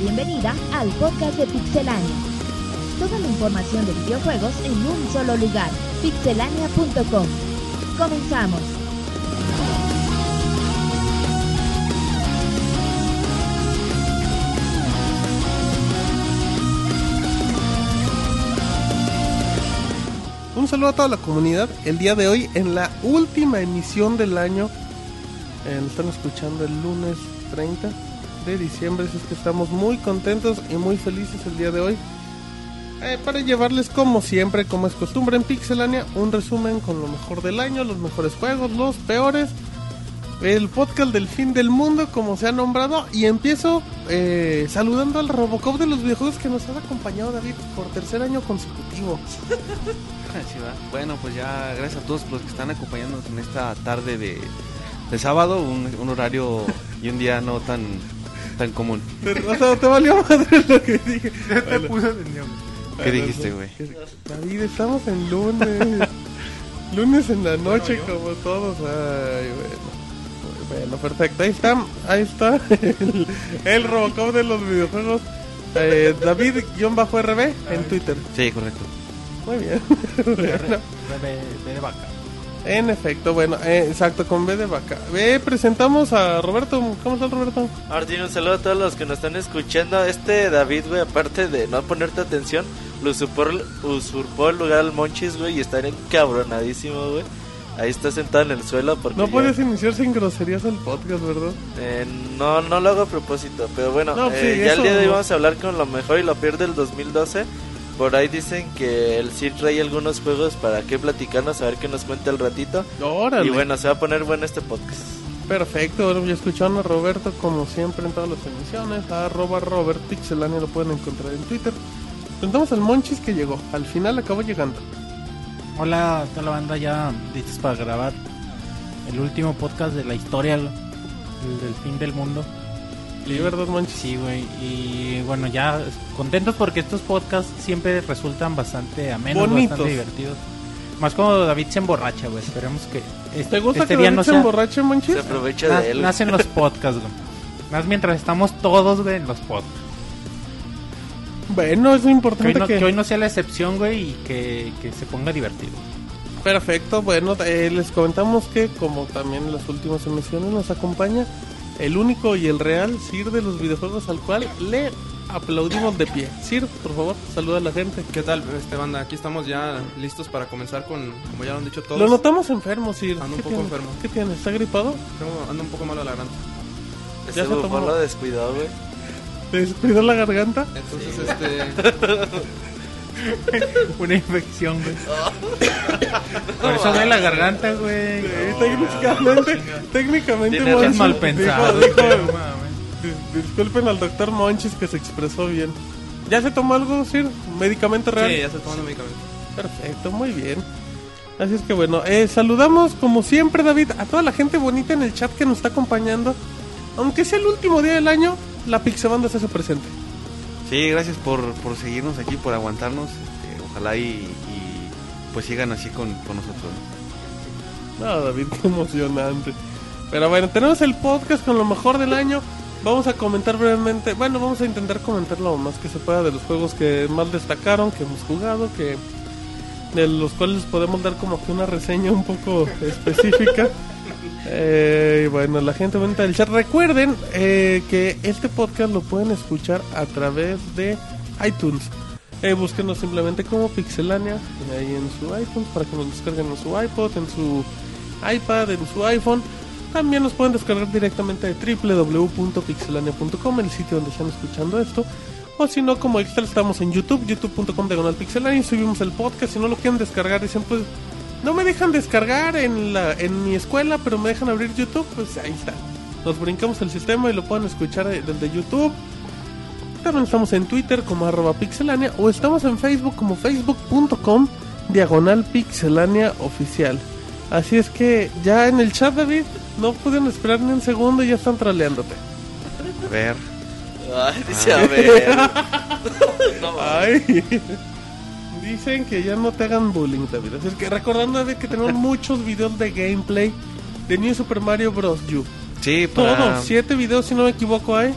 [0.00, 2.16] bienvenida al podcast de Pixelania.
[2.98, 5.70] Toda la información de videojuegos en un solo lugar,
[6.00, 7.26] pixelania.com.
[7.98, 8.60] Comenzamos.
[20.56, 21.68] Un saludo a toda la comunidad.
[21.84, 24.70] El día de hoy, en la última emisión del año,
[25.66, 27.18] eh, están escuchando el lunes
[27.50, 27.90] 30
[28.46, 29.06] de diciembre.
[29.08, 31.96] Así es que estamos muy contentos y muy felices el día de hoy.
[33.02, 37.42] eh, para llevarles, como siempre, como es costumbre en Pixelania, un resumen con lo mejor
[37.42, 39.50] del año, los mejores juegos, los peores.
[40.42, 43.06] El podcast del fin del mundo, como se ha nombrado.
[43.12, 47.84] Y empiezo eh, saludando al Robocop de los videojuegos que nos ha acompañado, David, por
[47.88, 49.18] tercer año consecutivo.
[50.90, 54.40] Bueno, pues ya gracias a todos los que están acompañándonos en esta tarde de,
[55.10, 56.64] de sábado, un, un horario
[57.02, 57.82] y un día no tan
[58.60, 59.00] tan común.
[59.24, 61.32] Te, o sea, te valió madre lo que dije.
[61.88, 62.10] Bueno,
[63.02, 63.68] ¿Qué dijiste, güey?
[64.28, 66.08] David, estamos en lunes.
[66.94, 68.76] lunes en la noche, como todos.
[68.80, 69.90] Ay, bueno.
[70.68, 71.42] Bueno, perfecto.
[71.42, 73.26] Ahí está, ahí está el,
[73.64, 75.22] el Robocop de los videojuegos.
[75.74, 78.16] Eh, David-RB en Twitter.
[78.36, 78.80] Sí, correcto.
[79.46, 79.80] Muy bien.
[79.86, 82.09] Bueno, de vaca.
[82.64, 84.98] En efecto, bueno, eh, exacto, con B de vaca.
[85.14, 86.80] Eh, presentamos a Roberto.
[87.02, 87.68] ¿Cómo está Roberto?
[87.88, 90.04] Martín, un saludo a todos los que nos están escuchando.
[90.04, 92.64] Este David, güey, aparte de no ponerte atención,
[93.02, 93.44] lo usurpó,
[93.82, 97.24] usurpó el lugar al Monchis, güey, y está encabronadísimo, güey.
[97.78, 99.16] Ahí está sentado en el suelo porque...
[99.16, 101.52] No ya- puedes iniciar sin groserías el podcast, ¿verdad?
[101.78, 102.04] Eh,
[102.36, 104.98] no, no lo hago a propósito, pero bueno, No, eh, sí, ya el día de
[105.04, 107.44] hoy vamos a hablar con lo mejor y lo peor del 2012.
[108.00, 111.86] Por ahí dicen que el Cid trae algunos juegos para que platicarnos, a ver qué
[111.86, 112.82] nos cuenta el ratito.
[112.98, 113.46] Órale.
[113.46, 115.02] Y bueno, se va a poner bueno este podcast.
[115.46, 120.00] Perfecto, bueno, ya escucharon a Roberto como siempre en todas las emisiones, a arroba Robert
[120.08, 121.74] Pixelania lo pueden encontrar en Twitter.
[122.38, 124.80] Presentamos al Monchis que llegó, al final acabó llegando.
[125.78, 128.14] Hola, toda la banda ya listos para grabar
[129.12, 132.46] el último podcast de la historia, el del fin del mundo.
[133.30, 133.94] Sí, ¿verdad, Monchis?
[133.94, 134.40] Sí, güey.
[134.60, 135.80] Y bueno, ya
[136.16, 139.70] contentos porque estos podcasts siempre resultan bastante amenos, Bonitos.
[139.78, 140.36] bastante divertidos.
[141.00, 142.42] Más cuando David se emborracha, güey.
[142.42, 142.98] Esperemos que
[143.38, 144.38] este, ¿Te gusta este que día David no se sea...
[144.38, 145.14] emborrache, Monchis?
[145.14, 146.02] Se aprovecha na- de él.
[146.02, 147.12] nacen los podcasts, güey.
[147.70, 149.78] Más mientras estamos todos, güey, en los podcasts.
[151.54, 152.78] Bueno, es Que hoy, importante no, que...
[152.78, 155.72] que hoy no sea la excepción, güey, y que, que se ponga divertido.
[156.44, 161.26] Perfecto, bueno, eh, les comentamos que como también en las últimas emisiones nos acompaña
[161.80, 164.90] el único y el real Sir de los videojuegos al cual le
[165.28, 166.28] aplaudimos de pie.
[166.42, 168.02] Sir, por favor, saluda a la gente.
[168.12, 169.00] ¿Qué tal, este banda?
[169.00, 172.00] Aquí estamos ya listos para comenzar con, como ya lo han dicho todos.
[172.00, 173.18] Lo notamos enfermo, Sir.
[173.20, 173.62] Ando un ¿Qué poco tiene?
[173.64, 173.90] enfermo.
[174.02, 174.34] ¿Qué tiene?
[174.34, 174.94] ¿Está gripado?
[175.18, 176.34] Tengo- ando un poco malo a la garganta.
[177.34, 177.80] Ya se tomó.
[177.80, 178.66] lo descuidó, güey.
[179.52, 180.66] ¿Te descuidó la garganta?
[180.74, 182.30] Entonces, este.
[183.98, 184.94] Una infección, güey.
[186.60, 188.22] Por eso duele la garganta, güey.
[188.22, 191.80] Sí, técnicamente, técnicamente Monchis Es mal pensado.
[191.80, 195.72] dijo- no disculpen al doctor Monchis que se expresó bien.
[196.28, 197.26] ¿Ya se tomó algo, Sir?
[197.58, 198.30] ¿Medicamento real?
[198.30, 199.16] Sí, ya estoy tomando medicamento.
[199.56, 200.62] Perfecto, muy bien.
[201.38, 205.02] Así es que bueno, eh, saludamos como siempre, David, a toda la gente bonita en
[205.02, 206.34] el chat que nos está acompañando.
[206.98, 208.36] Aunque sea el último día del año,
[208.66, 209.86] la Pixebanda se hace presente.
[210.70, 213.10] Sí, gracias por, por seguirnos aquí, por aguantarnos.
[213.10, 214.28] este, ojalá y,
[215.34, 216.72] pues sigan así con, con nosotros.
[217.98, 218.06] ¿no?
[218.06, 219.52] No, David, qué emocionante.
[220.12, 222.40] Pero bueno, tenemos el podcast con lo mejor del año.
[222.84, 226.32] Vamos a comentar brevemente, bueno, vamos a intentar comentar lo más que se pueda de
[226.32, 228.96] los juegos que más destacaron, que hemos jugado, que
[229.94, 233.68] de los cuales podemos dar como que una reseña un poco específica.
[234.46, 239.82] Eh, bueno, la gente bonita del chat, recuerden eh, que este podcast lo pueden escuchar
[239.94, 240.96] a través de
[241.46, 241.82] iTunes.
[242.42, 242.56] Eh,
[242.98, 244.38] simplemente como Pixelania
[244.72, 247.62] ahí en su iTunes para que nos descarguen en su iPod, en su
[248.34, 249.42] iPad, en su iPhone.
[249.92, 255.04] También nos pueden descargar directamente de www.pixelania.com, el sitio donde están escuchando esto.
[255.58, 259.52] O si no, como extra, estamos en YouTube, youtube.com diagonal pixelania y subimos el podcast.
[259.52, 260.82] Si no lo quieren descargar, dicen pues
[261.42, 265.36] no me dejan descargar en, la, en mi escuela, pero me dejan abrir YouTube, pues
[265.38, 265.72] ahí está.
[266.24, 268.92] Nos brincamos el sistema y lo pueden escuchar desde YouTube.
[270.02, 274.48] También estamos en Twitter como arroba pixelania o estamos en Facebook como facebook.com
[274.88, 276.98] diagonal pixelania oficial.
[277.50, 279.44] Así es que ya en el chat, David,
[279.78, 282.14] no pudieron esperar ni un segundo y ya están troleándote.
[283.06, 283.36] A ver,
[284.14, 285.36] Ay, dice, a ver.
[286.60, 287.22] no, mames.
[287.28, 287.60] Ay.
[288.62, 290.54] Dicen que ya no te hagan bullying, David.
[290.54, 293.52] Así que recordando, que tenemos muchos videos de gameplay
[294.08, 295.20] de New Super Mario Bros.
[295.32, 295.44] U.
[295.80, 298.14] sí, para, Todos, siete videos si no me equivoco hay.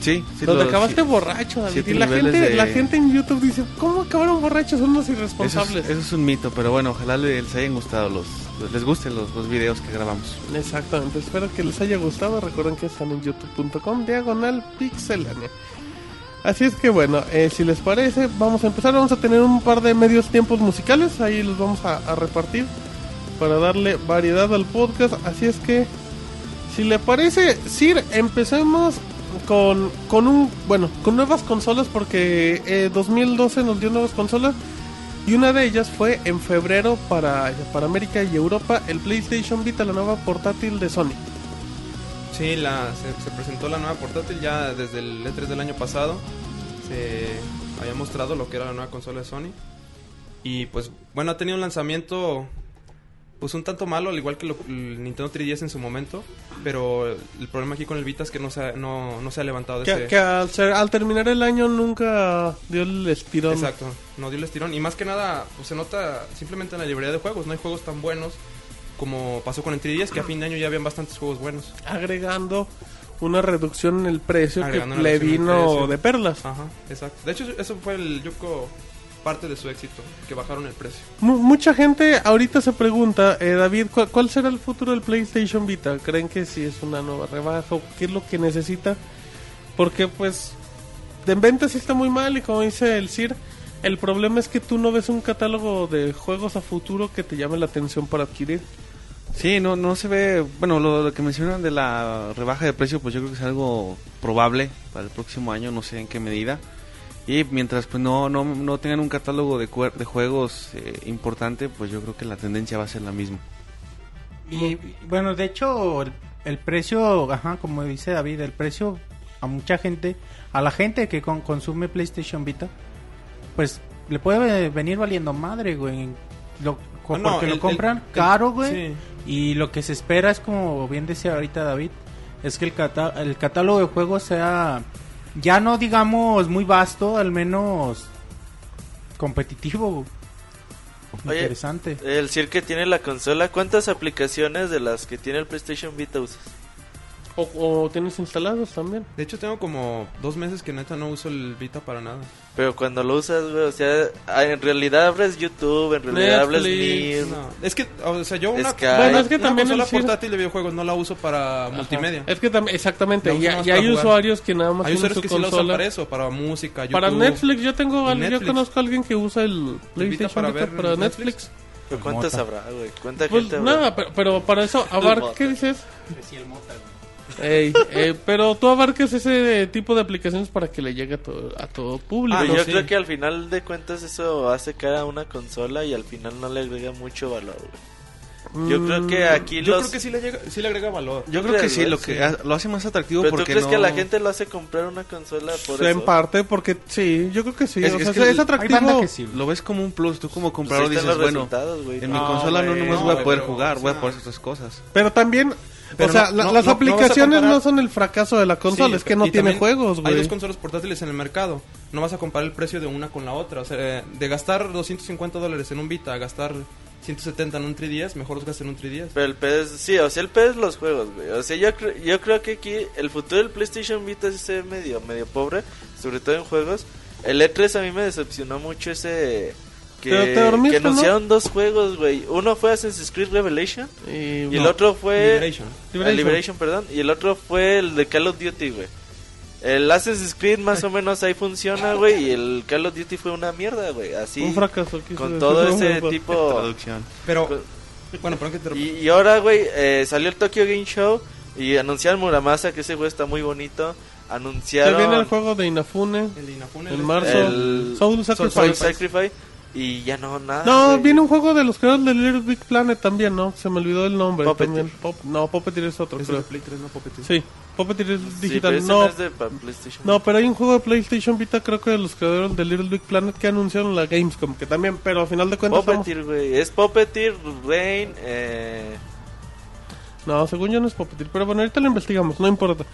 [0.00, 0.46] Sí, sí.
[0.46, 1.86] Donde los- acabaste borracho, David.
[1.86, 4.80] Y la gente, de- la gente en YouTube dice, ¿cómo acabaron borrachos?
[4.80, 5.88] Son Eso es, irresponsables.
[5.88, 8.26] eso es un mito, pero bueno, ojalá les hayan gustado los,
[8.72, 10.34] les gusten los, los videos que grabamos.
[10.56, 12.40] Exactamente, espero que les haya gustado.
[12.40, 15.48] Recuerden que están en youtube.com diagonal pixelania.
[16.44, 18.92] Así es que bueno, eh, si les parece, vamos a empezar.
[18.92, 21.20] Vamos a tener un par de medios tiempos musicales.
[21.20, 22.66] Ahí los vamos a, repartir
[23.38, 25.14] para darle variedad al podcast.
[25.24, 25.86] Así es que,
[26.74, 28.96] si le parece, Sir, empecemos
[29.46, 34.54] con, con un, bueno, con nuevas consolas porque eh, 2012 nos dio nuevas consolas.
[35.24, 39.84] Y una de ellas fue en febrero para, para América y Europa el PlayStation Vita,
[39.84, 41.12] la nueva portátil de Sony.
[42.36, 46.18] Sí, la, se, se presentó la nueva portátil ya desde el E3 del año pasado.
[46.88, 47.26] Se
[47.80, 49.50] había mostrado lo que era la nueva consola de Sony.
[50.42, 52.46] Y pues, bueno, ha tenido un lanzamiento
[53.38, 56.22] pues un tanto malo, al igual que lo- el Nintendo 3DS en su momento.
[56.62, 59.40] Pero el problema aquí con el Vita es que no se ha, no, no se
[59.40, 60.06] ha levantado de Que, ese...
[60.06, 63.54] que al, ser- al terminar el año nunca dio el estirón.
[63.54, 63.86] Exacto,
[64.16, 64.72] no dio el estirón.
[64.74, 67.46] Y más que nada, pues se nota simplemente en la librería de juegos.
[67.46, 68.32] No hay juegos tan buenos
[69.02, 71.72] como pasó con el 3DS, que a fin de año ya habían bastantes juegos buenos.
[71.84, 72.68] Agregando
[73.18, 76.44] una reducción en el precio Agregando que le vino de perlas.
[76.46, 77.16] Ajá, exacto.
[77.26, 78.68] De hecho, eso fue el, creo,
[79.24, 81.00] parte de su éxito, que bajaron el precio.
[81.18, 85.66] Mu- mucha gente ahorita se pregunta, eh, David, ¿cuál, cuál será el futuro del PlayStation
[85.66, 85.98] Vita?
[85.98, 88.94] ¿Creen que si es una nueva rebaja o qué es lo que necesita?
[89.76, 90.52] Porque pues
[91.26, 93.34] de en venta sí está muy mal y como dice el Sir,
[93.82, 97.36] el problema es que tú no ves un catálogo de juegos a futuro que te
[97.36, 98.60] llame la atención para adquirir.
[99.34, 103.00] Sí, no, no se ve, bueno, lo, lo que mencionan de la rebaja de precio,
[103.00, 106.20] pues yo creo que es algo probable para el próximo año, no sé en qué
[106.20, 106.58] medida.
[107.26, 111.68] Y mientras pues no, no, no tengan un catálogo de, cuer- de juegos eh, importante,
[111.68, 113.38] pues yo creo que la tendencia va a ser la misma.
[114.50, 114.76] Y
[115.08, 116.12] bueno, de hecho, el,
[116.44, 118.98] el precio, ajá, como dice David, el precio
[119.40, 120.14] a mucha gente,
[120.52, 122.68] a la gente que con- consume PlayStation Vita,
[123.56, 126.08] pues le puede venir valiendo madre, güey.
[126.62, 126.76] Lo,
[127.08, 128.70] Ah, no, porque el- lo compran el- caro, güey.
[128.88, 128.94] sí.
[129.26, 131.90] Y lo que se espera es, como bien decía ahorita David,
[132.42, 134.82] es que el, catálogo de juegos sea
[135.40, 138.06] ya no digamos muy vasto, al menos
[139.16, 140.04] competitivo.
[141.26, 141.98] Oye, Interesante.
[142.04, 146.20] El Sir que tiene la consola, ¿cuántas aplicaciones de las que tiene el PlayStation Vita
[146.20, 146.40] usas?
[147.34, 147.48] O,
[147.84, 149.06] o tienes instalados también.
[149.16, 152.18] De hecho, tengo como dos meses que neta no uso el Vita para nada.
[152.54, 156.62] Pero cuando lo usas, güey, o sea, ah, en realidad abres YouTube, en realidad abres
[156.62, 157.26] Netflix, Mir.
[157.28, 158.84] No, es que, o sea, yo una, Sky.
[158.98, 162.22] Bueno, es que una también consola el portátil de videojuegos no la uso para multimedia.
[162.26, 163.88] Es que también, exactamente, y, y hay jugar.
[163.94, 165.72] usuarios que nada más Hay usuarios su que sí la usan consola.
[165.74, 166.92] para eso, para música, YouTube.
[166.92, 168.46] Para Netflix, yo tengo, al- yo Netflix.
[168.46, 171.24] conozco a alguien que usa el PlayStation para Vita ver para Netflix?
[171.24, 171.50] Netflix.
[171.88, 172.42] ¿Pero cuántas Mota.
[172.42, 172.90] habrá, güey?
[173.00, 173.72] ¿Cuánta Pues gente habrá?
[173.72, 175.34] nada, pero, pero para eso abarca, Mota.
[175.34, 175.78] ¿qué dices?
[177.40, 181.52] Ey, eh, pero tú abarcas ese tipo de aplicaciones para que le llegue a todo,
[181.58, 182.38] a todo público.
[182.40, 182.70] Ah, no, yo sí.
[182.72, 186.40] creo que al final de cuentas eso hace cara a una consola y al final
[186.40, 187.92] no le agrega mucho valor, güey.
[188.68, 189.82] Yo creo que aquí Yo los...
[189.82, 191.24] creo que sí le, llega, sí le agrega valor.
[191.28, 192.36] Yo creo que sí, ¿Crees, lo que Sí.
[192.44, 193.70] lo hace más atractivo ¿Pero tú porque crees no...
[193.70, 196.04] que la gente lo hace comprar una consola por en eso?
[196.04, 197.82] parte, porque sí, yo creo que sí.
[197.82, 198.78] Es- o es sea, que es, el- atractivo.
[198.78, 199.26] Hay banda que sí.
[199.34, 202.62] Lo ves como un plus, tú como Pues comprador dices, bueno, en mi No, consola
[202.62, 204.82] no güey, nomás no, voy a poder jugar, o voy a poder hacer otras cosas.
[204.92, 205.54] Pero también,
[205.96, 208.46] Pero o sea, no- la- no- las no- aplicaciones no, comparar- son el fracaso de
[208.46, 210.16] la consola, Sí, es que no tiene juegos, Hay güey.
[210.16, 211.62] dos consolas portátiles en el mercado.
[211.92, 213.60] No vas a comparar el precio de una con la otra.
[213.60, 216.54] O sea, de gastar 250 dólares en un Vita a gastar
[217.04, 219.10] 170 en un 3DS, mejor los gastas en un 3DS.
[219.12, 221.28] Pero el PS, sí, o sea, el PS los juegos, güey.
[221.30, 224.62] O sea, yo, cre- yo creo que aquí el futuro del PlayStation Vita es ese
[224.62, 225.62] medio, medio pobre,
[226.00, 226.86] sobre todo en juegos.
[227.24, 229.54] El E3 a mí me decepcionó mucho ese...
[230.10, 232.24] Que, dormiste, anunciaron dos juegos, güey.
[232.28, 234.70] Uno fue Assassin's Creed Revelation Y, y el no.
[234.70, 235.34] otro fue...
[235.34, 235.68] Liberation.
[235.68, 236.16] Ah, Liberation.
[236.16, 236.84] Liberation, perdón.
[236.92, 238.86] Y el otro fue el de Call of Duty, güey.
[239.62, 242.24] El Assassin's Creed más o menos ahí funciona, güey.
[242.24, 244.12] Y el Call of Duty fue una mierda, güey.
[244.14, 244.42] Así.
[244.42, 245.00] Un fracaso.
[245.14, 246.34] Con todo ese tipo...
[246.54, 247.04] Traducción.
[247.24, 247.62] Pero, Con-
[248.20, 251.20] bueno, perdón que te Y, y ahora, güey, eh, salió el Tokyo Game Show
[251.56, 253.94] y anunciaron Muramasa, que ese juego está muy bonito.
[254.28, 257.38] Se Anunciaron viene el juego de Inafune El de Inafune, en el- marzo.
[257.38, 259.30] el Soul Soul Sacrifice.
[259.74, 260.64] Y ya no, nada.
[260.66, 261.02] No, güey.
[261.02, 263.54] viene un juego de los creadores de Little Big Planet también, ¿no?
[263.56, 264.46] Se me olvidó el nombre.
[264.46, 264.66] Puppeteer.
[264.76, 264.98] también.
[265.00, 266.38] Pop- no, Puppeteer es otro, Es creo.
[266.40, 267.26] de Play 3, no Puppeteer.
[267.26, 267.42] Sí,
[267.74, 268.60] Puppeteer es Sí, digital.
[268.72, 270.02] pero ese no, no es de PlayStation.
[270.06, 272.88] no, pero hay un juego de PlayStation Vita, creo que de los creadores de Little
[272.90, 276.24] Big Planet que anunciaron la Gamescom, que también, pero al final de cuentas estamos- Puppeteer,
[276.24, 276.54] güey.
[276.54, 277.34] Es Puppeteer,
[277.66, 278.96] Rain, eh...
[280.26, 282.84] No, según yo no es Puppeteer, pero bueno, ahorita lo investigamos, no importa.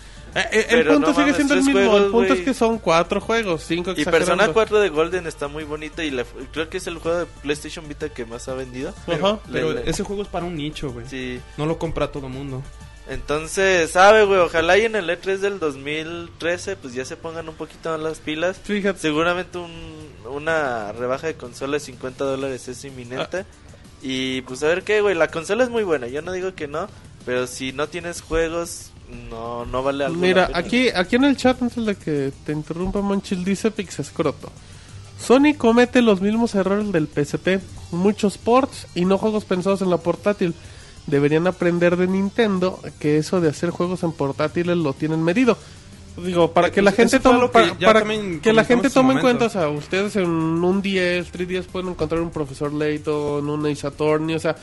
[0.40, 2.54] Eh, eh, el punto no sigue mames, siendo el mismo, juegos, el punto es que
[2.54, 4.04] son cuatro juegos, cinco Y.
[4.04, 7.26] Persona 4 de Golden está muy bonito y le- creo que es el juego de
[7.42, 8.94] PlayStation Vita que más ha vendido.
[9.06, 9.38] Ajá.
[9.52, 11.06] Pero Le- le- ese juego es para un nicho, güey.
[11.08, 11.40] Sí.
[11.56, 12.62] No lo compra todo mundo.
[13.08, 17.54] Entonces, sabe, güey, ojalá y en el E3 del 2013 pues ya se pongan un
[17.54, 18.58] poquito más las pilas.
[18.62, 18.98] Fíjate.
[18.98, 19.72] Seguramente un,
[20.28, 23.44] una rebaja de consola de 50 dólares es inminente.
[24.02, 26.68] Y pues a ver qué, güey, la consola es muy buena, yo no digo que
[26.68, 26.86] no,
[27.26, 28.90] pero si no tienes juegos,
[29.30, 30.20] no, no vale algo.
[30.20, 34.50] Mira, aquí, aquí en el chat, antes de que te interrumpa Monchil, dice Pixescroto.
[35.18, 37.60] Sony comete los mismos errores del PSP,
[37.90, 40.54] muchos ports y no juegos pensados en la portátil.
[41.06, 45.56] Deberían aprender de Nintendo que eso de hacer juegos en portátiles lo tienen medido.
[46.22, 49.14] Digo, para que la gente tome, que para, ya para también que la gente tome
[49.14, 53.48] en cuenta, o sea, ustedes en un 10, 3 días pueden encontrar un Profesor Layton,
[53.48, 54.56] un Ace Attorney, o sea,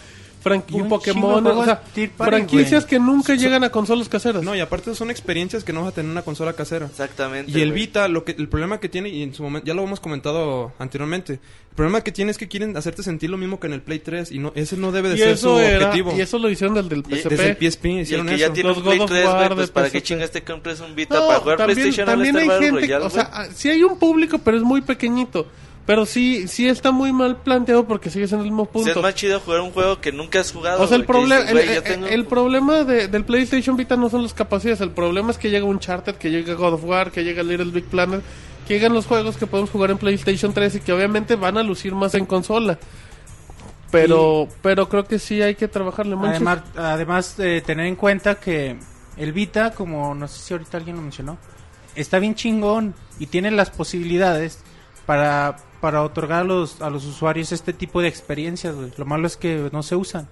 [0.45, 4.43] franqui- Un Pokémon, o sea, Party, franquicias que nunca llegan a consolas caseras.
[4.43, 6.85] No, y aparte son experiencias que no vas a tener en una consola casera.
[6.85, 7.51] Exactamente.
[7.51, 7.71] Y el.
[7.71, 10.71] Vita, lo que, el problema que tiene, y en su momento, ya lo hemos comentado
[10.79, 13.81] anteriormente, el problema que tiene es que quieren hacerte sentir lo mismo que en el
[13.81, 16.13] Play 3 y no, ese no debe de y ser eso su era, objetivo.
[16.15, 17.29] y eso lo hicieron del del PSP.
[17.29, 19.35] Desde el PSP Y el hicieron que ya tiene Los Play God of 3, güey,
[19.35, 20.03] War pues de para qué PSP.
[20.07, 23.05] chingas te compres un Vita No, para jugar también, PlayStation también All hay gente, Royale,
[23.05, 25.47] o sea, sí hay un público, pero es muy pequeñito.
[25.85, 28.89] Pero sí, sí está muy mal planteado porque sigues en el mismo punto.
[28.89, 30.81] es más chido jugar un juego que nunca has jugado.
[30.81, 34.23] O sea, el problema, dices, el, tengo- el problema de- del PlayStation Vita no son
[34.23, 37.43] las capacidades, el problema es que llega Uncharted, que llega God of War, que llega
[37.43, 38.21] Little Big Planet,
[38.67, 41.61] que llegan los juegos que podemos jugar en PlayStation 3 y que obviamente van a
[41.61, 42.79] lucir más en consola.
[43.91, 46.29] Pero, pero creo que sí hay que trabajarle mucho.
[46.31, 48.77] Además, además de tener en cuenta que
[49.17, 51.37] el Vita, como no sé si ahorita alguien lo mencionó,
[51.95, 54.59] está bien chingón y tiene las posibilidades
[55.05, 58.91] para, para otorgar a los, a los usuarios este tipo de experiencias, güey.
[58.97, 60.27] Lo malo es que no se usan.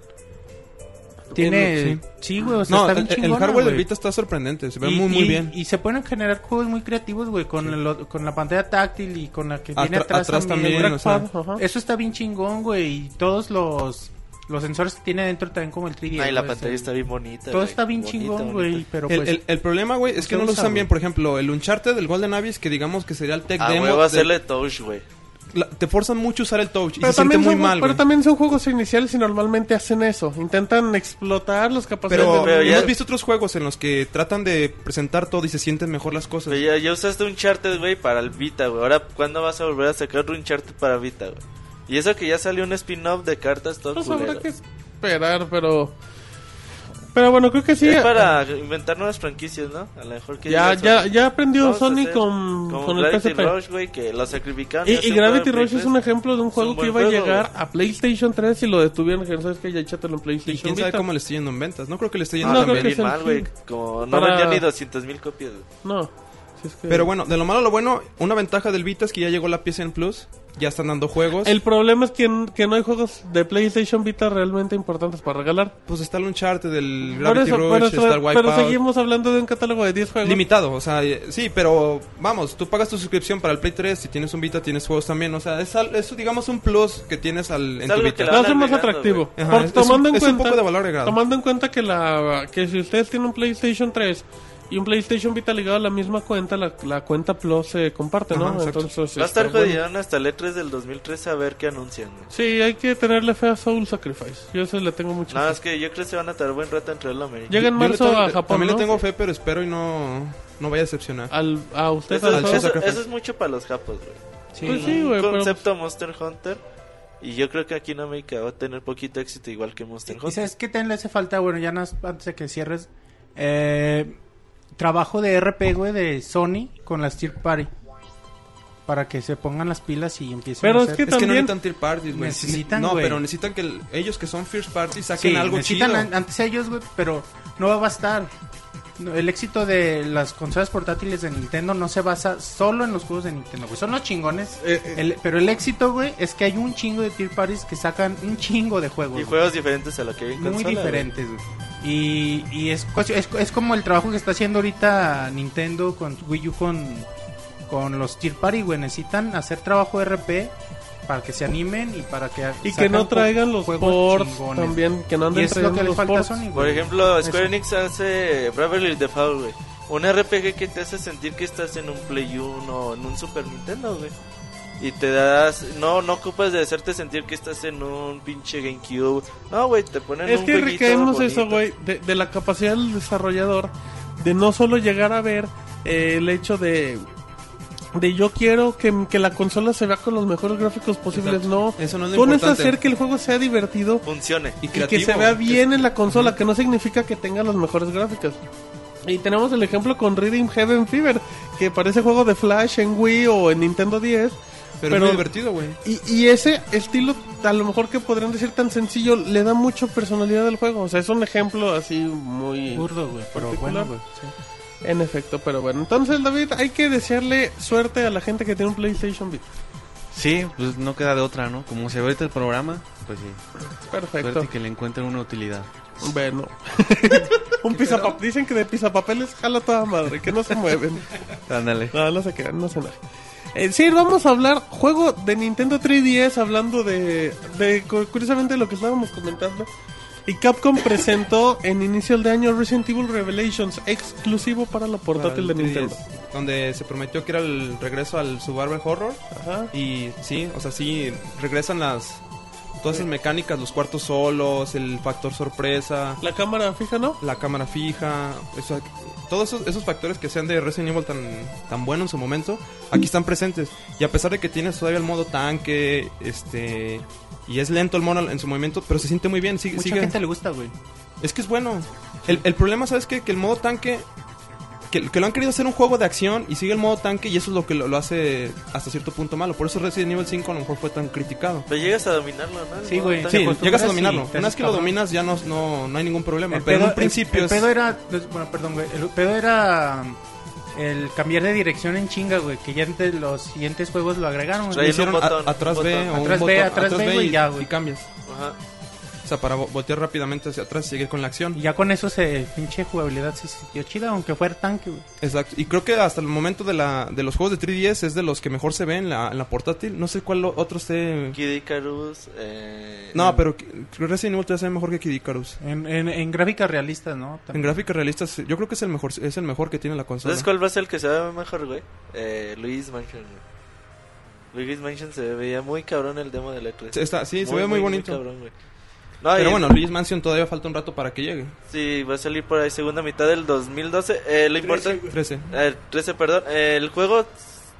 [1.33, 1.97] Tiene...
[2.21, 3.83] Sí, güey, o sea, No, está el, bien el chingona, hardware del güey.
[3.83, 5.51] Vita está sorprendente, se ve Y- muy muy y- bien.
[5.55, 9.29] Y se pueden generar juegos muy creativos, güey, con, el- con la pantalla táctil y
[9.29, 10.73] con la que viene Atra- atrás, atrás también.
[10.81, 11.23] también, o sea.
[11.59, 14.11] Eso está bien chingón, güey, y todos los,
[14.49, 16.21] los sensores que tiene dentro también como el 3D.
[16.21, 17.45] Ay, la güey, pantalla está bien bonita.
[17.45, 17.69] Todo güey.
[17.69, 19.29] está bien Bonita, chingón, güey, pero el, pues...
[19.29, 20.85] el- el problema, güey, es no que no lo usa, usan bien.
[20.85, 20.89] güey.
[20.89, 23.83] Por ejemplo, el Uncharted, el Golden Abyss, que digamos que sería el tech A demo.
[23.85, 25.01] huevo de- hacerle touch, güey.
[25.53, 27.61] la- te forzan mucho a usar el touch y Pero se siente también, muy son,
[27.61, 27.97] mal, pero güey.
[27.97, 30.33] también son juegos iniciales y normalmente hacen eso.
[30.35, 34.07] Intentan explotar las capacidades Pero, del- Pero ya- hemos visto otros juegos en los que
[34.11, 36.51] tratan de presentar todo y se sienten mejor las cosas.
[36.53, 38.81] Pero ya, ya usaste Uncharted, güey, para el Vita, güey.
[38.81, 41.37] Ahora, ¿cuándo vas a volver a sacar un Uncharted para Vita, güey?
[41.87, 45.91] Y eso que ya salió un spin-off de cartas todo Pues habrá que esperar, pero...
[47.13, 47.87] Pero bueno, creo que sí.
[47.87, 49.87] Es para inventar nuevas franquicias, ¿no?
[50.01, 53.39] A lo mejor que Ya, ya, ya aprendió vamos Sony con, con el Gravity PSP.
[53.39, 54.87] Rush, güey, que lo sacrificaron.
[54.87, 56.07] Y, y Gravity Rush es un 3.
[56.07, 59.27] ejemplo de un juego un que iba a llegar a PlayStation 3 y lo detuvieron.
[59.27, 60.97] Que sabes que ya échatelo en Y PlayStation quién sabe Vita.
[60.97, 61.87] cómo le esté yendo en ventas.
[61.87, 62.83] No creo que le esté yendo No, bien.
[62.87, 63.43] el mal, güey.
[63.67, 65.51] Como no Para- vendían ni 200 mil copias.
[65.83, 66.09] No.
[66.63, 69.05] si es que- Pero bueno, de lo malo a lo bueno, una ventaja del Vita
[69.05, 70.27] es que ya llegó la PSN Plus.
[70.59, 71.47] Ya están dando juegos.
[71.47, 75.73] El problema es que, que no hay juegos de PlayStation Vita realmente importantes para regalar.
[75.87, 78.55] Pues está el Uncharted, el Gravity eso, Rush, pero, está el pero Wipeout.
[78.55, 80.29] seguimos hablando de un catálogo de 10 juegos.
[80.29, 83.97] Limitado, o sea, eh, sí, pero vamos, tú pagas tu suscripción para el Play 3,
[83.97, 87.17] si tienes un Vita tienes juegos también, o sea, es, es digamos un plus que
[87.17, 88.23] tienes al, en Es tu Vita.
[88.25, 89.31] Lo hace más atractivo.
[89.37, 91.05] Ajá, es- es tomando un- en es un cuenta, poco de valor agregado.
[91.07, 94.23] Tomando en cuenta que la que si ustedes tienen un PlayStation 3
[94.69, 98.35] y un PlayStation Vita ligado a la misma cuenta, la, la cuenta Plus se comparte,
[98.37, 98.47] ¿no?
[98.47, 98.63] Ajá.
[98.63, 99.71] Entonces, Va a estar este, bueno.
[99.73, 102.23] jodidón hasta el E3 del 2013 a ver qué anuncian, güey.
[102.29, 104.47] Sí, hay que tenerle fe a Soul Sacrifice.
[104.53, 105.35] Yo eso le tengo mucho.
[105.35, 105.53] Nada, fe.
[105.53, 107.51] es que yo creo que se van a tardar buen rato en traerlo a América.
[107.51, 108.77] Llega en marzo tengo- a Japón, También ¿no?
[108.77, 110.25] le tengo fe, pero espero y no,
[110.59, 111.29] no vaya a decepcionar.
[111.31, 114.33] Al, a usted Eso, al eso- eso es mucho para los japos, güey.
[114.53, 114.65] Sí.
[114.67, 116.57] Pues sí, güey, Un pero- concepto Monster Hunter.
[117.21, 120.15] Y yo creo que aquí en América va a tener poquito éxito igual que Monster
[120.15, 120.31] ¿Y Hunter.
[120.33, 121.39] sabes qué también le hace falta?
[121.39, 122.89] Bueno, ya antes de que cierres.
[123.37, 124.13] Eh,
[124.77, 127.67] trabajo de RP, güey, de Sony con las Tier Party.
[128.85, 130.97] Para que se pongan las pilas y empiecen Pero a es hacer...
[130.97, 132.27] que Es que no también- necesitan tier parties, güey.
[132.29, 133.05] Necesitan, No, güey.
[133.05, 135.99] pero necesitan que el- ellos que son first party saquen Sí, algo necesitan chido.
[136.01, 137.23] an- antes ellos, güey, pero
[137.59, 138.27] no va a bastar.
[139.15, 143.25] El éxito de las consolas portátiles de Nintendo no se basa solo en los juegos
[143.25, 143.79] de Nintendo, güey.
[143.79, 144.59] Son los chingones.
[144.65, 144.93] Eh, eh.
[144.97, 148.15] El- pero el éxito, güey, es que hay un chingo de tier parties que sacan
[148.23, 149.13] un chingo de juegos.
[149.19, 149.25] Y güey.
[149.25, 151.39] juegos diferentes a lo que hay en muy consola, diferentes, güey.
[151.85, 156.47] Y, y es, es, es como el trabajo que está haciendo ahorita Nintendo con Wii
[156.47, 156.87] U con,
[157.69, 158.79] con los Tier Party, güey.
[158.79, 160.49] Necesitan hacer trabajo RP
[161.03, 164.65] para que se animen y para que Y que no traigan los juegos ports chingones.
[164.65, 166.27] también, que no Y anden es lo trayendo que le los falta a ports.
[166.27, 166.53] Sony, güey.
[166.53, 167.53] Por ejemplo, Square Eso.
[167.55, 169.53] Enix hace Bravely Default, güey.
[169.89, 173.17] Un RPG que te hace sentir que estás en un Play 1 o en un
[173.17, 174.09] Super Nintendo, güey.
[174.81, 175.65] Y te das...
[175.79, 179.23] No, no ocupas de hacerte sentir que estás en un pinche GameCube.
[179.51, 182.93] No, güey, te ponen Es un que recaemos eso, güey, de, de la capacidad del
[182.93, 183.69] desarrollador
[184.23, 185.45] de no solo llegar a ver
[185.85, 186.97] eh, el hecho de
[187.95, 191.35] de yo quiero que, que la consola se vea con los mejores gráficos posibles.
[191.35, 191.73] Exacto.
[191.77, 194.53] No, Eso no es hacer que el juego sea divertido Funcione.
[194.61, 195.11] Y y que creativo.
[195.11, 198.33] se vea bien en la consola, que no significa que tenga las mejores gráficas.
[199.05, 201.19] Y tenemos el ejemplo con Reading Heaven Fever,
[201.59, 204.31] que parece juego de Flash en Wii o en Nintendo 10.
[204.79, 205.67] Pero, es muy divertido, güey.
[205.85, 209.87] Y, y ese estilo, a lo mejor que podrían decir tan sencillo, le da mucha
[209.87, 210.81] personalidad al juego.
[210.81, 212.75] O sea, es un ejemplo así muy...
[212.75, 213.85] Burdo, güey, pero particular.
[213.85, 213.99] bueno, güey.
[214.19, 214.52] sí.
[214.83, 215.79] En efecto, pero bueno.
[215.81, 219.45] Entonces, David, hay que desearle suerte a la gente que tiene un PlayStation Vita.
[220.15, 221.63] Sí, pues no queda de otra, ¿no?
[221.65, 223.25] Como se ve ahorita el programa, pues sí.
[223.89, 224.31] Perfecto.
[224.33, 225.63] Suerte que le encuentren una utilidad.
[226.13, 226.47] Bueno.
[227.63, 230.99] un pisapap Dicen que de pisapapeles jala toda madre, que no se mueven.
[231.49, 231.89] Ándale.
[231.93, 232.91] No, no se crean, no se nada.
[233.55, 238.67] Eh, sí, vamos a hablar juego de Nintendo 3DS, hablando de, de cu- curiosamente lo
[238.67, 239.65] que estábamos comentando.
[240.25, 245.53] Y Capcom presentó en inicio de año Resident Evil Revelations, exclusivo para la portátil de
[245.53, 245.95] Para Nintendo.
[245.95, 249.13] 3DS, Donde se prometió que era el regreso al Survival Horror.
[249.41, 249.65] Ajá.
[249.73, 251.11] Y sí, o sea, sí,
[251.41, 252.15] regresan las...
[252.81, 257.15] Todas esas mecánicas, los cuartos solos, el factor sorpresa, La cámara fija, ¿no?
[257.21, 258.81] la cámara fija, eso-
[259.29, 261.17] todos esos, esos factores que sean de Resident Evil tan,
[261.69, 262.59] tan bueno en su momento,
[262.91, 263.69] aquí están presentes.
[263.99, 266.99] Y a pesar de que tienes todavía el modo tanque, este...
[267.47, 269.59] Y es lento el mono en su movimiento, pero se siente muy bien.
[269.59, 270.69] Sigue, Mucha sigue- gente le gusta, güey.
[271.21, 271.81] Es que es bueno.
[272.27, 273.21] El, el problema, ¿sabes qué?
[273.21, 273.99] Que el modo tanque.
[274.91, 277.27] Que, que lo han querido hacer un juego de acción y sigue el modo tanque
[277.27, 279.55] y eso es lo que lo, lo hace hasta cierto punto malo.
[279.55, 281.65] Por eso Resident Evil 5 a lo mejor fue tan criticado.
[281.67, 282.87] Pero llegas a dominarlo, ¿no?
[282.87, 283.23] Sí, güey.
[283.31, 284.29] Sí, llegas a dominarlo.
[284.31, 286.57] Una vez que lo dominas ya no, no, no hay ningún problema.
[286.57, 287.51] El pero en un principio el, es...
[287.51, 287.97] pedo era.
[288.31, 288.85] Bueno, perdón, güey.
[288.93, 290.03] El pedo era.
[290.05, 290.15] um,
[290.77, 292.57] El cambiar de dirección en chinga, güey.
[292.57, 294.75] Que ya entre los siguientes juegos lo agregaron.
[294.75, 296.09] le hicieron un a- botón, atrás un B botón.
[296.09, 297.63] o un Atrás B, botón, atrás B, güey, y, ya, güey.
[297.63, 297.99] y cambias.
[298.35, 298.53] Ajá.
[299.23, 301.57] O sea, para vo- voltear rápidamente hacia atrás y seguir con la acción.
[301.57, 305.01] Y ya con eso se pinche jugabilidad se sintió chida, aunque fuera tanque, güey.
[305.21, 305.55] Exacto.
[305.57, 308.23] Y creo que hasta el momento de, la, de los juegos de 3DS es de
[308.23, 309.97] los que mejor se ve en la, en la portátil.
[309.97, 311.31] No sé cuál lo- otro esté...
[311.33, 312.29] Kid Icarus.
[312.37, 315.57] Eh, No, pero que- creo que Resident Evil te hace mejor que Kid Icarus.
[315.63, 317.39] En, en, en gráficas realistas, ¿no?
[317.53, 320.03] En gráficas realistas, yo creo que es el mejor, es el mejor que tiene la
[320.03, 320.33] consola.
[320.33, 321.81] ¿Sabes cuál va a ser el que se ve mejor, güey?
[322.13, 324.65] Eh, Luis Mansion, güey.
[324.67, 327.55] Luis Mansion se veía muy cabrón el demo de la 3 Sí, está- sí, se
[327.55, 328.11] ve muy bonito.
[328.11, 328.51] cabrón, güey.
[329.23, 331.45] No, Pero bueno, Luis Mansion todavía falta un rato para que llegue.
[331.71, 334.21] Sí, va a salir por ahí segunda mitad del 2012.
[334.27, 335.07] Eh, lo importante...
[335.09, 335.39] 13.
[335.53, 336.43] Eh, 13, perdón.
[336.49, 337.25] Eh, el juego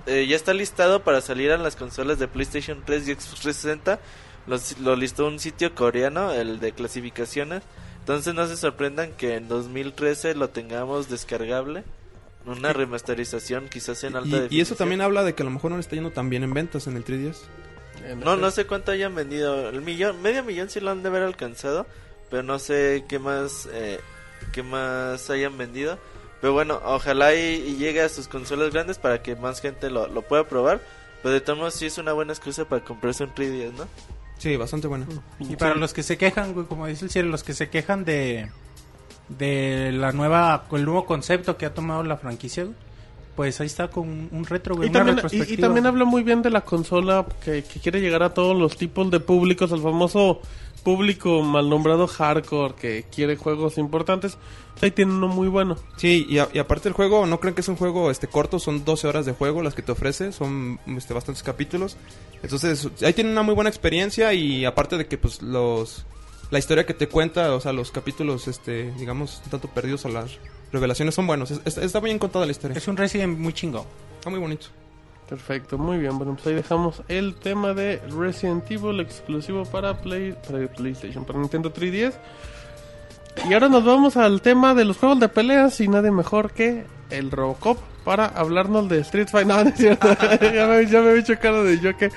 [0.07, 3.99] eh, ya está listado para salir en las consolas de PlayStation 3 y Xbox 360.
[4.47, 7.61] Lo, lo listó un sitio coreano, el de clasificaciones.
[7.99, 11.83] Entonces no se sorprendan que en 2013 lo tengamos descargable.
[12.45, 14.77] Una remasterización quizás en alta Y, y eso definición.
[14.77, 16.87] también habla de que a lo mejor no le está yendo tan bien en ventas
[16.87, 17.37] en el 3DS.
[18.17, 19.69] No, no sé cuánto hayan vendido.
[19.69, 21.85] El millón, medio millón sí lo han de haber alcanzado.
[22.29, 23.99] Pero no sé qué más, eh,
[24.51, 25.97] qué más hayan vendido.
[26.41, 30.07] Pero bueno, ojalá y, y llegue a sus consolas grandes para que más gente lo,
[30.07, 30.81] lo pueda probar.
[31.21, 33.87] Pero de todos modos sí es una buena excusa para comprarse un 3DS, ¿no?
[34.37, 35.05] Sí, bastante bueno.
[35.39, 38.03] Y para los que se quejan, güey, como dice el cielo, los que se quejan
[38.03, 38.49] de
[39.29, 42.75] de la nueva, el nuevo concepto que ha tomado la franquicia, güey,
[43.35, 46.41] pues ahí está con un, retro, güey, Y una también, y- también habla muy bien
[46.41, 50.39] de la consola que, que quiere llegar a todos los tipos de públicos, al famoso
[50.83, 54.37] público mal nombrado hardcore que quiere juegos importantes.
[54.81, 55.77] Ahí tiene uno muy bueno.
[55.97, 58.59] Sí, y, a- y aparte el juego, no creen que es un juego este corto,
[58.59, 61.95] son 12 horas de juego las que te ofrece, son este, bastantes capítulos.
[62.41, 66.05] Entonces, ahí tienen una muy buena experiencia y aparte de que pues los
[66.51, 70.09] la historia que te cuenta, o sea, los capítulos este, digamos, un tanto perdidos a
[70.09, 70.31] las
[70.73, 71.51] revelaciones son buenos.
[71.51, 72.75] Es- es- está bien contada la historia.
[72.77, 73.85] Es un Resident muy chingón.
[74.17, 74.67] Está muy bonito.
[75.29, 76.17] Perfecto, muy bien.
[76.17, 81.39] Bueno, pues ahí dejamos el tema de Resident Evil exclusivo para, Play, para PlayStation, para
[81.39, 82.15] Nintendo 3DS.
[83.49, 86.85] Y ahora nos vamos al tema de los juegos de peleas y nadie mejor que
[87.09, 89.47] el Robocop para hablarnos de Street Fighter.
[89.57, 90.07] No, no es cierto.
[90.41, 92.09] ya, me, ya me había hecho cara de yo que...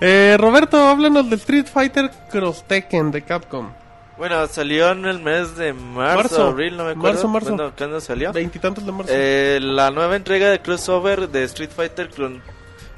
[0.00, 3.68] Eh, Roberto, háblanos de Street Fighter Cross Tekken de Capcom.
[4.18, 6.42] Bueno, salió en el mes de marzo, Marzo.
[6.48, 7.28] abril, no me acuerdo.
[7.28, 7.72] Marzo, marzo.
[7.78, 8.32] ¿cuándo salió?
[8.32, 9.12] Veintitantos de marzo.
[9.14, 12.42] Eh, la nueva entrega de crossover de Street Fighter con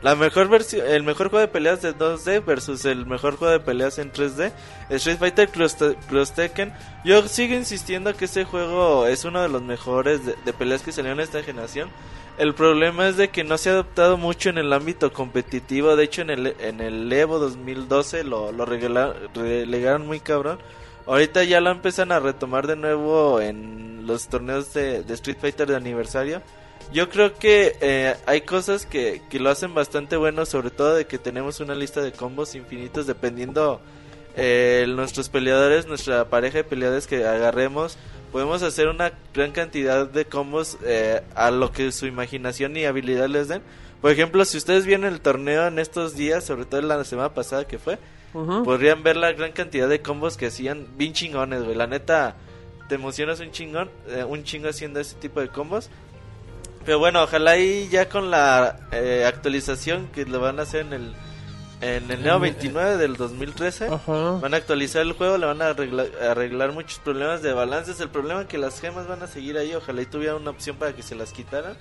[0.01, 3.61] la mejor versión, el mejor juego de peleas de 2D versus el mejor juego de
[3.61, 4.51] peleas en 3D,
[4.89, 6.73] Street Fighter Cross, Te- Cross Tekken.
[7.05, 10.91] Yo sigo insistiendo que este juego es uno de los mejores de, de peleas que
[10.91, 11.91] salieron en esta generación.
[12.39, 15.95] El problema es de que no se ha adaptado mucho en el ámbito competitivo.
[15.97, 20.59] De hecho, en el, en el Evo 2012 lo, lo relegaron muy cabrón.
[21.11, 25.75] Ahorita ya lo empiezan a retomar de nuevo en los torneos de, Street Fighter de
[25.75, 26.41] aniversario.
[26.93, 31.07] Yo creo que eh, hay cosas que, que lo hacen bastante bueno, sobre todo de
[31.07, 33.81] que tenemos una lista de combos infinitos dependiendo
[34.37, 37.99] eh, nuestros peleadores, nuestra pareja de peleadores que agarremos.
[38.31, 43.29] Podemos hacer una gran cantidad de combos eh, a lo que su imaginación y habilidad
[43.29, 43.63] les den.
[44.01, 47.35] Por ejemplo, si ustedes vieron el torneo en estos días, sobre todo en la semana
[47.35, 47.99] pasada que fue,
[48.33, 51.77] Podrían ver la gran cantidad de combos que hacían bien chingones, güey.
[51.77, 52.37] La neta,
[52.89, 55.91] te emocionas un chingón, eh, un chingo haciendo ese tipo de combos.
[56.85, 60.93] Pero bueno, ojalá y ya con la eh, actualización que le van a hacer en
[60.93, 61.15] el
[61.81, 64.33] en el Neo 29 del 2013, Ajá.
[64.33, 68.01] van a actualizar el juego, le van a arreglar, arreglar muchos problemas de balances.
[68.01, 70.77] El problema es que las gemas van a seguir ahí, ojalá y tuviera una opción
[70.77, 71.77] para que se las quitaran.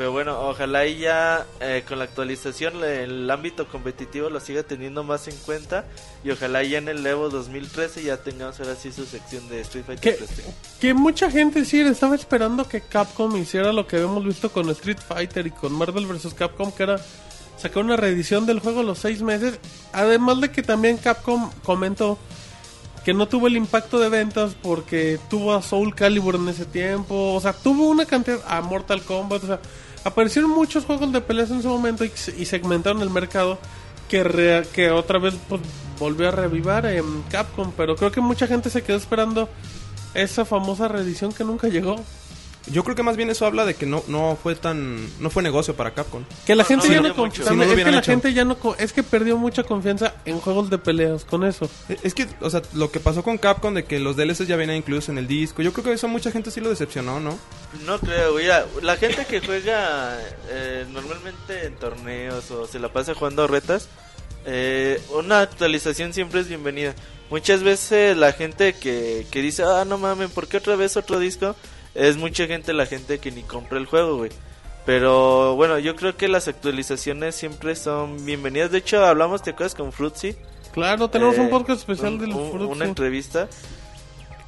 [0.00, 5.04] Pero bueno, ojalá y ya eh, con la actualización el ámbito competitivo lo siga teniendo
[5.04, 5.84] más en cuenta.
[6.24, 9.84] Y ojalá ya en el Evo 2013 ya tengamos ahora sí su sección de Street
[9.84, 10.42] Fighter Que, 3.
[10.80, 14.96] que mucha gente sí estaba esperando que Capcom hiciera lo que habíamos visto con Street
[15.06, 16.32] Fighter y con Marvel vs.
[16.32, 16.98] Capcom, que era
[17.58, 19.58] sacar una reedición del juego a los seis meses.
[19.92, 22.16] Además de que también Capcom comentó
[23.04, 27.34] que no tuvo el impacto de ventas porque tuvo a Soul Calibur en ese tiempo.
[27.34, 29.44] O sea, tuvo una cantidad a Mortal Kombat.
[29.44, 29.60] O sea,
[30.04, 33.58] aparecieron muchos juegos de peleas en ese momento y, segmentaron el mercado
[34.08, 35.60] que, que otra vez pues,
[35.98, 37.72] volvió a revivar en Capcom.
[37.76, 39.48] Pero creo que mucha gente se quedó esperando
[40.14, 41.96] esa famosa reedición que nunca llegó.
[42.66, 45.08] Yo creo que más bien eso habla de que no, no fue tan...
[45.20, 46.24] No fue negocio para Capcom.
[46.46, 48.02] Que la gente ya no, la hecho.
[48.02, 51.70] gente ya no es que perdió mucha confianza en juegos de peleas con eso.
[51.88, 54.56] Eh, Es que, o sea, lo que pasó con Capcom de que los DLCs ya
[54.56, 57.38] venían incluidos en el disco, yo creo que eso mucha gente sí lo decepcionó, ¿no?
[57.86, 58.46] No creo, güey.
[58.82, 60.18] La gente que juega
[60.48, 63.88] eh, normalmente en torneos o se la pasa jugando retas,
[64.44, 66.94] eh, una actualización siempre es bienvenida.
[67.30, 71.18] Muchas veces la gente que, que dice, ah, no mames, ¿por qué otra vez otro
[71.18, 71.54] disco?
[71.94, 74.30] Es mucha gente la gente que ni compra el juego, güey.
[74.86, 78.70] Pero bueno, yo creo que las actualizaciones siempre son bienvenidas.
[78.70, 80.36] De hecho, hablamos, ¿te acuerdas con Fruitsy?
[80.72, 82.72] Claro, tenemos Eh, un podcast especial un- del un- Fruitsy.
[82.72, 83.48] Una entrevista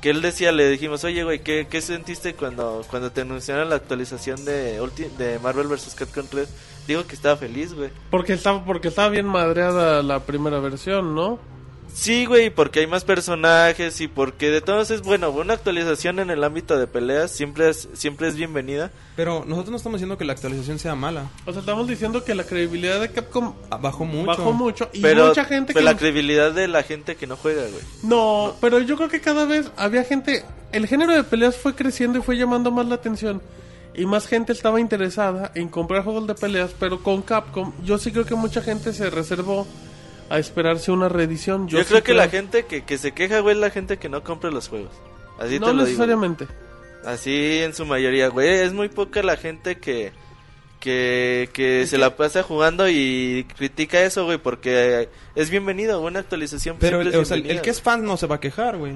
[0.01, 3.77] que él decía, le dijimos, oye, güey, ¿qué, qué sentiste cuando, cuando te anunciaron la
[3.77, 5.95] actualización de, ulti- de Marvel vs.
[5.97, 6.49] Capcom 3?
[6.89, 7.91] Digo que estaba feliz, güey.
[8.11, 11.39] Porque estaba, porque estaba bien madreada la primera versión, ¿no?
[11.95, 16.31] Sí, güey, porque hay más personajes y porque de todos es bueno, una actualización en
[16.31, 18.91] el ámbito de peleas siempre es, siempre es bienvenida.
[19.15, 21.31] Pero nosotros no estamos diciendo que la actualización sea mala.
[21.45, 24.27] O sea, estamos diciendo que la credibilidad de Capcom Ah, Bajó mucho.
[24.27, 27.27] bajó mucho y Pero, mucha gente pero que la no- credibilidad de la gente que
[27.27, 27.83] no juega, güey.
[28.03, 30.45] No, pero yo creo que cada vez había gente.
[30.73, 33.43] El género de peleas fue creciendo y fue llamando más la atención.
[33.95, 36.71] Y más gente estaba interesada en comprar juegos de peleas.
[36.81, 39.67] Pero con Capcom, yo sí creo que mucha gente se reservó
[40.35, 41.69] a esperarse una reedición.
[41.69, 44.09] Yo, sí creo que la gente que, que se queja, güey, es la gente que
[44.09, 44.91] no compra los juegos.
[45.39, 45.85] Así No te lo digo.
[45.87, 46.47] necesariamente.
[47.05, 48.49] Así en su mayoría, güey.
[48.49, 50.13] Es muy poca la gente que
[50.81, 56.77] que, que se la pasa jugando y critica eso, güey, porque es bienvenido, una actualización.
[56.81, 58.41] Pero el, es o sea, el- el bienvenida, que es fan no se va a
[58.41, 58.95] quejar, güey.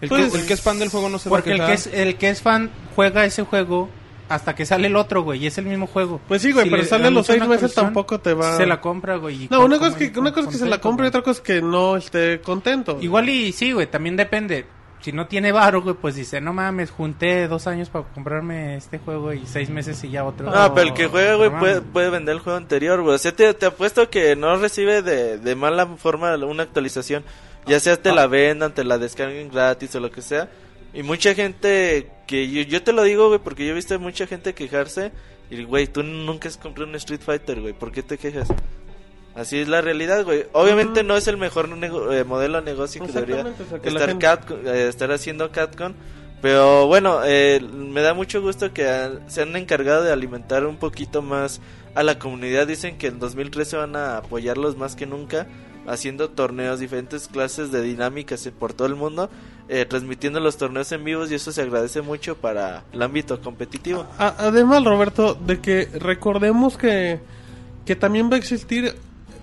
[0.00, 1.56] El, Pues- que, el que es fan del juego no se va a Porque el
[1.56, 1.68] quejar.
[1.68, 3.90] que, es, el que es fan juega ese juego
[4.30, 6.20] hasta que sale el otro, güey, y es el mismo juego.
[6.28, 8.56] Pues sí, güey, Si pero le sale a los seis meses tampoco te va.
[8.56, 9.48] Se la compra, güey.
[9.50, 11.38] No, una cosa, es que, una cosa es que se la compre y otra cosa
[11.38, 12.98] es que no esté contento.
[13.00, 14.66] Igual y sí, güey, también depende.
[15.00, 18.98] Si no tiene varo, güey, pues dice, no mames, junté dos años para comprarme este
[18.98, 20.48] juego y seis meses y ya otro.
[20.48, 23.16] No, pero el que juega, güey, No puede, puede vender el juego anterior, güey.
[23.16, 27.24] O sea, te, te apuesto que no recibe de, de mala forma una actualización.
[27.66, 30.48] Ya sea te la vendan, te la descarguen gratis o lo que sea.
[30.92, 33.98] Y mucha gente que yo, yo te lo digo, güey, porque yo he visto a
[33.98, 35.12] mucha gente quejarse.
[35.50, 37.72] Y, güey, tú nunca has comprado un Street Fighter, güey.
[37.72, 38.48] ¿Por qué te quejas?
[39.34, 40.46] Así es la realidad, güey.
[40.52, 43.78] Obviamente no es el mejor nego- eh, modelo de negocio que debería Exactamente, o sea,
[43.80, 45.94] que la estar, gente- eh, estar haciendo Catcon.
[46.42, 51.20] Pero bueno, eh, me da mucho gusto que se han encargado de alimentar un poquito
[51.22, 51.60] más
[51.94, 52.66] a la comunidad.
[52.66, 55.46] Dicen que en 2013 van a apoyarlos más que nunca,
[55.86, 59.30] haciendo torneos, diferentes clases de dinámicas por todo el mundo,
[59.72, 64.04] eh, transmitiendo los torneos en vivos y eso se agradece mucho para el ámbito competitivo.
[64.18, 67.20] A- además, Roberto, de que recordemos que,
[67.86, 68.96] que también va a existir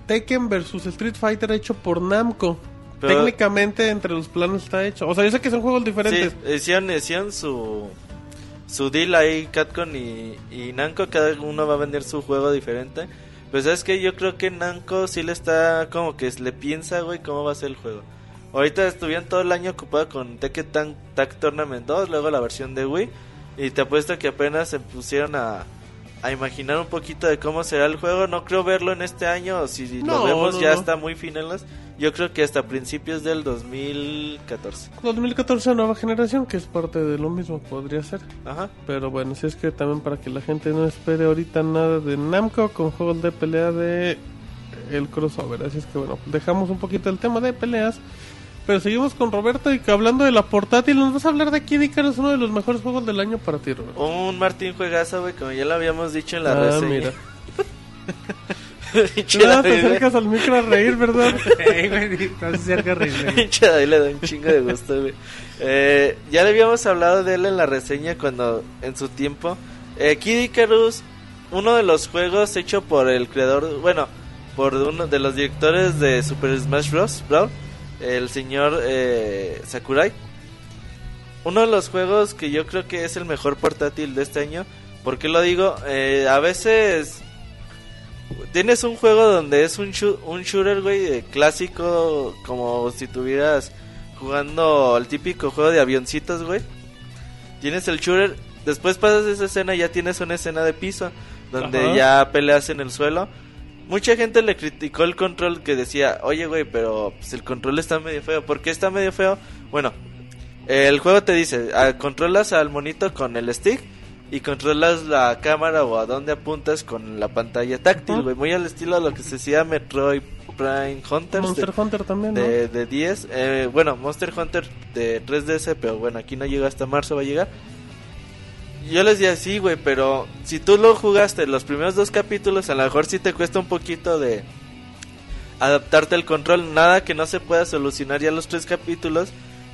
[0.06, 2.58] Tekken versus Street Fighter hecho por Namco.
[3.00, 5.08] Pero- Técnicamente entre los planos está hecho.
[5.08, 6.34] O sea, yo sé que son juegos diferentes.
[6.46, 7.88] Sí, hicieron, hicieron su,
[8.68, 13.08] su deal ahí, Catcon y, y Namco, cada uno va a vender su juego diferente.
[13.52, 17.20] Pues sabes que yo creo que Namco sí le está como que le piensa, güey,
[17.24, 18.02] cómo va a ser el juego.
[18.54, 22.76] Ahorita estuvieron todo el año ocupado con Tekken Tag, Tag Tournament 2, luego la versión
[22.76, 23.10] de Wii.
[23.58, 25.64] Y te apuesto que apenas se pusieron a,
[26.22, 28.28] a imaginar un poquito de cómo será el juego.
[28.28, 30.80] No creo verlo en este año, si No, lo vemos no, ya no.
[30.80, 31.66] está muy finales.
[32.00, 34.92] Yo creo que hasta principios del 2014.
[35.02, 38.22] 2014 nueva generación, que es parte de lo mismo, podría ser.
[38.46, 38.70] Ajá.
[38.86, 42.16] Pero bueno, si es que también para que la gente no espere ahorita nada de
[42.16, 44.18] Namco con juegos de pelea de
[44.92, 45.64] el crossover.
[45.64, 48.00] Así es que bueno, dejamos un poquito el tema de peleas.
[48.68, 51.64] Pero seguimos con Roberto y que hablando de la portátil, nos vas a hablar de
[51.64, 54.06] Kid Icarus, uno de los mejores juegos del año para ti, Roberto.
[54.06, 56.88] Un Martín Juegazo, güey, como ya lo habíamos dicho en la Ah, reseña.
[56.88, 57.12] mira.
[58.94, 61.36] No te acercas al micro a reír, ¿verdad?
[61.46, 62.96] Se acerca a
[63.86, 65.14] le da un chingo de gusto, güey.
[65.60, 69.58] Eh, ya le habíamos hablado de él en la reseña cuando, en su tiempo.
[69.98, 71.02] Eh, Kid Icarus,
[71.52, 74.08] uno de los juegos hecho por el creador, bueno,
[74.56, 77.24] por uno de los directores de Super Smash Bros.
[77.30, 77.50] Brawl,
[78.00, 80.12] el señor eh, Sakurai.
[81.44, 84.66] Uno de los juegos que yo creo que es el mejor portátil de este año.
[85.04, 85.76] ¿Por qué lo digo?
[85.86, 87.22] Eh, a veces
[88.52, 89.94] tienes un juego donde es un,
[90.26, 93.72] un shooter, güey, de clásico, como si tuvieras
[94.20, 96.62] jugando el típico juego de avioncitos, güey.
[97.62, 101.12] Tienes el shooter, después pasas esa escena y ya tienes una escena de piso,
[101.52, 101.96] donde Ajá.
[101.96, 103.28] ya peleas en el suelo.
[103.88, 108.00] Mucha gente le criticó el control que decía, oye, güey, pero pues, el control está
[108.00, 108.46] medio feo.
[108.46, 109.38] ¿Por qué está medio feo?
[109.72, 109.94] Bueno,
[110.68, 113.82] el juego te dice, ah, controlas al monito con el stick
[114.30, 118.36] y controlas la cámara o a dónde apuntas con la pantalla táctil, güey.
[118.36, 120.22] Muy al estilo de lo que se hacía Metroid
[120.58, 122.42] Prime Hunters Monster de, Hunter también, ¿no?
[122.42, 123.28] de, de 10.
[123.32, 127.26] Eh, bueno, Monster Hunter de 3DS, pero bueno, aquí no llega hasta marzo, va a
[127.26, 127.48] llegar.
[128.90, 132.76] Yo les decía, sí, güey, pero si tú lo jugaste los primeros dos capítulos, a
[132.76, 134.44] lo mejor sí te cuesta un poquito de
[135.60, 136.74] adaptarte al control.
[136.74, 139.30] Nada que no se pueda solucionar ya los tres capítulos,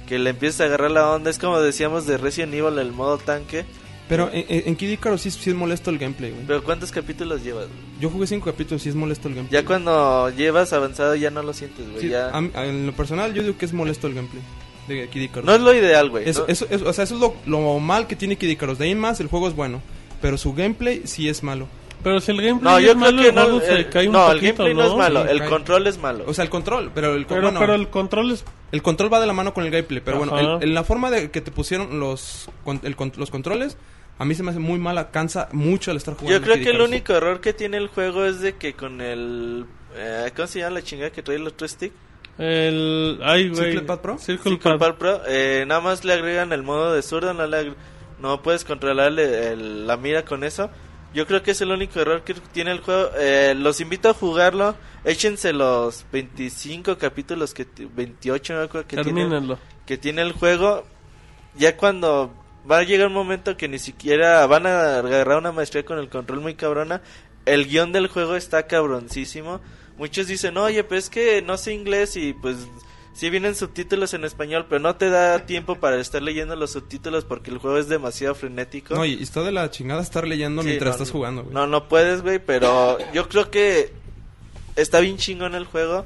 [0.08, 1.30] que le empieces a agarrar la onda.
[1.30, 3.65] Es como decíamos de Resident Evil, el modo tanque.
[4.10, 6.45] Pero en, en en Kid Icarus sí, sí es molesto el gameplay, güey.
[6.45, 7.67] Pero ¿cuántos capítulos llevas?
[7.67, 7.80] güey?
[8.02, 9.62] Yo jugué cinco capítulos y sí es molesto el gameplay.
[9.62, 12.02] Ya cuando llevas avanzado ya no lo sientes, güey.
[12.02, 12.30] Sí, ya...
[12.30, 14.43] a mí- a- en lo personal yo digo que es molesto el gameplay
[14.88, 15.46] de Kid Icarus.
[15.46, 16.28] No es lo ideal, güey.
[16.30, 16.48] Eso, ¿no?
[16.48, 18.78] eso, eso- o sea, eso es lo, lo mal que tiene Kid Icarus.
[18.78, 19.82] De ahí en más, el juego es bueno.
[20.22, 21.67] Pero su gameplay sí es malo.
[22.04, 23.41] Pero si el gameplay No, es creo malo, que el no.
[23.43, 25.50] juego se el- cae un no, el poquito, gameplay no, es malo, el cae.
[25.50, 26.24] control es malo.
[26.28, 28.43] O sea, el control, pero el, Pero, bueno, pero el control es...
[28.74, 30.02] el control va de la mano con el gameplay.
[30.04, 33.30] Pero bueno, el- en la forma de que te pusieron los, con- el con- los
[33.32, 33.78] controles,
[34.19, 35.12] a mí se me hace muy mala.
[35.12, 36.38] Cansa mucho al estar jugando.
[36.39, 39.65] Yo creo que el único error que tiene el juego es de que con el...
[39.96, 41.96] eh, ¿Cómo se llama la chingada que trae los tres sticks?
[42.38, 43.19] El...
[43.24, 43.72] Ay, güey.
[43.72, 44.17] ¿Circle Pad Pro?
[44.17, 44.80] Circle Circle Pad.
[44.80, 47.74] Pad Pro, eh, nada más le agregan el modo de zurdo, no, le
[48.19, 50.69] no puedes controlar el- el- la mira con eso.
[51.13, 53.10] Yo creo que es el único error que tiene el juego.
[53.19, 54.76] Eh, los invito a jugarlo.
[55.04, 59.22] Échense los 25 capítulos, que t- 28 no acuerdo que tiene,
[59.86, 60.86] que tiene el juego.
[61.56, 62.34] Ya cuando
[62.69, 66.10] va a llegar un momento que ni siquiera van a agarrar una maestría con el
[66.10, 67.02] control muy cabrona.
[67.46, 69.60] El guion del juego está cabroncísimo.
[69.97, 72.58] Muchos dicen, oye, pues es que no sé inglés y pues
[73.13, 77.25] sí vienen subtítulos en español, pero no te da tiempo para estar leyendo los subtítulos
[77.25, 78.95] porque el juego es demasiado frenético.
[78.95, 81.53] No, y está de la chingada estar leyendo Sí, mientras no, estás jugando, güey.
[81.53, 83.93] No, no puedes, güey, pero yo creo que
[84.75, 86.06] está bien chingón el juego.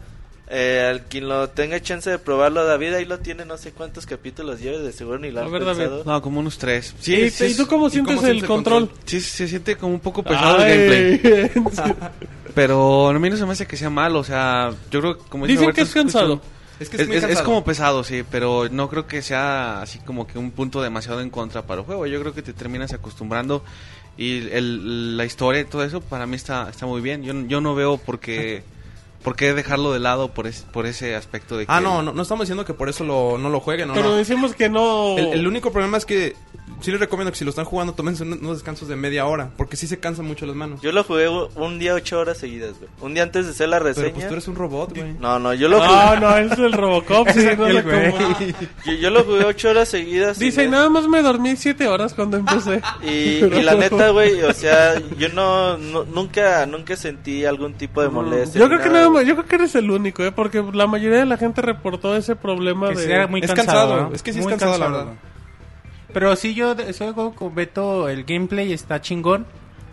[0.50, 4.06] Eh, al quien lo tenga chance de probarlo, David, ahí lo tiene, no sé cuántos
[4.06, 5.89] capítulos lleve, de seguro ni lo A han ver, pensado.
[5.89, 6.06] David.
[6.06, 6.93] No, como unos tres.
[7.06, 8.89] ¿Y, Sí, ¿Y tú cómo ¿y sientes cómo el sientes el control?
[9.06, 11.52] sí se siente como un poco pesado el Ay, gameplay.
[12.58, 15.30] Pero a mí no se me hace que sea malo, o sea, yo creo que
[15.30, 16.34] como dice Dicen Roberto, que es cansado.
[16.34, 19.82] escucho- Es que Es, es, muy es- como pesado, sí, pero no creo que sea
[19.84, 22.06] así como que un punto demasiado en contra para el juego.
[22.08, 23.63] Yo creo que te terminas acostumbrando
[24.17, 27.24] y el, la historia y todo eso para mí está, está muy bien.
[27.24, 28.63] Yo, yo no veo por qué,
[29.23, 31.71] por qué dejarlo de lado por, es- por ese aspecto de que...
[31.71, 34.10] Ah, no, no, no estamos diciendo que por eso lo, no lo jueguen, no, Pero
[34.10, 34.15] no.
[34.15, 35.17] decimos que no...
[35.17, 36.36] El, el único problema es que
[36.82, 39.49] sí les recomiendo que si lo están jugando tómense un- unos descansos de media hora,
[39.58, 40.82] porque sí se cansan mucho las manos.
[40.82, 42.89] Yo lo jugué un día ocho horas seguidas, güey.
[43.01, 44.13] Un día antes de hacer la Pero reseña.
[44.13, 45.13] pues tú eres un robot, güey.
[45.19, 48.13] No, no, yo lo jugué, No, no, es el Robocop, sí, no El güey.
[48.86, 50.38] yo, yo lo jugué ocho horas seguidas.
[50.39, 52.82] Dice, y nada más me dormí siete horas cuando empecé.
[53.03, 53.08] y,
[53.43, 58.10] y la neta, güey, o sea, yo no, no- nunca, nunca sentí algún tipo de
[58.10, 58.60] molestia.
[58.62, 59.26] Yo creo que nada, nada güey.
[59.26, 60.32] más, yo creo que eres el único, ¿eh?
[60.32, 63.06] Porque la mayoría de la gente reportó ese problema Que de...
[63.06, 64.15] sí era muy Es cansado, cansado, ¿no?
[64.15, 65.13] es que sí es Muy cansado, la verdad.
[66.13, 69.46] Pero sí, yo algo con Beto, el gameplay está chingón,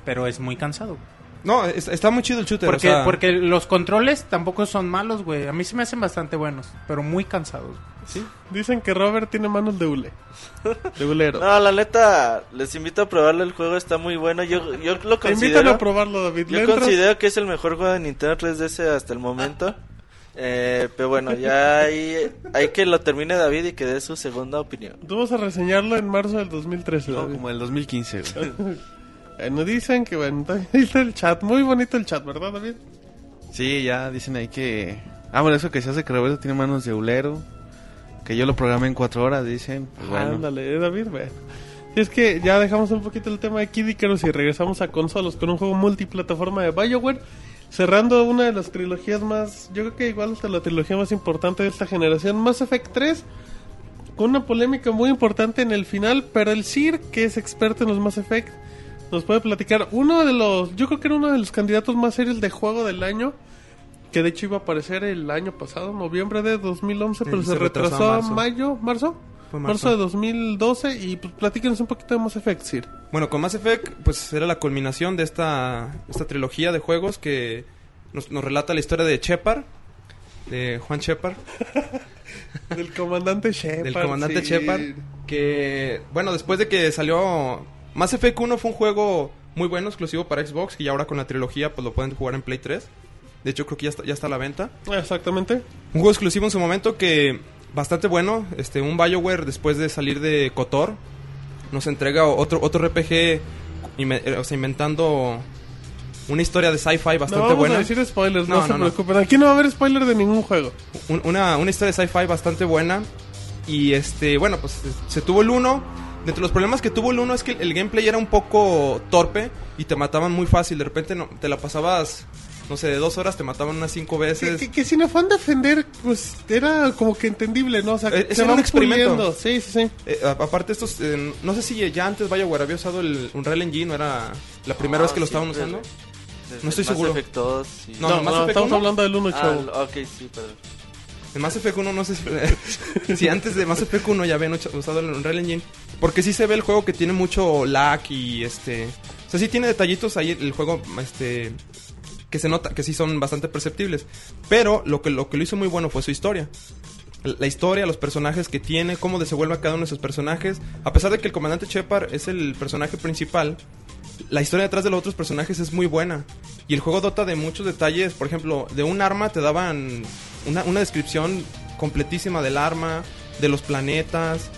[0.05, 0.97] pero es muy cansado.
[1.45, 4.89] No, es- está muy chido el shooter, Porque, o sea, porque los controles tampoco son
[4.89, 5.47] malos, güey.
[5.47, 7.77] A mí se me hacen bastante buenos, pero muy cansados.
[8.07, 10.11] Sí, dicen que Robert tiene manos de hule.
[10.99, 11.41] De hulero.
[11.45, 14.43] No, la neta, les invito a probarlo, el juego está muy bueno.
[14.45, 15.71] Yo, yo lo Te considero...
[15.71, 16.47] a probarlo, David.
[16.49, 16.79] ¿Le Yo entras?
[16.81, 19.75] considero que es el mejor juego de Nintendo 3DS hasta el momento.
[20.37, 24.59] Eh, pero bueno, ya hay, hay que lo termine David y que dé su segunda
[24.61, 24.99] opinión.
[25.07, 27.35] Tú vas a reseñarlo en marzo del 2013, No, David.
[27.35, 28.23] como el 2015.
[28.35, 28.53] güey.
[29.39, 31.43] Bueno, dicen que bueno, está el chat.
[31.43, 32.75] Muy bonito el chat, ¿verdad, David?
[33.53, 34.99] Sí, ya dicen ahí que...
[35.33, 37.43] Ah, bueno, eso que se hace que Roberto tiene manos de hulero.
[38.25, 39.89] Que yo lo programé en cuatro horas, dicen.
[39.97, 40.37] Pues bueno.
[40.37, 41.31] Ándale, eh, David, bueno.
[41.95, 44.89] Y es que ya dejamos un poquito el tema de Kid Icarus y regresamos a
[44.89, 47.21] consolas con un juego multiplataforma de BioWare.
[47.71, 51.65] Cerrando una de las trilogías más, yo creo que igual hasta la trilogía más importante
[51.65, 53.25] de esta generación, Mass Effect 3,
[54.17, 57.91] con una polémica muy importante en el final, pero el Sir, que es experto en
[57.91, 58.49] los Mass Effect,
[59.15, 62.15] nos puede platicar uno de los, yo creo que era uno de los candidatos más
[62.15, 63.33] serios de juego del año,
[64.13, 67.59] que de hecho iba a aparecer el año pasado, noviembre de 2011, pero se, se
[67.59, 68.35] retrasó retrasó a marzo.
[68.35, 69.17] mayo, marzo,
[69.51, 72.89] Fue marzo de 2012 y pues platíquenos un poquito de Mass Effect, Sir.
[73.11, 77.65] Bueno, con Mass Effect, pues era la culminación de esta, esta trilogía de juegos que
[78.13, 79.63] nos, nos relata la historia de Shepard,
[80.51, 81.35] de Juan Shepard,
[82.77, 83.85] Del comandante Shepard.
[83.85, 84.49] del comandante sí.
[84.49, 84.83] Shepard,
[85.27, 90.25] que, bueno, después de que salió Mass Effect 1 fue un juego muy bueno, exclusivo
[90.27, 92.87] para Xbox, y ahora con la trilogía pues lo pueden jugar en Play 3.
[93.45, 94.71] De hecho, creo que ya está, ya está a la venta.
[94.91, 95.55] Exactamente.
[95.93, 97.41] Un juego exclusivo en su momento que
[97.75, 98.47] bastante bueno.
[98.57, 100.95] Este, un BioWare después de salir de KOTOR
[101.73, 103.13] nos entrega otro otro RPG
[103.99, 105.39] eh, o sea, inventando
[106.29, 107.75] una historia de sci-fi No bastante vamos buena.
[107.77, 108.85] a decir spoilers, no, No, se no, no.
[108.87, 109.17] preocupen.
[109.19, 110.73] Aquí no va a haber spoiler de ningún juego.
[111.09, 113.03] Un- una, una historia de sci-fi bastante buena.
[113.67, 115.83] Y este, bueno, pues se tuvo el 1.
[116.25, 119.01] Dentro de los problemas que tuvo el 1 es que el gameplay era un poco
[119.11, 120.79] torpe y te mataban muy fácil.
[120.79, 122.25] De repente no, te la pasabas,
[122.71, 124.59] no sé, de dos horas te mataban unas cinco Que, veces.
[124.59, 127.93] que- que sin afán de ofender, pues era como que entendible, ¿no?
[127.95, 129.11] O sea, Eh, se era van un experimento.
[129.11, 129.33] puliendo.
[129.39, 129.91] Sí, sí, sí.
[130.07, 133.93] Eh, aparte estos, eh, no sé si ya antes BioWare había usado el Unreal Engine
[133.93, 134.33] o era
[134.65, 135.89] la primera vez que lo estaban siempre, usando.
[136.51, 137.11] Desde No estoy Mass seguro.
[137.11, 137.93] Effect 2, sí.
[138.01, 138.77] No, No, no, no, estamos 1.
[138.77, 139.61] hablando del 1, Ah, chavo.
[139.61, 140.55] l- ok, sí, perdón.
[141.35, 142.15] En Mass Effect 1 no sé
[143.17, 145.63] si, antes de Mass Effect 1 ya habían usado el Unreal Engine.
[146.01, 148.87] Porque sí se ve el juego que tiene mucho lag y este...
[149.27, 151.53] O sea, sí tiene detallitos ahí el juego este
[152.35, 154.07] que se nota que sí son bastante perceptibles.
[154.49, 156.49] Pero lo que, lo que lo hizo muy bueno fue su historia.
[157.23, 160.61] La historia, los personajes que tiene, cómo desenvuelve a cada uno de esos personajes.
[160.83, 163.57] A pesar de que el comandante Shepard es el personaje principal,
[164.31, 166.25] la historia detrás de los otros personajes es muy buena.
[166.67, 168.15] Y el juego dota de muchos detalles.
[168.15, 170.03] Por ejemplo, de un arma te daban
[170.47, 171.45] una, una descripción
[171.79, 173.03] completísima del arma,
[173.41, 174.49] de los planetas.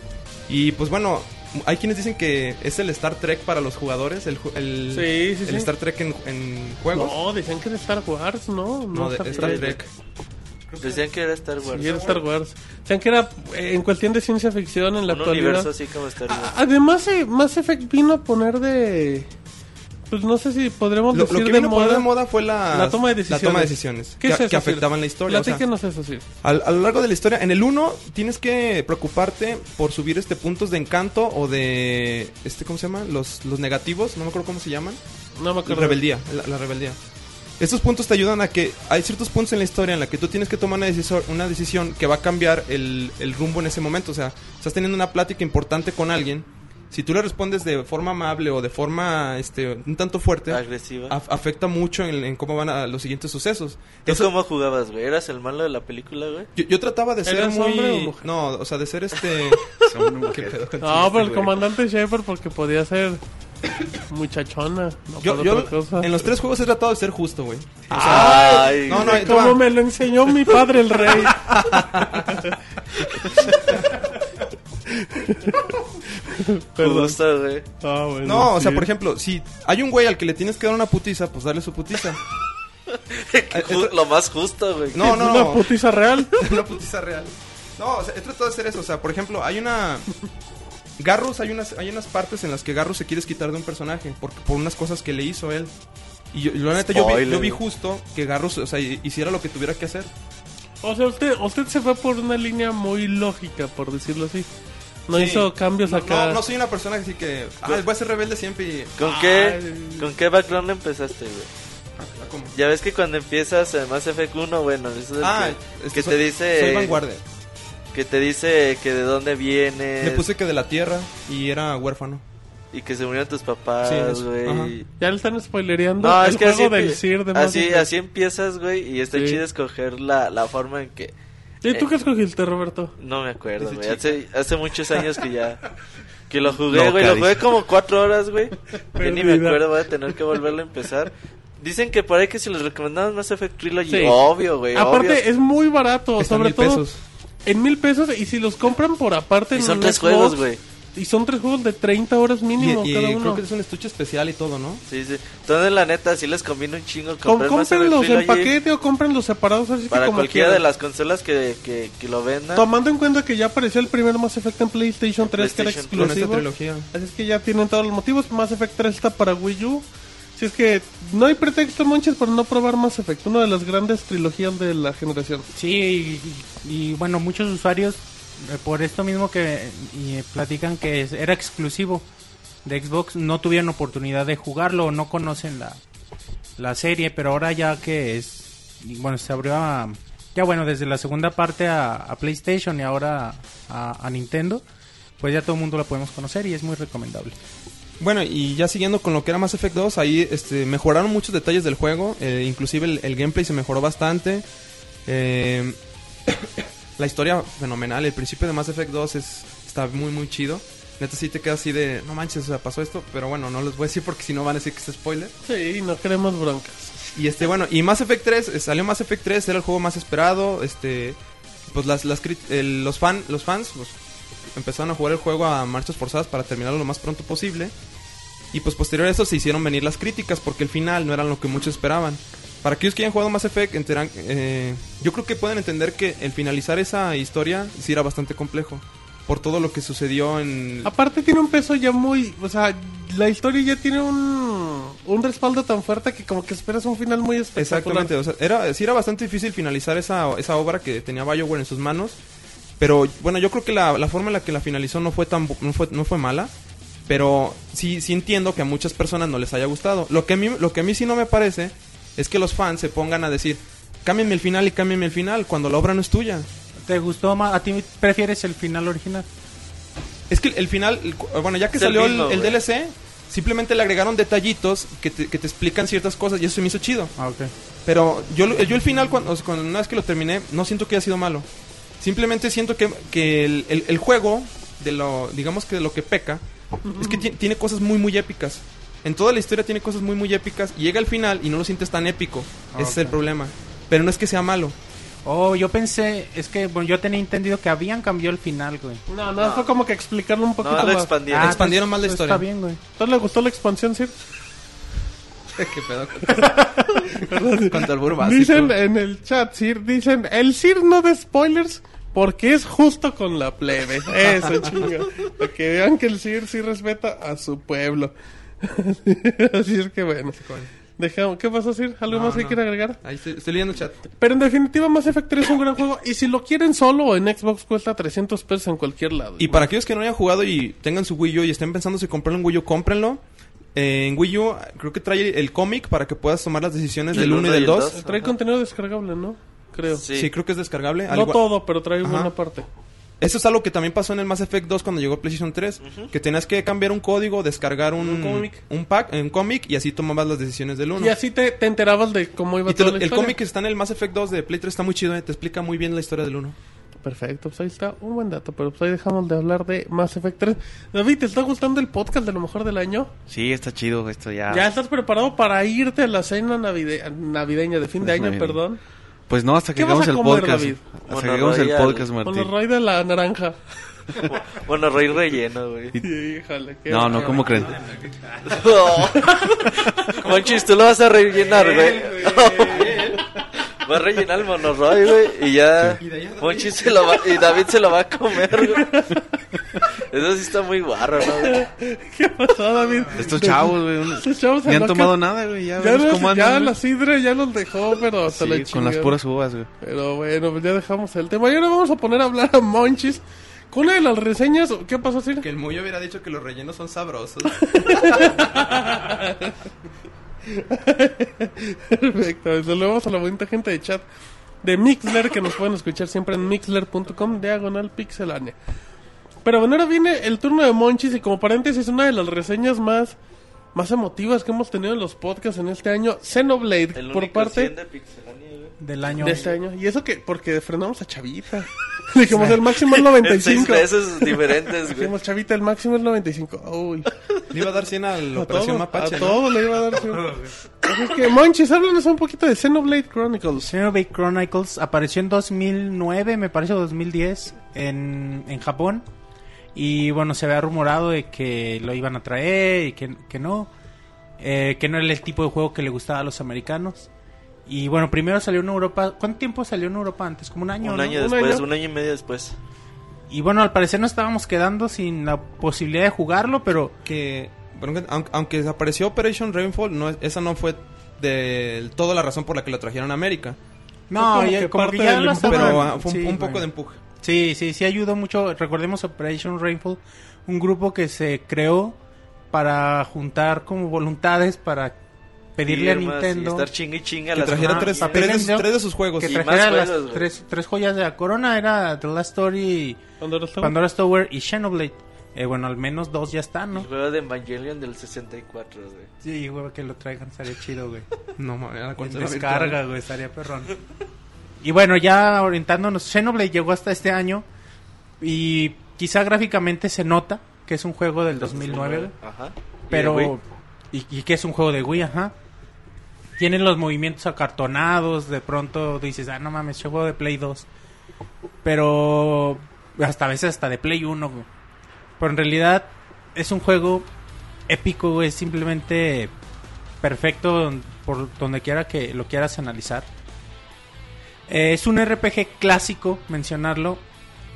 [0.49, 1.21] Y pues bueno,
[1.65, 5.37] hay quienes dicen que es el Star Trek para los jugadores, el, ju- el, Sí,
[5.37, 5.57] sí, el sí.
[5.57, 7.11] Star Trek en, en juegos.
[7.13, 8.87] No, decían que era Star Wars, ¿no?
[8.87, 9.85] No, de Star Trek.
[10.83, 11.81] Decían que era Star Wars.
[11.81, 12.53] Sí, era Star Wars.
[12.83, 15.45] Decían que era eh, en cuestión de ciencia ficción en la Un actualidad.
[15.51, 16.41] universo así como Star Wars.
[16.57, 19.25] Además, eh, Mass Effect vino a poner de.
[20.11, 21.93] Pues no sé si podremos Lo, decir lo que de vino a moda.
[21.95, 23.43] de moda fue la, La toma de decisiones.
[23.43, 25.41] La toma de decisiones ¿Qué que, es eso, que afectaban la historia.
[25.41, 25.57] o sea,
[25.89, 26.19] eso, sí.
[26.45, 30.17] Al- a lo largo de la historia, en el 1 tienes que preocuparte por subir
[30.19, 33.05] este puntos de encanto o de este ¿cómo se llama?
[33.05, 34.95] Los, los negativos, no me acuerdo cómo se llaman.
[35.43, 35.83] No me acuerdo.
[35.83, 36.93] Rebeldía, la, la rebeldía.
[37.59, 40.19] Estos puntos te ayudan a que hay ciertos puntos en la historia en la que
[40.19, 43.61] tú tienes que tomar una decisión, una decisión que va a cambiar el, el rumbo
[43.61, 44.13] en ese momento.
[44.13, 46.45] O sea, estás teniendo una plática importante con alguien.
[46.97, 51.11] Si tú le respondes de forma amable o de forma este, un tanto fuerte, Agresiva.
[51.11, 53.77] af- afecta mucho en, en cómo van a los siguientes sucesos.
[54.07, 55.05] ¿Tú Eso- cómo jugabas, güey?
[55.05, 56.47] ¿Eras el malo de la película, güey?
[56.57, 57.67] yo, yo trataba de ser ¿Eres muy...
[57.71, 58.25] hombre o mujer?
[58.25, 59.51] No, o sea, de ser este...
[59.93, 61.35] Son ¿Qué pedo contigo, No, pero el güey?
[61.39, 63.13] comandante Shepard porque podía ser
[64.13, 64.89] muchachona.
[65.13, 66.01] No Yo, yo otra cosa.
[66.03, 67.59] en los tres juegos he tratado de ser justo, güey.
[67.91, 69.55] Ay, no, no, va.
[69.55, 71.23] me lo enseñó mi padre el rey.
[76.77, 77.09] Perdón.
[77.43, 77.63] Güey.
[77.83, 78.75] Ah, bueno, No, o sea, sí.
[78.75, 81.45] por ejemplo, si hay un güey al que le tienes que dar una putiza, pues
[81.45, 82.15] darle su putiza.
[83.69, 84.93] Ju- Lo más justo, güey.
[84.95, 86.27] No, no, Una putiza real.
[86.51, 87.25] una putiza real.
[87.79, 88.81] No, o sea, he tratado de hacer eso.
[88.81, 89.99] O sea, por ejemplo, hay una.
[90.99, 93.63] Garrus, hay unas, hay unas partes en las que Garrus se quiere quitar de un
[93.63, 95.67] personaje por, por unas cosas que le hizo él.
[96.33, 99.41] Y yo, la neta, yo vi, yo vi justo que Garrus, o sea, hiciera lo
[99.43, 100.05] que tuviera que hacer.
[100.83, 104.45] O sea, usted, usted se fue por una línea muy lógica, por decirlo así.
[105.09, 105.25] No Sí.
[105.25, 106.27] hizo cambios No, acá.
[106.27, 107.47] No, no soy una persona así que.
[107.63, 108.85] Ah, voy a ser rebelde siempre y.
[108.99, 109.19] ¿Con Ay.
[109.21, 111.45] qué, ¿Con qué background empezaste, güey?
[111.99, 112.45] Ah, ¿cómo?
[112.57, 115.49] Ya ves que cuando empiezas en Mass Effect 1, bueno, eso es Ah,
[115.81, 117.15] que, es que soy- te dice Soy vanguardia.
[117.95, 120.99] que te dice que de dónde vienes Le puse que de la tierra
[121.31, 122.21] y era huérfano.
[122.73, 123.89] y que se murieron tus papás,
[124.19, 124.85] Sí, güey.
[125.01, 127.97] Ya le están spoilereando No, el es que juego así, del CIR de así, así
[127.97, 129.27] empiezas, güey, y está Sí.
[129.27, 131.15] chido escoger la, la forma en que...
[131.71, 132.93] ¿Y tú eh, qué escogiste, Roberto?
[133.01, 133.89] No me acuerdo, güey.
[133.89, 135.59] Hace, hace muchos años que ya...
[136.29, 137.05] Que lo jugué, güey.
[137.07, 138.51] Lo jugué como cuatro horas, güey.
[138.95, 141.13] Ya ni me acuerdo, voy a tener que volverlo a empezar.
[141.63, 144.05] Dicen que por ahí que si les recomendamos Mass Effect Trilogy, Sí.
[144.09, 144.75] obvio, güey.
[144.77, 145.31] Aparte, obvio.
[145.31, 146.97] es muy barato, Está en sobre mil todo pesos.
[147.47, 148.19] en mil pesos.
[148.19, 150.59] Y si los compran por aparte Y en son tres Xbox, juegos, güey.
[150.97, 153.35] Y son tres juegos de 30 horas mínimo y cada creo uno.
[153.35, 154.75] que es un estuche especial y todo, ¿no?
[154.89, 155.17] Sí, sí.
[155.43, 158.73] Entonces, la neta, sí les conviene un chingo Com- comprar Mass Effect cómprenlos en paquete
[158.73, 160.55] o cómprenlos separados así que para como cualquiera quieran.
[160.55, 162.57] de las consolas que, que, que lo vendan.
[162.57, 165.71] Tomando en cuenta que ya apareció el primer Mass Effect en PlayStation 3 que era
[165.71, 166.33] PlayStation Con esta exclusivo.
[166.35, 166.75] trilogía.
[166.95, 168.31] Así es que ya tienen todos los motivos.
[168.31, 169.83] Mass Effect 3 está para Wii U.
[170.39, 170.83] Si es que
[171.13, 173.27] no hay pretexto, Monches, para no probar Mass Effect.
[173.27, 175.41] Una de las grandes trilogías de la generación.
[175.59, 176.21] Sí,
[176.67, 177.95] y, y, bueno, muchos usuarios,
[178.65, 182.03] por esto mismo que eh, platican que era exclusivo.
[182.65, 185.75] de Xbox no tuvieron oportunidad de jugarlo no conocen la,
[186.59, 189.89] la serie, pero ahora ya que es, bueno, se abrió a,
[190.35, 193.35] ya bueno, desde la segunda parte a, PlayStation y ahora
[193.69, 194.63] a, a Nintendo,
[195.21, 197.33] pues ya todo el mundo la podemos conocer y es muy recomendable.
[198.01, 201.33] Bueno, y ya siguiendo con lo que era Mass Effect 2, ahí este, mejoraron muchos
[201.33, 202.17] detalles del juego.
[202.21, 204.43] eh, inclusive el, el gameplay se mejoró bastante.
[205.07, 205.73] Eh,
[206.99, 208.05] la historia fenomenal.
[208.05, 209.27] El principio de Mass Effect 2 es,
[209.67, 210.61] está muy, muy chido.
[211.01, 213.03] Neta sí te queda así de, no manches, o sea, pasó esto.
[213.13, 214.97] Pero bueno, no les voy a decir porque si no van a decir que es
[214.97, 215.31] spoiler.
[215.47, 216.73] Sí, no queremos broncas.
[217.19, 219.81] Y este, bueno, y Mass Effect 3, eh, salió Mass Effect 3, era el juego
[219.81, 220.63] más esperado.
[220.63, 221.15] Este,
[221.75, 222.21] pues las, las
[222.51, 223.89] el- los, fan, los fans pues,
[224.57, 227.69] empezaron a jugar el juego a marchas forzadas para terminarlo lo más pronto posible.
[228.53, 231.25] Y pues posterior a eso se hicieron venir las críticas porque el final no era
[231.25, 232.17] lo que muchos esperaban.
[232.63, 236.17] Para aquellos que hayan jugado Mass Effect, enteran- eh, yo creo que pueden entender que
[236.21, 238.81] el finalizar esa historia sí era bastante complejo.
[239.27, 240.83] Por todo lo que sucedió en...
[240.85, 242.33] Aparte tiene un peso ya muy...
[242.43, 242.75] O sea,
[243.17, 247.21] la historia ya tiene un, un respaldo tan fuerte que como que esperas un final
[247.23, 248.05] muy espectacular.
[248.05, 251.61] Exactamente, o sea, era, sí era bastante difícil finalizar esa, esa obra que tenía BioWare
[251.61, 252.13] en sus manos.
[252.79, 255.27] Pero bueno, yo creo que la, la forma en la que la finalizó no fue
[255.27, 256.49] tan no fue, no fue mala.
[257.09, 260.07] Pero sí, sí entiendo que a muchas personas no les haya gustado.
[260.11, 261.71] Lo que, a mí, lo que a mí sí no me parece
[262.17, 263.57] es que los fans se pongan a decir,
[264.05, 266.41] cámbienme el final y cámbienme el final, cuando la obra no es tuya.
[266.87, 267.55] ¿Te gustó más?
[267.55, 269.25] ¿A ti prefieres el final original?
[270.31, 271.01] Es que el final,
[271.43, 272.51] bueno, ya que Es salió el, mismo, el güey.
[272.53, 272.87] DLC,
[273.31, 276.67] simplemente le agregaron detallitos que te, que te explican ciertas cosas y eso se me
[276.69, 277.09] hizo chido.
[277.19, 277.37] Ah, ok.
[277.85, 280.97] Pero yo, lo- yo el final, cuando, una vez que lo terminé, no siento que
[280.97, 281.43] haya sido malo.
[282.01, 284.43] Simplemente siento que, que el, el- el juego,
[284.85, 286.39] de lo, digamos que de lo que peca,
[287.01, 288.59] es que ti- tiene cosas muy, muy épicas.
[289.07, 290.75] En toda la historia tiene cosas muy, muy épicas.
[290.77, 292.43] Y llega al final y no lo sientes tan épico.
[292.75, 293.47] Ah, Ese es el problema.
[293.89, 294.73] Pero no es que sea malo.
[295.25, 298.97] Oh, yo pensé, es que bueno, yo tenía entendido que habían cambiado el final, güey.
[299.15, 301.03] No, no, fue como que explicarlo un poquito No, lo más.
[301.05, 301.41] expandieron.
[301.41, 302.35] Ah, expandieron más la pues, historia.
[302.35, 302.73] Está bien, güey.
[302.73, 304.09] ¿Entonces le gustó la expansión, Sir?
[305.57, 308.41] ¿Qué pedo con, albur básico?
[308.41, 311.81] Dicen en el chat, Sir, dicen, el Sir no de spoilers
[312.13, 313.99] porque es justo con la plebe.
[314.17, 314.99] Eso, chinga.
[315.39, 318.13] Para que vean que el Sir sí respeta a su pueblo.
[319.53, 320.33] Así es que bueno.
[320.99, 321.95] Dejamos, ¿Qué pasó, Sir?
[322.01, 322.49] ¿Algo No, más que no.
[322.49, 322.99] quiera agregar?
[323.05, 323.93] Ahí estoy, estoy leyendo el chat.
[324.19, 325.99] Pero en definitiva, Mass Effect 3 es un gran juego.
[326.07, 329.37] Y si lo quieren solo o en Xbox, cuesta 300 pesos en cualquier lado.
[329.39, 331.99] Y para aquellos que no hayan jugado y tengan su Wii U y estén pensando
[331.99, 333.19] si comprar un Wii U, cómprenlo.
[333.75, 337.15] Eh, en Wii U creo que trae el cómic para que puedas tomar las decisiones
[337.17, 337.93] Del del 1 y uno y del el 2.
[337.93, 338.05] dos.
[338.05, 339.37] Trae contenido descargable, ¿no?
[339.73, 339.99] Creo.
[339.99, 340.17] Sí.
[340.17, 340.31] Sí.
[340.31, 341.07] creo que es descargable.
[341.09, 342.11] No igual- todo, pero trae Ajá.
[342.11, 342.65] buena parte.
[343.19, 345.81] Eso es algo que también pasó en el Mass Effect 2 cuando llegó PlayStation 3.
[346.13, 348.63] Que tenías que cambiar un código, descargar un, Un cómic.
[348.69, 351.07] un pack, un cómic y así tomabas las decisiones del 1.
[351.07, 353.37] Y así te, te enterabas de cómo iba Y te toda lo- la el cómic
[353.39, 355.33] que está en el Mass Effect 2 de Play 3 está muy chido, eh, te
[355.33, 356.53] explica muy bien la historia del 1.
[357.03, 360.17] Perfecto, pues ahí está un buen dato, pero pues ahí dejamos de hablar de Mass
[360.17, 360.57] Effect 3.
[360.93, 363.07] David, ¿te está gustando el podcast de lo mejor del año?
[363.27, 364.53] Sí, está chido esto ya.
[364.55, 368.25] ¿Ya estás preparado para irte a la cena navide- navideña de fin de Es año,
[368.31, 368.47] navideña.
[368.47, 368.79] perdón?
[369.29, 370.61] Pues no, hasta que ¿Qué vas hagamos el comer, podcast.
[370.63, 370.77] David?
[370.95, 372.37] Hasta Bueno, que hagamos el podcast, Con Martín.
[372.43, 373.53] los rey de la naranja.
[374.69, 375.89] Bueno, rey relleno, güey.
[375.93, 377.25] Híjole, qué No, no.
[377.25, 377.67] ¿cómo creen?
[380.25, 382.03] Monchis, tú lo vas a rellenar, güey.
[383.91, 385.31] Va a rellenar el monorroy, güey.
[385.49, 385.99] Y ya.
[386.41, 387.17] Monchis se lo va.
[387.25, 388.87] Y David se lo va a comer, güey.
[390.17, 391.67] Eso sí está muy guarro, ¿no, güey?
[392.17, 393.03] ¿Qué pasó, David?
[393.19, 394.13] Estos chavos, güey.
[394.15, 394.97] Estos chavos Ni han alocan.
[394.97, 395.67] tomado nada, güey.
[395.67, 398.85] Ya, Ya, los- cómo ya la sidra ya los dejó, pero hasta Sí, la con
[398.85, 399.67] las puras uvas, güey.
[399.81, 401.51] Pero bueno, pues ya dejamos el tema.
[401.51, 403.21] Y ahora vamos a poner a hablar a Monchis
[403.71, 404.73] con una de las reseñas.
[404.87, 405.41] ¿Qué pasó, Sir?
[405.41, 407.43] Que el Muyo hubiera dicho que los rellenos son sabrosos.
[411.89, 414.01] Perfecto, saludamos a la bonita gente de chat
[414.63, 418.55] de Mixler que nos pueden escuchar siempre en mixler.com diagonal pixelania.
[419.47, 422.81] Pero bueno, ahora viene el turno de Monchis y como paréntesis una de las reseñas
[422.81, 423.17] más
[423.75, 427.35] más emotivas que hemos tenido en los podcasts en este año, Xenoblade El por único
[427.35, 428.03] parte 100 de.
[428.81, 429.25] Del año.
[429.25, 429.73] de este año.
[429.75, 431.65] Y eso que porque frenamos a Chavita.
[432.17, 433.41] Dijimos el máximo es En 95.
[433.41, 434.95] seis veces diferentes, güey.
[434.97, 436.63] Dijimos Chavita el máximo es 95.
[436.73, 437.05] Uy.
[437.51, 439.27] Le iba a dar 100 a la A Operación todo, Mapache, a ¿no?
[439.27, 440.03] todo le iba a dar.
[440.03, 440.09] sí.
[440.83, 443.65] Así es que Monchis, háblanos un poquito de Xenoblade Chronicles.
[443.65, 449.05] Xenoblade Chronicles apareció en 2009, me parece, o 2010, en, en Japón.
[449.77, 453.69] Y bueno, se había rumorado de que lo iban a traer y que, que no.
[454.41, 457.11] Eh, que no era el tipo de juego que le gustaba a los americanos.
[457.69, 459.15] Y bueno, primero salió en Europa.
[459.19, 460.51] ¿Cuánto tiempo salió en Europa antes?
[460.51, 460.91] Como un año.
[460.93, 461.03] Un ¿no?
[461.03, 461.65] año Un después, año.
[461.65, 462.55] un año y medio después.
[463.31, 467.51] Y bueno, al parecer no estábamos quedando sin la posibilidad de jugarlo, pero que
[467.81, 470.75] bueno, aunque, aunque desapareció Operation Rainfall, no, es- esa no fue
[471.21, 473.55] del todo la razón por la que lo trajeron a América.
[474.11, 475.47] no, como ya- que como parte que ya del lo empuje.
[475.57, 476.59] estaban- Pero fue un, sí, un poco bueno.
[476.61, 476.97] de empuje.
[477.27, 478.55] Sí, sí, sí ayudó mucho.
[478.55, 479.99] Recordemos Operation Rainfall,
[480.47, 481.93] un grupo que se creó
[482.53, 484.95] para juntar como voluntades para
[485.57, 488.57] pedirle a Firmas y Nintendo estar chingue y chinga Que las trajera tres, tres, de,
[488.57, 489.25] tres de sus juegos.
[489.25, 493.49] que trajera las juegos, tres, tres joyas de la corona era The Last Story, Tower.
[493.57, 494.95] Pandora's Tower y Xenoblade.
[495.35, 496.81] Eh, bueno, al menos dos ya están, ¿no?
[496.83, 499.05] El juego de Evangelion del 64, güey.
[499.19, 501.03] Sí, güey, que lo traigan, estaría chido, güey.
[501.39, 502.87] No, mames, consola descarga, virtual.
[502.87, 503.65] güey, estaría perrón.
[504.63, 507.45] Y bueno, ya orientándonos, Xenoblade llegó hasta este año
[508.21, 512.51] y quizá gráficamente se nota que es un juego del 2009, güey, Ajá.
[512.91, 513.41] Pero
[513.93, 515.33] y, y que es un juego de Wii, ajá.
[516.39, 520.67] Tienen los movimientos acartonados, de pronto dices, ah, no mames, es juego de Play 2.
[521.63, 522.59] Pero
[523.01, 524.45] hasta a veces hasta de Play 1, güey.
[525.19, 525.85] Pero en realidad
[526.35, 527.03] es un juego
[527.69, 529.29] épico, güey, simplemente
[530.03, 530.73] perfecto
[531.05, 533.03] por donde quiera que lo quieras analizar.
[534.51, 536.99] Eh, es un RPG clásico, mencionarlo,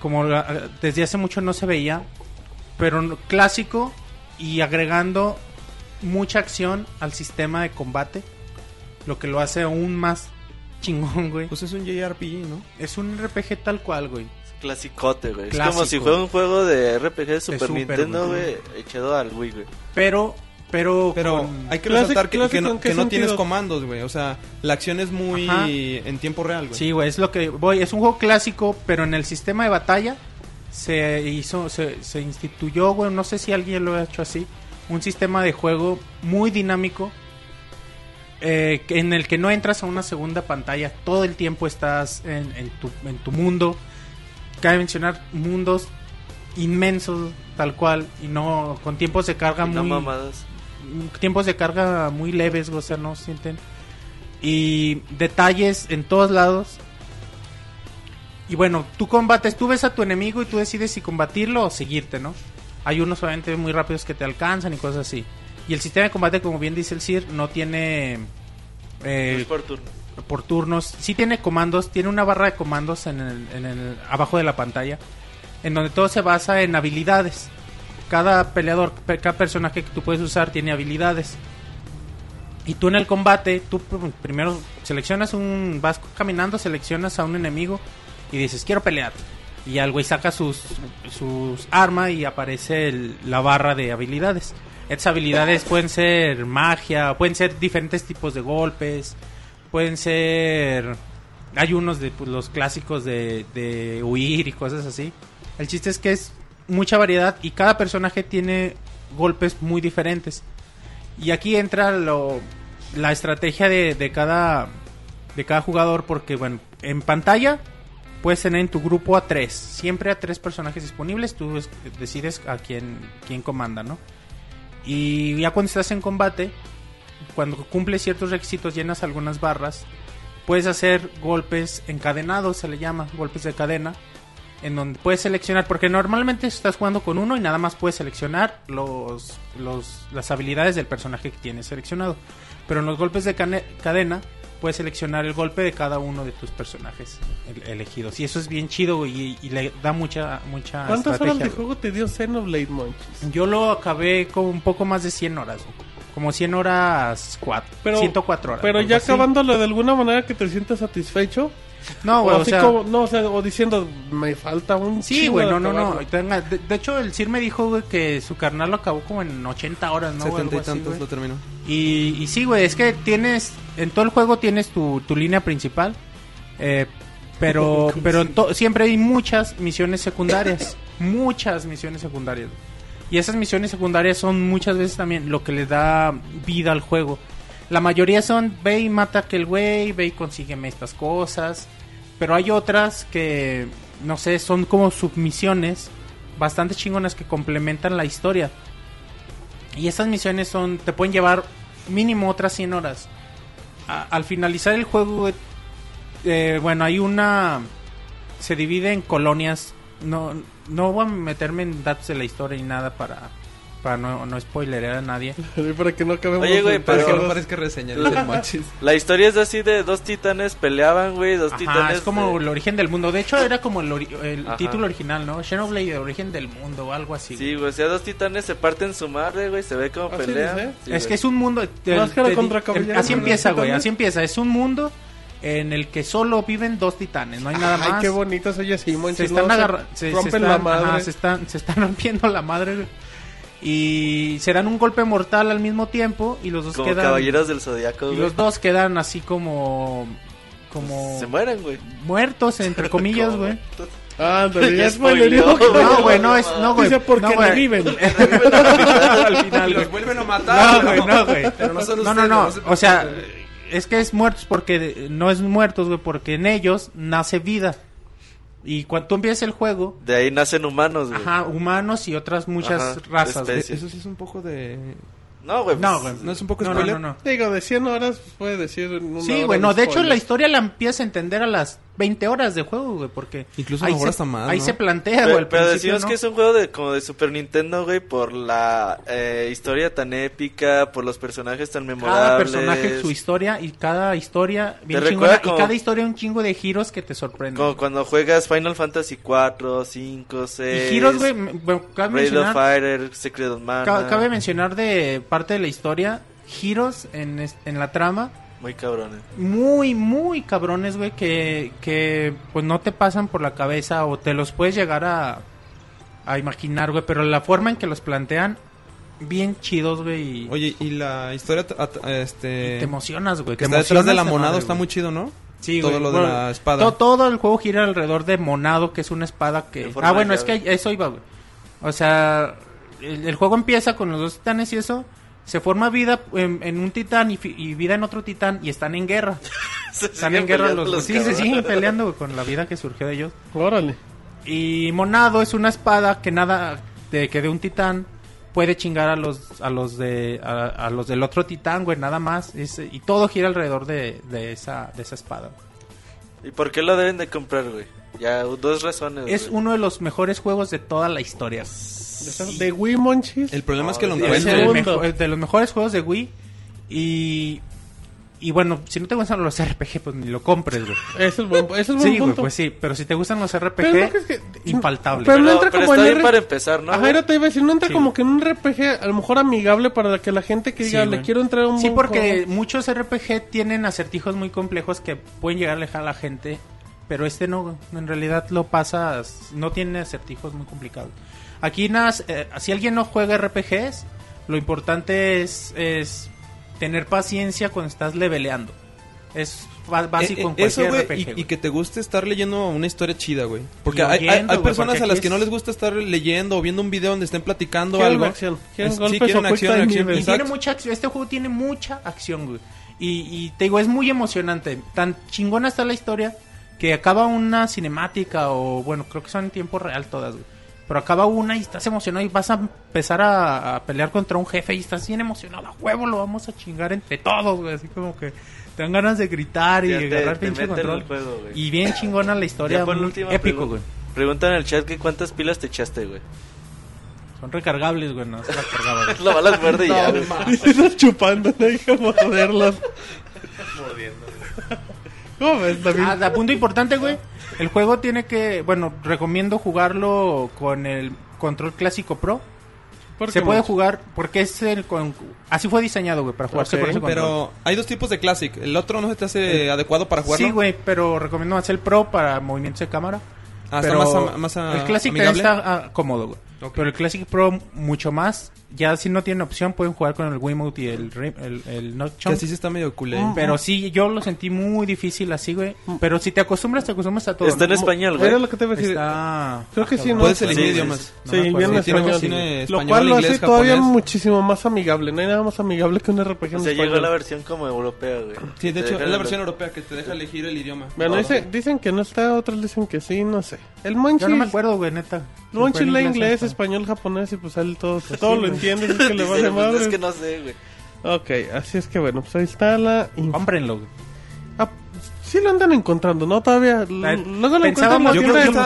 [0.01, 2.03] como la- desde hace mucho no se veía,
[2.79, 3.93] pero clásico
[4.39, 5.39] y agregando
[6.03, 8.23] mucha acción al sistema de combate,
[9.07, 10.29] lo que lo hace aún más
[10.81, 11.47] chingón, güey.
[11.49, 12.63] Pues es un JRPG, ¿no?
[12.79, 14.27] Es un RPG tal cual, güey.
[14.61, 15.49] Clasicote, güey.
[15.51, 18.43] Es como si fuera un juego de RPG de Super, Super, Nintendo, güey.
[18.43, 19.65] güey, echado al Wii, güey.
[19.95, 20.35] Pero,
[20.71, 23.85] pero, Pero con- hay que resaltar que, que no, ¿en qué que no tienes comandos,
[23.85, 24.03] güey.
[24.03, 25.67] O sea, la acción es muy Ajá.
[25.69, 26.79] en tiempo real, güey.
[26.79, 27.81] Sí, güey, es lo que voy.
[27.83, 30.17] Es un juego clásico, pero en el sistema de batalla
[30.71, 33.13] se hizo, se, se instituyó, güey.
[33.13, 34.47] No sé si alguien lo ha hecho así.
[34.89, 37.11] Un sistema de juego muy dinámico.
[38.41, 40.91] eh, en el que no entras a una segunda pantalla.
[41.05, 43.77] Todo el tiempo estás en, en tu, en tu mundo.
[44.61, 45.89] Cabe mencionar mundos
[46.57, 48.07] inmensos, tal cual.
[48.23, 50.45] Y no con tiempos de carga Y no muy mamadas.
[51.19, 53.59] Tiempos de carga muy leves, o sea, no sienten.
[54.43, 56.79] Y detalles en todos lados.
[58.49, 61.71] Y bueno, tú combates, tú ves a tu enemigo y tú decides si combatirlo o
[61.71, 62.35] seguirte, ¿no?
[62.85, 65.25] Hay unos obviamente muy rápidos que te alcanzan y cosas así.
[65.69, 68.15] Y el sistema de combate, como bien dice el Sir, no tiene
[69.05, 69.85] eh, Es por turno.
[70.27, 70.87] por turnos.
[70.99, 74.57] Sí tiene comandos, tiene una barra de comandos en el, en el- abajo de la
[74.57, 74.99] pantalla,
[75.63, 77.49] en donde todo se basa en habilidades.
[78.11, 81.37] Cada peleador, pe- cada personaje que tú puedes usar tiene habilidades.
[82.67, 87.37] Y tú en el combate, tú pr- primero seleccionas un, vas caminando, seleccionas a un
[87.37, 87.81] enemigo
[88.33, 89.13] y dices, quiero pelear.
[89.65, 90.61] Y al güey saca sus,
[91.11, 92.93] sus armas y aparece
[93.25, 94.55] la barra de habilidades.
[94.89, 99.17] Estas habilidades pueden ser magia, pueden ser diferentes tipos de golpes,
[99.71, 100.97] pueden ser...
[101.57, 105.13] Hay unos de pues, los clásicos de, de huir y cosas así.
[105.59, 106.33] El chiste es que es
[106.71, 108.77] mucha variedad y cada personaje tiene
[109.17, 110.43] golpes muy diferentes.
[111.21, 112.41] Y aquí entra lo,
[112.97, 114.69] la estrategia de, de cada
[115.37, 117.61] de cada jugador porque bueno, en pantalla
[118.23, 122.41] puedes tener en tu grupo a tres, siempre a tres personajes disponibles, tú es- decides
[122.47, 123.99] a quién quién comanda, ¿no?
[124.85, 126.51] Y ya cuando estás en combate,
[127.35, 129.85] cuando cumples ciertos requisitos, llenas algunas barras,
[130.47, 133.95] puedes hacer golpes encadenados, se le llama, golpes de cadena,
[134.63, 138.61] en donde puedes seleccionar, porque normalmente estás jugando con uno y nada más puedes seleccionar
[138.69, 142.17] los, los, las habilidades del personaje que tienes seleccionado.
[142.69, 144.21] Pero en los golpes de cadena
[144.61, 148.21] puedes seleccionar el golpe de cada uno de tus personajes el- elegidos.
[148.21, 151.77] Y eso es bien chido y, y le da mucha, mucha ¿Cuántas horas de juego
[151.77, 153.31] te dio Xenoblade Monchis?
[153.33, 155.63] Yo lo acabé con un poco más de 100 horas,
[156.15, 158.63] como 100 horas, 4, Pero, 104 horas.
[158.63, 161.51] Pero ya acabándolo de alguna manera que te sientas satisfecho.
[162.05, 165.29] No, o güey, o sea, como, no, o sea, o diciendo, me falta un Sí,
[165.29, 165.79] güey, de no, no, no.
[165.81, 166.09] acabarlo".
[166.09, 169.23] Tenga- De, de hecho, el Sir me dijo, güey, que su carnal lo acabó como
[169.23, 170.25] en 80 horas, ¿no?
[170.25, 171.35] O Setenta algo y así, tantos lo terminó.
[171.67, 175.41] Y, y sí, güey, es que tienes, en todo el juego tienes tu, tu línea
[175.41, 175.95] principal,
[176.59, 176.87] eh,
[177.39, 182.49] pero, pero en to- siempre hay muchas misiones secundarias, muchas misiones secundarias.
[183.11, 186.15] Y esas misiones secundarias son muchas veces también lo que le da
[186.47, 187.19] vida al juego.
[187.71, 191.69] La mayoría son, ve y mata a aquel güey, ve y consígueme estas cosas.
[192.19, 193.69] Pero hay otras que,
[194.05, 195.89] no sé, son como submisiones
[196.39, 198.51] bastante chingonas que complementan la historia.
[199.77, 201.45] Y esas misiones son, te pueden llevar
[201.89, 203.09] mínimo otras 100 horas.
[203.87, 205.31] Al finalizar el juego,
[206.25, 207.61] eh, bueno, hay una...
[208.41, 209.75] Se divide en colonias.
[210.03, 210.33] No,
[210.69, 213.31] no voy a meterme en datos de la historia y nada para,
[213.83, 215.35] para no, no spoilerear a nadie.
[215.77, 218.63] Para que no acabemos Oye, güey, pero- Para que no parezca reseña, dice el Monchis.
[218.81, 221.97] La historia es así de dos titanes peleaban, güey, dos Ajá, titanes.
[221.97, 223.11] es como eh, el origen del mundo.
[223.13, 225.43] De hecho, era como el, ori- el título original, ¿no?
[225.43, 227.37] Xenoblade, el origen del mundo o algo así.
[227.37, 230.27] Sí, güey, o sea, dos titanes se parten su madre, güey, se ve como Así
[230.27, 230.57] pelean.
[230.57, 230.71] dice.
[230.85, 231.67] Sí, es que es un mundo.
[231.69, 233.71] te- Máscara contra caballero Así empieza, güey.
[233.71, 234.23] Así empieza.
[234.23, 234.93] Es un mundo
[235.43, 237.41] en el que solo viven dos titanes.
[237.41, 238.01] No hay nada Ay, más.
[238.03, 240.87] qué bonito se oye así, se están agarra- se, se rompen están, la madre.
[240.91, 242.87] ajá, se están se están rompiendo la madre güey.
[243.63, 247.49] Y se dan un golpe mortal al mismo tiempo y los dos Como quedan caballeros
[247.49, 248.19] del zodiaco, y güey.
[248.21, 250.07] los dos quedan así como
[250.73, 251.79] como Se mueren, güey.
[252.05, 253.59] muertos entre comillas, güey.
[254.19, 255.73] Ah, pero Ya ya spoileó, güey.
[255.85, 256.89] No, güey, no es no, güey.
[256.89, 257.49] Dice porque no, güey.
[257.51, 257.89] reviven.
[257.99, 260.85] al final, los vuelven a matar.
[260.85, 261.53] No, güey, no, güey.
[261.57, 262.49] Pero no son No, no, no.
[262.67, 263.07] O sea,
[263.71, 267.77] es que es muertos porque no es muertos, güey, porque en ellos nace vida.
[268.65, 271.21] Y cuando tú empiezas el juego, De ahí nacen humanos, güey.
[271.21, 273.37] ajá, humanos y otras muchas Ajá, razas.
[273.49, 273.79] especies.
[273.79, 274.97] Eso sí es un poco de...
[275.43, 275.77] No, güey.
[275.79, 276.25] No, pues, güey.
[276.27, 277.01] ¿No es un poco no, no, spoiler?
[277.01, 277.17] no, no.
[277.25, 280.09] Digo, de 100 horas puede decir Sí, güey, no, de hecho spoiler.
[280.11, 283.85] la historia la empiezas a entender a las 20 horas de juego, güey, porque Incluso
[283.85, 284.65] ahí se, hasta más, ahí ¿no?
[284.65, 286.09] se plantea, güey, Pero, pero decimos ¿no?
[286.09, 290.13] que es un juego de como de Super Nintendo, güey, por la eh, historia tan
[290.13, 292.23] épica, por los personajes tan memorables.
[292.25, 296.15] cada personaje su historia y cada historia bien Te chingona como- y cada historia un
[296.15, 297.57] chingo de giros que te sorprenden.
[297.57, 300.83] Como cuando juegas Final Fantasy 4, 5, 6.
[300.87, 301.49] y giros, güey, cabe
[301.97, 303.85] Raid of mencionar, Fighter, Secret of Mana.
[303.85, 308.31] ca- cabe mencionar de parte de la historia giros en, en la trama
[308.61, 309.21] Muy cabrones.
[309.39, 314.35] muy, muy cabrones, güey, que, que pues no te pasan por la cabeza o te
[314.35, 315.39] los puedes llegar a,
[316.27, 318.59] a imaginar, güey, pero la forma en que los plantean,
[319.21, 321.65] bien chidos, güey, y Oye, y la historia
[322.07, 323.57] este te emocionas, güey.
[323.57, 325.31] que te está detrás de la madre, está muy chido, ¿no?
[325.61, 326.83] Sí, todo güey, lo de bueno, la espada.
[326.85, 329.91] to- todo el juego gira alrededor de Monado, que es una espada que...
[330.03, 331.21] Ah, bueno, es que eso iba, güey.
[331.83, 332.55] O sea,
[333.03, 335.05] el, el juego empieza con los dos titanes y eso.
[335.51, 337.37] Se forma vida en, en un titán y,
[337.75, 339.37] vida en otro titán y están en guerra.
[339.93, 341.05] Se Están en guerra peleando los...
[341.05, 343.33] sí, se siguen peleando con la vida que surgió de ellos.
[343.53, 343.97] Órale.
[344.45, 346.79] Y Monado es una espada que nada...
[347.11, 348.07] De, que de un titán
[348.53, 352.21] puede chingar a los a los de a, a los del otro titán, güey, nada
[352.21, 352.55] más.
[352.55, 355.51] Es- y todo gira alrededor de, de esa de esa espada.
[356.45, 357.87] ¿Y por qué lo deben de comprar, güey?
[358.19, 359.25] Ya, dos razones.
[359.29, 359.61] Es güey.
[359.63, 361.65] uno de los mejores juegos de toda la historia.
[362.59, 363.53] De Wii Monchis.
[363.53, 365.01] El problema es que lo Es encuentro.
[365.01, 366.29] mejo- de los mejores juegos de Wii.
[366.91, 367.61] Y,
[368.41, 370.97] y bueno, si no te gustan los RPG, pues ni lo compres, güey.
[371.19, 372.43] Ese es buen, ese es buen Sí, güey, punto.
[372.43, 372.75] pues sí.
[372.79, 375.25] Pero si te gustan los RPG, Pero no, que es que- infaltable.
[375.25, 376.91] Pero no entra pero como está en bien para empezar, ¿no?
[376.93, 377.11] Ajá, güey?
[377.11, 378.15] era te iba a decir, no entra Sí, como güey.
[378.17, 381.09] que en un RPG a lo mejor amigable para que la gente que diga, Sí,
[381.09, 381.25] le güey.
[381.25, 382.53] quiero entrar a un Sí, porque juego".
[382.53, 386.59] muchos RPG tienen acertijos muy complejos que pueden llegar a alejar a la gente.
[387.11, 391.11] Pero este no, en realidad lo pasas, no tiene acertijos muy complicados.
[391.61, 394.05] Aquí nada, eh, si alguien no juega RPGs,
[394.47, 396.31] lo importante es, es
[396.79, 398.73] tener paciencia cuando estás leveleando.
[399.35, 401.39] Es fa- básico Eh, en eh, eso, cualquier güey, RPG.
[401.39, 403.63] y, y que te guste estar leyendo una historia chida, güey.
[403.83, 405.73] Porque hay, hay- oyendo, hay güey, personas porque a las que no es- les gusta
[405.73, 408.25] estar leyendo o viendo un video donde estén platicando Quieren algo.
[408.27, 410.15] acción, quieren Es- sí, golpes quieren o quick acción, acción.
[410.17, 410.93] Y tiene mucha acción.
[410.93, 412.61] Este juego tiene mucha acción, güey.
[413.01, 414.79] Y, y te digo, es muy emocionante.
[414.95, 416.37] Tan chingona está la historia
[416.81, 420.45] que acaba una cinemática o, bueno, creo que son en tiempo real todas, güey.
[420.89, 424.47] Pero acaba una y estás emocionado y vas a empezar a, a pelear contra un
[424.47, 425.69] jefe y estás bien emocionado.
[425.69, 427.75] A huevo lo vamos a chingar entre todos, güey.
[427.75, 428.33] Así como que
[428.77, 431.05] te dan ganas de gritar y te- agarrar te pinche control.
[431.05, 431.53] juego, güey.
[431.55, 432.85] y bien chingona la historia.
[432.85, 433.81] Por muy épico, güey.
[434.17, 436.21] Pregunta en el chat que cuántas pilas te echaste, güey.
[437.41, 438.27] Son recargables, güey.
[438.27, 439.17] No se las cargaba, güey.
[439.23, 440.25] Lo balas verde y ya, güey.
[440.65, 442.75] Estás chupando, no hay que morderlos.
[445.41, 447.19] Ah, de punto importante, güey.
[447.59, 452.41] El juego tiene que, bueno, recomiendo jugarlo con el control clásico Pro.
[453.19, 455.15] ¿Por Se puede jugar porque es el con
[455.51, 457.15] así fue diseñado, güey, para jugarse Ok, con ese control.
[457.23, 458.57] Pero hay dos tipos de Classic.
[458.57, 460.47] El otro no se te hace adecuado para jugarlo.
[460.47, 463.21] Sí, güey, pero recomiendo hacer el Pro para movimientos de cámara.
[463.71, 465.39] Ah, está pero más am- más, ah, el Classic amigable.
[465.43, 466.39] está cómodo, güey.
[466.75, 468.53] Pero el Classic Pro mucho más.
[468.77, 471.99] Ya si no tienen opción pueden jugar con el Wiimote y el Rim- el, el
[471.99, 473.21] Notch Que así sí está medio culé.
[473.21, 473.35] Mm.
[473.35, 475.75] Pero sí, yo lo sentí muy difícil así, güey.
[475.99, 477.49] Pero si te acostumbras, te acostumbras a todo.
[477.49, 478.29] Está en español, güey.
[478.31, 478.93] Era lo que te iba a decir.
[478.93, 479.65] Está...
[479.75, 480.13] Creo que ah, sí.
[480.15, 480.21] ¿no?
[480.21, 480.99] Puedes elegir Sí, idiomas.
[481.01, 481.13] sí, sí.
[481.25, 481.83] No Sí, bien.
[481.83, 482.13] Sí, español.
[482.13, 482.37] cocina
[482.69, 483.93] Lo cual lo hace todavía japonés.
[483.93, 485.11] muchísimo más amigable.
[485.13, 486.87] No hay nada más amigable que un RPG en O sea, español.
[486.95, 488.37] llegó la versión como europea, güey.
[488.59, 490.87] Sí, de hecho, es la versión europea que te deja elegir el idioma.
[490.97, 493.59] Bueno, dice- dicen que no está, otros dicen que sí, no sé.
[493.83, 495.23] El Monchis, Yo no me acuerdo, güey, neta.
[495.53, 498.71] lee en inglés, español, japonés y pues él todo, todo lo güey.
[498.73, 499.83] entiende, es que le vale pues, madre.
[499.83, 500.55] Es que no sé, güey.
[501.03, 503.09] Ok, así es que bueno, pues ahí está la...
[503.33, 503.89] Cómprenlo, güey.
[504.59, 504.69] Ah,
[505.25, 506.43] sí lo andan encontrando, ¿no?
[506.43, 506.85] Todavía.
[506.89, 508.57] Luego lo encuentran en la, tienda del,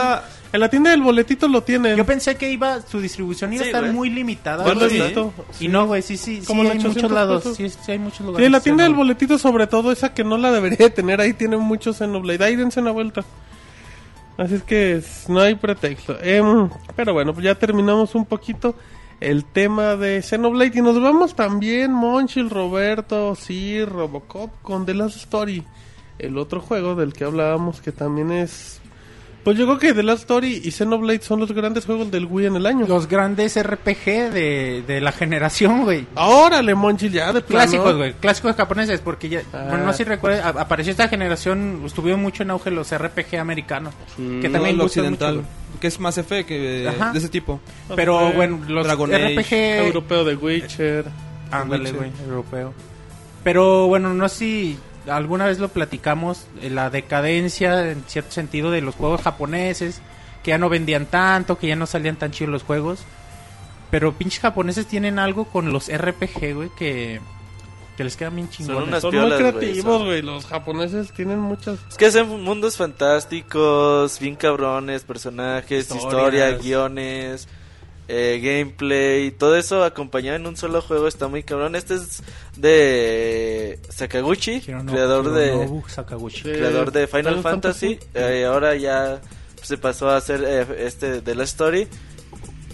[0.51, 1.95] en la tienda del boletito lo tienen.
[1.97, 4.65] Yo pensé que iba, su distribución iba Sí, a estar muy limitada.
[5.59, 7.43] Y no, güey, sí, sí, sí, Como en hay 800 muchos lados.
[7.55, 8.39] Sí, sí, hay muchos lugares.
[8.39, 11.21] Sí, en la tienda del boletito, sobre todo, esa que no la debería de tener,
[11.21, 12.43] ahí tiene mucho Xenoblade.
[12.43, 13.23] Ahí dense una vuelta.
[14.37, 16.17] Así es que no hay pretexto.
[16.21, 18.75] Em, pero bueno, pues ya terminamos un poquito
[19.25, 20.71] el tema de Xenoblade.
[20.75, 25.63] Y nos vamos también, Monchil, Roberto, Sir, Robocop, con The Last Story.
[26.19, 28.79] El otro juego del que hablábamos que también es
[29.43, 32.45] Pues yo creo que The Last Story y Xenoblade son los grandes juegos del Wii
[32.45, 32.85] en el año.
[32.87, 36.05] Los grandes RPG de, de la generación, güey.
[36.15, 37.69] Órale, Monchi, ya de plano.
[37.69, 38.13] Clásicos, güey.
[38.13, 39.41] Clásicos japoneses, porque ya...
[39.51, 39.65] Ah.
[39.69, 43.93] Bueno, no sé si recuerdas, apareció esta generación, estuvieron mucho en auge los RPG americanos.
[44.15, 45.47] que también lo gustan occidental, mucho,
[45.79, 47.11] que es más Effect, que, Ajá.
[47.11, 47.59] de ese tipo.
[47.95, 49.39] Pero bueno, los Dragon RPG...
[49.39, 51.05] Age, Europeo de Witcher.
[51.51, 52.73] Ándale, güey, europeo.
[53.43, 58.71] Pero bueno, no sé si alguna vez lo platicamos, eh, la decadencia en cierto sentido
[58.71, 60.01] de los juegos japoneses,
[60.43, 63.03] que ya no vendían tanto, que ya no salían tan chidos los juegos.
[63.91, 67.21] Pero pinches japoneses tienen algo con los RPG, güey, que,
[67.97, 68.87] que les quedan bien chingones.
[68.89, 70.05] unas- Son piolas, muy güey, creativos, son.
[70.07, 70.21] güey.
[70.21, 71.79] Los japoneses tienen muchas...
[71.89, 76.03] Es que hacen mundos fantásticos, bien cabrones, personajes, Historias.
[76.03, 77.47] historia, guiones,
[78.07, 81.75] eh, gameplay, todo eso acompañado en un solo juego está muy cabrón.
[81.75, 82.21] Este es
[82.55, 86.41] de Sakaguchi, Hironobu- creador de Sakaguchi.
[86.43, 88.09] Creador de Final, Final Fantasy, Fantasy.
[88.13, 89.21] eh, ahora ya
[89.61, 91.87] se pasó a hacer eh, este de la story.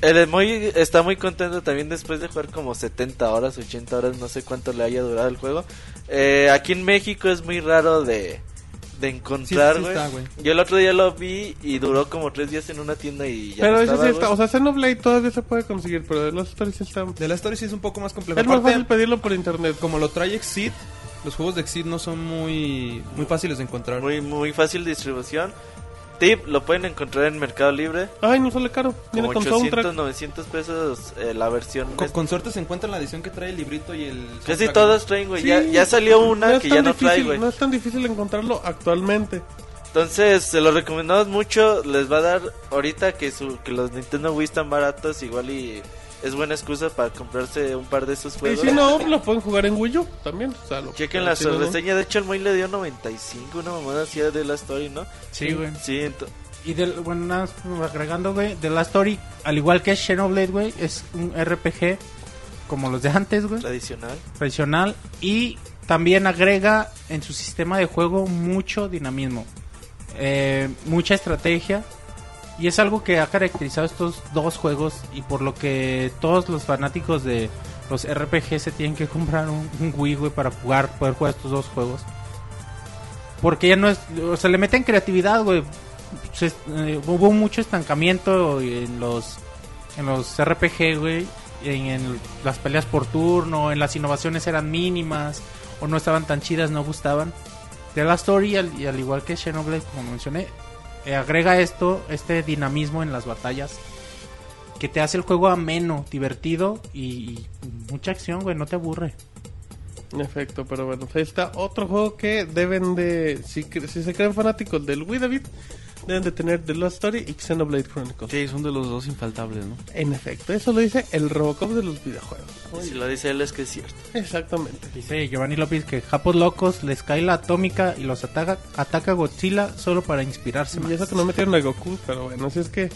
[0.01, 4.17] Él es muy, está muy contento también después de jugar como 70 horas, 80 horas,
[4.17, 5.63] no sé cuánto le haya durado el juego.
[6.07, 8.39] Eh, aquí en México es muy raro de,
[8.99, 9.95] de encontrar, Sí, sí güey.
[9.95, 10.23] está, güey.
[10.43, 13.53] Yo el otro día lo vi y duró como tres días en una tienda y
[13.53, 14.25] ya Pero no estaba, sí está...
[14.27, 14.33] güey.
[14.33, 17.05] O sea, Xenoblade todavía se puede conseguir, pero The Last Story sí está...
[17.05, 18.39] De la story sí es un poco más complejo.
[18.41, 19.75] Es más fácil pedirlo por internet.
[19.79, 20.73] como lo trae Exit,
[21.23, 24.01] los juegos de Exit no son muy muy fáciles de encontrar.
[24.01, 25.53] muy, muy fácil distribución.
[26.21, 28.07] Tip, lo pueden encontrar en Mercado Libre.
[28.21, 28.93] Ay, no sale caro.
[29.11, 29.95] Viene Como con 800, soundtrack.
[29.95, 31.91] 900 pesos eh, la versión.
[31.95, 34.27] Con, con suerte se encuentra la edición que trae el librito y el...
[34.45, 34.73] Casi soundtrack.
[34.73, 35.43] todos traen, güey.
[35.43, 37.39] ya, Sí, ya salió una que ya no trae, difícil- güey.
[37.39, 39.41] No es tan difícil encontrarlo actualmente.
[39.87, 41.83] Entonces, se lo recomendamos mucho.
[41.83, 45.21] Les va a dar ahorita que, su, que los Nintendo Wii están baratos.
[45.23, 45.81] Igual y
[46.23, 48.61] es buena excusa para comprarse un par de esos Y juegos.
[48.61, 50.53] si no, lo pueden jugar en Wii U también.
[50.63, 51.59] O sea, lo- Chequen la si no, no.
[51.59, 51.95] reseña.
[51.95, 55.05] De hecho, el Moy le dio 95, una mamada así de la story, ¿no?
[55.31, 55.69] Sí, güey.
[55.81, 56.09] Sí,
[56.65, 60.73] Y del, bueno, nada más agregando, güey, de la story, al igual que Xenoblade, güey,
[60.79, 61.97] es un RPG
[62.67, 64.17] como los de antes, güey, tradicional.
[64.37, 65.57] tradicional y
[65.87, 69.45] también agrega en su sistema de juego mucho dinamismo,
[70.17, 71.83] eh, mucha estrategia
[72.61, 76.63] y es algo que ha caracterizado estos dos juegos y por lo que todos los
[76.63, 77.49] fanáticos de
[77.89, 81.51] los RPG se tienen que comprar un, un Wii, güey, para jugar, poder jugar estos
[81.51, 82.01] dos juegos.
[83.41, 85.63] Porque ya no es, o sea, le meten creatividad, güey.
[86.33, 89.37] Se- eh, hubo mucho estancamiento en los
[89.97, 91.27] en los RPG, güey,
[91.63, 95.41] en, en las peleas por turno, en las innovaciones eran mínimas
[95.81, 97.33] o no estaban tan chidas, no gustaban.
[97.95, 100.47] De la story al, y al igual que Xenoblade, como mencioné,
[101.05, 103.79] agrega esto, este dinamismo en las batallas
[104.81, 107.45] que te hace el juego ameno, divertido y,
[107.91, 109.13] mucha acción, güey, no te aburre.
[110.19, 113.41] Efecto, pero bueno, ahí está otro juego que deben de.
[113.45, 115.41] Si, si se creen fanáticos del Wii David,
[116.07, 118.31] deben de tener The Lost Story y Xenoblade Chronicles.
[118.31, 119.75] Sí, son de los dos infaltables, ¿no?
[119.93, 122.47] En efecto, eso lo dice el Robocop de los videojuegos.
[122.81, 123.93] Si lo dice él, es que es cierto.
[124.13, 124.87] Exactamente.
[124.93, 129.77] Dice Giovanni López que Japos locos les cae la atómica y los ataca, ataca Godzilla
[129.77, 130.89] solo para inspirarse más.
[130.89, 132.89] Y eso que no metieron a Goku, pero bueno, así es que,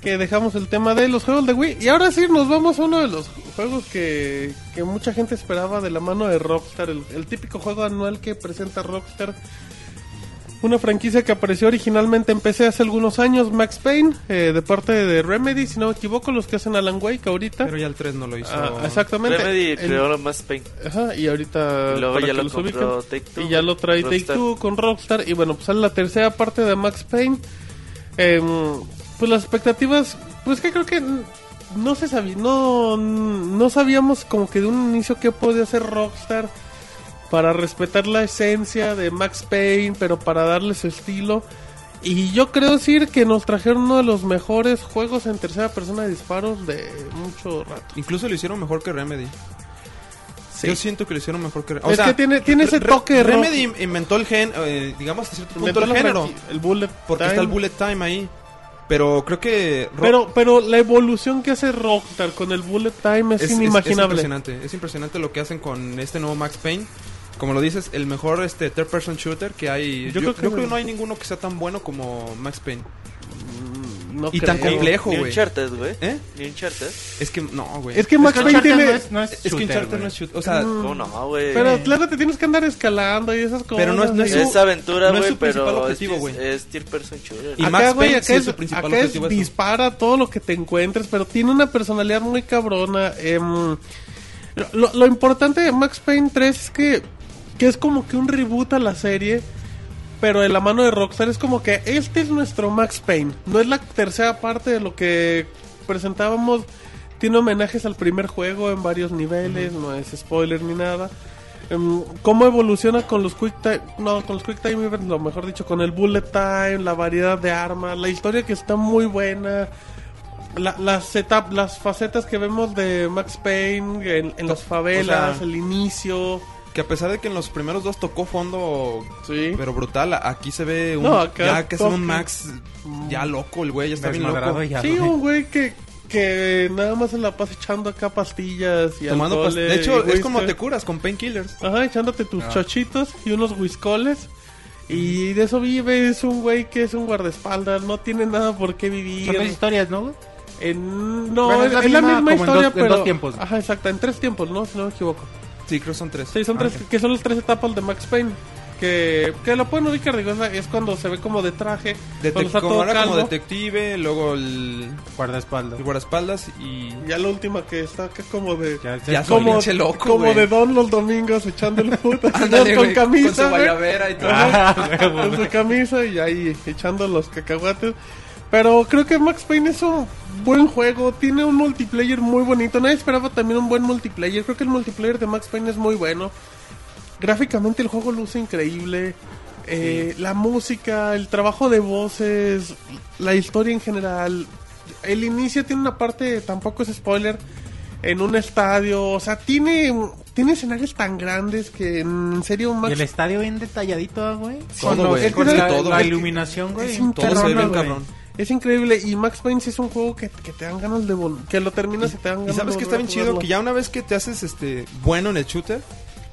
[0.00, 1.78] que dejamos el tema de los juegos de Wii.
[1.80, 5.80] Y ahora sí, nos vamos a uno de los juegos que, que mucha gente esperaba
[5.80, 9.34] de la mano de Rockstar, el, el típico juego anual que presenta Rockstar.
[10.60, 14.92] Una franquicia que apareció originalmente en PC hace algunos años, Max Payne, eh, de parte
[14.92, 17.64] de Remedy, si no me equivoco, los que hacen Alan Wake ahorita.
[17.66, 18.50] Pero ya el 3 no lo hizo.
[18.52, 19.38] Ah, exactamente.
[19.38, 20.64] Remedy El- creó más Pain.
[20.84, 23.08] Ajá, y ahorita Y luego ya que lo los compró ubiquen.
[23.22, 24.20] Take-Two, y ya lo trae Take.
[24.22, 27.38] Two con Rockstar y bueno pues sale la tercera parte de Max Payne
[28.16, 28.44] Em,
[29.18, 31.00] pues las expectativas pues que creo que
[31.76, 36.48] no se sabía no no sabíamos como que de un inicio qué podía hacer Rockstar
[37.30, 41.42] para respetar la esencia de Max Payne pero para darle su estilo
[42.02, 46.02] y yo creo decir que nos trajeron uno de los mejores juegos en tercera persona
[46.04, 49.26] de disparos de mucho rato Incluso lo hicieron mejor que Remedy.
[50.54, 50.66] Sí.
[50.66, 53.22] Yo siento que lo hicieron mejor que Es que tiene- tiene ese Re- toque de
[53.22, 53.80] Remedy rock.
[53.80, 56.30] inventó el gen, eh, digamos cierto punto Inventó el género.
[56.50, 57.30] el bullet Porque time.
[57.30, 58.28] está el bullet time ahí.
[58.88, 59.88] Pero creo que...
[59.94, 63.50] Ro- Pero, pero la evolución que hace Rockstar con el bullet time es, es, es-
[63.52, 64.04] es inimaginable.
[64.22, 64.64] impresionante.
[64.64, 66.86] Es impresionante lo que hacen con este nuevo Max Payne.
[67.38, 70.06] Como lo dices, el mejor este third person shooter que hay.
[70.12, 70.56] Yo Yo, creo que yo creo no.
[70.64, 72.82] que no hay ninguno que sea tan bueno como Max Payne.
[74.12, 75.30] No y tan complejo, Ni güey.
[75.30, 75.94] Uncharted, güey.
[76.00, 76.18] ¿Eh?
[76.36, 76.88] Ni Uncharted.
[77.20, 77.96] Es que no, güey.
[77.96, 78.84] Es que Max que Payne tiene...
[78.86, 80.36] no es, no es Es que shooter, Uncharted no es shooter.
[80.36, 81.54] O sea, ¿Cómo no, güey?
[81.54, 83.76] Pero claro, te tienes que andar escalando y esas cosas.
[83.76, 86.14] Pero no es- no es su- es aventura, no es güey, su principal pero objetivo,
[86.14, 86.34] es, güey.
[86.36, 87.54] es tier person shooter.
[87.58, 89.36] Y acá, Max güey, Payne acá sí es es, su principal acá es objetivo eso.
[89.36, 93.12] dispara todo lo que te encuentres, pero tiene una personalidad muy cabrona.
[93.20, 93.76] em,
[94.72, 97.02] lo, lo importante de Max Payne 3 es que,
[97.58, 99.42] que es como que un reboot a la serie.
[100.20, 103.32] pero en la mano de Rockstar es como que este es nuestro Max Payne.
[103.46, 105.46] No es la tercera parte de lo que
[105.86, 106.62] presentábamos.
[107.18, 111.08] Tiene homenajes al primer juego en varios niveles, no es spoiler ni nada.
[111.70, 113.80] Em, ¿Cómo evoluciona con los Quick Time?
[113.98, 117.38] No, con los Quick Time Events, lo mejor dicho, con el Bullet Time, la variedad
[117.38, 119.68] de armas, la historia que está muy buena.
[120.56, 125.44] La- las, setup, las facetas que vemos de Max Payne en, en las favelas, sea,
[125.46, 126.40] el inicio.
[126.78, 129.52] Que a pesar de que en los primeros dos tocó fondo, Sí.
[129.56, 132.06] pero brutal, aquí se ve un, No, acá ya que es un.
[132.06, 132.50] Max
[133.08, 134.62] ya loco, el güey ya está bien loco.
[134.62, 135.72] ya, Sí, un güey que,
[136.08, 140.04] que nada más se la pasa echando acá pastillas y Tomando pas- alcoholes de hecho,
[140.06, 141.60] y es como te curas con painkillers.
[141.60, 142.48] Ajá, echándote tus Ah.
[142.50, 144.28] chochitos y unos whiskoles.
[144.88, 148.76] Y de eso vive, es un güey que es un guardaespaldas, no tiene nada por
[148.76, 149.26] qué vivir.
[149.26, 150.14] Son dos historias, ¿no?
[150.60, 152.94] En- no, Bueno, es, es la misma, como en historia, dos- en pero...
[152.94, 153.34] dos tiempos.
[153.36, 154.64] Ajá, exacto, en tres tiempos, ¿no?
[154.64, 155.24] Si no me equivoco.
[155.68, 156.28] Sí, creo que son tres.
[156.32, 158.30] Sí, son Ah, tres, que son las tres etapas de Max Payne.
[158.80, 162.32] Que, que lo pueden ubicar, digo, es, es cuando se ve como de traje, Detec-
[162.52, 165.80] como todo ahora como detective, luego el, Guardaespaldas.
[165.80, 166.90] el guardaespaldas y...
[167.08, 168.78] Ya la última que está acá como de...
[169.08, 173.50] Ya, como, loco, de Don los domingos echándole puta Ándale, con camisa con su güey.
[173.50, 174.30] guayabera y todo.
[174.30, 177.94] Ajá, Ah, con su camisa y ahí echando los cacahuates
[178.50, 180.06] pero creo que Max Payne es un
[180.44, 184.64] buen juego tiene un multiplayer muy bonito nadie esperaba también un buen multiplayer creo que
[184.64, 186.30] el multiplayer de Max Payne es muy bueno
[187.20, 189.14] gráficamente el juego luce increíble
[189.70, 192.72] Eh, la música el trabajo de voces
[193.18, 194.46] la historia en general
[195.02, 197.38] el inicio tiene una parte tampoco es spoiler
[198.02, 199.92] en un estadio, o sea, tiene
[200.34, 204.58] tiene escenarios tan grandes que en serio Y Max el estadio bien detalladito, güey.
[204.80, 206.92] Todo, la, todo, la iluminación, güey.
[206.92, 207.80] es un todo se ve terror, bien güey.
[207.80, 208.04] cabrón.
[208.38, 211.14] Es increíble y Max Payne sí es un juego que, que te dan ganas de
[211.14, 213.24] vol- que lo terminas y, te dan ganas Y sabes de que está volver bien
[213.26, 215.82] chido que ya una vez que te haces este bueno en el shooter,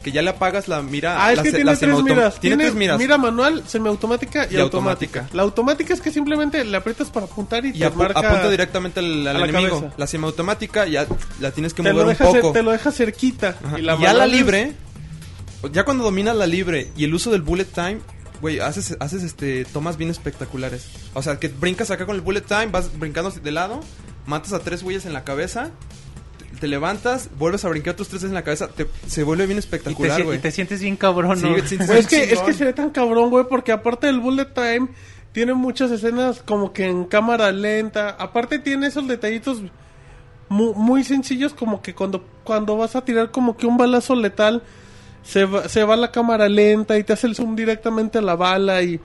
[0.04, 1.26] que ya le apagas la mira.
[1.26, 2.40] Ah, es la que tiene la tres miras.
[2.40, 3.00] Tiene, tres miras.
[3.00, 5.22] Mira manual, semiautomática y, Y automática.
[5.22, 5.36] automática.
[5.36, 8.20] La automática es que simplemente le aprietas para apuntar y, y te apu- marca...
[8.20, 9.80] apunta directamente al, la enemigo.
[9.80, 9.96] cabeza.
[9.98, 11.08] La semiautomática ya
[11.40, 13.56] la tienes que te mover un cer- te lo deja cerquita.
[13.78, 14.74] Y la ya la libre,
[15.72, 17.98] ya cuando dominas la libre y el uso del bullet time,
[18.42, 20.88] güey, haces, haces este, tomas bien espectaculares.
[21.14, 23.80] O sea, que brincas acá con el bullet time, vas brincando de lado,
[24.26, 25.72] matas a tres güeyes en la cabeza,
[26.52, 29.60] te, te levantas, vuelves a brincar otros tres en la cabeza, te- se vuelve bien
[29.60, 30.38] espectacular, güey.
[30.38, 31.56] y te sientes bien cabrón, Sí, ¿no?
[31.56, 34.20] te sientes Güey, es, que, es que se ve tan cabrón, güey, porque aparte del
[34.20, 34.88] bullet time,
[35.32, 38.12] tiene muchas escenas como que en cámara lenta.
[38.12, 39.62] Aparte tiene esos detallitos
[40.48, 44.64] mu- muy, sencillos, como que cuando, cuando vas a tirar como que un balazo letal,
[45.26, 48.36] se va, se va la cámara lenta y te hace el zoom directamente a la
[48.36, 49.00] bala y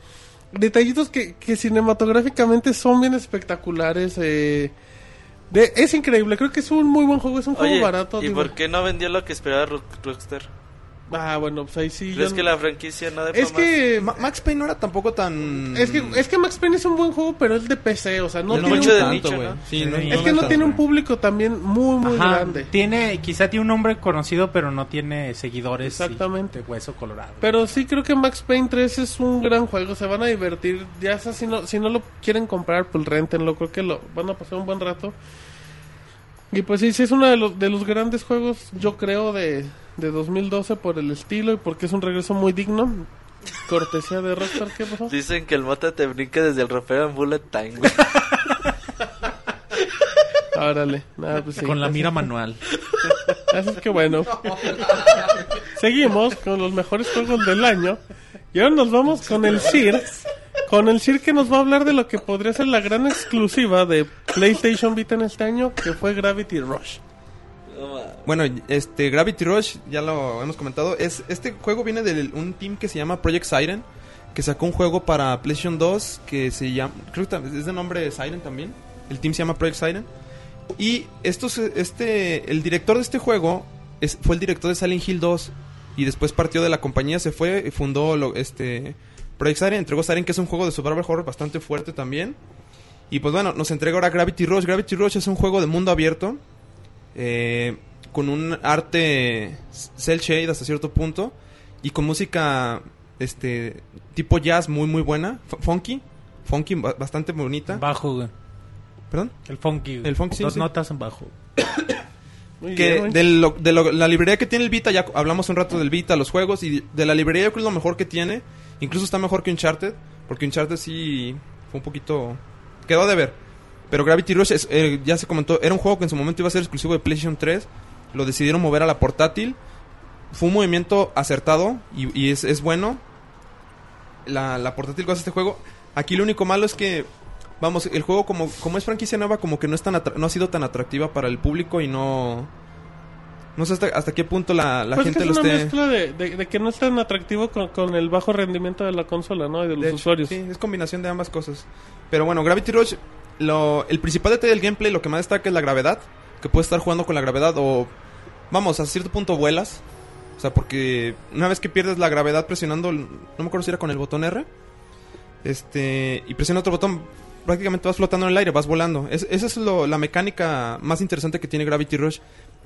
[0.53, 4.19] detallitos que, que cinematográficamente son bien espectaculares.
[4.19, 4.71] Eh,
[5.51, 8.19] de- es increíble, creo que es un muy buen juego, es un juego barato.
[8.23, 8.35] ¿y digo.
[8.37, 10.43] por qué no vendió lo que esperaba Rock- Rockstar?
[11.13, 12.13] Ah, bueno, pues ahí sí.
[12.15, 14.01] ¿Crees yo que la franquicia no de Es que...
[14.01, 15.77] Ma- Max Payne no era tampoco tan...
[15.77, 18.29] Es que, es que Max Payne es un buen juego, pero es de PC, o
[18.29, 19.49] sea, no, No tiene mucho un- de tanto, nicho, güey.
[19.49, 19.55] ¿no?
[19.69, 22.65] Sí, Sí, no, es que no tiene un público también muy, muy Ajá, grande.
[22.71, 25.99] Tiene, quizá tiene un nombre conocido, pero no tiene seguidores.
[25.99, 26.61] y Exactamente.
[26.61, 27.33] De hueso colorado.
[27.41, 30.87] Pero sí creo que Max Payne 3 es un gran juego, se van a divertir.
[31.01, 34.31] Ya sea, si no, si no lo quieren comprar, pues rentenlo, creo que lo van
[34.31, 35.13] a pasar un buen rato.
[36.53, 39.65] Y pues sí, sí es uno de los, de los grandes juegos, yo creo, de,
[40.01, 43.07] de 2012 por el estilo y porque es un regreso muy digno.
[43.69, 45.09] Cortesía de Rockstar, ¿qué pasó?
[45.09, 47.91] Dicen que el mota te brinca desde el ropero en Bullet Time, güey.
[50.59, 51.65] Árale, nada, pues sí.
[51.65, 52.55] Con la mira manual.
[53.55, 54.27] Así que bueno.
[55.81, 57.97] Seguimos con los mejores juegos del año.
[58.53, 60.03] Y ahora nos vamos con el CIR.
[60.69, 63.07] Con el CIR que nos va a hablar de lo que podría ser la gran
[63.07, 66.99] exclusiva de PlayStation Vita en este año, que fue Gravity Rush.
[68.27, 72.77] Bueno, este Gravity Rush, ya lo hemos comentado, es este juego viene de un team
[72.77, 73.83] que se llama Project Siren,
[74.35, 78.11] que sacó un juego para PlayStation 2 que se llama, creo que es de nombre
[78.11, 78.73] Siren también.
[79.09, 80.05] El team se llama Project Siren.
[80.79, 83.65] Y estos, este, el director de este juego
[84.01, 85.51] es- fue el director de Silent Hill 2
[85.97, 88.95] y después partió de la compañía, se fue y fundó este
[89.37, 92.37] Project Siren, entregó Siren que es un juego de survival horror bastante fuerte también.
[93.11, 94.65] Y pues bueno, nos entrega ahora Gravity Rush.
[94.65, 96.37] Gravity Rush es un juego de mundo abierto
[97.15, 97.77] eh,
[98.13, 99.57] con un arte
[99.97, 101.33] cel shade hasta cierto punto
[101.83, 102.83] y con música
[103.19, 103.83] este
[104.15, 106.01] tipo jazz muy muy buena, funky,
[106.45, 107.77] funky ba- bastante bonita.
[107.77, 108.29] Bajo, güey.
[109.11, 109.31] Perdón.
[109.49, 109.99] El funky.
[109.99, 110.09] güey.
[110.09, 110.59] El funky, sí, Dos sí.
[110.59, 111.27] notas en bajo.
[112.61, 115.49] Muy que bien, de, lo- de lo- la librería que tiene el Vita, ya hablamos
[115.49, 117.71] un rato del Vita, los juegos, y de la librería yo creo que es lo
[117.71, 118.43] mejor que tiene.
[118.81, 119.95] Incluso está mejor que Uncharted,
[120.29, 121.35] porque Uncharted sí
[121.71, 122.37] fue un poquito...
[122.87, 123.33] quedó de ver.
[123.91, 126.43] Pero Gravity Rush, es, eh, ya se comentó, era un juego que en su momento
[126.43, 127.67] iba a ser exclusivo de PlayStation 3.
[128.15, 129.55] Lo decidieron mover a la portátil.
[130.33, 132.99] Fue un movimiento acertado y, y es, es bueno.
[134.27, 135.59] la, la portátil goza este juego.
[135.95, 137.05] Aquí lo único malo es que,
[137.61, 140.31] vamos, el juego como, como es franquicia nueva, como que no, es tan no ha
[140.31, 142.47] sido tan atractiva para el público y no...
[143.57, 145.65] No sé hasta, hasta qué punto la, la Pues gente que es lo una esté...
[145.65, 148.93] mezcla de, de- de que no es tan atractivo con, con el bajo rendimiento de
[148.93, 149.65] la consola, ¿no?
[149.65, 150.29] Y de los De hecho, usuarios.
[150.29, 151.67] Sí, es combinación de ambas cosas.
[152.11, 152.95] Pero bueno, Gravity Rush,
[153.41, 155.99] lo, el principal detalle del gameplay, lo que más destaca es la gravedad.
[156.41, 157.87] Que puedes estar jugando con la gravedad o,
[158.53, 159.81] vamos, a cierto punto vuelas.
[160.37, 163.79] O sea, porque una vez que pierdes la gravedad presionando, no me acuerdo si era
[163.79, 164.47] con el botón R,
[165.45, 167.03] este, y presiona otro botón,
[167.47, 169.09] prácticamente vas flotando en el aire, vas volando.
[169.11, 172.19] Es- esa es lo- la mecánica más interesante que tiene Gravity Rush.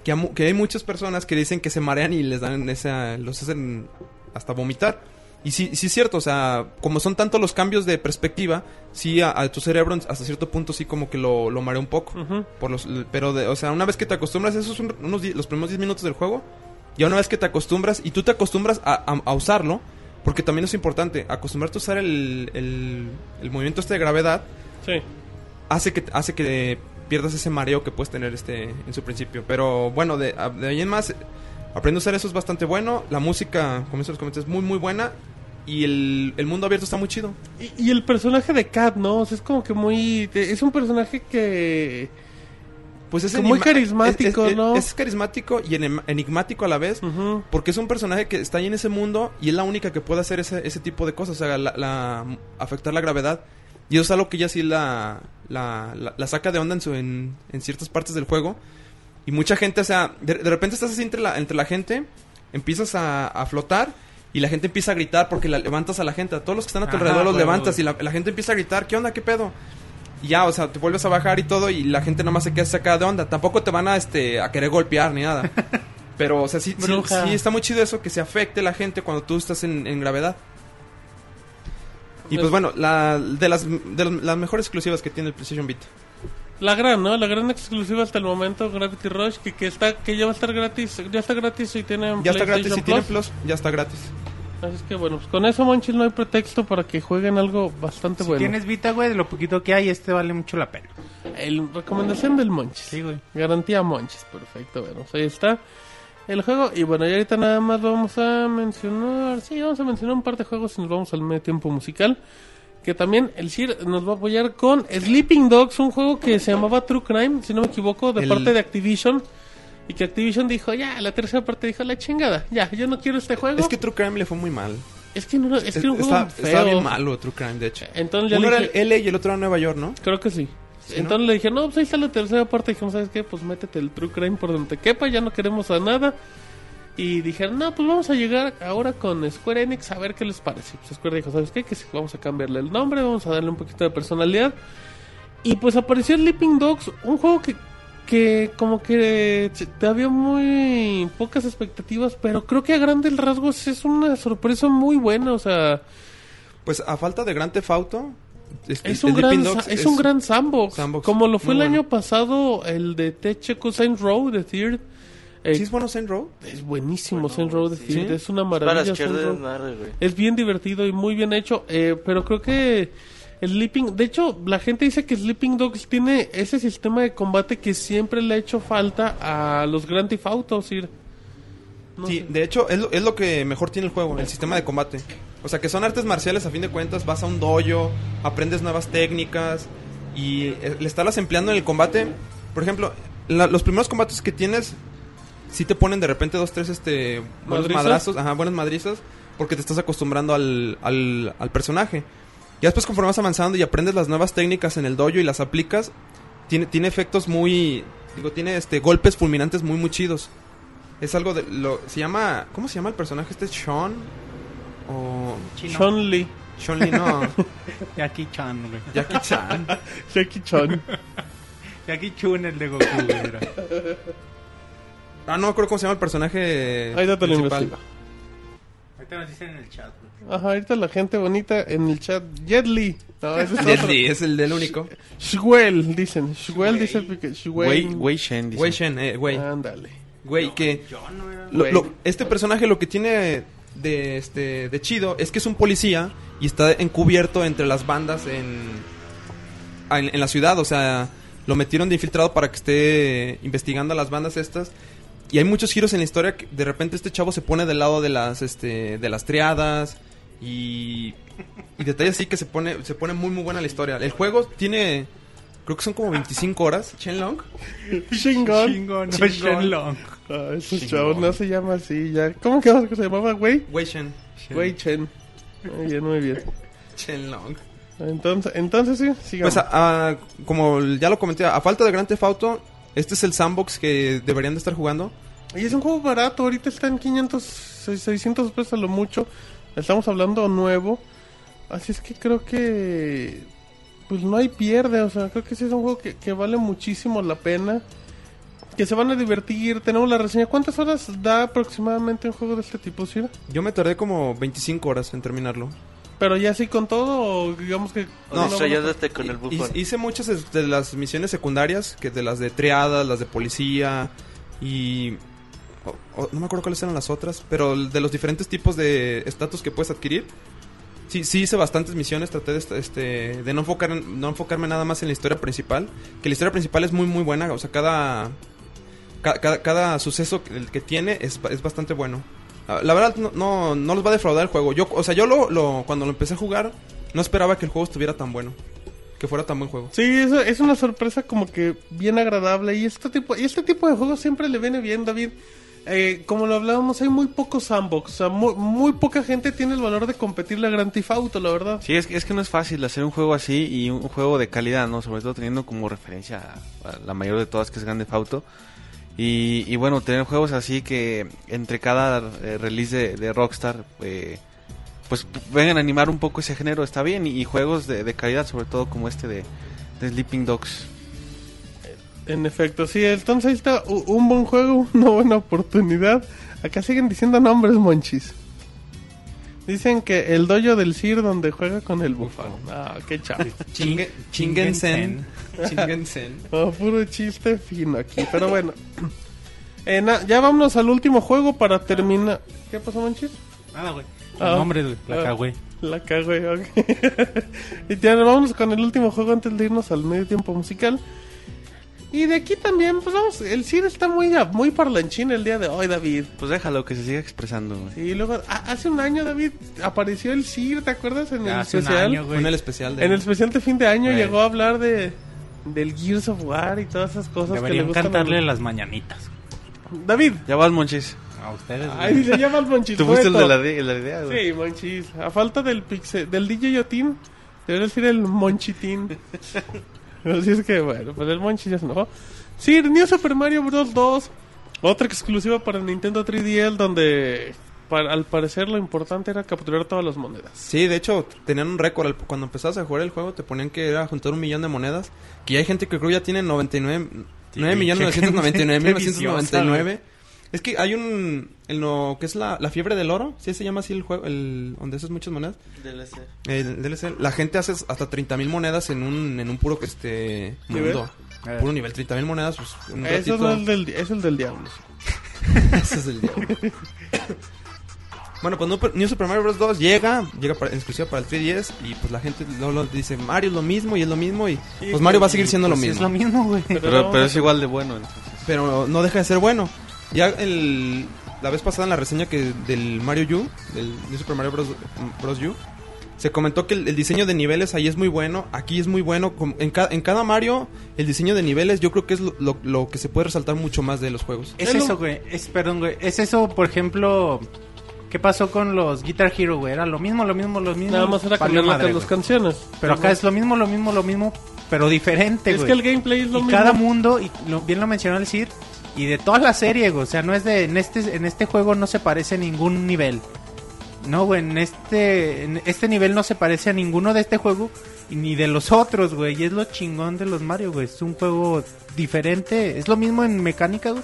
[0.05, 3.43] Que, que hay muchas personas que dicen que se marean y les dan esa, los
[3.43, 3.89] hacen
[4.35, 5.01] hasta vomitar.
[5.45, 9.21] Y sí, sí es cierto, o sea, como son tantos los cambios de perspectiva, sí
[9.21, 12.19] a, a tu cerebro hasta cierto punto sí como que lo, lo marea un poco.
[12.19, 12.45] Ujú.
[12.59, 15.47] Por los, pero, de, o sea, una vez que te acostumbras, esos son unos los
[15.47, 16.43] primeros 10 minutos del juego.
[16.97, 19.81] Ya una vez que te acostumbras, y tú te acostumbras a, a- a usarlo,
[20.25, 23.09] porque también es importante, acostumbrarte a usar el, el,
[23.43, 24.43] el movimiento este de gravedad,
[24.87, 24.93] Sí.
[25.69, 26.79] hace que, hace que
[27.09, 29.45] pierdas ese mareo que puedes tener este en su principio.
[29.47, 31.15] Pero bueno, de, de ahí en más,
[31.75, 33.03] aprender a usar eso es bastante bueno.
[33.11, 35.13] La música, como los comenté, es muy, muy buena.
[35.67, 37.33] Y el, el mundo abierto está muy chido.
[37.59, 39.19] Y, y el personaje de Kat, ¿no?
[39.21, 40.29] O sea, es como que muy...
[40.35, 42.09] Es un personaje que...
[43.11, 44.75] Pues es muy carismático, es, es- ¿no?
[44.75, 47.01] Es carismático y enigmático a la vez.
[47.51, 50.01] Porque es un personaje que está ahí en ese mundo y es la única que
[50.01, 53.41] puede hacer ese, ese tipo de cosas, o sea, la, la- afectar la gravedad.
[53.89, 56.81] Y eso es algo que ella sí la, la, la- la saca de onda en,
[56.81, 58.57] su, en, en ciertas partes del juego.
[59.27, 62.05] Y mucha gente, o sea, de, de repente estás así entre la, entre la gente,
[62.53, 63.91] empiezas a, a flotar
[64.35, 66.37] y la gente empieza a gritar porque la levantas a la gente.
[66.37, 68.29] A todos los que están a tu Ajá, alrededor los levantas y la, la gente
[68.31, 69.51] empieza a gritar, ¿qué onda, qué pedo?
[70.23, 72.45] Y ya, o sea, te vuelves a bajar y todo y la gente nada más
[72.45, 73.29] se queda sacada de onda.
[73.31, 75.51] Tampoco te van a, este, a querer golpear ni nada.
[76.19, 76.93] Pero, o sea, sí, sí,
[77.27, 79.99] sí está muy chido eso, que se afecte la gente cuando tú estás en, en
[80.01, 80.37] gravedad.
[82.31, 85.67] Y pues Es- bueno, la, de, las, de las mejores exclusivas que tiene el PlayStation
[85.67, 85.87] Vita.
[86.65, 87.15] La gran, ¿no?
[87.19, 90.35] La gran exclusiva hasta el momento, Gravity Rush, que, que está que ya va a
[90.35, 91.03] estar gratis.
[91.13, 93.33] Ya está gratis y tiene Ya está gratis, si PlayStation tiene Plus.
[93.47, 94.11] Ya está gratis.
[94.63, 97.71] Así es que bueno, pues con eso, Monchil, no hay pretexto para que jueguen algo
[97.83, 98.39] bastante Si bueno.
[98.39, 100.89] tienes Vita, güey, de lo poquito que hay, este vale mucho la pena.
[101.37, 102.87] El recomendación del Monchis.
[102.87, 103.19] Sí, güey.
[103.35, 104.81] Garantía Monchis, perfecto.
[104.81, 105.59] Bueno, pues ahí está
[106.29, 106.71] el juego.
[106.75, 109.43] Y bueno, y ahorita nada más vamos a mencionar.
[109.43, 112.17] Sí, vamos a mencionar un par de juegos y nos vamos al medio tiempo musical.
[112.85, 116.53] Que también el CIR nos va a apoyar con Sleeping Dogs, un juego que se
[116.53, 119.23] llamaba True Crime, si no me equivoco, de El- parte de Activision.
[119.89, 123.19] Y que Activision dijo, ya, la tercera parte dijo, la chingada, ya, yo no quiero
[123.19, 123.59] este juego.
[123.59, 124.77] Es que True Crime le fue muy mal.
[125.15, 126.47] es que, no, es que era un juego está, feo.
[126.47, 127.87] está bien malo True Crime, de hecho.
[127.95, 129.95] Entonces ya Uno le era dije- LA y el otro era Nueva York, ¿no?
[130.03, 130.49] Creo que sí.
[130.87, 132.73] Sí, Entonces le dije, no, pues ahí está la tercera parte.
[132.73, 133.25] Dijimos, ¿sabes qué?
[133.25, 136.15] Pues métete el True Crime por donde te quepa, ya no queremos a nada.
[136.97, 140.41] Y dijeron, no, pues vamos a llegar ahora con Square Enix a ver qué les
[140.41, 140.77] parece.
[140.79, 141.65] Pues Square dijo, ¿sabes qué?
[141.65, 144.55] Que vamos a cambiarle el nombre, vamos a darle un poquito de personalidad.
[145.43, 147.57] Y pues apareció Sleeping Dogs, un juego que,
[148.07, 153.85] que como que te había muy pocas expectativas, pero creo que a grandes rasgos es
[153.85, 155.83] una sorpresa muy buena, o sea...
[156.65, 158.13] Pues a falta de Grand Theft Auto,
[158.69, 160.77] Es un, gran, Dogs es un gran sandbox.
[160.77, 164.81] sandbox, Como lo fue el año pasado el de Techeco Saint Row de Third.
[165.45, 166.31] Eh, ¿Sí es bueno Saint Row?
[166.51, 167.57] es buenísimo Saint sí.
[167.57, 167.79] Third.
[167.87, 168.07] ¿Sí?
[168.15, 168.95] Es una maravilla.
[168.97, 169.15] Saint.
[170.01, 171.65] Es bien divertido y muy bien hecho.
[171.69, 172.91] eh, pero creo que
[173.41, 173.95] el Sleeping.
[173.95, 178.23] De hecho, la gente dice que Sleeping Dogs tiene ese sistema de combate que siempre
[178.23, 180.63] le ha hecho falta a los Grand Theft Auto.
[180.63, 180.89] Sir.
[181.97, 182.27] No sí, sé.
[182.29, 185.01] de hecho es lo, es lo que mejor tiene el juego, el sistema de combate.
[185.43, 187.91] O sea, que son artes marciales a fin de cuentas, vas a un dojo,
[188.23, 189.67] aprendes nuevas técnicas
[190.17, 192.07] y eh, le estás empleando en el combate.
[192.55, 192.93] Por ejemplo,
[193.29, 194.75] la- los primeros combates que tienes,
[195.55, 198.99] sí te ponen de repente dos, tres este, buenos madrazos, ajá, buenas madrizas,
[199.39, 202.03] porque te estás acostumbrando al, al, al personaje.
[202.61, 205.41] Ya después conforme vas avanzando y aprendes las nuevas técnicas en el dojo y las
[205.41, 205.93] aplicas,
[206.49, 207.85] tiene, tiene efectos muy,
[208.17, 210.29] digo, tiene este golpes fulminantes muy, muy chidos.
[211.01, 213.47] Es algo de lo se llama, ¿cómo se llama el personaje este?
[213.49, 213.95] Sean
[214.89, 215.79] o Chino.
[215.79, 216.27] Sean Lee.
[216.59, 217.23] Sean Lee, no,
[217.97, 218.81] Jackie Chan, güey.
[218.95, 219.67] Jackie Chan.
[220.15, 220.83] Jackie Chan.
[221.87, 223.23] Jackie Chun, el de Goku, güey.
[225.27, 227.63] Ah, no me acuerdo cómo se llama el personaje Ahorita te lo principal.
[227.63, 227.79] investigo.
[228.99, 230.37] Ahorita nos dicen en el chat, güey.
[230.37, 232.23] Ajá, ahorita la gente bonita en el chat.
[232.47, 232.97] Jet Li.
[233.23, 233.89] No, ese es Jet otro.
[233.93, 234.89] Li, es el del único.
[235.19, 236.35] Shwell, dicen.
[236.35, 237.01] Shwell dice
[237.33, 237.69] Shwell.
[237.69, 238.63] Wei, Wei Shen, dice.
[238.63, 239.37] Wei Shen, eh, güey.
[239.37, 239.91] Ándale.
[240.25, 241.49] Güey, que John, ¿no era?
[241.51, 241.73] lo- Güey.
[241.73, 243.43] lo- este personaje lo que tiene
[243.75, 248.27] de este de chido es que es un policía y está encubierto entre las bandas
[248.27, 248.71] en
[249.91, 251.09] en, en la ciudad, o sea,
[251.47, 254.71] lo metieron de infiltrado para que esté investigando a las bandas estas.
[255.35, 257.81] Y hay muchos giros en la historia que de repente este chavo se pone del
[257.81, 259.97] lado de las este de las triadas
[260.41, 261.15] Y,
[261.79, 263.97] y detalle así que se pone, se pone muy muy buena la historia.
[263.97, 265.07] El juego tiene,
[265.65, 267.39] creo que son como 25 horas, Shenlong.
[268.13, 268.73] Chingón.
[268.73, 269.27] Chingón, no.
[269.27, 269.97] Shenlong.
[270.29, 272.33] Ah, ese chavo no se llama así ya.
[272.35, 273.65] ¿Cómo que se llamaba, güey?
[273.73, 274.13] Wei Shen.
[274.51, 275.09] Güey Chen.
[275.65, 276.43] Muy bien, muy bien.
[276.97, 277.57] Shenlong.
[277.99, 279.55] Entonces, entonces sí, sigamos.
[279.55, 282.63] Pues a- a- como ya lo comenté, a falta de Grand Theft Auto,
[282.95, 285.11] este es el sandbox que deberían de estar jugando.
[285.55, 289.27] Y es un juego barato, ahorita está en 500, 600 pesos a lo mucho.
[289.77, 290.99] Estamos hablando nuevo.
[291.69, 293.43] Así es que creo que
[294.09, 296.57] pues no hay pierde, o sea, creo que sí es un juego que, que vale
[296.57, 297.83] muchísimo la pena.
[298.77, 300.47] Que se van a divertir, tenemos la reseña.
[300.47, 303.29] ¿Cuántas horas da aproximadamente un juego de este tipo, Sir?
[303.49, 305.69] Yo me tardé como 25 horas en terminarlo.
[306.19, 308.07] Pero ya así con todo, o digamos que...
[308.33, 309.71] No, no, estrellándote con el bufón.
[309.75, 314.11] Hice muchas de las misiones secundarias, que de las de triadas, las de policía
[314.61, 315.15] y...
[316.33, 319.71] no me acuerdo cuáles eran las otras, pero de los diferentes tipos de estatus que
[319.71, 320.25] puedes adquirir.
[321.09, 324.85] Sí, sí hice bastantes misiones, traté de, est- este, de no, enfocar, no enfocarme nada
[324.85, 325.89] más en la historia principal,
[326.23, 328.31] que la historia principal es muy muy buena, o sea, cada,
[329.23, 332.23] ca- cada, cada suceso que, tiene es, es bastante bueno.
[332.83, 334.73] La verdad no, no, no los va a defraudar el juego.
[334.73, 336.73] Yo, o sea, yo lo, lo- cuando lo empecé a jugar
[337.13, 338.55] no esperaba que el juego estuviera tan bueno,
[339.19, 339.91] que fuera tan buen juego.
[339.93, 343.87] Sí, eso es una sorpresa como que bien agradable y este tipo y este tipo
[343.89, 345.29] de juegos siempre le viene bien, David.
[345.87, 349.83] Eh, como lo hablábamos, hay muy pocos sandbox, o sea, muy, poca gente tiene el
[349.83, 351.81] valor de competirle a Grand Theft Auto, la verdad.
[351.83, 354.49] Sí, es, es que no es fácil hacer un juego así y un juego de
[354.49, 355.03] calidad, ¿no?
[355.03, 356.55] Sobre todo teniendo como referencia
[356.85, 358.45] a, la mayor de todas que es Grand Theft Auto.
[359.17, 364.39] Y, y bueno, tener juegos así que entre cada eh, release de, Rockstar, eh,
[365.09, 367.27] pues vengan a animar un poco ese género, está bien.
[367.27, 369.45] Y, juegos de, de calidad, sobre todo como este de,
[370.01, 370.94] de Sleeping Dogs.
[372.27, 376.25] En efecto, sí, entonces ahí está un buen juego, una buena oportunidad.
[376.63, 378.33] Acá siguen diciendo nombres, monchis.
[379.67, 382.53] Dicen que el dojo del Sir donde juega con el bufón.
[382.71, 383.51] Ah, qué chaval.
[383.73, 385.25] Chingue- Chingensen.
[385.69, 386.37] Chingensen.
[386.51, 388.73] Oh, puro chiste fino aquí, pero bueno.
[389.87, 392.41] Eh, na- ya vámonos al último juego para terminar.
[392.71, 393.31] ¿Qué pasó, Monchis?
[393.75, 394.07] Nada, güey.
[394.41, 394.53] Ah.
[394.53, 394.97] El nombre, güey.
[395.09, 395.25] La Ah.
[395.25, 395.53] cagüey.
[395.83, 397.91] La cagué, ok.
[397.91, 400.99] y ya vámonos con el último juego antes de irnos al medio tiempo musical.
[402.15, 405.67] Y de aquí también, pues vamos, el Sir está muy, muy parlanchín el día de
[405.67, 406.25] hoy, David.
[406.39, 407.77] Pues déjalo que se siga expresando.
[407.77, 408.11] güey.
[408.11, 409.51] Y luego, hace un año, David,
[409.83, 411.33] apareció el Sir, ¿te acuerdas?
[411.33, 412.07] En el Hace un especial.
[412.13, 412.39] año, güey.
[412.39, 413.05] En el especial de...
[413.05, 414.17] En el especial de fin de año Güey.
[414.17, 415.13] llegó a hablar de
[415.65, 418.01] del Gears of War y todas esas cosas que le gustan.
[418.07, 419.19] a- cantarle las mañanitas.
[420.07, 420.35] David.
[420.47, 421.17] Ya vas, Monchis.
[421.43, 421.99] A ustedes, güey.
[421.99, 422.97] Ay, se llama el Monchis.
[422.97, 424.47] Tú fuiste el de la, de- la idea, güey.
[424.49, 425.07] Sí, Monchis.
[425.21, 427.17] A falta del pixel, del DJ Yotin,
[427.67, 429.09] debería decir el Monchitín.
[430.25, 432.09] Así es que, bueno, pues el Monchi ya se enojó.
[432.59, 433.93] Sí, New Super Mario Bros.
[433.93, 434.31] 2,
[434.83, 437.55] otra exclusiva para Nintendo 3DL, donde
[437.89, 440.51] para, al parecer lo importante era capturar todas las monedas.
[440.55, 442.15] Sí, de hecho, tenían un récord.
[442.27, 445.11] Cuando empezabas a jugar el juego, te ponían que era juntar un millón de monedas.
[445.45, 447.09] Que ya hay gente que creo ya tiene 99...
[447.55, 450.01] 9.999.999
[450.55, 451.51] es que hay un...
[451.67, 453.35] En lo que es la, la fiebre del oro.
[453.39, 454.25] ¿Sí se llama así el juego?
[454.25, 455.57] El, donde haces muchas monedas.
[455.83, 456.19] DLC.
[456.47, 457.19] El DLC.
[457.19, 460.95] La gente hace hasta 30 mil monedas en un, en un puro que este ¿Nivel?
[460.95, 461.11] mundo.
[461.47, 461.57] Eh.
[461.61, 462.57] Puro nivel, 30 mil monedas.
[462.57, 464.69] Pues, un Eso ratito- no es, del, es el del diablo.
[465.73, 466.47] Ese es el diablo.
[468.43, 469.59] Bueno, pues New- Super Mario Bros.
[469.59, 473.17] 2 llega, llega para, en exclusiva para el 3DS y pues la gente luego dice
[473.17, 474.59] Mario es lo mismo y es lo mismo y
[474.91, 475.95] pues Mario va a seguir siendo lo Pues mismo.
[475.95, 476.63] Es lo mismo, güey.
[476.69, 477.97] Pero, pero es igual de bueno.
[477.97, 478.23] entonces.
[478.47, 479.69] Pero no deja de ser bueno.
[480.15, 481.07] Ya el,
[481.43, 484.69] la vez pasada en la reseña que del Mario U, del New Super Mario Bros.
[485.21, 485.39] Bros.
[485.43, 485.55] U,
[486.17, 489.03] se comentó que el, el diseño de niveles ahí es muy bueno, aquí es muy
[489.03, 489.35] bueno.
[489.35, 492.35] Como En, ca- en cada Mario, el diseño de niveles yo creo que es lo,
[492.39, 494.55] lo- lo que se puede resaltar mucho más de los juegos.
[494.59, 495.21] Es Es eso, güey.
[495.31, 495.97] Es, perdón, güey.
[496.01, 497.41] Es eso, por ejemplo.
[498.11, 499.73] ¿Qué pasó con los Guitar Hero, güey?
[499.73, 500.93] Era lo mismo, lo mismo, lo mismo.
[500.93, 502.07] Nada más era cambiar las, güey.
[502.07, 502.65] canciones.
[502.81, 504.33] Pero acá es lo mismo, lo mismo, lo mismo,
[504.71, 505.67] pero diferente, Es güey.
[505.67, 506.57] que el gameplay es lo y mismo.
[506.57, 508.47] cada mundo, y lo- bien lo mencionó el Sir,
[508.97, 510.03] y de toda la serie, güey.
[510.05, 510.65] O sea, no es de.
[510.65, 513.21] En este, en este juego no se parece a ningún nivel.
[514.07, 517.71] No, güey, en este, en este nivel no se parece a ninguno de este juego
[518.11, 519.41] y ni de los otros, güey.
[519.41, 520.85] Y es lo chingón de los Mario, güey.
[520.85, 521.65] Es un juego
[521.97, 522.79] diferente.
[522.79, 524.03] Es lo mismo en mecánica, güey.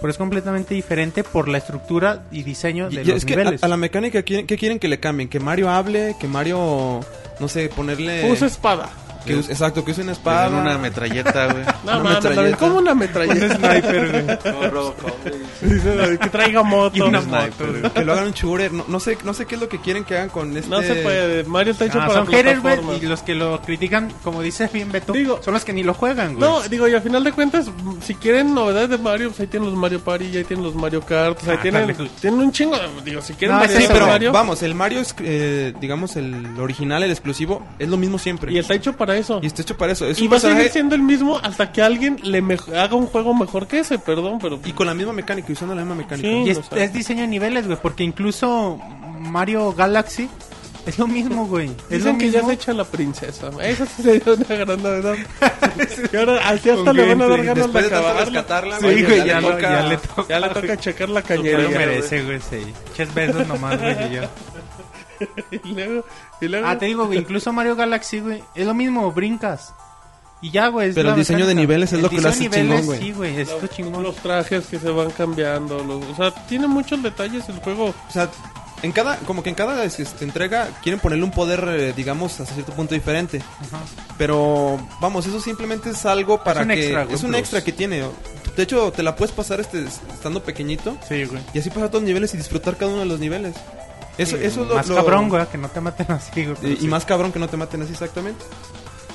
[0.00, 3.36] Pero es completamente diferente por la estructura y diseño de Y- los es que a,
[3.38, 3.64] niveles.
[3.64, 5.28] a la mecánica, ¿quieren, ¿qué quieren que le cambien?
[5.28, 7.00] Que Mario hable, que Mario,
[7.40, 8.30] no sé, ponerle...
[8.30, 8.90] Usa espada.
[9.28, 10.48] Que us- exacto, que usen espada.
[10.60, 11.64] una metralleta, güey.
[11.84, 12.42] No mames, metralleta.
[12.42, 13.56] David, ¿cómo una metralleta?
[13.56, 14.38] sniper, güey.
[14.54, 15.34] Como Robocop, güey.
[15.74, 16.96] Dice David, que traiga moto.
[16.96, 17.90] Y una No, moto.
[17.94, 18.72] Que lo hagan un shooter.
[18.72, 20.68] No, no sé, no sé qué es lo que quieren que hagan con este.
[20.70, 21.44] No se puede.
[21.44, 23.02] Mario está hecho Ah, para son haters, güey, plataformas.
[23.02, 25.94] y los que lo critican, como dice bien Beto, Digo- son los que ni lo
[25.94, 26.40] juegan, güey.
[26.48, 27.70] No, digo, y al final de cuentas,
[28.02, 31.00] si quieren novedades de Mario, pues ahí tienen los Mario Party, ahí tienen los Mario
[31.02, 32.10] Kart, o sea, ahí Ah, tienen, dale.
[32.20, 32.76] tienen un chingo.
[32.76, 35.14] de- Digo, si quieren No, variedad Sí, eso, de pero Mario, vamos, el Mario, es,
[35.20, 38.52] eh, digamos, el original, el exclusivo, es lo mismo siempre.
[38.52, 39.40] y está hecho para eso.
[39.42, 40.06] Y está hecho para eso.
[40.06, 42.42] Es Y un va a seguir siendo el mismo hasta que alguien le
[42.76, 44.58] haga un juego mejor que ese, perdón, pero...
[44.64, 46.28] y con la misma mecánica, y usando la misma mecánica.
[46.28, 46.34] Sí.
[46.46, 46.82] y es, o sea.
[46.84, 48.78] es diseño de niveles, güey, porque incluso
[49.20, 50.28] Mario Galaxy
[50.86, 51.70] es lo mismo, güey.
[51.90, 52.48] Es Dicen lo que ya mismo.
[52.48, 53.50] se echa la princesa.
[53.62, 55.16] Esa sí sería una gran novedad.
[56.12, 59.18] y ahora así hasta le van a dar ganas Después de rescatarla, Sí, güey, güey,
[59.18, 59.60] ya, ya, le toca...
[59.60, 60.24] ya le toca.
[60.28, 61.68] Ya le toca checar la Ya lo cañería.
[61.78, 62.72] merece, güey, sí.
[62.96, 64.30] Ches besos nomás, güey, y ya.
[65.50, 66.04] y luego, y luego...
[66.64, 69.72] Ah, te digo, güey, incluso Mario Galaxy, güey, es lo mismo, brincas.
[70.40, 70.90] Y ya, güey.
[70.90, 72.98] es Pero el diseño de niveles es El lo que lo hace niveles, chingón, güey.
[73.00, 74.02] Sí, güey, es lo chingón.
[74.04, 77.86] los trajes que se van cambiando, los- o sea, tiene muchos detalles el juego.
[77.86, 78.30] O sea,
[78.82, 82.54] en cada, como que en cada este, entrega quieren ponerle un poder, eh, digamos, hasta
[82.54, 83.38] cierto punto diferente.
[83.60, 83.80] Ajá.
[84.16, 86.74] Pero, vamos, eso simplemente es algo para un que...
[86.84, 87.40] extra, es un plus.
[87.40, 88.04] extra que tiene.
[88.56, 91.42] De hecho, te la puedes pasar este estando pequeñito Sí, güey.
[91.52, 93.56] y así pasar todos los niveles y disfrutar cada uno de los niveles.
[94.18, 96.84] Eso, Sí, eso es lo, más lo- cabrón, güey, que no te maten así, güey.
[96.84, 98.44] Y, más cabrón que no te maten así exactamente.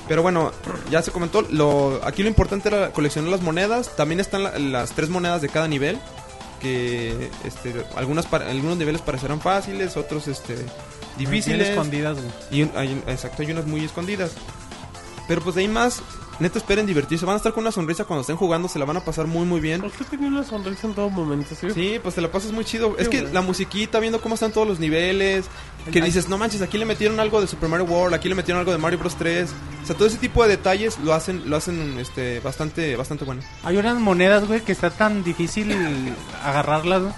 [0.08, 0.52] Pero bueno,
[0.90, 1.42] ya se comentó.
[1.44, 3.96] Lo, aquí lo importante era coleccionar las monedas.
[3.96, 6.00] También están la- las tres monedas de cada nivel.
[6.62, 10.56] Que este, algunas para- algunos niveles parecerán fáciles, otros este,
[11.18, 11.70] difíciles.
[11.70, 12.32] escondidas, güey.
[12.52, 14.32] Y hay, exacto, hay unas muy escondidas.
[15.28, 16.02] Pero pues de ahí más,
[16.40, 17.26] neta esperen divertirse.
[17.26, 19.46] Van a estar con una sonrisa cuando estén jugando, se la van a pasar muy
[19.46, 19.84] muy bien.
[19.84, 21.70] Usted tenía una sonrisa en todo momento, ¿sí?
[21.72, 22.96] Sí, pues te la pasas muy chido.
[22.98, 23.34] es que bueno.
[23.34, 25.46] la musiquita, viendo cómo están todos los niveles,
[25.92, 28.60] que dices, no manches, aquí le metieron algo de Super Mario World, aquí le metieron
[28.60, 29.50] algo de Mario Bros 3.
[29.84, 33.42] O sea, todo ese tipo de detalles lo hacen lo hacen este bastante bastante bueno.
[33.64, 35.76] Hay unas monedas, güey, que está tan difícil
[36.44, 37.14] agarrarlas, güey,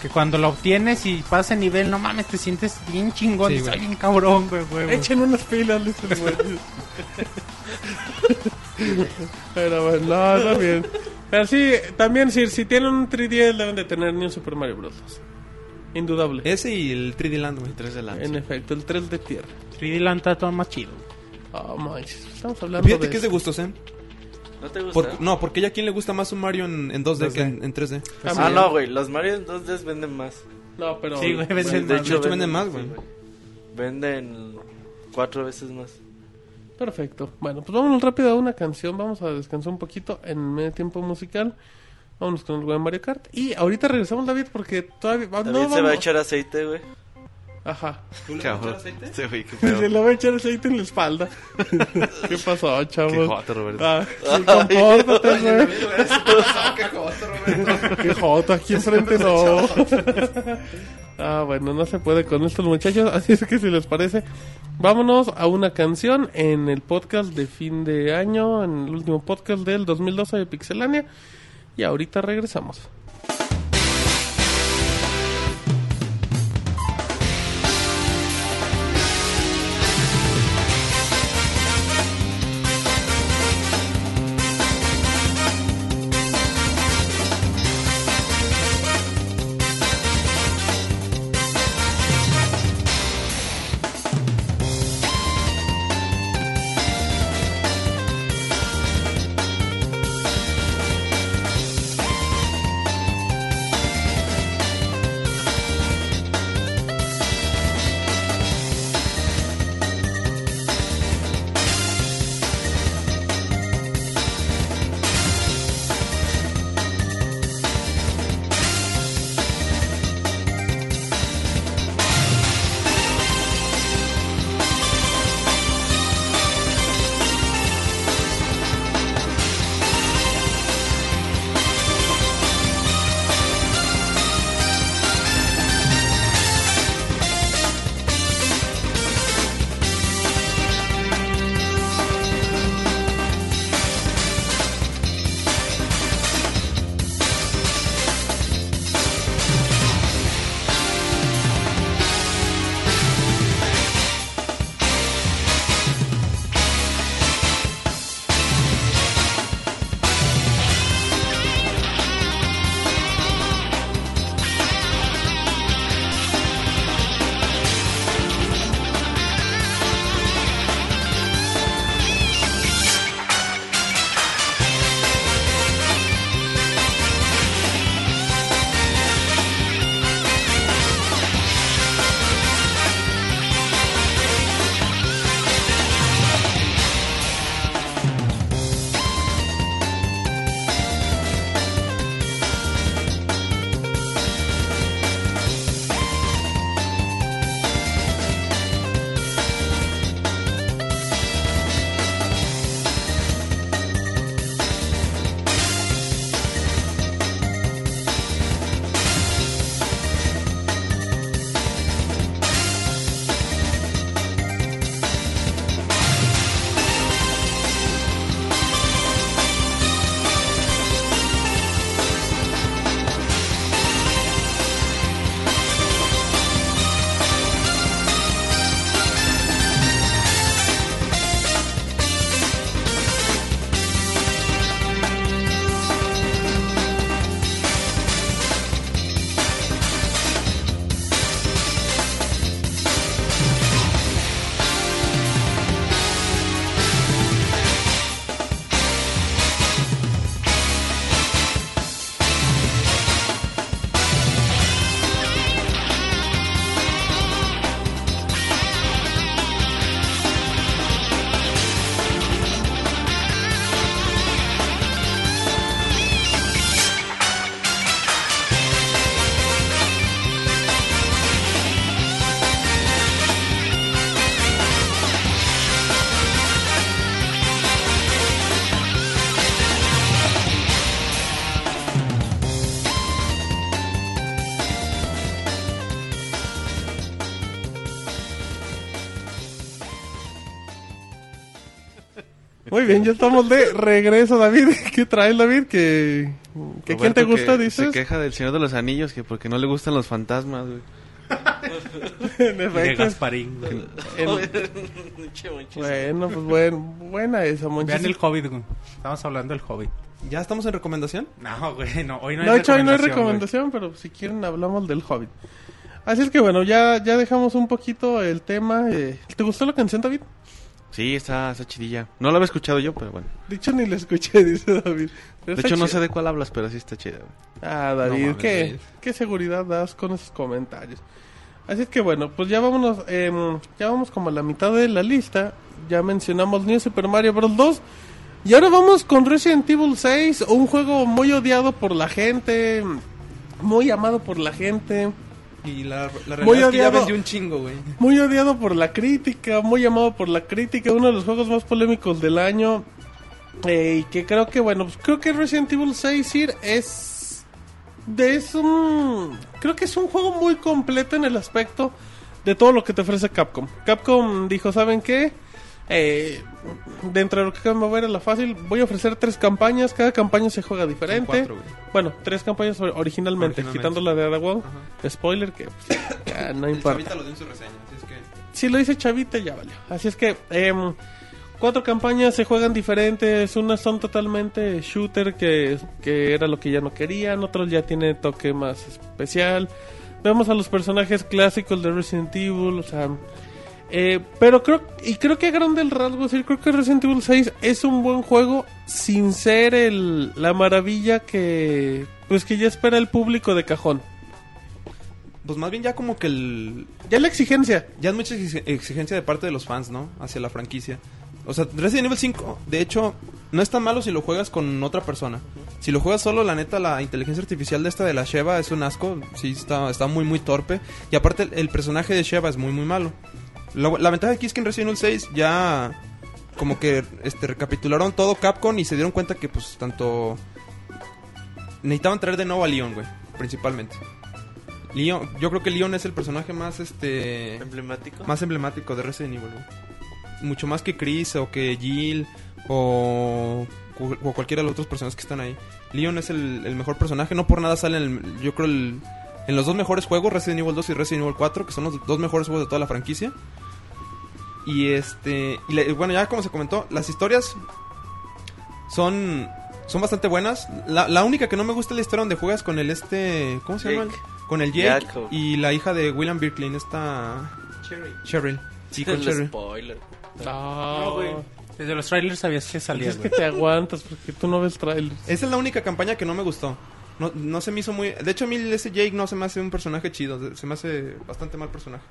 [0.00, 3.52] Que cuando la obtienes y pasa el nivel, no mames, te sientes bien chingón.
[3.52, 4.94] Sí, bien cabrón, güey, güey.
[4.94, 6.34] Echen unas pilas, güey.
[9.54, 10.86] Pero bueno, no, está bien.
[11.30, 14.76] Pero sí, también si, si tienen un 3DS deben de tener ni un Super Mario
[14.76, 14.94] Bros.
[15.94, 16.42] Indudable.
[16.44, 17.72] Ese y el 3D Land, güey.
[17.72, 18.22] 3 de la.
[18.22, 19.48] En efecto, el 3 de tierra.
[19.80, 20.90] 3D Land está todo más chido.
[21.52, 23.72] Oh, manches, estamos hablando Fíjate de que es de gustos, ¿eh?
[24.60, 24.92] ¿No te gusta?
[25.10, 27.42] Por- no, porque ya a quién le gusta más un Mario en, en 2D, que
[27.42, 28.02] en, en 3D.
[28.24, 28.88] Ah, no, güey.
[28.88, 30.42] Los Mario en 2D venden más.
[30.78, 31.18] No, pero...
[31.18, 32.00] Sí, güey, venden más.
[32.00, 32.84] hecho, de hecho, venden más, güey.
[32.84, 32.90] sí,
[33.76, 34.56] Venden
[35.12, 35.92] cuatro veces más.
[36.78, 37.30] Perfecto.
[37.40, 38.96] Bueno, pues vámonos rápido a una canción.
[38.96, 41.54] Vamos a descansar un poquito en medio tiempo musical.
[42.18, 43.28] Vámonos con el buen Mario Kart.
[43.32, 45.28] Y ahorita regresamos, David, porque todavía...
[45.32, 46.80] ah, no, se va a echar aceite, güey.
[47.64, 47.98] Ajá.
[48.42, 48.76] Cabrón.
[49.12, 49.88] Sí, güey, qué Se pedo.
[49.88, 51.28] le va a echar aceite en la espalda.
[52.28, 53.26] ¿Qué pasó, Qué chavos?
[53.26, 53.82] joto, Roberto.
[53.86, 54.04] Ah,
[54.68, 55.66] sí, compórtate, güey.
[58.02, 59.66] Qué joto, aquí enfrente no.
[61.18, 63.10] ah, bueno, no se puede con estos muchachos.
[63.12, 64.24] Así es que si les parece,
[64.78, 69.62] vámonos a una canción en el podcast de fin de año, en el último podcast
[69.64, 71.06] del 2012 de Pixelania.
[71.78, 72.88] Y ahorita regresamos.
[292.84, 294.68] Muy bien, ya estamos de regreso, David.
[294.94, 295.64] ¿Qué traes, David?
[295.64, 296.32] ¿Que,
[296.84, 297.86] que quién te gusta, que dices?
[297.86, 300.80] Se queja del Señor de los Anillos, que porque no le gustan los fantasmas, güey.
[302.38, 303.04] En De efecto.
[303.04, 303.58] Gasparín.
[303.60, 303.84] güey.
[305.16, 305.76] Pinche Monchis.
[305.82, 307.94] bueno, pues buen, buena esa, Monchis.
[307.94, 308.62] Vean el Hobbit, güey.
[308.96, 309.90] Estamos hablando del Hobbit.
[310.28, 311.26] ¿Ya estamos en recomendación?
[311.40, 312.18] No, güey, no.
[312.18, 313.08] Hoy no, No, hay de hecho, hoy no hay güey.
[313.08, 315.30] recomendación, pero si quieren hablamos del Hobbit.
[316.04, 318.90] Así es que bueno, ya, ya dejamos un poquito el tema.
[318.90, 320.20] eh, ¿Te gustó la canción, David?
[320.94, 322.06] Sí, está, está chidilla.
[322.20, 323.26] No la había escuchado yo, pero bueno.
[323.48, 325.10] De hecho, ni la escuché, dice David.
[325.44, 327.18] Pero De hecho, no sé de cuál hablas, pero sí está chida.
[327.60, 328.76] Ah, David, No mames, ¿qué, David.
[329.00, 331.00] qué seguridad das con esos comentarios.
[331.66, 334.86] Así es que bueno, pues ya vámonos, em, ya vamos como a la mitad de
[334.88, 335.54] la lista.
[335.88, 337.56] Ya mencionamos New Super Mario Bros.
[337.56, 337.80] 2.
[338.44, 342.84] Y ahora vamos con Resident Evil 6, un juego muy odiado por la gente,
[343.62, 345.10] muy amado por la gente,
[345.64, 347.74] Y la, la realidad Muy es que ya vendió un chingo, güey.
[347.98, 351.64] muy odiado por la crítica, muy amado por la crítica, uno de los juegos más
[351.64, 352.84] polémicos del año.
[353.66, 357.44] Eh, y que creo que, bueno, pues creo que Resident Evil 6 Sir, es.
[358.06, 359.38] de- Es un.
[359.60, 361.92] Creo que es un juego muy completo en el aspecto
[362.44, 363.66] de todo lo que te ofrece Capcom.
[363.86, 365.32] Capcom dijo: ¿Saben qué?
[365.88, 366.42] Eh,
[367.12, 369.92] dentro de lo que me ver a la fácil, voy a ofrecer tres campañas.
[369.92, 371.26] Cada campaña se juega diferente.
[371.26, 371.56] cuatro,
[371.92, 373.78] bueno, tres campañas or- originalmente, Originalmente.
[373.78, 374.62] quitando la de Aragón.
[374.64, 375.10] Ajá.
[375.10, 376.98] Spoiler que pues, ya no El importa.
[376.98, 378.14] Chavita lo dio en su reseña, así es que...
[378.52, 379.72] Si lo dice Chavita, ya valió.
[379.90, 380.94] Así es que, em,
[381.58, 383.54] cuatro campañas se juegan diferentes.
[383.56, 387.44] Unas son totalmente shooter, que, que era lo que ya no querían.
[387.44, 389.68] Otros ya tiene toque más especial.
[390.22, 393.10] Vemos a los personajes clásicos de Resident Evil, o sea.
[393.96, 397.52] Eh, pero creo, y creo que a grandes rasgos, sí, creo que Resident Evil 6
[397.62, 403.06] es un buen juego sin ser el, la maravilla que, pues que ya espera el
[403.06, 404.02] público de cajón.
[405.46, 406.86] Pues más bien ya como que el...
[407.10, 407.86] Ya la exigencia.
[408.00, 410.08] Ya es mucha exige- exigencia de parte de los fans, ¿no?
[410.18, 410.98] Hacia la franquicia.
[411.46, 413.14] O sea, Resident Evil 5, de hecho,
[413.52, 415.40] no es tan malo si lo juegas con otra persona.
[415.80, 418.70] Si lo juegas solo, la neta, la inteligencia artificial de esta de la Sheva es
[418.72, 419.20] un asco.
[419.34, 420.80] Sí, está, está muy, muy torpe.
[421.12, 423.12] Y aparte, el, el personaje de Sheva es muy, muy malo.
[423.74, 425.92] La, la ventaja aquí es que en Resident Evil 6 ya
[426.56, 430.36] como que este recapitularon todo Capcom y se dieron cuenta que pues tanto
[431.82, 433.06] necesitaban traer de nuevo a Leon, güey,
[433.38, 433.96] principalmente.
[434.94, 438.24] Leon, yo creo que Leon es el personaje más este Emblemático.
[438.24, 439.64] más emblemático de Resident Evil, güey.
[440.42, 442.26] Mucho más que Chris o que Jill
[442.68, 443.66] o,
[444.22, 445.56] o cualquiera de los otros personajes que están ahí.
[445.92, 449.00] Leon es el, el mejor personaje, no por nada sale en, el- yo creo, el-
[449.46, 452.06] en los dos mejores juegos, Resident Evil 2 y Resident Evil 4, que son los
[452.06, 453.32] dos mejores juegos de toda la franquicia.
[454.66, 457.54] Y este, y le- bueno, ya como se comentó, las historias
[458.94, 459.48] son
[459.86, 460.68] son bastante buenas.
[460.86, 463.60] La, la única que no me gusta es la historia donde juegas con el este,
[463.66, 464.10] ¿cómo se llama?
[464.48, 465.28] Con el Jake Jacob.
[465.30, 467.50] y la hija de William Birkin, esta
[468.24, 468.60] Cheryl.
[468.90, 469.48] Sí, con Cheryl.
[469.48, 469.98] spoiler.
[470.44, 471.34] No, güey.
[471.78, 475.16] Desde los trailers sabías que salía, Es que te aguantas porque tú no ves trailers.
[475.28, 476.76] Esa es la única campaña que no me gustó.
[477.18, 478.10] No, no se me hizo muy...
[478.12, 480.54] De hecho, a mí ese Jake no se me hace un personaje chido.
[480.56, 482.02] Se me hace bastante mal personaje.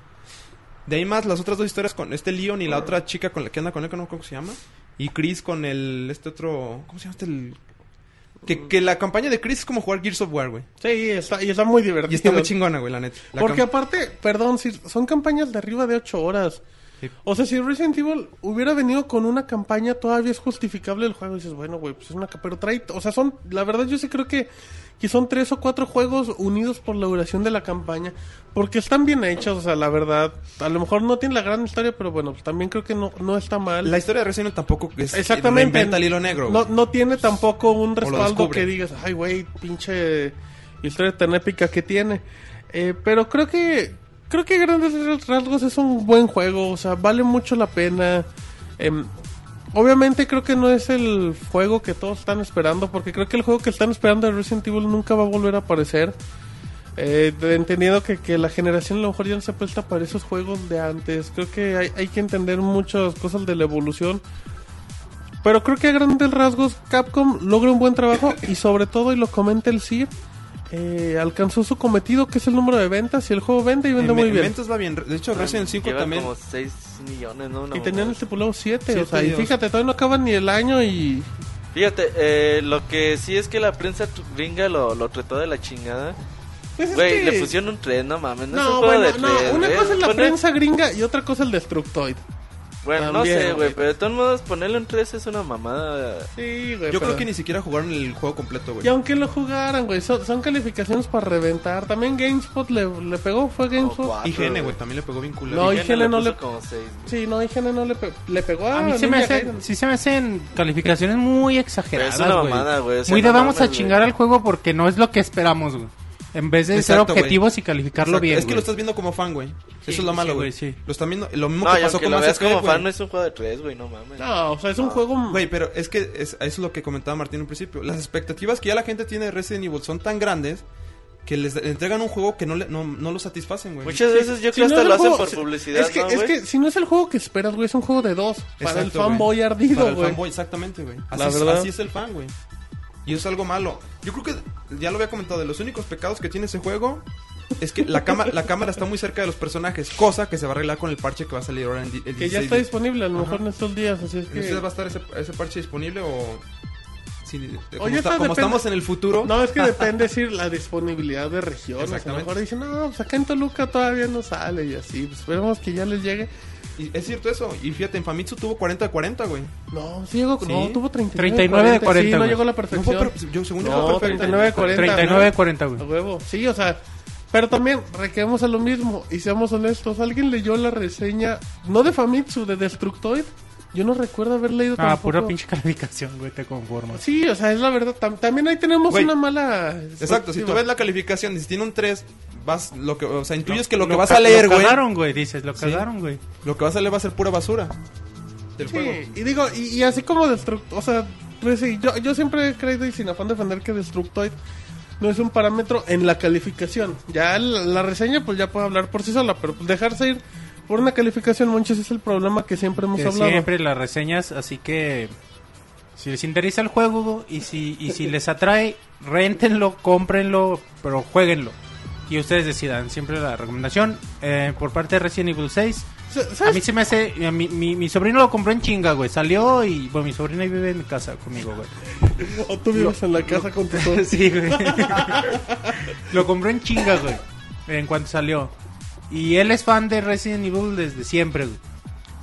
[0.86, 3.44] De ahí más las otras dos historias con este Leon y la otra chica con
[3.44, 4.52] la que anda con él, que no cómo se llama.
[4.98, 6.08] Y Chris con el...
[6.10, 6.82] Este otro...
[6.86, 7.24] ¿Cómo se llama este?
[7.24, 7.56] El...
[8.46, 10.62] Que, que la campaña de Chris es como jugar Gears of War, güey.
[10.80, 12.12] Sí, está, y está muy divertido.
[12.12, 13.18] Y está muy chingona, güey, la neta.
[13.32, 16.62] La Porque aparte, perdón, si son campañas de arriba de 8 horas.
[17.00, 17.10] Sí.
[17.24, 21.34] O sea, si Resident Evil hubiera venido con una campaña, todavía es justificable el juego.
[21.34, 22.26] Y dices, bueno, güey, pues es una...
[22.26, 22.84] Pero trae...
[22.90, 23.34] O sea, son...
[23.50, 24.48] La verdad, yo sí creo que...
[25.00, 28.12] Que son tres o cuatro juegos unidos por la duración de la campaña.
[28.54, 30.32] Porque están bien hechos, o sea, la verdad.
[30.60, 33.12] A lo mejor no tiene la gran historia, pero bueno, pues también creo que no,
[33.20, 33.90] no está mal.
[33.90, 35.14] La historia de Resident tampoco es...
[35.14, 35.78] Exactamente.
[35.78, 40.32] Inventa el hilo negro, No, no tiene tampoco un respaldo que digas, ay, güey, pinche
[40.82, 42.20] historia tan épica que tiene.
[42.72, 43.94] Eh, pero creo que,
[44.28, 48.24] creo que grandes rasgos es un buen juego, o sea, vale mucho la pena.
[48.78, 49.04] Em,
[49.74, 53.42] obviamente creo que no es el juego que todos están esperando, porque creo que el
[53.42, 56.14] juego que están esperando de Resident Evil nunca va a volver a aparecer.
[56.96, 60.22] Eh, entendiendo que, que la generación a lo mejor ya no se presta para esos
[60.22, 61.32] juegos de antes.
[61.34, 64.20] Creo que hay, hay que entender muchas cosas de la evolución.
[65.42, 69.16] Pero creo que a grandes rasgos Capcom logra un buen trabajo y sobre todo, y
[69.16, 70.08] lo comenta el CIR,
[70.72, 73.92] eh, alcanzó su cometido que es el número de ventas y el juego vende y
[73.92, 74.44] vende En, muy en bien.
[74.44, 74.94] ventas va bien.
[74.94, 76.22] De hecho, Resident Evil 5 Lleva también...
[76.22, 76.72] como 6
[77.08, 77.62] millones, ¿no?
[77.62, 80.48] Una Y tenían estipulado 7, o Siete sea, y fíjate, todavía no acaban ni el
[80.48, 81.22] año y...
[81.74, 85.60] Fíjate, eh, lo que sí es que la prensa gringa lo, lo trató de la
[85.60, 86.14] chingada.
[86.76, 88.48] Pues es Güey, que- le pusieron tren, no mames.
[88.48, 90.16] No, es un No, juego bueno, de no, tren, una güey, cosa es la pone-
[90.22, 92.16] prensa gringa y otra cosa el Destructoid.
[92.84, 93.74] Bueno, no sé, güey, güey.
[93.74, 96.20] pero de todos modos ponerlo en 3 es una mamada.
[96.36, 96.92] Sí, güey.
[96.92, 98.84] Yo pero- creo que ni siquiera jugaron el juego completo, güey.
[98.84, 101.86] Y aunque lo jugaran, güey, son, son calificaciones para reventar.
[101.86, 104.26] También GameSpot le, le pegó, fue GameSpot.
[104.26, 104.62] IGN, güey.
[104.62, 105.62] güey, también le pegó bien culero.
[105.62, 106.82] No, IGN IGN le no le- como 6.
[107.06, 109.74] Sí, no, IGN no le, pe- le pegó a, A mí se me, hace, sí
[109.74, 112.52] se me hacen calificaciones muy exageradas, Pero es una güey.
[112.52, 114.10] mamada, güey, Muy de vamos a chingar güey.
[114.10, 115.88] al juego porque no es lo que esperamos, güey.
[116.34, 118.94] En vez de ser Exacto, objetivos y calificarlo Exacto, bien, Es que lo estás viendo
[118.94, 119.48] como fan, güey.
[119.86, 120.52] Eso es lo sí, malo, güey, güey.
[120.52, 120.74] sí.
[120.86, 122.82] Lo están viendo, lo mismo No, que pasó con lo Mass veas como Effect, fan,
[122.82, 124.18] no es un juego de 3, güey, no mames.
[124.18, 125.30] No, o sea, es un juego...
[125.30, 127.82] Güey, pero es que es, es lo que comentaba Martín en principio.
[127.82, 130.64] Las expectativas que ya la gente tiene de Resident Evil son tan grandes
[131.24, 133.86] que les entregan un juego que no, le, no, no lo satisfacen, güey.
[133.86, 135.80] Muchas veces yo Si creo no hasta es lo el hacen juego- por si- publicidad,
[135.80, 137.80] Es que, ¿no, es que si no es el juego que esperas, güey, es un
[137.80, 138.38] juego de dos.
[138.58, 139.42] para el Exacto, fanboy güey.
[139.46, 140.06] ardido, Para el güey.
[140.08, 140.98] fanboy, exactamente, güey.
[141.08, 142.26] Así, así es el fan, güey.
[143.06, 143.80] Y es algo malo.
[144.02, 144.34] Yo creo que,
[144.78, 147.02] ya lo había comentado, de los únicos pecados que tiene ese juego
[147.60, 150.46] es que la, cama, la cámara está muy cerca de los personajes, cosa que se
[150.46, 152.40] va a arreglar con el parche que va a salir ahora en el Que ya
[152.40, 153.24] 16 está de- disponible, a lo Ajá.
[153.24, 154.42] mejor en estos días, así es que...
[154.42, 156.40] si va a estar ese, ese parche disponible o...
[157.26, 157.38] si-
[157.70, 159.24] como Oye, está- como depende- estamos en el futuro...
[159.26, 162.06] No, es que depende decir la disponibilidad de regiones.
[162.06, 165.02] A lo mejor dicen, no, pues acá en Toluca todavía no sale y así.
[165.06, 166.28] Pues esperemos que ya les llegue.
[166.78, 167.48] Y es cierto eso.
[167.62, 169.42] Y fíjate, en Famitsu tuvo 40 de 40, güey.
[169.72, 170.46] No, sí llegó, Sí.
[170.52, 172.84] no, tuvo 39, 39 de 40, Sí, no llegó a la No perfección.
[172.84, 174.18] fue, pero yo según yo No, fue perfecto.
[174.18, 174.76] 39 de 40.
[174.82, 175.82] 39 de 40, A güey.
[175.90, 176.18] huevo.
[176.20, 176.80] Sí, o sea,
[177.32, 179.04] pero también requeremos a lo mismo.
[179.10, 181.38] Y seamos honestos, ¿alguien leyó la reseña,
[181.68, 183.24] no de Famitsu, de Destructoid?
[183.74, 185.02] Yo no recuerdo haber leído Ah, tampoco.
[185.02, 187.00] pura pinche calificación, güey, te conformas.
[187.00, 187.94] Sí, o sea, es la verdad.
[188.00, 189.76] Tam- también ahí tenemos Güey, una mala...
[190.00, 192.04] Exacto, si tú ves la calificación y si tiene un 3,
[192.46, 194.62] vas, lo que, o sea, intuyes que lo, que Lo vas a leer, Lo güey,
[194.62, 195.60] cagaron, güey, dices, lo Sí.
[195.62, 196.18] cagaron, güey.
[196.44, 197.68] lo que vas a leer va a ser pura basura
[198.58, 198.92] del Sí, juego.
[199.16, 201.06] y digo, y, y así como Destructoid, o sea,
[201.40, 204.30] pues sí, yo, yo siempre he creído y sin afán de defender que Destructoid
[205.00, 206.94] no es un parámetro en la calificación.
[207.12, 210.18] Ya la, la reseña pues ya puede hablar por sí sola, pero dejarse ir
[210.68, 213.30] por una calificación, Monches, es el problema que siempre hemos Que hablado.
[213.30, 215.08] siempre las reseñas, así que
[215.96, 218.76] si les interesa el juego y si, y si les atrae,
[219.06, 221.50] réntenlo, cómprenlo, pero jueguenlo.
[222.10, 225.84] Y ustedes decidan, siempre la recomendación eh, por parte de Resident Evil 6.
[226.34, 228.92] Sa- A mí se me hace, a mi, mi, mi sobrino lo compró en chinga,
[228.92, 229.08] güey.
[229.08, 231.66] Salió y, bueno, mi sobrina vive en casa conmigo, güey.
[232.48, 234.06] O tú vives en la casa con tus ojos.
[234.06, 234.50] Sí, güey.
[236.12, 237.16] lo compró en chinga, güey.
[237.68, 238.50] En cuanto salió.
[239.14, 241.56] Y él es fan de Resident Evil desde siempre, güey.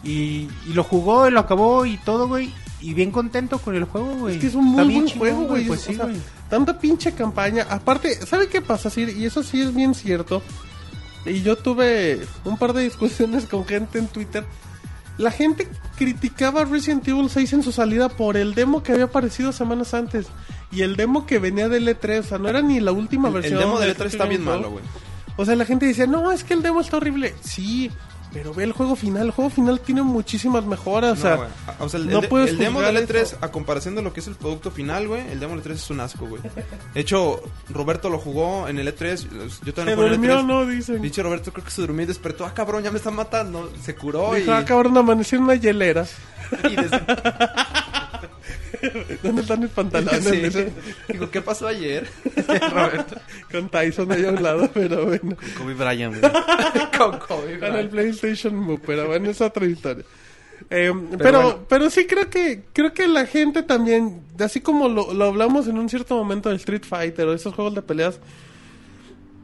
[0.04, 2.54] Y, y lo jugó y lo acabó y todo, güey.
[2.82, 4.36] Y bien contento con el juego, güey.
[4.36, 5.66] Es que es un muy buen juego, güey.
[5.68, 6.18] Pues o sí, sea, güey.
[6.50, 7.66] Tanta pinche campaña.
[7.70, 9.10] Aparte, ¿sabe qué pasa, Sir?
[9.10, 10.42] Y eso sí es bien cierto.
[11.26, 14.44] Y yo tuve un par de discusiones con gente en Twitter.
[15.18, 19.52] La gente criticaba Resident Evil 6 en su salida por el demo que había aparecido
[19.52, 20.26] semanas antes.
[20.72, 22.20] Y el demo que venía del E3.
[22.20, 23.60] O sea, no era ni la última El, el versión.
[23.60, 24.84] demo del del E3 está bien malo, güey.
[25.38, 27.34] O sea, la gente decía, no, es que el demo está horrible.
[27.42, 27.90] Sí,
[28.34, 29.24] pero ve el juego final.
[29.28, 31.20] El juego final tiene muchísimas mejoras.
[31.20, 31.48] o sea,
[31.80, 33.38] o sea, el, no el- puedes el demo del E3, eso.
[33.42, 35.90] a comparación de lo que es el producto final, güey, el demo del E3 es
[35.90, 36.42] un asco, güey.
[36.94, 40.30] De hecho, Roberto lo jugó en el E3, yo se también lo jugué en el
[40.30, 40.46] durmió, E3.
[40.46, 41.02] no, dicen.
[41.02, 43.96] Dicho Roberto creo que se durmió y despertó, ah cabrón, ya me están matando, se
[43.96, 46.06] curó y, Dijo, ah, cabrón, amaneció en una hielera.
[46.70, 46.92] y des-
[49.24, 50.24] ¿Dónde están mis pantalones?
[50.54, 50.64] Sí.
[51.10, 52.08] Digo, ¿qué pasó ayer?
[53.52, 55.36] Con Tyson ahí a un lado, pero bueno.
[55.58, 56.32] Kobe Bryant, güey.
[56.98, 57.92] Con Kobe, Con el Bryant.
[57.92, 60.04] PlayStation Move, pero bueno, es otra historia.
[60.70, 61.90] Eh, pero, pero, bueno.
[61.90, 65.90] sí creo que creo que la gente también, así como lo, lo hablamos en un
[65.90, 68.20] cierto momento de Street Fighter o esos juegos de peleas,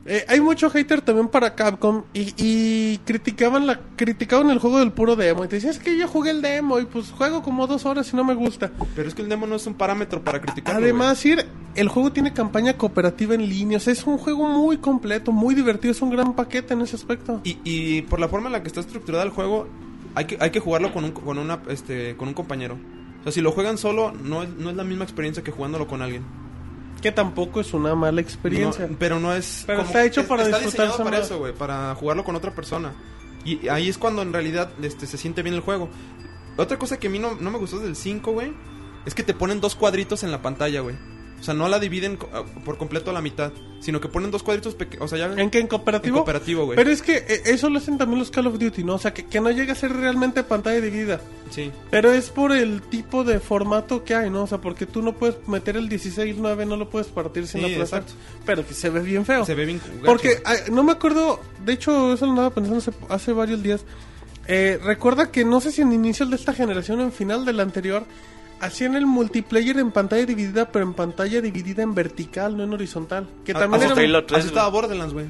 [0.07, 4.93] eh, hay mucho hater también para Capcom y, y criticaban la criticaban el juego del
[4.93, 7.67] puro demo y te decían es que yo jugué el demo y pues juego como
[7.67, 8.71] dos horas y no me gusta.
[8.95, 12.11] Pero es que el demo no es un parámetro para criticarlo, Además, Sir, el juego
[12.11, 13.77] tiene campaña cooperativa en línea.
[13.77, 15.91] O sea, es un juego muy completo, muy divertido.
[15.91, 17.41] Es un gran paquete en ese aspecto.
[17.43, 19.67] Y, y por la forma en la que está estructurado el juego,
[20.15, 22.77] hay que, hay que jugarlo con un, con, una, este, con un compañero.
[23.19, 25.87] O sea, si lo juegan solo, no es, no es la misma experiencia que jugándolo
[25.87, 26.23] con alguien.
[27.01, 28.87] Que tampoco es una mala experiencia.
[28.87, 29.63] No, pero no es.
[29.67, 31.25] Pero está hecho para disfrutarse diseñado para más.
[31.25, 32.93] eso, güey, para jugarlo con otra persona.
[33.45, 35.89] Y ahí es cuando en realidad este, se siente bien el juego.
[36.57, 38.51] Otra cosa que a mí no, no me gustó del 5, güey,
[39.05, 40.95] es que te ponen dos cuadritos en la pantalla, güey.
[41.39, 44.43] O sea, no la dividen ah, por completo a la mitad, sino que ponen dos
[44.43, 45.05] cuadritos pequeños.
[45.05, 45.41] O sea, ya.
[45.41, 45.59] ¿En qué?
[45.59, 46.17] ¿En cooperativo?
[46.17, 46.75] En cooperativo, güey.
[46.75, 48.95] Pero es que eh, eso lo hacen también los Call of Duty, ¿no?
[48.95, 51.21] O sea, que, que no llega a ser realmente pantalla dividida.
[51.51, 51.71] Sí.
[51.91, 54.43] Pero es por el tipo de formato que hay, ¿no?
[54.43, 57.73] O sea, porque tú no puedes meter el 16-9, no lo puedes partir sin Sí,
[57.73, 58.13] exacto.
[58.45, 59.45] Pero que se ve bien feo.
[59.45, 59.79] Se ve bien.
[59.79, 60.41] gacho, Porque
[60.71, 63.85] no me acuerdo, de hecho, eso lo andaba pensando hace, hace varios días.
[64.47, 67.53] Eh, recuerda que no sé si en inicios de esta generación o en final de
[67.53, 68.05] la anterior,
[68.59, 73.27] hacían el multiplayer en pantalla dividida, pero en pantalla dividida en vertical, no en horizontal.
[73.45, 75.27] Que Ah, también era- Hasta Halo 3, Así estaba Borderlands, güey.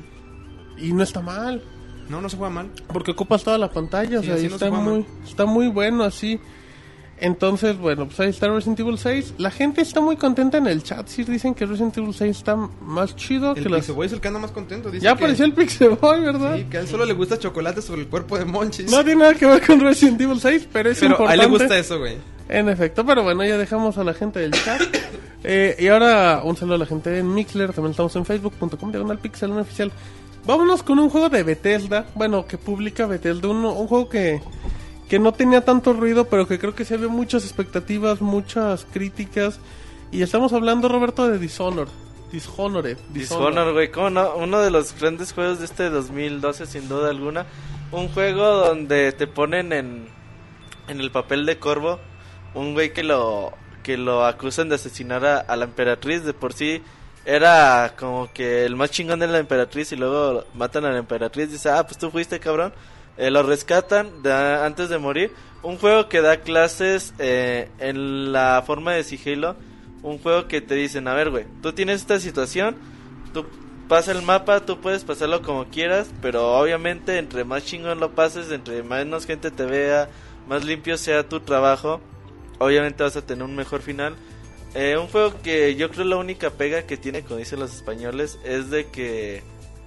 [0.78, 1.62] Y no está mal.
[2.10, 2.70] No, no se juega mal.
[2.88, 5.06] Porque ocupas toda la pantalla, o sea, no se está muy, mal.
[5.26, 6.40] está muy bueno así.
[7.19, 9.34] Entonces, bueno, pues ahí está Resident Evil 6.
[9.39, 11.07] La gente está muy contenta en el chat.
[11.07, 13.80] Sí, dicen que Resident Evil 6 está más chido El que las...
[13.80, 14.91] Pixel Boy es el que anda más contento.
[14.91, 16.57] Dice Ya que- apareció el Pixel Boy, ¿verdad?
[16.57, 18.91] Sí, que a él solo le gusta chocolate sobre el cuerpo de Monchis.
[18.91, 21.34] No tiene nada que ver con Resident Evil 6, pero es pero a importante.
[21.34, 22.18] él le gusta eso, güey.
[22.49, 24.81] En efecto, pero bueno, ya dejamos a la gente del chat.
[25.44, 29.19] Eh, y ahora un saludo a la gente en Mixler, también estamos en facebook.com diagonal
[29.19, 29.91] pixel oficial.
[30.45, 34.41] Vámonos con un juego de Bethesda, bueno, que publica Bethesda, un, un juego que,
[35.10, 39.60] que no tenía tanto ruido, pero que creo que se había muchas expectativas, muchas críticas.
[40.12, 41.92] Y estamos hablando, Roberto, de Dishonored.
[42.32, 42.98] Dishonored.
[43.14, 44.36] Dishonored, güey, ¿cómo no?
[44.36, 47.46] Uno de los grandes juegos de este 2012, sin duda alguna.
[47.92, 50.08] Un juego donde te ponen en,
[50.88, 52.00] en el papel de Corvo
[52.54, 53.54] un güey que lo,
[53.84, 56.24] que lo acusan de asesinar a, a la emperatriz.
[56.24, 56.82] De por sí
[57.26, 61.52] era como que el más chingón de la emperatriz y luego matan a la emperatriz.
[61.52, 62.74] Dice, ah, pues tú fuiste, cabrón.
[63.18, 65.31] Eh, lo rescatan antes de morir.
[65.64, 69.56] Un juego que da clases eh, en la forma de sigilo.
[70.03, 72.77] Un juego que te dicen, a ver, güey, tú tienes esta situación,
[73.34, 73.45] tú
[73.88, 78.52] pasa el mapa, tú puedes pasarlo como quieras, pero obviamente entre más chingón lo pases,
[78.52, 80.07] entre menos gente te vea,
[80.48, 81.99] más limpio sea tu trabajo,
[82.60, 84.15] obviamente vas a tener un mejor final.
[84.76, 88.39] Eh, un juego que yo creo la única pega que tiene, como dicen los españoles,
[88.44, 89.41] es de que...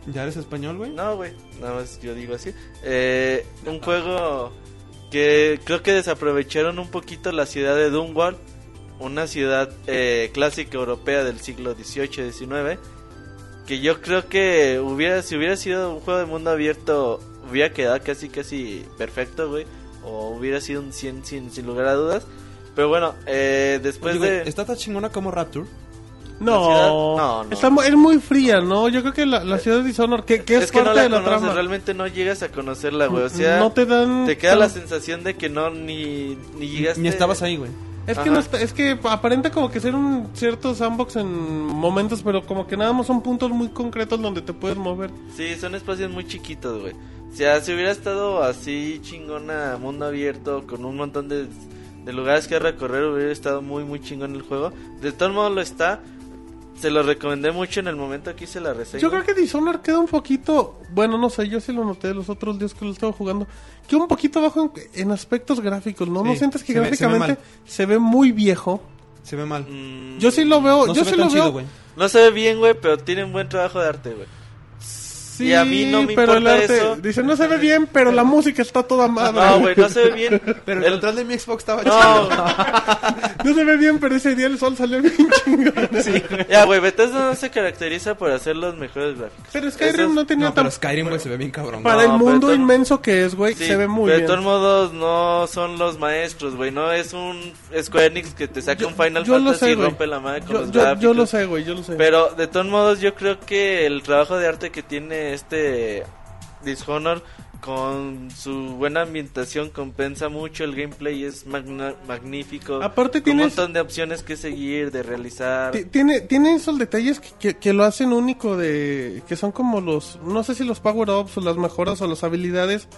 [0.07, 0.91] ¿Ya eres español, güey?
[0.91, 2.53] No, güey, nada más yo digo así.
[2.83, 4.53] Eh, un juego
[5.11, 8.37] que creo que desaprovecharon un poquito la ciudad de Dunwall,
[8.99, 12.79] una ciudad eh, clásica europea del siglo XVIII, XIX,
[13.67, 17.21] que yo creo que hubiera, si hubiera sido un juego de mundo abierto,
[17.51, 19.67] hubiera quedado casi, casi perfecto, güey,
[20.03, 22.27] o hubiera sido un 100 sin, sin lugar a dudas.
[22.75, 24.49] Pero bueno, eh, después Oye, de...
[24.49, 25.67] ¿Está tan chingona como Rapture?
[26.41, 27.17] No.
[27.17, 27.51] No, no.
[27.53, 28.89] Está es muy fría, ¿no?
[28.89, 30.97] Yo creo que la, la ciudad de Dishonored, que, que es, es que no parte
[30.99, 33.25] la de la conoces, trama, realmente no llegas a conocerla, güey.
[33.25, 34.25] O sea, no te dan...
[34.27, 37.01] te queda tan- la sensación de que no ni, ni llegaste.
[37.01, 37.71] Ni estabas ahí, güey.
[38.07, 41.29] Es que, no está- es que aparenta como que ser un cierto sandbox en
[41.67, 45.11] momentos, pero como que nada más son puntos muy concretos donde te puedes mover.
[45.37, 46.95] Sí, son espacios muy chiquitos, güey.
[47.33, 51.47] O sea, si hubiera estado así chingona, mundo abierto, con un montón de,
[52.05, 54.73] de lugares que recorrer, hubiera estado muy, muy chingón el juego.
[55.01, 56.01] De todos modos lo está.
[56.81, 59.01] Se lo recomendé mucho en el momento que hice la reseña.
[59.03, 62.29] Yo creo que Dishonored queda un poquito, bueno, no sé, yo sí lo noté los
[62.31, 63.47] otros días que lo estaba jugando,
[63.87, 66.23] queda un poquito bajo en, en aspectos gráficos, ¿no?
[66.25, 68.83] ¿No Sí, sientes que se ve- se ve gráficamente se ve muy viejo?
[69.23, 69.67] Se ve mal.
[69.69, 71.43] Mm, Yo sí lo veo, No yo se sí ve lo tan veo.
[71.45, 71.67] chido, güey.
[71.97, 74.27] No se ve bien, güey, pero tiene un buen trabajo de arte, güey.
[75.41, 76.97] Sí, Y a mí no me pero el importa arte, eso.
[76.97, 79.41] dice, no se ve bien, pero la música está toda madre.
[79.41, 80.41] No, güey, no se ve bien.
[80.65, 81.91] Pero el El- control de mi Xbox estaba No,
[82.29, 82.31] chido.
[83.45, 85.15] No se ve bien, pero ese día el sol salió bien
[85.45, 85.75] chingón.
[86.49, 89.47] ya, güey, Bethesda no se caracteriza por hacer los mejores gráficos.
[89.53, 90.73] Pero Skyrim es- no tenía No, pero tan...
[90.73, 91.83] Skyrim, güey, se ve bien cabrón.
[91.83, 94.17] Para No, el pero mundo todo- inmenso que es, güey, Sí, se ve muy pero
[94.19, 94.21] bien.
[94.23, 96.71] de todos modos no son los maestros, güey.
[96.71, 97.53] No es un
[97.83, 99.87] Square Enix que te saca un Final yo lo Fantasy sé, y güey.
[99.89, 101.03] rompe la madre con Yo, los yo- gráficos.
[101.03, 101.95] yo lo sé, güey, yo lo sé.
[101.95, 106.05] Pero de todos modos yo creo que el trabajo de arte que tiene este
[106.65, 107.23] Dishonored
[107.61, 110.65] con su buena ambientación compensa mucho.
[110.65, 112.83] El gameplay es magna- magnífico.
[112.83, 115.73] Aparte Con un montón de opciones que seguir, de realizar.
[115.73, 119.23] Ti- Tiene, tiene esos detalles que, que- que lo hacen único de...
[119.29, 120.19] Que son como los...
[120.23, 122.89] No sé si los power-ups o las mejoras o las habilidades...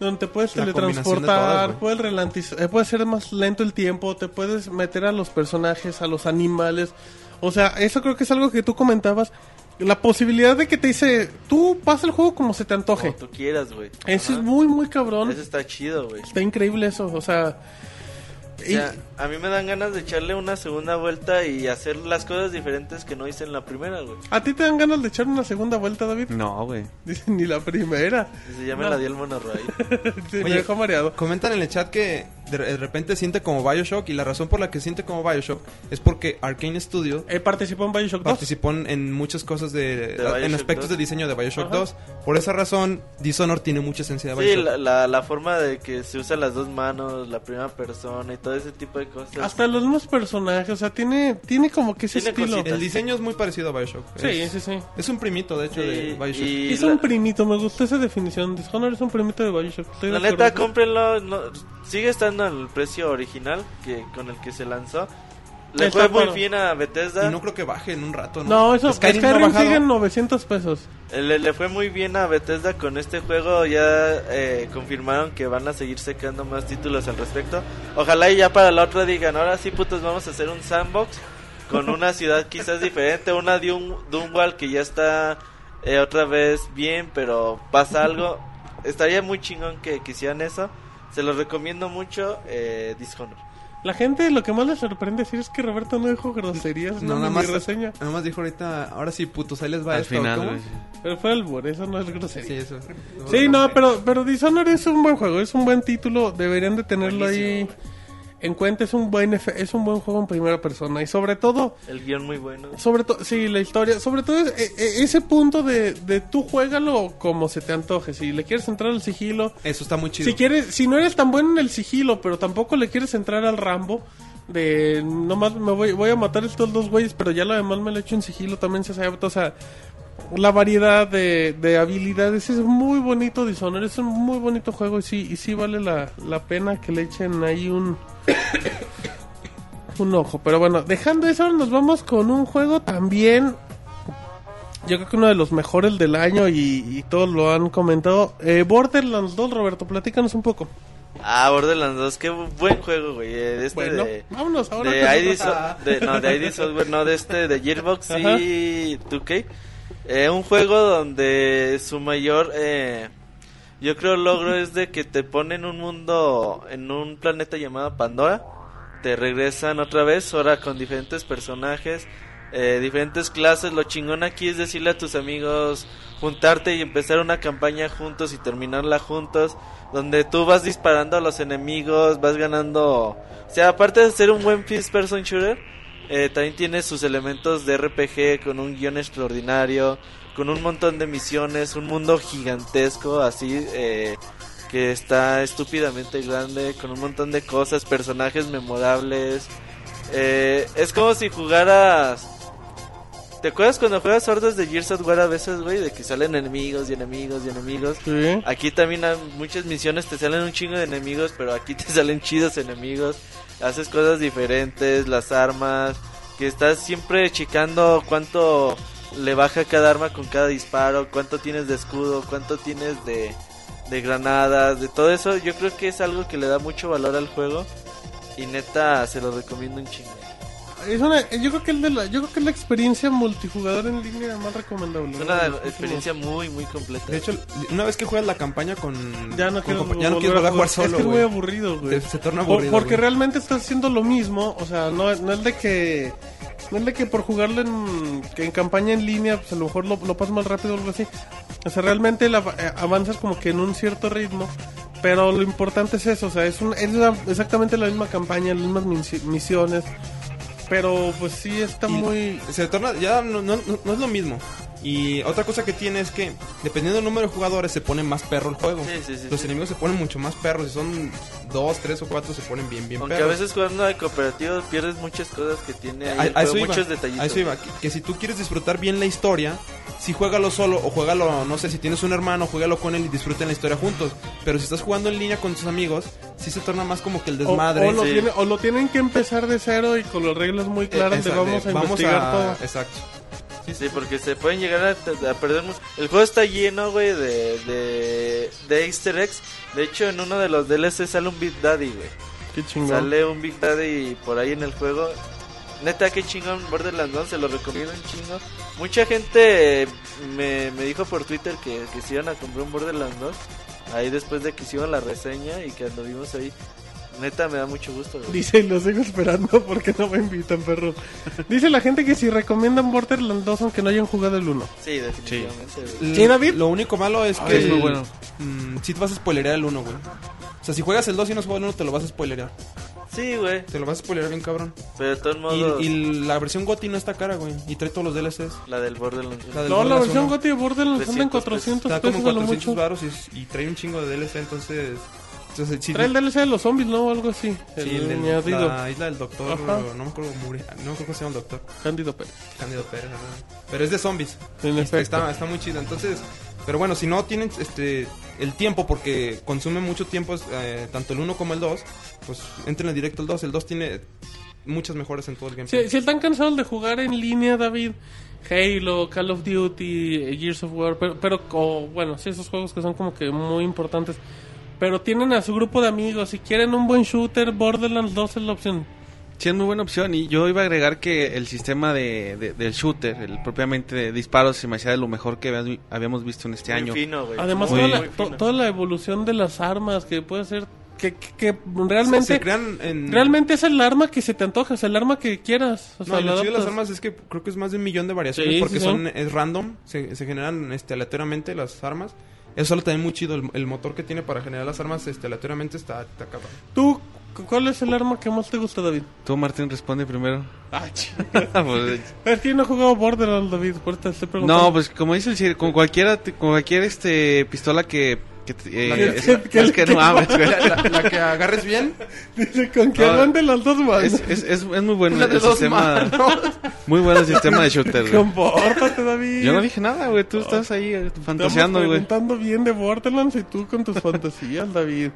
[0.00, 4.14] Donde te puedes La todas, teletransportar, puedes ralentizar, eh, puede ser más lento el tiempo,
[4.14, 6.92] te puedes meter a los personajes, a los animales.
[7.40, 9.32] O sea, eso creo que es algo que tú comentabas.
[9.78, 13.08] La posibilidad de que te dice, tú pasa el juego como se te antoje.
[13.14, 13.90] Como tú quieras, güey.
[14.06, 14.40] Eso Ajá.
[14.40, 15.30] es muy, muy cabrón.
[15.30, 16.22] Eso está chido, güey.
[16.22, 17.58] Está increíble eso, o sea...
[18.58, 22.24] O sea, a mí me dan ganas de echarle una segunda vuelta y hacer las
[22.24, 24.16] cosas diferentes que no hice en la primera, güey.
[24.30, 26.30] ¿A ti te dan ganas de echar una segunda vuelta, David?
[26.30, 26.84] No, güey.
[27.04, 28.28] Dice, ni la primera.
[28.56, 28.90] Se llama No.
[28.90, 29.14] la di el.
[30.30, 31.14] Sí, me Oye, dejó mareado.
[31.14, 34.60] Comentan en el chat que de de repente siente como Bioshock y la razón por
[34.60, 35.60] la que siente como Bioshock
[35.90, 38.32] es porque Arkane Studio Eh, participó en Bioshock 2.
[38.32, 40.90] participó en- muchas cosas de, De Bioshock en aspectos 2.
[40.90, 41.76] de diseño de Bioshock Ajá.
[41.78, 41.94] 2.
[42.24, 44.64] Por esa razón, Dishonored tiene mucha esencia de Sí, Bioshock.
[44.64, 48.36] la, la, la forma de que se usan las dos manos, la primera persona y
[48.36, 49.36] todo ese tipo de cosas.
[49.38, 52.56] Hasta los mismos personajes, o sea, tiene, tiene como que ese Tiene estilo.
[52.58, 52.72] cositas.
[52.74, 54.04] El diseño es muy parecido a Bioshock.
[54.16, 54.78] Sí, es, sí, sí.
[54.96, 56.42] es un primito, de hecho, de Sí, Bioshock.
[56.46, 58.54] y Es la, un primito, me gustó esa definición.
[58.56, 59.92] Dishonored es un primito de Bioshock.
[59.92, 61.20] Estoy la de neta, cómprenlo.
[61.20, 61.40] no-
[61.86, 65.08] sigue estando al precio original que con el que se lanzó.
[65.72, 66.32] Le Está fue muy bueno.
[66.32, 67.26] bien a Bethesda.
[67.26, 68.48] Y no creo que baje en un rato, ¿no?
[68.70, 70.88] No, eso, Skyrim, Skyrim, no sigue en 900 pesos.
[71.10, 73.66] Eh, Le, le fue muy bien a Bethesda con este juego.
[73.66, 73.82] Ya
[74.30, 77.62] eh, confirmaron que van a seguir sacando más títulos al respecto.
[77.94, 81.18] Ojalá y ya para la otra digan, ahora sí putos vamos a hacer un sandbox
[81.68, 85.38] con una ciudad quizás diferente, una de un Dunwall que ya está
[85.82, 88.38] eh, otra vez bien, pero pasa algo.
[88.84, 90.70] Estaría muy chingón que quisieran eso.
[91.16, 93.36] Se los recomiendo mucho, eh, Dishonored.
[93.82, 97.14] La gente lo que más le sorprende decir es que Roberto no dijo groserías, no,
[97.14, 97.92] No, nada más, reseña.
[98.00, 100.50] nada más dijo ahorita, ahora sí, putos, ahí les va Al esto, final, ¿cómo?
[100.50, 100.62] güey.
[101.02, 102.48] Pero fue albur, eso no es grosería.
[102.48, 102.78] Sí, eso.
[103.30, 106.82] Sí, no, pero, pero Dishonored es un buen juego, es un buen título, deberían de
[106.84, 107.66] tenerlo ahí
[108.40, 111.36] en cuenta, es un buen efe- es un buen juego en primera persona y sobre
[111.36, 112.68] todo, El guion muy bueno.
[112.76, 114.48] sobre todo, sí, la historia, sobre todo es,
[114.78, 118.90] e- ese punto de, de tú juégalo como se te antoje, si le quieres entrar
[118.90, 120.28] al sigilo, Eso está muy chido.
[120.28, 123.44] si quieres, si no eres tan bueno en el sigilo, pero tampoco le quieres entrar
[123.44, 124.02] al Rambo
[124.48, 127.90] de nomás me voy, voy a matar estos dos güeyes, pero ya lo demás me
[127.90, 129.54] lo echo en sigilo, también se sabe, o sea,
[130.36, 135.02] la variedad de, de habilidades es muy bonito Dishonored, es un muy bonito juego y
[135.02, 137.96] sí, y sí vale la, la pena que le echen ahí un
[139.98, 143.54] un ojo, pero bueno, dejando eso nos vamos con un juego también
[144.86, 148.34] yo creo que uno de los mejores del año y, y todos lo han comentado.
[148.38, 150.68] Eh, Borderlands 2, Roberto, platícanos un poco.
[151.24, 153.34] Ah, Borderlands 2, qué buen juego, güey.
[153.34, 154.92] eh, De este Bueno, de, vámonos ahora.
[154.92, 155.00] de
[155.32, 155.54] ID, So-
[155.84, 158.38] de- no, de ID Software, no, de este, de Gearbox Ajá.
[158.38, 159.44] y 2K.
[160.06, 163.08] Eh, un juego donde su mayor, eh,
[163.80, 168.42] yo creo, logro es de que te ponen un mundo, en un planeta llamado Pandora.
[169.02, 172.08] Te regresan otra vez, ahora con diferentes personajes,
[172.52, 173.72] eh, diferentes clases.
[173.72, 175.86] Lo chingón aquí es decirle a tus amigos,
[176.20, 179.56] juntarte y empezar una campaña juntos y terminarla juntos.
[179.92, 183.16] Donde tú vas disparando a los enemigos, vas ganando.
[183.48, 185.58] O sea, aparte de ser un buen first person shooter,
[186.08, 189.98] eh, también tiene sus elementos de RPG con un guion extraordinario,
[190.36, 194.16] con un montón de misiones, un mundo gigantesco así eh,
[194.70, 199.46] que está estúpidamente grande, con un montón de cosas, personajes memorables.
[200.12, 202.28] Eh, es como si jugaras...
[203.40, 205.78] ¿Te acuerdas cuando juegas hordas de Gears of War a veces, güey?
[205.78, 207.96] De que salen enemigos y enemigos y enemigos.
[208.04, 208.42] Sí.
[208.44, 212.20] Aquí también hay muchas misiones, te salen un chingo de enemigos, pero aquí te salen
[212.20, 213.16] chidos enemigos.
[213.62, 215.96] Haces cosas diferentes, las armas,
[216.38, 218.76] que estás siempre checando cuánto
[219.18, 223.34] le baja cada arma con cada disparo, cuánto tienes de escudo, cuánto tienes de,
[223.90, 225.36] de granadas, de todo eso.
[225.36, 227.64] Yo creo que es algo que le da mucho valor al juego
[228.36, 230.15] y neta se lo recomiendo un chingo.
[230.88, 233.86] Es una, yo creo que es de la, yo creo que es la experiencia multijugador
[233.86, 235.10] en línea más recomendable.
[235.12, 237.06] Es una experiencia muy, muy completa.
[237.10, 237.32] De hecho,
[237.70, 238.94] una vez que juegas la campaña con...
[239.36, 242.00] ya no quiero, ya no quieres jugar Es solo, que es muy aburrido, güey.
[242.00, 242.72] Se, se torna Por- aburrido.
[242.72, 246.12] porque realmente estás haciendo lo mismo, o sea, no, no es de que
[246.70, 249.66] no es de que por jugarlo en, que en campaña en línea, pues a lo
[249.66, 251.06] mejor lo, lo pasas más rápido o algo así.
[251.64, 254.48] O sea, realmente la- eh, avanzas como que en un cierto ritmo,
[255.02, 256.90] pero lo importante es eso, o sea, es, un, es
[257.28, 259.84] exactamente la misma campaña, las mismas misi- misiones,
[260.68, 262.40] pero pues sí está Y muy...
[262.50, 264.38] Se torna, ya no, no, no- no es lo mismo.
[264.82, 266.32] Y otra cosa que tiene es que,
[266.62, 268.84] dependiendo del número de jugadores, se pone más perro el juego.
[268.84, 269.46] Sí, sí, sí, Los sí.
[269.46, 270.68] enemigos se ponen mucho más perros.
[270.68, 271.10] Si son
[271.52, 273.40] dos, tres o cuatro, se ponen bien, bien Aunque a perros.
[273.40, 276.56] veces jugando de cooperativo pierdes muchas cosas que tiene ahí A, el a juego, eso
[276.58, 277.22] iba, muchos detallitos.
[277.22, 279.56] a eso iba, que, que si tú quieres disfrutar bien la historia,
[279.98, 283.08] si juégalo solo o juégalo, no sé, si tienes un hermano, juégalo con él y
[283.08, 284.12] disfruten la historia juntos.
[284.44, 286.04] Pero si estás jugando en línea con tus amigos,
[286.36, 287.88] sí se torna más como que el desmadre.
[287.88, 288.12] o lo sí.
[288.12, 291.24] tiene- o lo tienen que empezar de cero y con las reglas muy Eh, claras
[291.24, 292.52] de esa- vamos de- a investigar todo.
[292.60, 292.98] Exacto.
[293.74, 295.78] Sí, porque se pueden llegar a, a perder mucho.
[295.96, 299.40] El juego está lleno, güey, de, de, de easter eggs.
[299.74, 302.08] De hecho, en uno de los DLC sale un Big Daddy, güey.
[302.54, 302.88] Qué chingón.
[302.88, 305.10] Sale un Big Daddy por ahí en el juego.
[305.84, 308.38] Neta, qué chingón Borderlands 2, se lo recomiendo un chingo.
[308.78, 309.86] Mucha gente
[310.34, 313.36] me, me dijo por Twitter que, que se iban a comprar un Borderlands 2.
[313.94, 316.50] Ahí después de que hicieron la reseña y que anduvimos ahí.
[317.20, 318.30] Neta, me da mucho gusto, güey.
[318.32, 320.94] Dice, lo sigo esperando porque no me invitan, perro.
[321.48, 324.68] Dice la gente que si recomiendan Borderlands 2 aunque no hayan jugado el 1.
[324.84, 326.14] Sí, definitivamente, güey.
[326.14, 326.54] ¿Sí, David?
[326.54, 327.58] Lo único malo es Ah, que.
[327.58, 328.02] es muy bueno.
[328.38, 329.94] mm, sí te vas a spoilerear el 1, güey.
[329.94, 332.04] O sea, si juegas el 2 y no has jugado el 1, te lo vas
[332.04, 332.50] a spoilerear.
[333.14, 333.64] Sí, güey.
[333.64, 334.74] Te lo vas a spoilerear bien cabrón.
[334.98, 337.54] Pero de todos modos, Y, y la versión GOTY no está cara, güey.
[337.66, 338.52] Y trae todos los DLCs.
[338.66, 339.46] la del Borderlands.
[339.54, 340.28] La del No, la versión 1.
[340.28, 342.78] GOTY de Borderlands anda en 300 400 Está pesos como a lo 400 mucho.
[342.78, 343.00] baros
[343.32, 344.98] y, y trae un chingo de DLC, entonces...
[345.58, 347.10] entonces sí, Trae el DLC de los zombies, ¿no?
[347.10, 347.50] Algo así.
[347.52, 348.68] sí, el, el del- añadido.
[348.68, 349.80] la isla del doctor, Ajá.
[349.96, 351.60] no me acuerdo, Muri- no me cómo se llama el doctor.
[351.82, 352.32] Cándido Pérez.
[352.58, 353.62] Cándido Pérez, ajá.
[353.70, 354.36] Pero es de zombies.
[354.62, 354.98] En efecto.
[354.98, 355.80] Está, está muy chido.
[355.80, 356.18] Entonces,
[356.66, 358.06] pero bueno, si no tienen este
[358.38, 361.80] el tiempo, porque consume mucho tiempo, eh, tanto el 1 como el 2,
[362.26, 363.44] pues entren directo el 2.
[363.44, 364.00] El 2 tiene
[364.66, 365.84] muchas mejoras en todo el gameplay.
[365.84, 367.92] Si, si están cansados de jugar en línea, David,
[368.50, 372.72] Halo, Call of Duty, eh, Gears of War, pero, pero o, bueno, sí, esos juegos
[372.72, 374.16] que son como que muy importantes.
[374.78, 378.42] Pero tienen a su grupo de amigos, si quieren un buen shooter, Borderlands 2 es
[378.42, 378.86] la opción.
[379.38, 380.14] Sí, es muy buena opción.
[380.14, 384.12] Y yo iba a agregar que el sistema de, de- del shooter, el propiamente de
[384.12, 385.48] disparos, se me hacía de lo mejor que
[385.90, 386.92] habíamos- visto en este Muy año.
[386.94, 387.38] fino, güey.
[387.38, 390.66] Además, Muy- toda, la, to- toda la evolución de las armas que puede ser.
[390.98, 392.26] Que, que, que realmente.
[392.26, 393.12] Se crean en...
[393.12, 395.94] Realmente es el arma que se te antoja, es el arma que quieras.
[395.98, 397.76] O sea, No, lo chido de las armas es que creo que es más de
[397.76, 399.06] un millón de variaciones Sí, porque sí, son son.
[399.08, 402.14] es random, se, se generan este, aleatoriamente las armas.
[402.56, 405.26] Eso lo también muy chido, el, el motor que tiene para generar las armas este,
[405.26, 406.50] aleatoriamente está, está cabrón.
[406.74, 406.98] ¿Tú,
[407.34, 409.02] cu- cuál es el arma que más te gusta, David?
[409.24, 410.44] Tú, Martín, responde primero.
[410.72, 414.62] Ah, Pues, es que no he jugado Borderlands, David, por te estoy preguntando.
[414.64, 418.18] no, pues como dice el con cualquiera, con cualquier este pistola que...
[418.46, 420.46] que te- eh, La que- es, que- que- es que no mames, güey.
[420.46, 421.92] La, la que agarres bien,
[422.36, 424.04] Dice, con que No, aguante las dos manos.
[424.04, 426.10] Es, es, es, es muy bueno la de el sistema.
[426.86, 428.12] Muy bueno el sistema de shooter, güey.
[428.14, 429.42] Compórtate, David.
[429.42, 430.24] Yo no dije nada, güey.
[430.24, 431.90] Tú estás ahí eh, fantaseando, güey.
[431.90, 435.10] preguntando bien de Borderlands y tú con tus fantasías, David.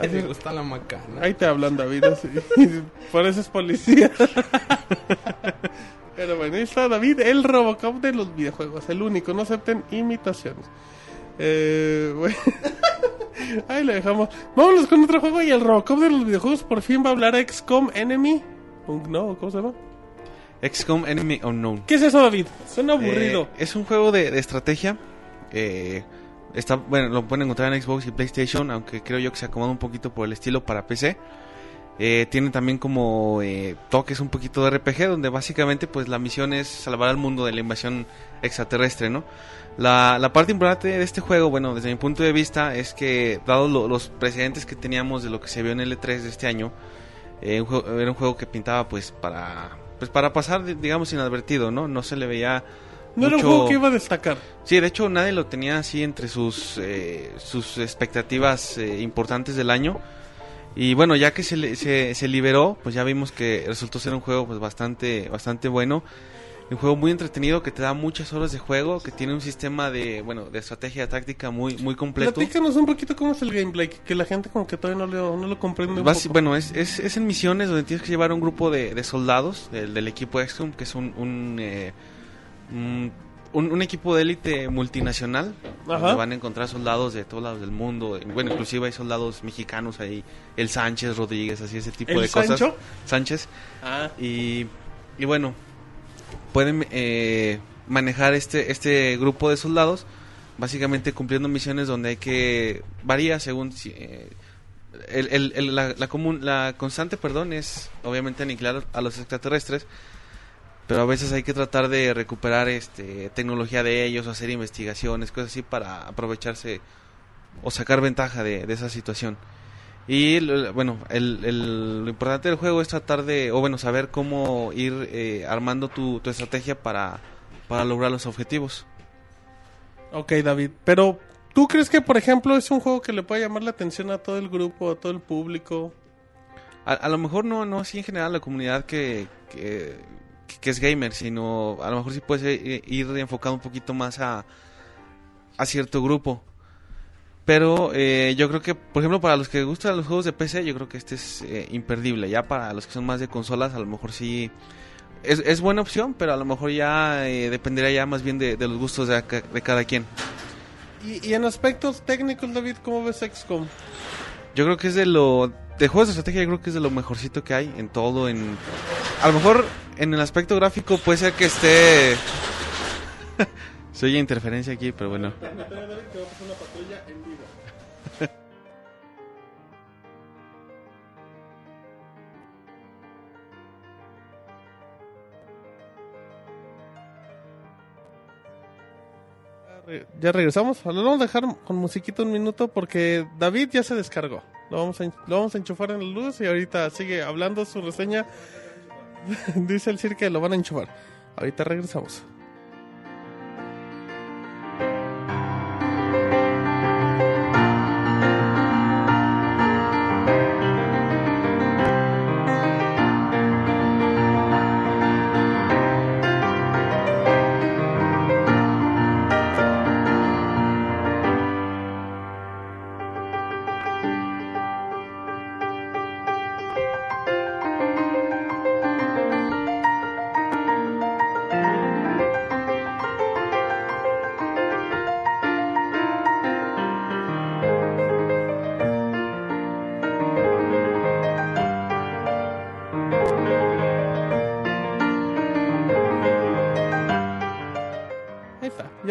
[0.00, 1.02] Que le gusta la macana.
[1.22, 2.28] Ahí te hablan, David, así.
[3.10, 4.10] Pareces policía.
[6.14, 8.84] Pero bueno, ahí está David, el Robocop de los videojuegos.
[8.88, 10.64] El único, no acepten imitaciones.
[11.44, 12.36] Eh, bueno.
[13.68, 14.28] Ahí le dejamos.
[14.54, 17.34] Vámonos con otro juego y el Robocop de los videojuegos por fin va a hablar
[17.34, 18.42] XCOM Enemy.
[19.08, 19.72] No, ¿cómo se llama?
[20.62, 21.82] XCOM Enemy Unknown.
[21.84, 22.46] ¿Qué es eso, David?
[22.68, 23.42] Suena aburrido.
[23.42, 24.96] Eh, es un juego de, de estrategia.
[25.50, 26.04] Eh,
[26.54, 29.72] está, bueno, lo pueden encontrar en Xbox y PlayStation, aunque creo yo que se acomoda
[29.72, 31.16] un poquito por el estilo para PC.
[31.98, 36.52] Eh, tiene también como eh, toques un poquito de RPG, donde básicamente pues la misión
[36.52, 38.06] es salvar al mundo de la invasión
[38.40, 39.24] extraterrestre, ¿no?
[39.78, 43.40] La, la parte importante de este juego, bueno, desde mi punto de vista, es que
[43.46, 46.28] dado lo- los precedentes que teníamos de lo que se vio en el E3 de
[46.28, 46.72] este año,
[47.40, 51.12] eh, un juego- era un juego que pintaba pues para pues para pasar di- digamos
[51.12, 51.86] inadvertido, ¿no?
[51.88, 52.64] No se le veía
[53.14, 54.36] no era un juego que iba a destacar.
[54.64, 59.70] Sí, de hecho nadie lo tenía así entre sus eh, sus expectativas eh, importantes del
[59.70, 60.00] año.
[60.74, 64.20] Y bueno, ya que se, se, se liberó, pues ya vimos que resultó ser un
[64.20, 66.02] juego pues bastante bastante bueno.
[66.72, 69.90] Un juego muy entretenido que te da muchas horas de juego, que tiene un sistema
[69.90, 72.32] de, bueno, de estrategia táctica muy muy completo.
[72.34, 75.36] Platícanos un poquito cómo es el gameplay, que la gente como que todavía no lo,
[75.36, 76.18] no lo comprende un poco.
[76.30, 79.04] bueno, es, es, es en misiones donde tienes que llevar a un grupo de, de
[79.04, 81.92] soldados del, del equipo XCOM, que es un, un, eh,
[83.52, 85.54] un, equipo de élite multinacional,
[85.86, 85.98] Ajá.
[85.98, 88.18] donde van a encontrar soldados de todos lados del mundo.
[88.32, 90.24] Bueno, inclusive hay soldados mexicanos ahí,
[90.56, 92.58] el Sánchez, Rodríguez, así ese tipo ¿El de cosas.
[92.58, 92.76] Sancho?
[93.04, 93.48] Sánchez.
[93.82, 94.66] Ah, Y,
[95.18, 95.52] y bueno,
[96.52, 97.58] pueden eh,
[97.88, 100.06] manejar este, este grupo de soldados,
[100.58, 104.30] básicamente cumpliendo misiones donde hay que varía según eh,
[105.08, 109.86] el, la, la común, la constante, perdón, es obviamente aniquilar a los extraterrestres,
[110.86, 115.50] pero a veces hay que tratar de recuperar este tecnología de ellos, hacer investigaciones, cosas
[115.50, 116.80] así para aprovecharse
[117.62, 119.36] o sacar ventaja de esa situación.
[120.08, 120.40] Y
[120.72, 125.08] bueno, el, el- lo importante del juego es tratar de, o bueno, saber cómo ir
[125.12, 127.20] eh, armando tu, tu estrategia para,
[127.68, 128.84] para lograr los objetivos.
[130.12, 130.70] ok, David.
[130.84, 131.18] Pero,
[131.54, 134.18] ¿tú crees que, por ejemplo, es un juego que le puede llamar la atención a
[134.18, 135.92] todo el grupo, a todo el público?
[136.84, 139.96] A, a lo mejor no, no así en general la comunidad que, que,
[140.60, 144.18] que es gamer, sino a lo mejor sí puede eh, ir enfocado un poquito más
[144.18, 144.44] a,
[145.56, 146.42] a cierto grupo.
[147.54, 150.64] Pero eh, yo creo que, por ejemplo, para los que gustan los juegos de PC,
[150.64, 152.30] yo creo que este es eh, imperdible.
[152.30, 154.50] Ya para los que son más de consolas, a lo mejor sí
[155.22, 158.56] es, es buena opción, pero a lo mejor ya eh, dependería ya más bien de,
[158.56, 160.06] de los gustos de, ca- de cada quien.
[161.04, 163.66] Y, y en aspectos técnicos, David, ¿cómo ves XCOM?
[164.54, 165.52] Yo creo que es de lo.
[165.78, 168.30] De juegos de estrategia, yo creo que es de lo mejorcito que hay en todo.
[168.30, 168.56] en
[169.22, 169.66] A lo mejor
[169.98, 172.16] en el aspecto gráfico puede ser que esté.
[173.92, 175.32] Se oye interferencia aquí, pero bueno.
[190.20, 190.84] Ya regresamos.
[190.84, 194.42] Lo vamos a dejar con musiquita un minuto porque David ya se descargó.
[194.70, 197.82] Lo vamos a, lo vamos a enchufar en la luz y ahorita sigue hablando su
[197.82, 198.26] reseña.
[199.54, 200.88] Dice el Sir que lo van a enchufar.
[201.36, 202.24] Ahorita regresamos.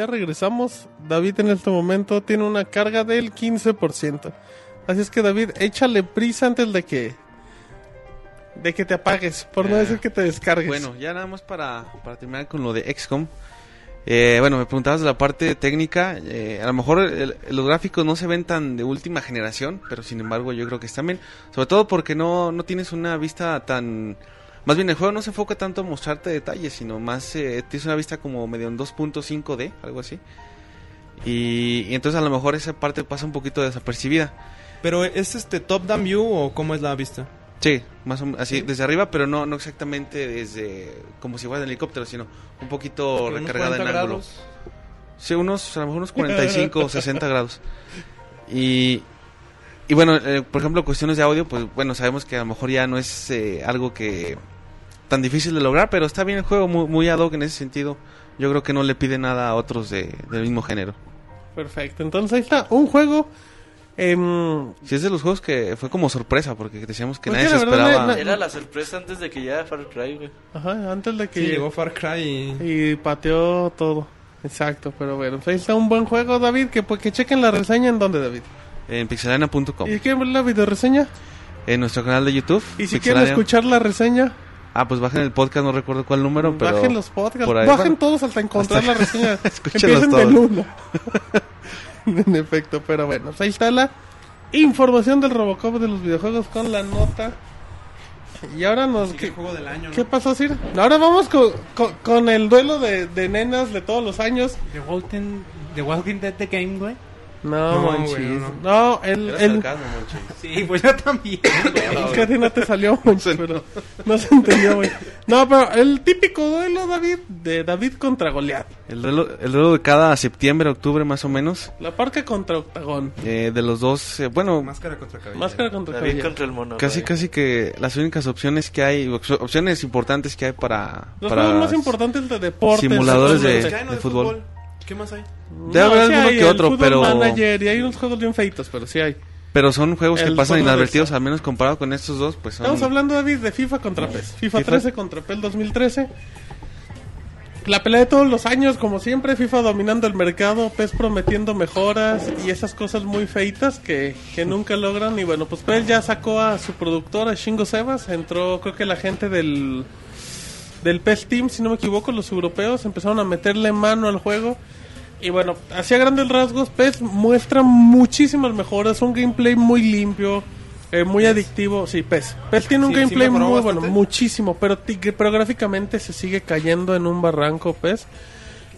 [0.02, 0.88] Ya regresamos.
[1.08, 4.34] David en este momento tiene una carga del 15%.
[4.88, 7.16] Así es que David, échale prisa antes de que
[8.56, 10.68] de que te apagues, por no decir que te descargues.
[10.68, 13.28] Bueno, ya nada más para, para terminar con lo de XCOM.
[14.06, 16.18] Eh, bueno, me preguntabas de la parte técnica.
[16.22, 20.02] eh, a lo mejor el- los gráficos no se ven tan de última generación, pero
[20.04, 21.20] sin embargo yo creo que están bien.
[21.54, 24.18] Sobre todo porque no, no tienes una vista tan...
[24.66, 27.86] Más bien el juego no se enfoca tanto en mostrarte detalles, sino más eh, tienes
[27.86, 30.20] una vista como medio en 2.5D, algo así.
[31.26, 34.34] Y, y entonces a lo mejor esa parte pasa un poquito desapercibida.
[34.82, 37.28] Pero ¿es este top down view o cómo es la vista?
[37.60, 41.64] Sí, más o menos así, desde arriba, pero no, no exactamente desde como si fuera
[41.64, 42.26] en helicóptero, sino
[42.60, 44.08] un poquito Porque recargada en 40 ángulo.
[44.16, 44.42] grados.
[45.20, 47.62] Sí, unos, a lo mejor unos 45 o 60 grados.
[48.52, 49.04] Y,
[49.88, 52.72] y bueno, eh, por ejemplo, cuestiones de audio, pues bueno, sabemos que a lo mejor
[52.72, 54.40] ya no es eh, algo que
[55.12, 57.58] tan difícil de lograr, pero está bien el juego, muy, muy ad hoc en ese
[57.58, 57.98] sentido.
[58.40, 60.96] Yo creo que no le pide nada a otros de, del mismo género.
[61.54, 63.28] Perfecto, entonces ahí está, un juego...
[63.98, 67.54] em, Si es de los juegos que fue como sorpresa, porque decíamos que Pues nadie
[67.54, 68.14] que se verdad esperaba.
[68.20, 70.32] Era la sorpresa antes de que llegara Far Cry, güey.
[70.54, 72.20] ajá, antes de que Sí, llegó Far Cry
[72.62, 72.92] y...
[72.92, 74.08] y pateó todo.
[74.44, 77.52] Exacto, pero bueno, pues ahí está un buen juego, David, que pues que chequen la
[77.52, 78.42] reseña en donde, David.
[78.90, 79.88] En pixelania.com.
[79.92, 81.08] ¿Y quieren ver la videoreseña?
[81.68, 82.64] En nuestro canal de YouTube.
[82.80, 83.30] Y si quieren Pixelania.
[83.34, 84.32] escuchar la reseña,
[84.74, 86.74] Ah, pues bajen el podcast, no recuerdo cuál número, pero...
[86.74, 87.98] bajen los podcasts, ahí bajen van.
[87.98, 89.34] todos hasta encontrar Hasta- la reseña.
[89.44, 90.52] Escúchenlos Empiecen del todos.
[90.52, 90.66] uno.
[92.28, 93.92] en efecto, pero bueno, pues ahí está la
[94.54, 97.32] información del Robocop de los videojuegos con la nota.
[98.58, 99.10] Y ahora nos...
[99.12, 99.96] Sí, ¿qué, el juego del año, ¿no?
[99.96, 100.58] qué pasó, Sir?
[100.76, 104.56] Ahora vamos con, con, con el duelo de, de nenas de todos los años.
[104.74, 105.44] The Walking,
[105.76, 106.96] The Walking Dead The Game, güey.
[107.44, 108.10] No, No, manchis.
[108.12, 109.02] güey, no, no.
[109.04, 109.30] el...
[109.30, 110.18] Era el sarcasmo, Monchi.
[110.42, 111.40] Sí, pues yo también.
[111.44, 113.64] es que a ti no te salió, manchis, pero
[114.06, 114.92] no se entendió, güey.
[115.28, 118.68] No, pero el típico duelo, David, de David contra Goliath.
[118.90, 121.72] El duelo, el duelo de cada septiembre, octubre más o menos.
[121.80, 123.14] La parca contra Octagón.
[123.26, 125.40] eh, de los dos, eh, bueno, Máscara contra cabello.
[125.40, 126.30] Máscara contra David cabellera.
[126.30, 126.78] contra el mono.
[126.78, 127.06] casi güey.
[127.08, 131.08] casi que las únicas opciones que hay, op- opciones importantes que hay para...
[131.20, 132.82] Los para juegos más importantes de deportes.
[132.82, 134.44] simuladores de- ¿Qué hay, no, de fútbol.
[134.92, 135.24] ¿Qué más hay?
[135.72, 138.86] Debe haber alguno hay que otro, pero- Manager y hay unos juegos bien feitos, pero
[138.86, 139.16] sí hay.
[139.54, 142.66] Pero son juegos que pasan inadvertidos, al menos comparado con estos dos, pues son...
[142.66, 144.34] Estamos hablando, David, de FIFA contra PES.
[144.34, 144.70] FIFA, FIFA.
[144.72, 146.10] 13 contra PES 2013.
[147.68, 152.30] La pelea de todos los años, como siempre, FIFA dominando el mercado, PES prometiendo mejoras
[152.46, 155.18] y esas cosas muy feitas que, que nunca logran.
[155.18, 158.10] Y bueno, pues PES ya sacó a su productora, Shingo Sebas.
[158.10, 159.86] Entró, creo que la gente del,
[160.84, 164.58] del PES Team, si no me equivoco, los europeos empezaron a meterle mano al juego.
[165.22, 170.44] Y bueno, hacia grandes rasgos, PES muestra muchísimas mejoras, un gameplay muy limpio,
[170.92, 171.86] eh, muy adictivo.
[171.88, 172.36] Sí, PES.
[172.50, 174.80] PES tiene un Sí, gameplay muy bueno, muchísimo, pero,
[175.18, 178.08] pero gráficamente se sigue cayendo en un barranco PES.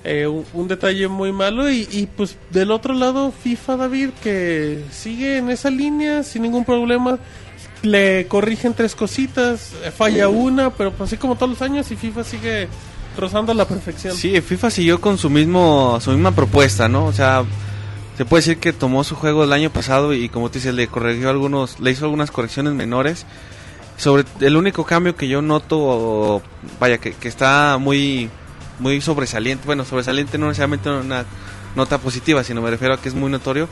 [0.06, 4.84] Eh, un, un detalle muy malo y, y, pues del otro lado FIFA David que
[4.91, 7.20] sigue en esa línea sin ningún problema
[7.84, 11.95] le corrigen tres cositas eh, falla una pero pues así como todos los años y
[11.95, 12.68] FIFA sigue
[13.18, 17.06] rozando la perfección Sí, FIFA siguió con su mismo su misma propuesta, ¿no?
[17.06, 17.44] O sea,
[18.18, 20.88] se puede decir que tomó su juego del año pasado y como te dices, le
[20.88, 23.26] corrigió algunos, le hizo algunas correcciones menores.
[23.98, 26.41] Sobre el único cambio que yo noto,
[26.80, 28.30] vaya, que, que está muy
[28.80, 31.26] muy sobresaliente, bueno, sobresaliente no necesariamente una
[31.76, 33.69] nota positiva, sino me refiero a que es muy notorio,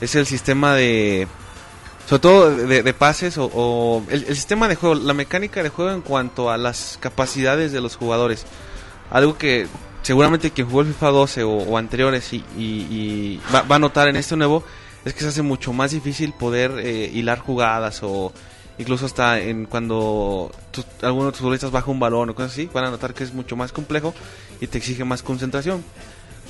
[0.00, 1.26] es el sistema de
[2.08, 5.90] sobre todo de, de pases o, el, el sistema de juego, la mecánica de juego
[5.90, 8.46] en cuanto a las capacidades de los jugadores.
[9.10, 9.66] Algo que
[10.02, 13.78] seguramente quien jugó el FIFA 12 o, o anteriores y, y- y va, va a
[13.78, 14.62] notar en este nuevo
[15.04, 18.32] es que se hace mucho más difícil poder eh, hilar jugadas o
[18.78, 22.68] incluso hasta en cuando tus- alguno de tus futbolistas baja un balón o cosas así,
[22.72, 24.14] van a notar que es mucho más complejo
[24.60, 25.82] y te exige más concentración.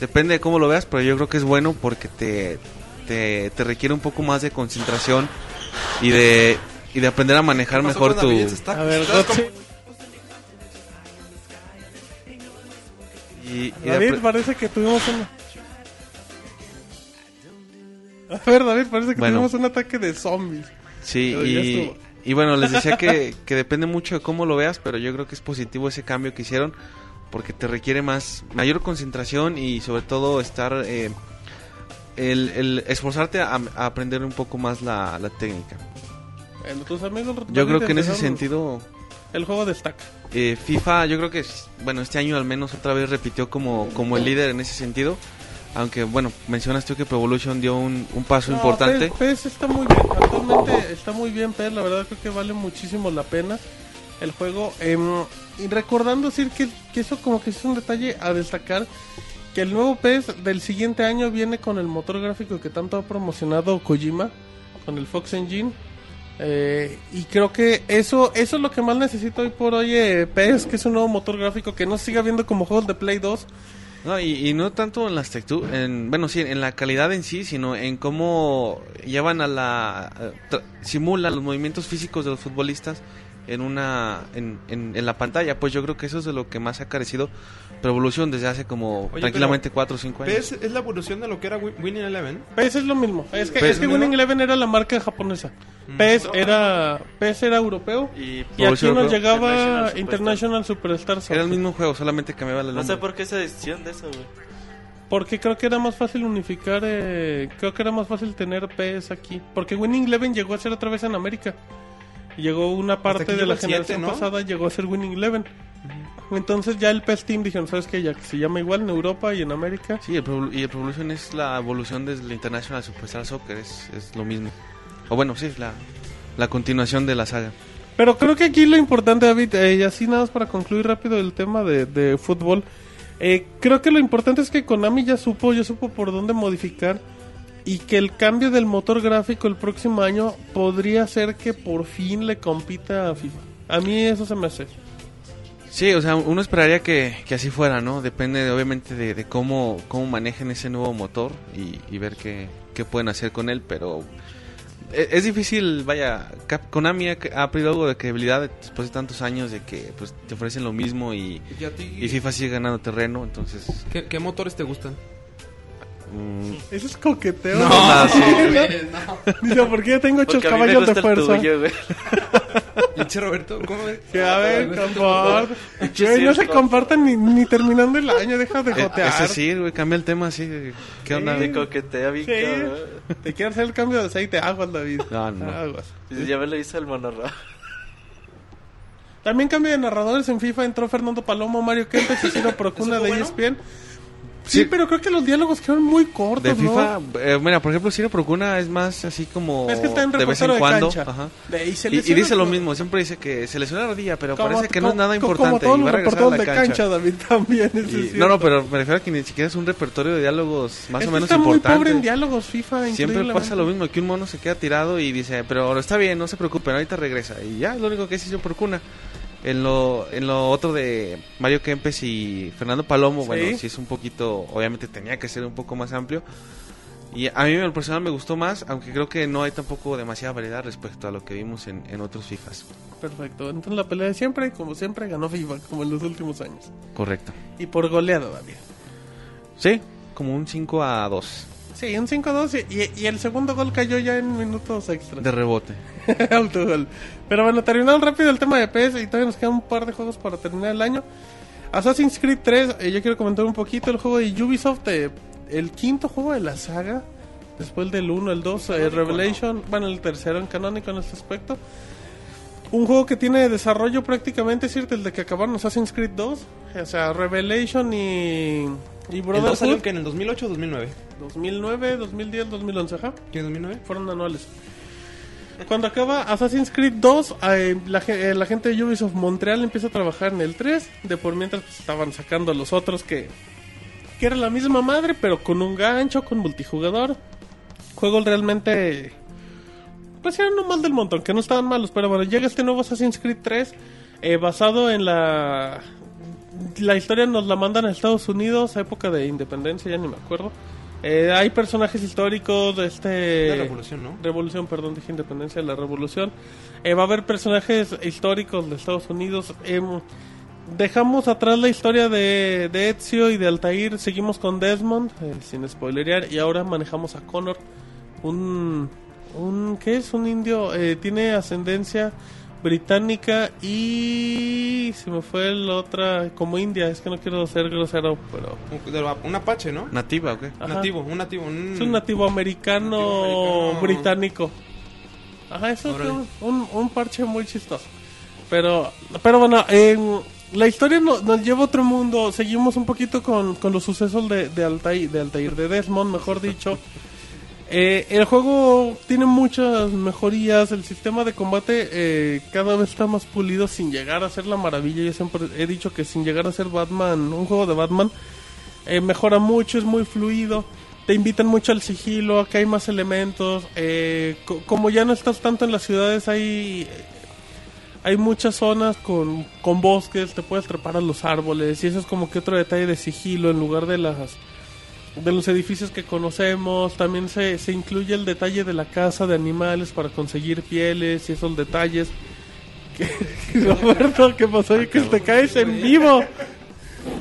[0.01, 2.59] Depende de cómo lo veas, pero yo creo que es bueno porque te,
[3.07, 5.29] te, te requiere un poco más de concentración
[6.03, 6.59] y de,
[6.95, 8.29] y de aprender a manejar ¿Qué pasó mejor tu...
[8.81, 9.07] A ver
[13.47, 15.27] y- y de David apre- parece que tuvimos un
[18.35, 19.37] a ver David parece que Bueno.
[19.37, 20.67] tuvimos un ataque de zombies
[21.03, 21.93] Sí, y,
[22.25, 25.29] y bueno, les decía que, que depende mucho de cómo lo veas, pero yo creo
[25.29, 26.73] que es positivo ese cambio que hicieron
[27.31, 31.13] porque te requiere más mayor concentración y sobre todo estar eh,
[32.17, 35.77] el, el esforzarte a, a aprender un poco más la, la técnica.
[36.63, 38.81] Bueno, amigos Yo creo que en ese sentido
[39.37, 41.45] el juego destaca eh, FIFA, yo creo que
[41.85, 45.17] bueno este año al menos otra vez repitió como como el líder en ese sentido.
[45.75, 49.09] Aunque bueno, mencionas tú que Pro Evolution dio un, un paso No, importante.
[49.09, 52.55] PES, PES está muy bien, actualmente está muy bien PES, la verdad creo que vale
[52.55, 53.59] muchísimo la pena
[54.23, 54.73] el juego.
[54.81, 55.25] Em,
[55.59, 58.87] y recordando decir que, que eso como que es un detalle a destacar,
[59.55, 63.03] que el nuevo PES del siguiente año viene con el motor gráfico que tanto ha
[63.03, 64.31] promocionado Kojima,
[64.87, 65.73] con el Fox Engine.
[66.39, 70.27] Eh, y creo que eso eso es lo que más necesito hoy por hoy eh,
[70.27, 73.19] PES, que es un nuevo motor gráfico que no siga viendo como juegos de Play
[73.19, 73.47] 2.
[74.05, 77.45] No, y, no tanto en las texturas, en, bueno, sí, en la calidad en sí,
[77.45, 80.33] sino en cómo llevan a la...
[80.53, 83.03] eh, simulan los movimientos físicos de los futbolistas
[83.49, 85.59] en una en, en, en la pantalla.
[85.59, 87.31] Pues yo creo que eso es de lo que más ha carecido
[87.83, 90.35] Revolución desde hace como Oye, tranquilamente 4 o 5 años.
[90.35, 92.43] ¿PES es la evolución de lo que era Wi- Winning Eleven?
[92.57, 93.27] PES es lo mismo.
[93.33, 94.15] Es que, PES es que ¿es lo Winning?
[94.15, 95.53] Eleven era la marca japonesa.
[95.97, 98.11] PES era PES era europeo.
[98.17, 101.39] Y Y aquí nos llegaba International Superstar Era Soccer.
[101.43, 104.25] el mismo juego, solamente cambiaba la no sé por qué esa decisión de eso, güey.
[105.09, 109.13] Porque creo que era más fácil unificar, eh, creo que era más fácil tener PS
[109.13, 109.41] aquí.
[109.55, 111.55] Porque Winning Eleven llegó a ser otra vez en América.
[112.37, 114.09] Llegó una parte de la generación ¿no?
[114.09, 115.45] pasada, llegó a ser Winning Eleven.
[116.31, 118.03] Entonces ya el PES Team dijeron, ¿sabes qué?
[118.03, 120.01] Ya que se llama igual en Europa y en América.
[120.05, 124.15] Sí, el Pro- y el Revolution es la evolución del International Superstar Soccer, es, es
[124.17, 124.51] lo mismo.
[125.09, 125.73] O bueno, sí, es la,
[126.37, 127.53] la continuación de la saga.
[127.97, 131.17] Pero creo que aquí lo importante, David, eh, y así nada más para concluir rápido
[131.19, 132.65] el tema de, de fútbol.
[133.21, 137.01] eh, creo que lo importante es que Konami ya supo, ya supo por dónde modificar
[137.65, 142.27] y que el cambio del motor gráfico el próximo año podría ser que por fin
[142.27, 143.39] le compita a FIFA.
[143.69, 144.67] A mí eso se me hace.
[145.77, 148.01] Sí, o sea, uno esperaría que, que así fuera, ¿no?
[148.01, 152.49] Depende de, obviamente de, de cómo, cómo manejen ese nuevo motor y, y ver qué,
[152.73, 154.03] qué pueden hacer con él, pero
[154.91, 159.21] e- es, difícil, vaya, Cap- Konami ha, ha perdido algo de credibilidad después de tantos
[159.21, 161.43] años de que pues te ofrecen lo mismo y,
[162.07, 163.85] ¿Y FIFA sigue ganando terreno, entonces...
[163.93, 164.97] ¿Qué, qué motores te gustan?
[166.13, 167.59] Mm, Eso es coqueteo.
[167.59, 168.09] No, ¿no?
[168.09, 168.21] sí.
[169.43, 171.39] Dice, porque yo tengo ocho caballos de fuerza.
[172.97, 174.01] Pinche Roberto, ¿cómo ves?
[174.11, 174.71] Que a ver.
[175.81, 179.09] Pinche Güey, no se compartan ni, ni terminando el año, deja de eh, jotear.
[179.09, 180.73] es decir, güey, cambia el tema así.
[181.05, 181.35] ¿Qué onda?
[181.35, 182.25] Me coquetea Sí.
[183.23, 185.03] Te quiero hacer el cambio de aceite, aguas, David.
[185.11, 185.51] No, no.
[185.51, 185.85] Aguas.
[186.11, 187.33] Ya me lo hizo el monorra.
[189.27, 193.05] También cambio de narradores en FIFA, entró Fernando Palomo, Mario Kempes y Ciro Procuna ¿Eso
[193.05, 193.57] de fue ESPN.
[194.47, 194.65] Sí, Sí.
[194.67, 196.71] pero creo que los diálogos quedaron muy cortos, De ¿no?
[196.71, 200.13] FIFA, eh, mira, por ejemplo, Ciro Procuna es más así como Es que está en
[200.13, 200.87] de vez en de cuando.
[200.89, 201.03] cancha.
[201.11, 201.29] Ajá.
[201.49, 204.17] De- y Y, y lesiona dice lo mismo, siempre dice que se lesionó la rodilla,
[204.19, 206.37] pero como- parece que no es nada importante Como y va a regresar a la
[206.37, 206.63] de cancha.
[206.63, 207.71] cancha, David, también.
[207.75, 210.87] Y- no, no, pero me refiero a que ni siquiera es un repertorio de diálogos
[210.91, 211.79] más Es o menos está muy importante.
[211.79, 215.11] pobre en diálogos FIFA, Siempre pasa lo mismo, que un mono se queda tirado y
[215.13, 217.35] dice, pero está bien, no se preocupen, ahorita regresa.
[217.43, 218.81] Y ya, es lo único que hizo Procuna.
[219.47, 223.27] En lo, en lo otro de Mario Kempes y Fernando Palomo, Sí.
[223.29, 226.23] bueno, sí es un poquito, obviamente tenía que ser un poco más amplio.
[227.15, 230.33] Y a mí en personal me gustó más, aunque creo que no hay tampoco demasiada
[230.35, 232.67] variedad respecto a lo que vimos en, en otros FIFAs.
[233.01, 233.49] Perfecto.
[233.49, 236.71] Entonces la pelea de siempre, como siempre, ganó FIFA, como en los últimos años.
[236.95, 237.33] Correcto.
[237.59, 238.55] Y por goleada, David.
[239.57, 239.81] Sí,
[240.13, 243.99] como un 5 a 2 Sí, un 5-2 y, y- y el segundo gol cayó
[243.99, 245.23] ya en minutos extras.
[245.23, 245.75] de rebote.
[246.31, 246.89] Autogol.
[247.29, 249.93] Pero bueno, terminando rápido el tema de PS y todavía nos quedan un par de
[249.93, 251.03] juegos para terminar el año.
[251.73, 255.11] Assassin's Creed 3, eh, yo quiero comentar un poquito el juego de Ubisoft, eh,
[255.51, 257.03] el quinto juego de la saga,
[257.59, 261.59] después del 1, el 2, eh, Revelation, bueno, el tercero en canónico en este aspecto.
[262.71, 266.39] Un juego que tiene desarrollo prácticamente, es cierto, el de que acabaron Assassin's Creed 2,
[266.81, 268.67] o sea, Revelation y,
[269.11, 270.89] y ¿El 2 salió Brotherhood, que en el 2008 o 2009?
[271.21, 273.81] 2009, 2010, 2011, ajá ¿Quién 2009?
[273.85, 274.47] fueron anuales.
[275.65, 277.77] Cuando acaba Assassin's Creed 2, eh,
[278.09, 280.89] eh, la gente de Ubisoft Montreal empieza a trabajar en el 3.
[281.05, 283.29] De por mientras pues, estaban sacando los otros que,
[284.21, 287.17] que era la misma madre, pero con un gancho, con multijugador.
[287.95, 289.13] Juegos realmente.
[290.23, 291.91] Pues eran uno más del montón, que no estaban malos.
[291.91, 293.75] Pero bueno, llega este nuevo Assassin's Creed 3,
[294.23, 295.81] eh, basado en la.
[296.79, 300.17] La historia nos la mandan a Estados Unidos, a época de independencia, ya ni me
[300.17, 300.53] acuerdo.
[301.09, 303.49] Eh, hay personajes históricos de este...
[303.51, 304.19] La revolución, ¿no?
[304.25, 306.33] Revolución, perdón, dije independencia, la revolución.
[306.83, 309.55] Eh, va a haber personajes históricos de Estados Unidos.
[309.65, 310.01] Em,
[310.77, 314.01] dejamos atrás la historia de, de Ezio y de Altair.
[314.01, 316.33] Seguimos con Desmond, eh, sin spoilerear.
[316.33, 317.57] Y ahora manejamos a Connor.
[318.25, 318.91] Un.
[319.39, 320.13] un ¿Qué es?
[320.13, 320.75] Un indio.
[320.75, 322.13] eh, tiene ascendencia
[322.67, 324.93] británica y.
[324.97, 326.31] Se me fue la otra.
[326.35, 326.89] Como India.
[326.89, 328.57] Es que no quiero ser grosero, pero.
[328.71, 329.89] Un, un apache, ¿no?
[329.93, 330.47] ¿Nativa o qué?
[330.59, 330.67] Ajá.
[330.75, 331.45] Nativo, un nativo.
[331.47, 331.73] Un...
[331.75, 333.81] Es un nativo americano, Nativo americano.
[333.81, 334.51] británico.
[335.51, 336.11] Ajá, eso es Órale.
[336.11, 337.85] un, un, un parche muy chistoso.
[338.51, 340.21] Pero, pero bueno, em,
[340.53, 342.33] la historia no- nos lleva a otro mundo.
[342.33, 346.41] Seguimos un poquito con, con los sucesos de, de, Altair, de Altair, de Desmond, mejor
[346.41, 346.79] dicho.
[347.69, 350.71] Eh, el juego tiene muchas mejorías.
[350.73, 354.57] El sistema de combate eh, cada vez está más pulido sin llegar a ser la
[354.57, 355.03] maravilla.
[355.03, 358.11] Yo siempre he dicho que sin llegar a ser Batman, un juego de Batman,
[358.87, 360.65] eh, mejora mucho, es muy fluido.
[361.07, 363.65] Te invitan mucho al sigilo, acá hay más elementos.
[363.77, 366.87] eh, co- como ya no estás tanto en las ciudades, hay,
[368.05, 371.83] hay muchas zonas con, con bosques, te puedes trepar a los árboles.
[371.83, 374.17] Y eso es como que otro detalle de sigilo en lugar de las
[375.17, 376.97] de los edificios que conocemos.
[376.97, 381.33] También se, se incluye el detalle de la caza de animales para conseguir pieles y
[381.33, 382.09] esos detalles.
[382.97, 383.09] Que,
[383.61, 384.79] Roberto, ¿qué pasó?
[384.79, 386.23] Que te caes en vivo.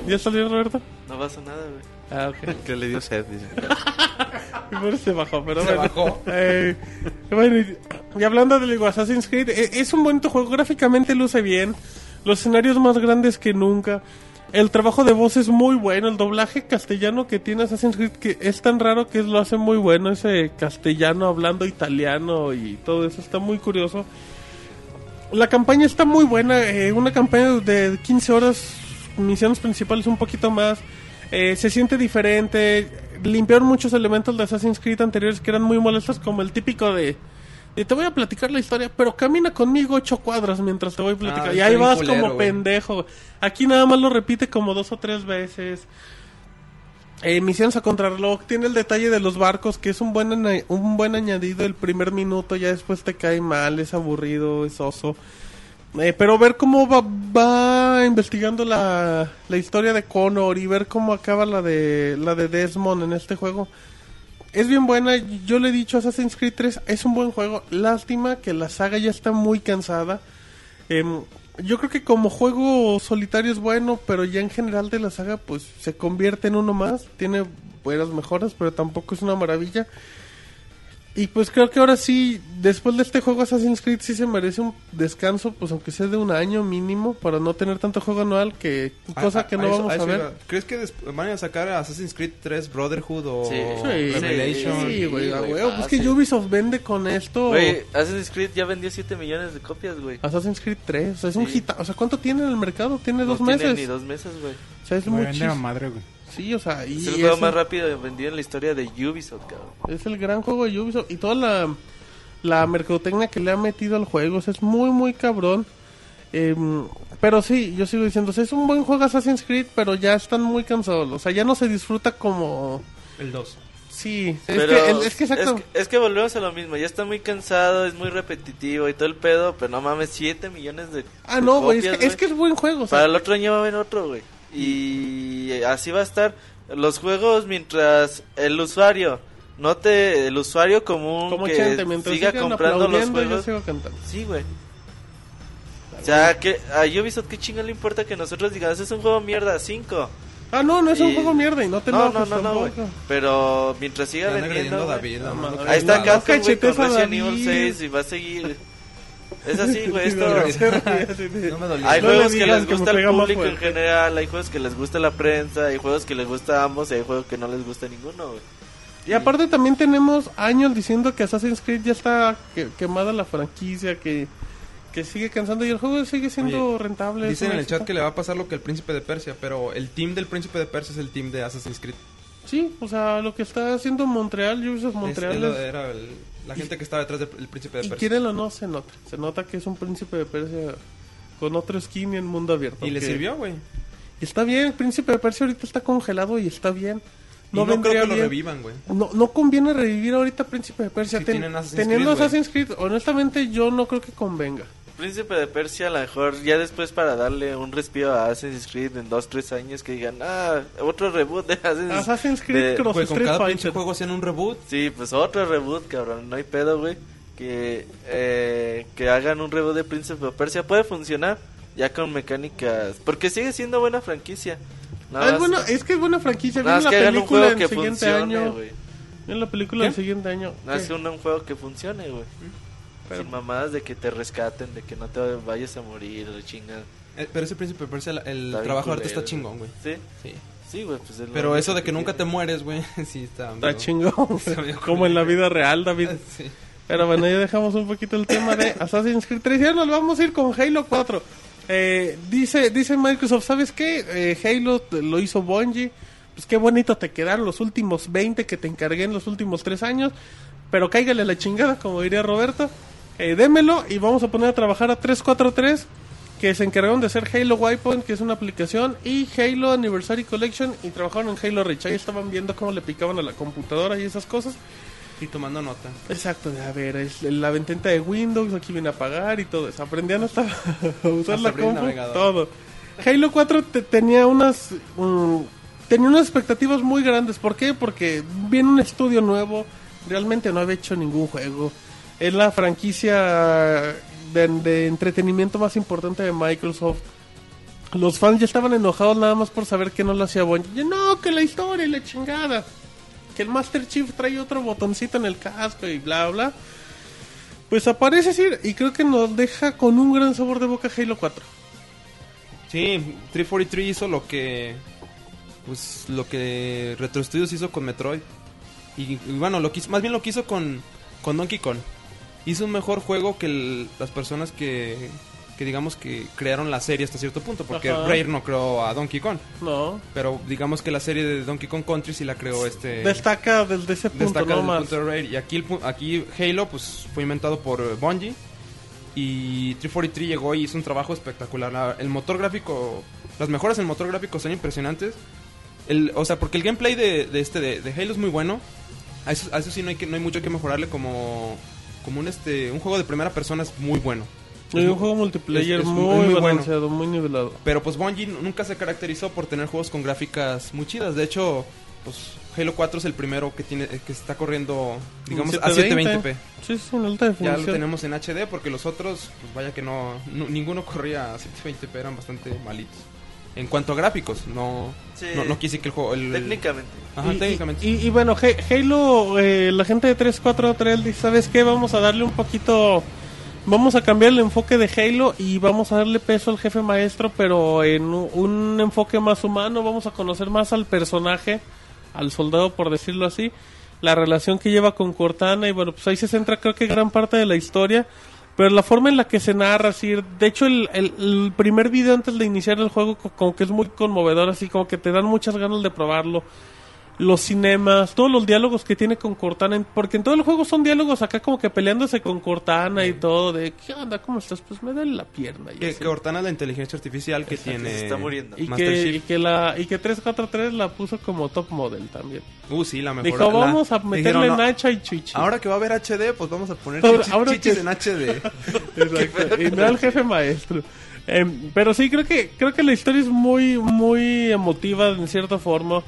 [0.08, 0.82] ¿Ya salió Roberto?
[1.08, 1.96] No pasa nada, güey.
[2.12, 2.56] Ah, ok.
[2.66, 3.46] Que le dio sed, dice.
[4.72, 5.82] Y por eso se bajó, pero Se bueno.
[5.82, 6.22] bajó.
[6.28, 6.76] Eh,
[7.30, 7.78] bueno, y,
[8.20, 11.76] y hablando del Assassin's Creed, eh, es un bonito juego, gráficamente luce bien,
[12.24, 14.02] los escenarios más grandes que nunca,
[14.56, 18.38] el trabajo de voz es muy bueno, el doblaje castellano que tiene Assassin's Creed que
[18.40, 23.20] es tan raro que lo hace muy bueno, ese castellano hablando italiano y todo eso
[23.20, 24.06] está muy curioso.
[25.34, 28.78] La campaña está muy buena, eh, una campaña de 15 horas,
[29.18, 30.80] misiones principales un poquito más,
[31.32, 32.88] eh, se siente diferente,
[33.26, 37.18] limpiaron muchos elementos de Assassin's Creed anteriores que eran muy molestos, como el típico de,
[37.76, 41.14] de te voy a platicar la historia, pero camina conmigo ocho cuadras mientras te voy
[41.14, 41.50] a platicar.
[41.50, 43.06] Ah, y ahí vas culero, como pendejo.
[43.42, 45.88] Aquí nada más lo repite como dos o tres veces.
[47.22, 50.32] Eh, misiones a contrarreloj, tiene el detalle de los barcos, que es un buen,
[50.68, 55.16] un buen añadido el primer minuto, ya después te cae mal, es aburrido, es oso.
[56.00, 61.14] Eh, pero ver cómo va, va investigando la, la historia de Connor y ver cómo
[61.14, 63.70] acaba la de la de Desmond en este juego
[64.56, 65.18] es bien buena.
[65.46, 67.64] Yo le he dicho Assassin's Creed 3 es un buen juego.
[67.70, 70.22] Lástima que la saga ya está muy cansada.
[70.88, 71.22] Em,
[71.62, 75.38] yo creo que como juego solitario es bueno, pero ya en general de la saga
[75.38, 77.06] pues se convierte en uno más.
[77.18, 77.44] Tiene
[77.84, 79.88] buenas mejoras, pero tampoco es una maravilla.
[81.18, 84.60] Y pues creo que ahora sí, después de este juego Assassin's Creed sí se merece
[84.60, 88.54] un descanso, pues aunque sea de un año mínimo, para no tener tanto juego anual,
[88.58, 90.20] que cosa A- que a- no vamos a, ver.
[90.20, 90.34] iba.
[90.48, 93.56] ¿Crees que van a sacar Assassin's Creed 3 Brotherhood o Sí.
[93.56, 94.88] Sí, Revelation?
[94.90, 95.70] sí, güey, huevo.
[95.76, 96.10] Pues que fácil.
[96.10, 97.48] Ubisoft vende con esto.
[97.48, 100.20] Güey, Assassin's Creed ya vendió 7 millones de copias, güey.
[100.22, 101.54] Assassin's Creed 3, o sea, es un Sí.
[101.54, 101.72] hit.
[101.78, 103.00] O sea, ¿cuánto tiene en el mercado?
[103.02, 103.76] Tiene No dos tiene meses.
[103.78, 104.54] ni dos meses, güey.
[104.84, 106.02] O sea, es madre, güey.
[106.36, 108.74] Sí, o sea, y Es el juego es, más el, rápido vendido en la historia
[108.76, 109.70] de Ubisoft, cabrón.
[109.88, 111.10] es el gran juego de Ubisoft.
[111.12, 111.74] Y toda la,
[112.44, 115.66] la mercadotecnia que le ha metido al juego, o sea, es muy, muy cabrón.
[116.34, 116.86] Em,
[117.22, 120.16] pero sí, yo sigo diciendo, o sea, es un buen juego Assassin's Creed, pero ya
[120.16, 121.10] están muy cansados.
[121.12, 122.82] O sea, ya no se disfruta como...
[123.20, 123.58] El 2.
[123.90, 125.56] Sí, es Pero que, el- es que exacto.
[125.56, 126.76] es que- es que volvemos a lo mismo.
[126.76, 129.56] Ya está muy cansado, es muy repetitivo y todo el pedo.
[129.58, 131.06] Pero no mames, 7 millones de.
[131.24, 132.84] Ah, de no, güey, es, que, es que es buen juego.
[132.84, 134.22] O sea, Para el otro año va a haber otro, güey.
[134.56, 136.36] Y así va a estar.
[136.74, 139.20] Los juegos mientras el usuario.
[139.58, 143.46] Note el usuario común como que mientras siga comprando los yo juegos.
[143.46, 143.98] sigo cantando.
[144.06, 144.44] Sí, güey.
[146.02, 149.22] O sea, que a Ubisoft qué chinga le importa que nosotros digamos es un juego
[149.22, 150.10] mierda 5.
[150.52, 152.70] Ah, no, no es un juego mierda y no te No, no, no, no.
[153.08, 154.86] Pero mientras siga vendiendo.
[154.86, 155.22] David.
[155.22, 156.04] No, no, no, Ahí está No.
[156.04, 157.74] Capcom, güey, con Resident Evil David.
[157.74, 158.58] 6 y va a seguir.
[159.48, 160.28] Es así, güey, esto...
[160.28, 161.88] No me dolió.
[161.90, 164.50] Hay No juegos que les que gusta al pega más público en general, hay juegos
[164.50, 167.26] que les gusta la prensa, hay juegos que les gusta a ambos y hay juegos
[167.26, 168.40] que no les gusta a ninguno, güey.
[169.08, 174.00] Y aparte también tenemos años diciendo que Assassin's Creed ya está que- quemada la franquicia,
[174.00, 174.28] que,
[174.92, 177.30] que sigue cansando y el juego sigue siendo Oye, rentable.
[177.30, 179.36] Dicen en el chat que le va a pasar lo que el Príncipe de Persia,
[179.40, 181.94] pero el team del Príncipe de Persia es el team de Assassin's Creed.
[182.46, 186.10] Sí, o sea, lo que está haciendo Montreal, Ubisoft Montreal, es lo- es- era el-
[186.48, 188.00] la gente que estaba detrás del el Príncipe de y Persia.
[188.10, 188.94] quieren o no, se nota.
[189.10, 190.76] Se nota que es un príncipe de Persia
[191.40, 192.86] con otro skin y en mundo abierto.
[192.86, 193.54] Y le sirvió, güey.
[194.22, 197.02] Y está bien, el príncipe de Persia ahorita está congelado y está bien.
[197.52, 198.76] No, No, no creo vendría que lo revivan, güey.
[198.88, 201.20] No, no conviene revivir ahorita Príncipe de Persia.
[201.20, 202.22] Sí, Ten- Assassin's teniendo Creed.
[202.26, 204.66] Assassin's Creed, honestamente yo no creo que convenga.
[204.98, 208.96] Príncipe de Persia, a lo mejor ya después para darle un respiro a Assassin's Creed
[208.96, 213.06] en 2-3 años que digan, ah, otro reboot de Assassin's, Assassin's Creed de- Cross Güey,
[213.08, 214.58] con Street cada pinche juego hacían un reboot.
[214.70, 216.98] Sí, pues otro reboot, cabrón, no hay pedo, güey.
[217.38, 221.38] Que, eh, que hagan un reboot de Príncipe de Persia puede funcionar
[221.76, 224.58] ya con mecánicas, porque sigue siendo buena franquicia.
[225.12, 226.62] Nada es, bueno, es que es buena franquicia.
[226.64, 228.56] Viene la que hagan un película juego el que siguiente funcione, año.
[229.28, 229.88] Viene la película ¿Qué?
[229.90, 230.54] el siguiente año.
[230.88, 232.24] Que un, un juego que funcione, güey.
[233.10, 236.42] Pero- Sin mamadas de que te rescaten, de que no te vayas a morir, o
[236.42, 236.84] chingas.
[237.18, 239.70] Eh, Pero ese Príncipe Persia, el- el trabajo de arte está chingón, güey.
[239.84, 240.34] Sí, Sí.
[240.72, 243.54] sí, güey, pues es Pero eso de que que nunca te mueres, güey, sí está...
[243.54, 244.14] Está chingón.
[244.86, 246.10] Como en la vida real, David.
[246.38, 246.46] Sí.
[246.88, 249.60] Pero bueno, ya dejamos un poquito el tema de Assassin's Creed 3.
[249.60, 251.24] Ya nos vamos a ir con Halo 4.
[251.68, 254.06] Eh, dice, dice Microsoft, ¿sabes qué?
[254.08, 255.92] Eh, Halo lo hizo Bungie.
[256.36, 259.82] Pues qué bonito te quedaron los últimos 20 que te encargué en los últimos 3
[259.82, 260.12] años.
[260.70, 262.70] Pero cáigale la chingada, como diría Roberto.
[263.20, 265.86] Eh, démelo y vamos a poner a trabajar a 343.
[266.40, 270.76] que se encargaron de hacer Halo Waypoint, que es una aplicación, y Halo Anniversary Collection,
[270.84, 271.86] y trabajaron en Halo Reach.
[271.86, 274.54] Ahí estaban viendo cómo le picaban a la computadora y esas cosas.
[275.22, 275.90] Y tomando nota.
[276.10, 279.70] Exacto, de, a ver, es la ventana de Windows, aquí viene a apagar y todo
[279.70, 279.82] eso.
[279.82, 280.42] Aprendían hasta
[281.04, 282.50] a usar Hasta la compu, todo.
[283.06, 285.38] Halo 4 te- tenía unas mm,
[285.88, 287.40] tenía unas expectativas muy grandes.
[287.40, 287.74] ¿Por qué?
[287.74, 289.66] Porque viene un estudio nuevo,
[290.10, 291.72] realmente no había hecho ningún juego.
[292.20, 293.96] Es la franquicia
[294.34, 297.00] de, entretenimiento más importante de Microsoft.
[297.94, 300.84] Los fans ya estaban enojados nada más por saber que no lo hacía Bungie.
[300.84, 302.66] No, que la historia y la chingada
[303.36, 306.54] que el Master Chief trae otro botoncito en el casco y bla bla.
[307.70, 311.18] Pues aparece Sir y creo que nos deja con un gran sabor de boca Halo
[311.18, 311.44] 4.
[312.72, 312.98] Sí,
[313.34, 314.76] 343 hizo lo que.
[315.66, 318.22] Pues lo que Retro Studios hizo con Metroid.
[318.98, 320.82] Y, bueno, lo que más bien lo que hizo con,
[321.22, 321.78] con Donkey Kong.
[322.46, 325.10] Hizo un mejor juego que el- las personas que,
[325.58, 327.64] que digamos que crearon la serie hasta cierto punto.
[327.64, 328.04] Porque Ajá.
[328.04, 329.38] Rare no creó a Donkey Kong.
[329.62, 333.04] No, Pero digamos que la serie de Donkey Kong Country sí la creó este.
[333.04, 334.80] destaca desde ese punto destaca no desde el más.
[334.82, 335.26] punto de Rare.
[335.26, 338.34] Y aquí, el aquí Halo pues fue inventado por eh, Bungie.
[339.18, 341.72] Y 343 llegó y hizo un trabajo espectacular.
[341.72, 343.02] La- el motor gráfico,
[343.40, 345.14] las mejoras en el motor gráfico son impresionantes.
[345.88, 348.60] El, o sea, porque el gameplay de, de este de, de Halo es muy bueno.
[349.26, 351.58] A eso, a eso sí no hay, que, no hay mucho que mejorarle como,
[352.06, 354.24] como un, este, un juego de primera persona es muy bueno.
[354.74, 356.42] Y un juego multiplayer es- es muy, muy bueno.
[356.42, 357.54] balanceado, muy nivelado.
[357.64, 361.16] Pero pues Bungie nunca se caracterizó por tener juegos con gráficas muy chidas.
[361.16, 361.66] De hecho,
[362.04, 366.36] pues Halo 4 es el primero que tiene que está corriendo, digamos, a 720p.
[366.66, 369.82] Sí, sí, en alta Ya lo tenemos en HD porque los otros, pues vaya que
[369.82, 372.98] no, no- ninguno corría a 720p, eran bastante malitos.
[373.56, 375.28] En cuanto a gráficos, no, Sí.
[375.36, 376.14] no, no quise que el juego...
[376.14, 376.90] El, Técnicamente.
[377.16, 377.88] Ajá, y, técnicamente.
[377.88, 381.64] y- y bueno, Ha- Halo, eh, la gente de 343 dice, ¿sabes qué?
[381.64, 383.02] Vamos a darle un poquito...
[383.68, 387.32] Vamos a cambiar el enfoque de Halo y vamos a darle peso al jefe maestro,
[387.36, 389.82] pero en un enfoque más humano.
[389.82, 391.62] Vamos a conocer más al personaje,
[392.14, 393.52] al soldado, por decirlo así.
[394.02, 397.10] La relación que lleva con Cortana y bueno, pues ahí se centra creo que gran
[397.10, 398.06] parte de la historia.
[398.56, 401.90] Pero la forma en la que se narra, así, de hecho el, el- el primer
[401.90, 404.98] video antes de iniciar el juego co- como que es muy conmovedor, así como que
[404.98, 406.42] te dan muchas ganas de probarlo.
[407.18, 410.66] Los cinemas, todos los diálogos que tiene con Cortana, en- porque en todo el juego
[410.66, 414.22] son diálogos acá como que peleándose con Cortana y todo, de ¿qué onda?
[414.22, 414.60] ¿Cómo estás?
[414.60, 415.72] Pues me duele la pierna.
[415.74, 416.04] y Que, así.
[416.04, 417.90] Cortana es la inteligencia artificial que tiene...
[417.90, 418.58] Se está muriendo.
[418.60, 422.42] y, que, y que la y que 343 la puso como top model también.
[422.70, 423.26] Uh, sí, la mejor.
[423.40, 425.32] Dijo, la- vamos a meterle dijeron, no, nacha y chichi.
[425.36, 427.80] Ahora que va a haber HD, pues vamos a poner Ahora- chichis, ahora chichis que-
[427.80, 428.42] en HD.
[428.98, 430.82] Exacto, y no al jefe maestro.
[431.28, 435.58] Em, pero sí, creo que creo que la historia es muy muy emotiva en cierta
[435.58, 436.04] forma.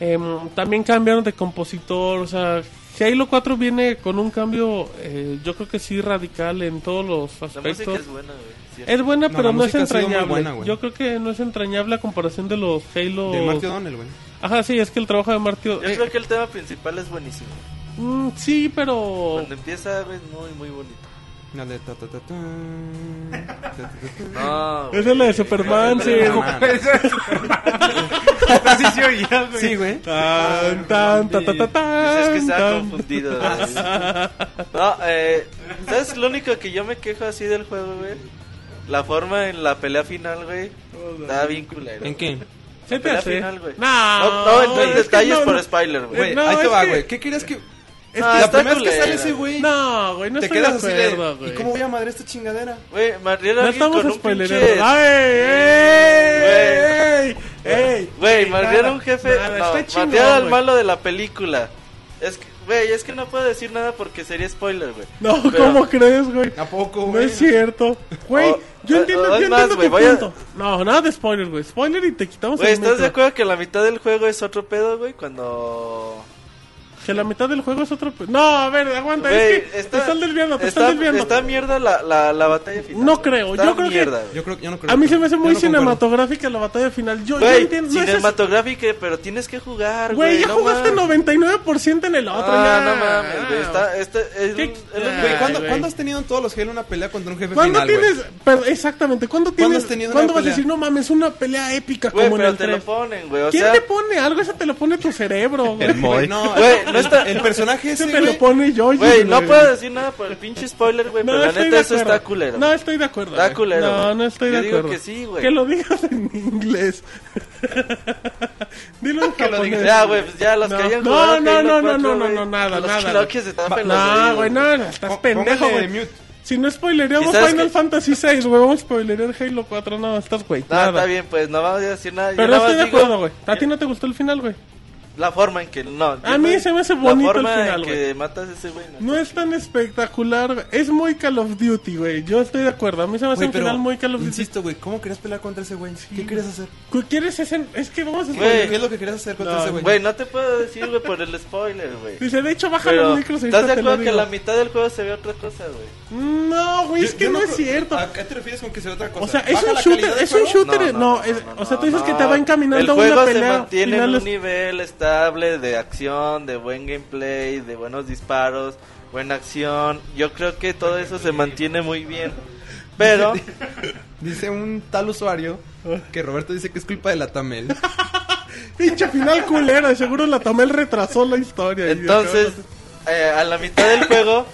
[0.00, 2.62] Em, también cambiaron de compositor, o sea,
[2.98, 7.40] Halo 4 viene con un cambio, eh, yo creo que sí radical en todos los
[7.40, 8.00] La música aspectos.
[8.00, 8.88] es buena, güey.
[8.94, 10.26] Es buena, No, pero no es entrañable.
[10.26, 13.30] buena, yo creo que no es entrañable a comparación de los Halo.
[13.32, 14.08] De Marty O'Donnell, güey.
[14.40, 15.68] Ajá, sí, es que el trabajo de Marty.
[15.68, 17.48] Yo eh, creo que el tema principal es buenísimo.
[17.98, 20.94] mm, sí, pero Cuando empieza, es muy, muy bonito.
[21.52, 24.32] La de ta, ta, ta, tan, ta, ta, ta, tan.
[24.34, 26.14] No, esa es la de Superman, sí.
[26.28, 26.60] No, man.
[28.64, 29.60] Así se oía, güey.
[29.60, 29.98] Sí, güey.
[29.98, 32.80] Tan, tan, ta, ta, ta, tan, Pues es que está tan.
[32.90, 33.36] confundido.
[33.38, 33.50] güey.
[34.72, 35.46] No, eh,
[35.88, 38.14] ¿sabes lo único que yo me quejo así del juego, güey?
[38.88, 40.70] La forma en la pelea final, güey.
[41.20, 42.04] Está bien culero.
[42.04, 42.38] ¿En qué?
[42.88, 43.34] ¿Se te pelea hace?
[43.36, 43.74] final, güey.
[43.76, 45.62] No, No, no es detalles no, por no.
[45.62, 46.36] spoiler, güey.
[46.38, 47.06] Ahí te es va, que- güey.
[47.06, 47.58] ¿Qué querías que.?
[48.12, 49.60] Es Ah, que la está primera vez que sale ese güey.
[49.60, 51.04] No, güey, no te estoy quedas de así de.
[51.12, 51.50] acuerdo, güey.
[51.50, 52.76] ¿Y cómo voy a madre esta chingadera?
[52.90, 54.66] Güey, madrear a No alguien estamos con un spoilerando.
[54.66, 54.80] pinche...
[54.82, 55.06] ¡Ay,
[56.04, 58.10] ey, ey, ey!
[58.18, 59.28] Güey, Ey, madrear a un jefe...
[59.36, 60.50] nada, no, está chingón, madrear al güey.
[60.50, 61.68] malo de la película.
[62.20, 65.06] Es que, güey, es que no puedo decir nada porque sería spoiler, güey.
[65.20, 66.52] No, Pero- ¿cómo crees, güey?
[66.56, 67.26] ¿A poco, No güey?
[67.26, 67.96] es cierto.
[68.28, 68.54] Güey,
[68.84, 70.32] yo entiendo, o es yo más, entiendo güey, tu voy a- punto.
[70.56, 71.62] No, nada de spoiler, güey.
[71.64, 74.42] Spoiler y te quitamos Güey, el ¿estás de acuerdo que la mitad del juego es
[74.42, 75.12] otro pedo, güey?
[75.12, 76.24] Cuando...
[77.10, 78.12] Que la mitad del juego es otro...
[78.28, 79.28] No, a ver, aguanta.
[79.28, 81.22] Güey, es que está- te estás desviando, te está, estás desviando.
[81.22, 83.04] Está mierda la, la, la batalla final.
[83.04, 84.34] No creo, Está yo creo que- mierda, güey.
[84.34, 85.78] Yo creo, yo no creo A mí que- se me hace yo muy no concuerdo.
[85.78, 87.24] cinematográfica la batalla final.
[87.24, 87.92] Yo, yo Güey, entiendo.
[87.92, 88.16] no es eso.
[88.18, 91.18] cinematográfica, pero tienes que jugar, Güey, ya no jugaste mames.
[91.26, 92.44] 99% en el otro.
[92.46, 92.84] Ah, ya.
[92.94, 93.60] no mames, güey.
[93.60, 94.62] Está, está, es, ¿Qué?
[94.64, 95.66] es lo Güey, Güey, ¿cuándo.
[95.66, 98.24] ¿cuándo has tenido en todos los Halo una pelea contra un jefe ¿Cuándo final, tienes,
[98.44, 102.10] pero exactamente, ¿cuándo ¿Cuándo tienes, ¿cuándo una vas a decir, no mames, una pelea épica
[102.10, 102.78] como en el te 3?
[102.78, 103.42] lo ponen, güey.
[103.42, 104.40] O ¿Quién te pone algo?
[104.40, 106.28] Eso te lo pone tu cerebro, güey.
[106.28, 109.90] No, no está- el personaje ese, te lo güey, pone yo, Güey, no puedo decir
[109.90, 111.24] nada por el pinche spoiler, güey.
[111.24, 112.12] No, pero la estoy neta, de eso acuerdo.
[112.14, 112.58] está culero.
[112.58, 113.32] No, estoy de acuerdo.
[113.32, 114.14] Está culero, No, güey.
[114.16, 114.96] no estoy Yo de digo acuerdo.
[114.96, 115.42] que sí, güey.
[115.42, 117.02] Que lo digas en inglés.
[119.00, 119.62] Dilo en Que lo japonés.
[119.64, 119.84] digas.
[119.84, 122.14] Ya, güey, pues ya, los No, que hayan no, jugado no, no, no, 4, no,
[122.16, 123.14] no, no, nada, los nada, que güey.
[123.22, 125.88] no, que se tapen los No, oídos, güey, no, no, estás pendejo, güey.
[125.88, 126.08] mute.
[126.42, 127.72] Si no spoilereamos ¿Y sabes Final qué?
[127.72, 129.98] Fantasy 6, güey, vamos a spoilerear Halo 4.
[129.98, 130.62] No, estás güey.
[130.68, 130.88] No, nada.
[130.88, 132.30] está bien, pues no vamos a decir nada.
[132.32, 133.32] Yo Pero nada estoy de digo acuerdo, güey.
[133.46, 134.54] ¿A ti no te gustó el final, güey?
[135.16, 135.84] La forma en que.
[135.84, 138.48] No, A mí no- se me hace bonito La forma el final, en que matas
[138.48, 138.86] a ese güey.
[139.00, 140.66] No es tan espectacular.
[140.70, 142.24] Es muy Call of Duty, güey.
[142.24, 143.02] Yo estoy de acuerdo.
[143.02, 144.28] A mí se me hace Güey, un final muy Call of Duty.
[144.30, 145.92] insisto, güey, ¿cómo querías pelear contra ese güey?
[146.14, 146.68] ¿Qué querías hacer?
[146.92, 147.64] ¿Qué ¿Quieres ese?
[147.74, 149.82] Es que vamos a Güey, ¿Qué es lo que querías hacer contra No, ese güey?
[149.82, 152.18] Güey, no te puedo decir, güey, por el spoiler, güey.
[152.18, 155.02] Dice, de hecho, baja los micros ¿estás de acuerdo que la mitad del juego se
[155.02, 156.20] ve otra cosa, güey?
[156.48, 157.96] No, güey, es que yo no, es cierto.
[157.98, 159.24] ¿A qué te refieres con que sea otra cosa?
[159.24, 160.64] O sea, es ¿Baja un shooter, es un juego?
[160.72, 160.94] shooter.
[160.94, 161.20] No,
[161.56, 163.52] o sea, tú dices que te va encaminando a El una juego pelea.
[163.52, 168.74] se mantiene en un nivel estable de acción, de buen gameplay, de buenos disparos,
[169.10, 169.98] buena acción.
[170.14, 172.32] Yo creo que todo eso se mantiene muy bien.
[172.98, 173.32] Pero,
[174.20, 175.58] Dice un tal usuario
[176.12, 177.74] que Roberto dice que es culpa de la Tamel.
[178.76, 181.90] Pinche final culera, seguro la Tamel retrasó la historia.
[181.90, 182.52] entonces,
[183.08, 184.46] eh, a la mitad del juego...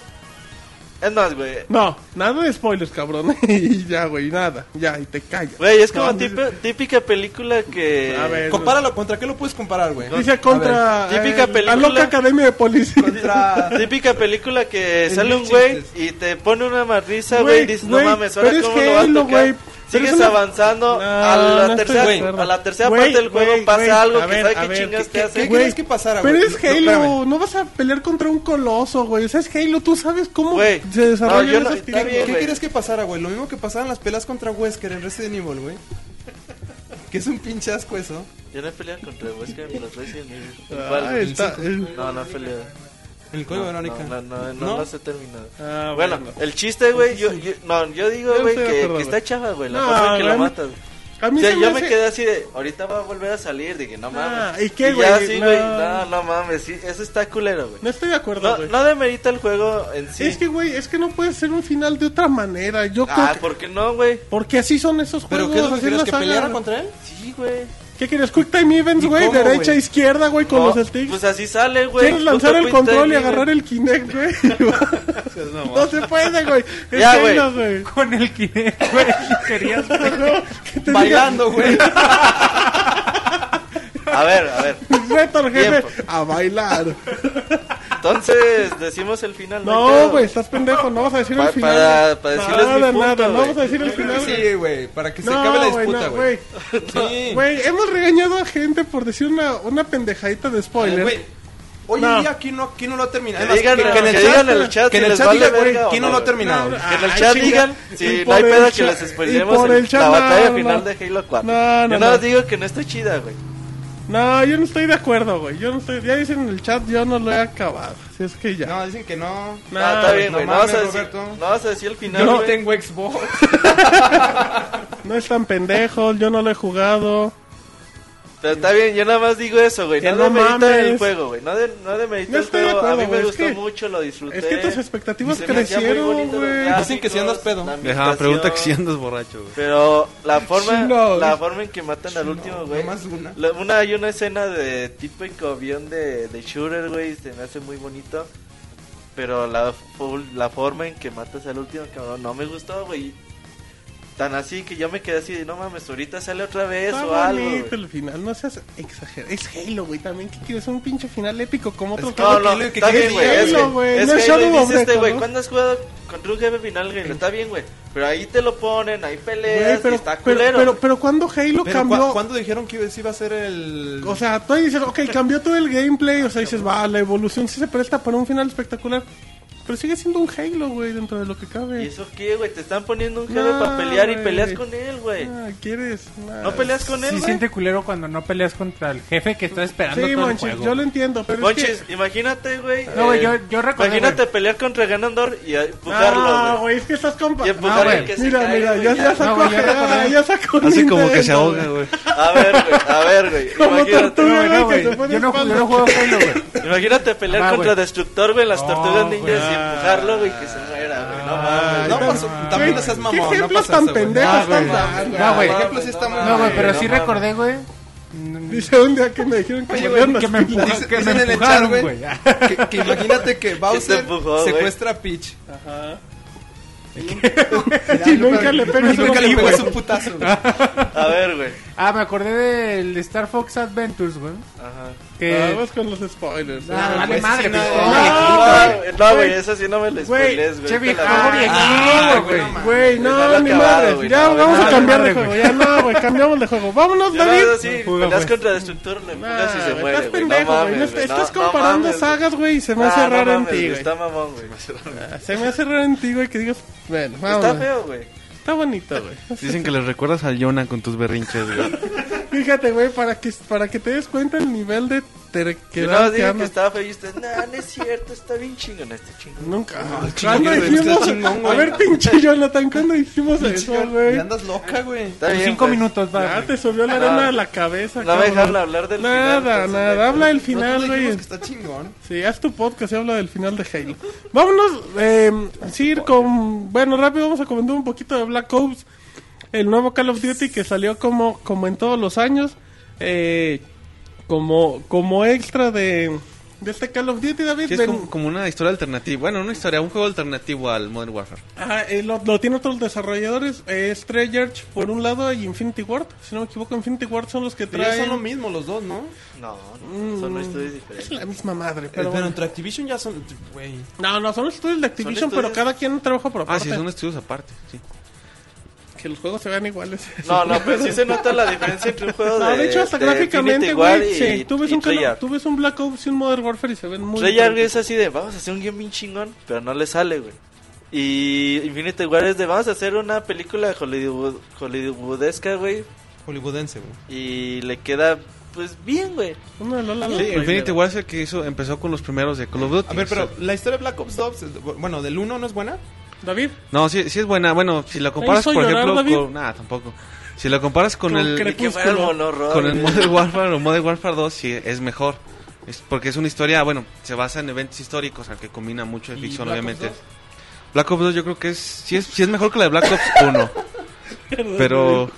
[1.01, 1.57] Es más, güey.
[1.69, 3.35] No, nada de spoilers, cabrón.
[3.47, 4.65] y ya, güey, nada.
[4.73, 5.57] Ya, y te callas.
[5.57, 6.17] Güey, es como No,
[6.61, 8.17] típica película que...
[8.19, 8.49] A ver.
[8.49, 10.09] Compáralo, ¿contra qué lo puedes comparar, güey?
[10.09, 11.75] Dice contra A ver, típica eh, película.
[11.75, 13.03] la loca academia de policía.
[13.03, 13.69] Contra...
[13.77, 18.03] Típica película que sale un güey y te pone una marrisa, Güey, y dices, no
[18.03, 19.55] mames, ahora pero es cómo lo vas a tocar.
[19.89, 21.37] Sigues una- avanzando, No, a,
[21.67, 24.77] la tercera, a la tercera parte del juego pasa algo que ver, sabe qué ver,
[24.83, 25.49] chingas ¿qué- te hace.
[25.49, 29.25] qué que pasara, Pero es No, Halo, no vas a pelear contra un coloso, güey.
[29.25, 32.39] O sea, es Halo, tú sabes cómo se no, desarrollan esas bien, ¿Qué güey.
[32.39, 33.21] querías que pasara, güey?
[33.21, 35.75] Lo mismo que pasaban las peleas contra Wesker en Resident Evil, güey.
[37.11, 38.25] Que es un pinche asco eso.
[38.53, 40.53] Yo no he peleado contra Wesker en los Resident Evil.
[40.73, 41.17] Ah, ¿Cuál?
[41.17, 42.63] está- El No, no he peleado.
[43.33, 44.03] El código No, Verónica.
[44.07, 44.77] No, no, no, no ¿No?
[44.77, 45.47] los he terminado.
[45.59, 46.33] Ah, bueno, bueno.
[46.41, 49.79] el chiste, güey, yo, yo, no, yo digo, güey, que, que está chafa, güey, la
[49.79, 50.67] No, forma en que güey, matas.
[51.19, 53.01] A O mí sea, se yo me me hace- quedé así de, ahorita va a
[53.01, 54.61] volver a salir, dije, no Ah, mames.
[54.67, 55.39] ¿y qué, ya güey?
[55.39, 55.77] güey, No.
[55.79, 57.81] no, no mames, sí, eso está culero, güey.
[57.81, 58.69] No estoy de acuerdo, No, güey.
[58.69, 60.25] no demerita el juego en sí.
[60.25, 62.85] Es que, güey, es que no puede ser un final de otra manera.
[62.85, 63.39] Yo ah, creo que...
[63.39, 64.19] ¿por qué no, güey?
[64.29, 65.79] Porque así son esos ¿Pero juegos.
[65.79, 66.19] qué es lo que la ¿Que saga.
[66.23, 66.87] peleara contra él?
[67.03, 67.63] Sí, güey.
[67.97, 68.31] ¿Qué quieres?
[68.31, 69.31] Quick Time Events, ¿Y güey.
[69.31, 69.77] Derecha, güey?
[69.79, 71.09] izquierda, güey, con No, los sticks.
[71.09, 72.05] Pues así sale, güey.
[72.05, 74.29] ¿Quieres lanzar el control y agarrar el Kinect, güey?
[75.75, 76.63] no se puede, güey.
[76.91, 77.17] Ya,
[77.49, 77.83] güey.
[77.83, 79.05] Con el Kinect, güey.
[79.47, 79.85] Querías.
[80.73, 81.77] Que te Bailando, güey.
[84.11, 84.75] A ver, a ver.
[84.89, 85.89] diga, Reto al jefe Tiempo.
[86.07, 86.85] a bailar.
[87.95, 89.65] Entonces, decimos el final.
[89.65, 90.89] No, güey, estás pendejo.
[90.89, 91.73] No vas a decir Pa- el final.
[91.75, 93.15] para- para decirles nada, mi punto, nada.
[93.15, 93.41] No güey.
[93.41, 94.19] vamos a decir el final.
[94.21, 94.35] güey.
[94.35, 94.87] Sí, güey.
[94.87, 96.39] Para que se No, acabe la güey, disputa, no, güey.
[96.71, 97.31] Sí.
[97.33, 101.01] Güey, hemos regañado a gente por decir una, una pendejadita de spoiler.
[101.03, 101.37] Güey,
[101.89, 102.17] Hoy No.
[102.17, 103.45] en día, ¿quién no, quién no lo ha terminado?
[103.47, 105.05] Que Además, digan- que, en el que chat, digan en el chat que en si
[105.05, 106.25] el les chat vale digan, güey, verga o ¿quién no no, lo ha güey.
[106.25, 106.69] terminado?
[106.69, 107.45] No, Que en el Ay, chat chinga.
[107.45, 109.77] digan Y si no por hay el pedo que chat- les y spoilemos por el-
[109.77, 110.55] el chat, la no, batalla no.
[110.57, 111.47] final de Halo 4.
[111.49, 111.99] No, no, Yo no.
[111.99, 113.35] nada más digo que no está chida, güey.
[114.07, 115.57] No, yo no estoy de acuerdo, güey.
[115.57, 116.01] Yo no estoy.
[116.01, 117.93] Ya dicen en el chat, yo no lo he acabado.
[118.17, 118.67] Si es que ya.
[118.67, 119.57] No, dicen que no.
[119.71, 120.45] No, Ah, está bien, güey.
[120.45, 123.17] No, vas a decir, no vas a decir el final, Yo no tengo Xbox.
[125.03, 127.31] No están pendejos, yo no lo he jugado.
[128.39, 129.99] Pero está bien, yo nada más digo eso, güey.
[129.99, 131.41] No no demerita el juego, güey.
[131.41, 132.69] No, de, no demerita No el juego.
[132.77, 134.37] acuerdo, a mí me gustó que- mucho, lo disfruté.
[134.37, 136.73] es que tus expectativas crecieron, güey.
[136.77, 137.65] Dicen que sí andas pedo.
[137.91, 139.51] Ajá, pregunta que si andas borracho, güey.
[139.55, 142.83] Pero la forma, la forma en que matan al último, güey.
[142.83, 143.33] nomás una.
[143.37, 147.59] La- una hay una escena de típico avión de, de shooter, güey, se me hace
[147.59, 148.27] muy bonito.
[149.15, 149.73] Pero la,
[150.35, 153.13] la forma en que matas al último cabrón no me gustó, güey.
[154.17, 157.05] Tan así que yo me quedé así de, no mames, ahorita sale otra vez Está
[157.05, 157.43] o algo.
[157.43, 157.81] bonito güey".
[157.81, 159.31] el final, no seas exagerado.
[159.31, 160.27] Es Halo, güey, también.
[160.29, 160.67] ¿Qué quieres?
[160.67, 163.25] Un pinche final épico como otro que- No, no, ¿Qué- qué está bien, güey.
[163.27, 165.17] Es, Halo, que- güey, es no es Halo dice este, güey, Colossus.
[165.19, 165.77] ¿cuándo has jugado
[166.09, 167.11] contra un jefe final, güey?
[167.11, 167.63] Está bien, güey.
[167.93, 170.57] Pero ahí te lo ponen, hay peleas, Güey, pero, y está pero, culero.
[170.57, 172.07] pero, pero cuando Halo Pero cambió.
[172.07, 174.03] ¿cu- ¿cuándo dijeron que iba a ser el.
[174.03, 176.23] O sea, tú ahí dices, ok, cambió todo el gameplay.
[176.23, 179.03] O sea, dices, va, la evolución sí se presta para un final espectacular.
[179.67, 181.83] Pero sigue siendo un Halo, güey, dentro de lo que cabe.
[181.83, 182.53] ¿Y eso qué, güey?
[182.53, 184.23] Te están poniendo un jefe No, para pelear y güey.
[184.23, 185.25] peleas con él, güey.
[185.25, 186.07] Ah, ¿quieres?
[186.25, 186.41] Nah.
[186.43, 187.25] ¿No peleas con él, Sí güey?
[187.25, 190.39] siente culero cuando no peleas contra el jefe que está esperando Sí, todo el Monchis,
[190.39, 190.63] juego.
[190.63, 191.93] yo lo entiendo, pero Monchis, es que...
[191.93, 192.87] imagínate, güey.
[192.95, 194.31] No, güey, eh, yo- yo recordé, Imagínate güey.
[194.31, 196.61] pelear contra Ganondorf y empujarlo, No, güey.
[196.61, 197.45] güey, es que estás compa...
[197.45, 198.05] Y empujarlo No, güey.
[198.05, 200.09] que se Mira, mira, güey, ya, ya No, sacó, güey, yo recordé.
[200.11, 201.73] ya sacó Así como que se ahoga, güey.
[201.73, 201.87] güey.
[202.05, 203.53] A ver, güey, a ver, güey.
[203.57, 204.27] Como Imagínate, tortuga.
[204.29, 204.83] No, güey, no, que güey.
[204.83, 206.65] se pone Yo no, yo no juego Halo, güey.
[206.67, 207.85] imagínate pelear Ah, contra güey.
[207.85, 209.53] Destructor, güey, las No, tortugas ninjas güey.
[209.53, 211.25] y empujarlo, güey, que se muera, güey.
[211.25, 211.89] No mames.
[211.89, 212.09] No güey.
[212.09, 212.27] pasó.
[212.49, 213.17] También no seas ¿Qué mamón.
[213.19, 214.05] no ejemplos pasa tan eso, güey.
[214.05, 215.17] pendejos No, están dando?
[215.19, 215.49] No, güey.
[215.49, 217.55] El ejemplo sí está muy No, güey, pero no sí recordé, güey.
[218.49, 220.95] Dice un día que me dijeron que Oye, güey, a que me empujaron, Dice- que
[220.95, 222.47] me dicen en el empujaron, chat, güey.
[222.57, 225.35] Que, que imagínate que Bowser empujó, secuestra a Peach.
[228.05, 230.29] Y nunca le pegas Y nunca un le pegas un putazo, güey.
[230.29, 231.49] A ver, güey.
[231.75, 234.33] Ah, me acordé del de Star Fox Adventures, güey.
[234.59, 234.91] Ajá.
[235.19, 235.53] Que...
[235.55, 236.69] Vamos con los spoilers.
[236.69, 236.95] Ah, ¿eh?
[236.97, 240.67] vale pues, madre, sí, no, no, güey, esa sí no me la Güey, spoilees, güey.
[240.71, 242.41] che viejo Ah, güey.
[242.63, 244.09] Güey, no, acabado, madre.
[244.09, 245.29] Ya no, vamos a cambiar madre, de juego.
[245.31, 245.43] güey.
[245.43, 246.73] Ya no, güey, cambiamos de juego.
[246.73, 247.43] Vámonos, David.
[247.85, 250.83] Juega, peleas contra Destructor, le y Nah, se güey, muere, estás pendejo, güey.
[251.03, 253.71] estás comparando sagas, güey, y se me Ah, hace no raro en ti, güey.
[253.73, 254.45] Está mamón, güey.
[255.11, 256.57] Ah, Se me hace raro en ti, güey, que digas,
[256.87, 258.01] bueno, Está feo, güey.
[258.37, 259.39] Está bonito, güey.
[259.41, 261.71] Dicen que les recuerdas al Jonah con tus berrinches, güey.
[262.37, 265.01] Fíjate, güey, para que, para que te des cuenta el nivel de
[265.31, 268.55] terquedad no que dije que estaba feo y ustedes, no, no es cierto, está bien
[268.55, 269.49] chingón este chingón.
[269.49, 269.83] Nunca.
[270.15, 271.01] chingón, ¿Cuándo güey, dijimos?
[271.05, 274.15] chingón, a ver, pinche Jonathan, ¿cuándo dijimos eso, güey?
[274.15, 275.03] Y andas loca, güey.
[275.03, 275.71] Está En cinco pues.
[275.71, 276.39] minutos, va.
[276.39, 279.13] Ya te subió la arena a la cabeza, No me dejaron hablar del final.
[279.13, 280.07] Nada, entonces, nada, güey.
[280.07, 281.07] habla del final, güey.
[281.07, 281.93] está chingón.
[282.07, 283.95] Sí, haz tu podcast y habla del final de Halo.
[284.31, 285.31] Vámonos, eh,
[285.71, 286.71] sí, ir con...
[286.71, 288.85] Bueno, rápido vamos a comentar un poquito de Black Ops.
[289.59, 292.53] El nuevo Call of Duty que salió como, como en todos los años.
[292.99, 293.61] Eh,
[294.27, 296.19] como, como extra de,
[296.61, 297.67] de este Call of Duty, David.
[297.67, 299.19] Sí, es como, como una historia alternativa.
[299.21, 301.41] Bueno, una historia, un juego alternativo al Modern Warfare.
[301.57, 303.63] Ah, eh, lo, lo tienen otros desarrolladores.
[303.67, 306.07] Eh, es Treyarch por un lado y Infinity Ward.
[306.27, 308.05] Si no me equivoco, Infinity Ward son los que Pero ya traen...
[308.05, 309.03] son lo mismo los dos, ¿no?
[309.39, 309.55] No,
[309.91, 311.11] no, son Mm, estudios Es diferentes.
[311.11, 312.11] la misma madre, Pero, pero...
[312.11, 312.27] bueno.
[312.27, 313.23] entre Activision ya son...
[313.53, 313.75] Güey.
[313.99, 316.65] No, no, son estudios de Activision, pero cada quien trabaja por Ah, aparte.
[316.65, 317.53] sí, son estudios aparte.
[317.71, 317.79] Sí.
[318.97, 320.07] Que los juegos se vean iguales.
[320.27, 322.45] No, no, pero sí se nota la diferencia entre un juego de.
[322.45, 324.11] No, de hecho, hasta de gráficamente, güey.
[324.11, 326.43] y- Sí, tú ves, y un Call tú ves un Black Ops y un Modern
[326.43, 328.91] Warfare y se ven muy Treyarch es así de, vamos a hacer un guion bien
[328.91, 330.33] chingón, pero no le sale, güey.
[330.91, 335.83] Y Infinity War es de, vamos a hacer una película Hollywood, hollywoodesca, güey.
[336.25, 337.19] Hollywoodense, güey.
[337.19, 338.19] Y le queda,
[338.53, 339.35] pues, bien, güey.
[339.59, 340.71] Uno de Lola Sí, Infinity.
[340.71, 342.87] War es el que hizo, empezó con los primeros de Call of Duty.
[342.89, 345.37] A ver, o sea, pero la historia de Black Ops 2, es- bueno, del 1
[345.39, 345.77] no es buena.
[346.21, 347.53] David, No, sí, sí es buena.
[347.53, 349.15] Bueno, si la comparas, por llorar, ejemplo, David?
[349.15, 349.33] con...
[349.33, 349.93] Nada, tampoco.
[350.35, 351.35] Si la comparas con, Con el...
[351.55, 352.75] Que con el.
[352.75, 355.15] Modern Warfare o Modern Warfare 2 sí es mejor.
[355.67, 359.19] Es porque es una historia, bueno, se basa en eventos históricos, aunque combina mucho de
[359.19, 359.87] ¿Y ficción, Black obviamente.
[359.87, 360.03] Ops 2?
[360.73, 362.69] Black Ops 2 yo creo que es sí es, sí es mejor que la de
[362.69, 363.49] Black Ops 1.
[364.57, 365.11] pero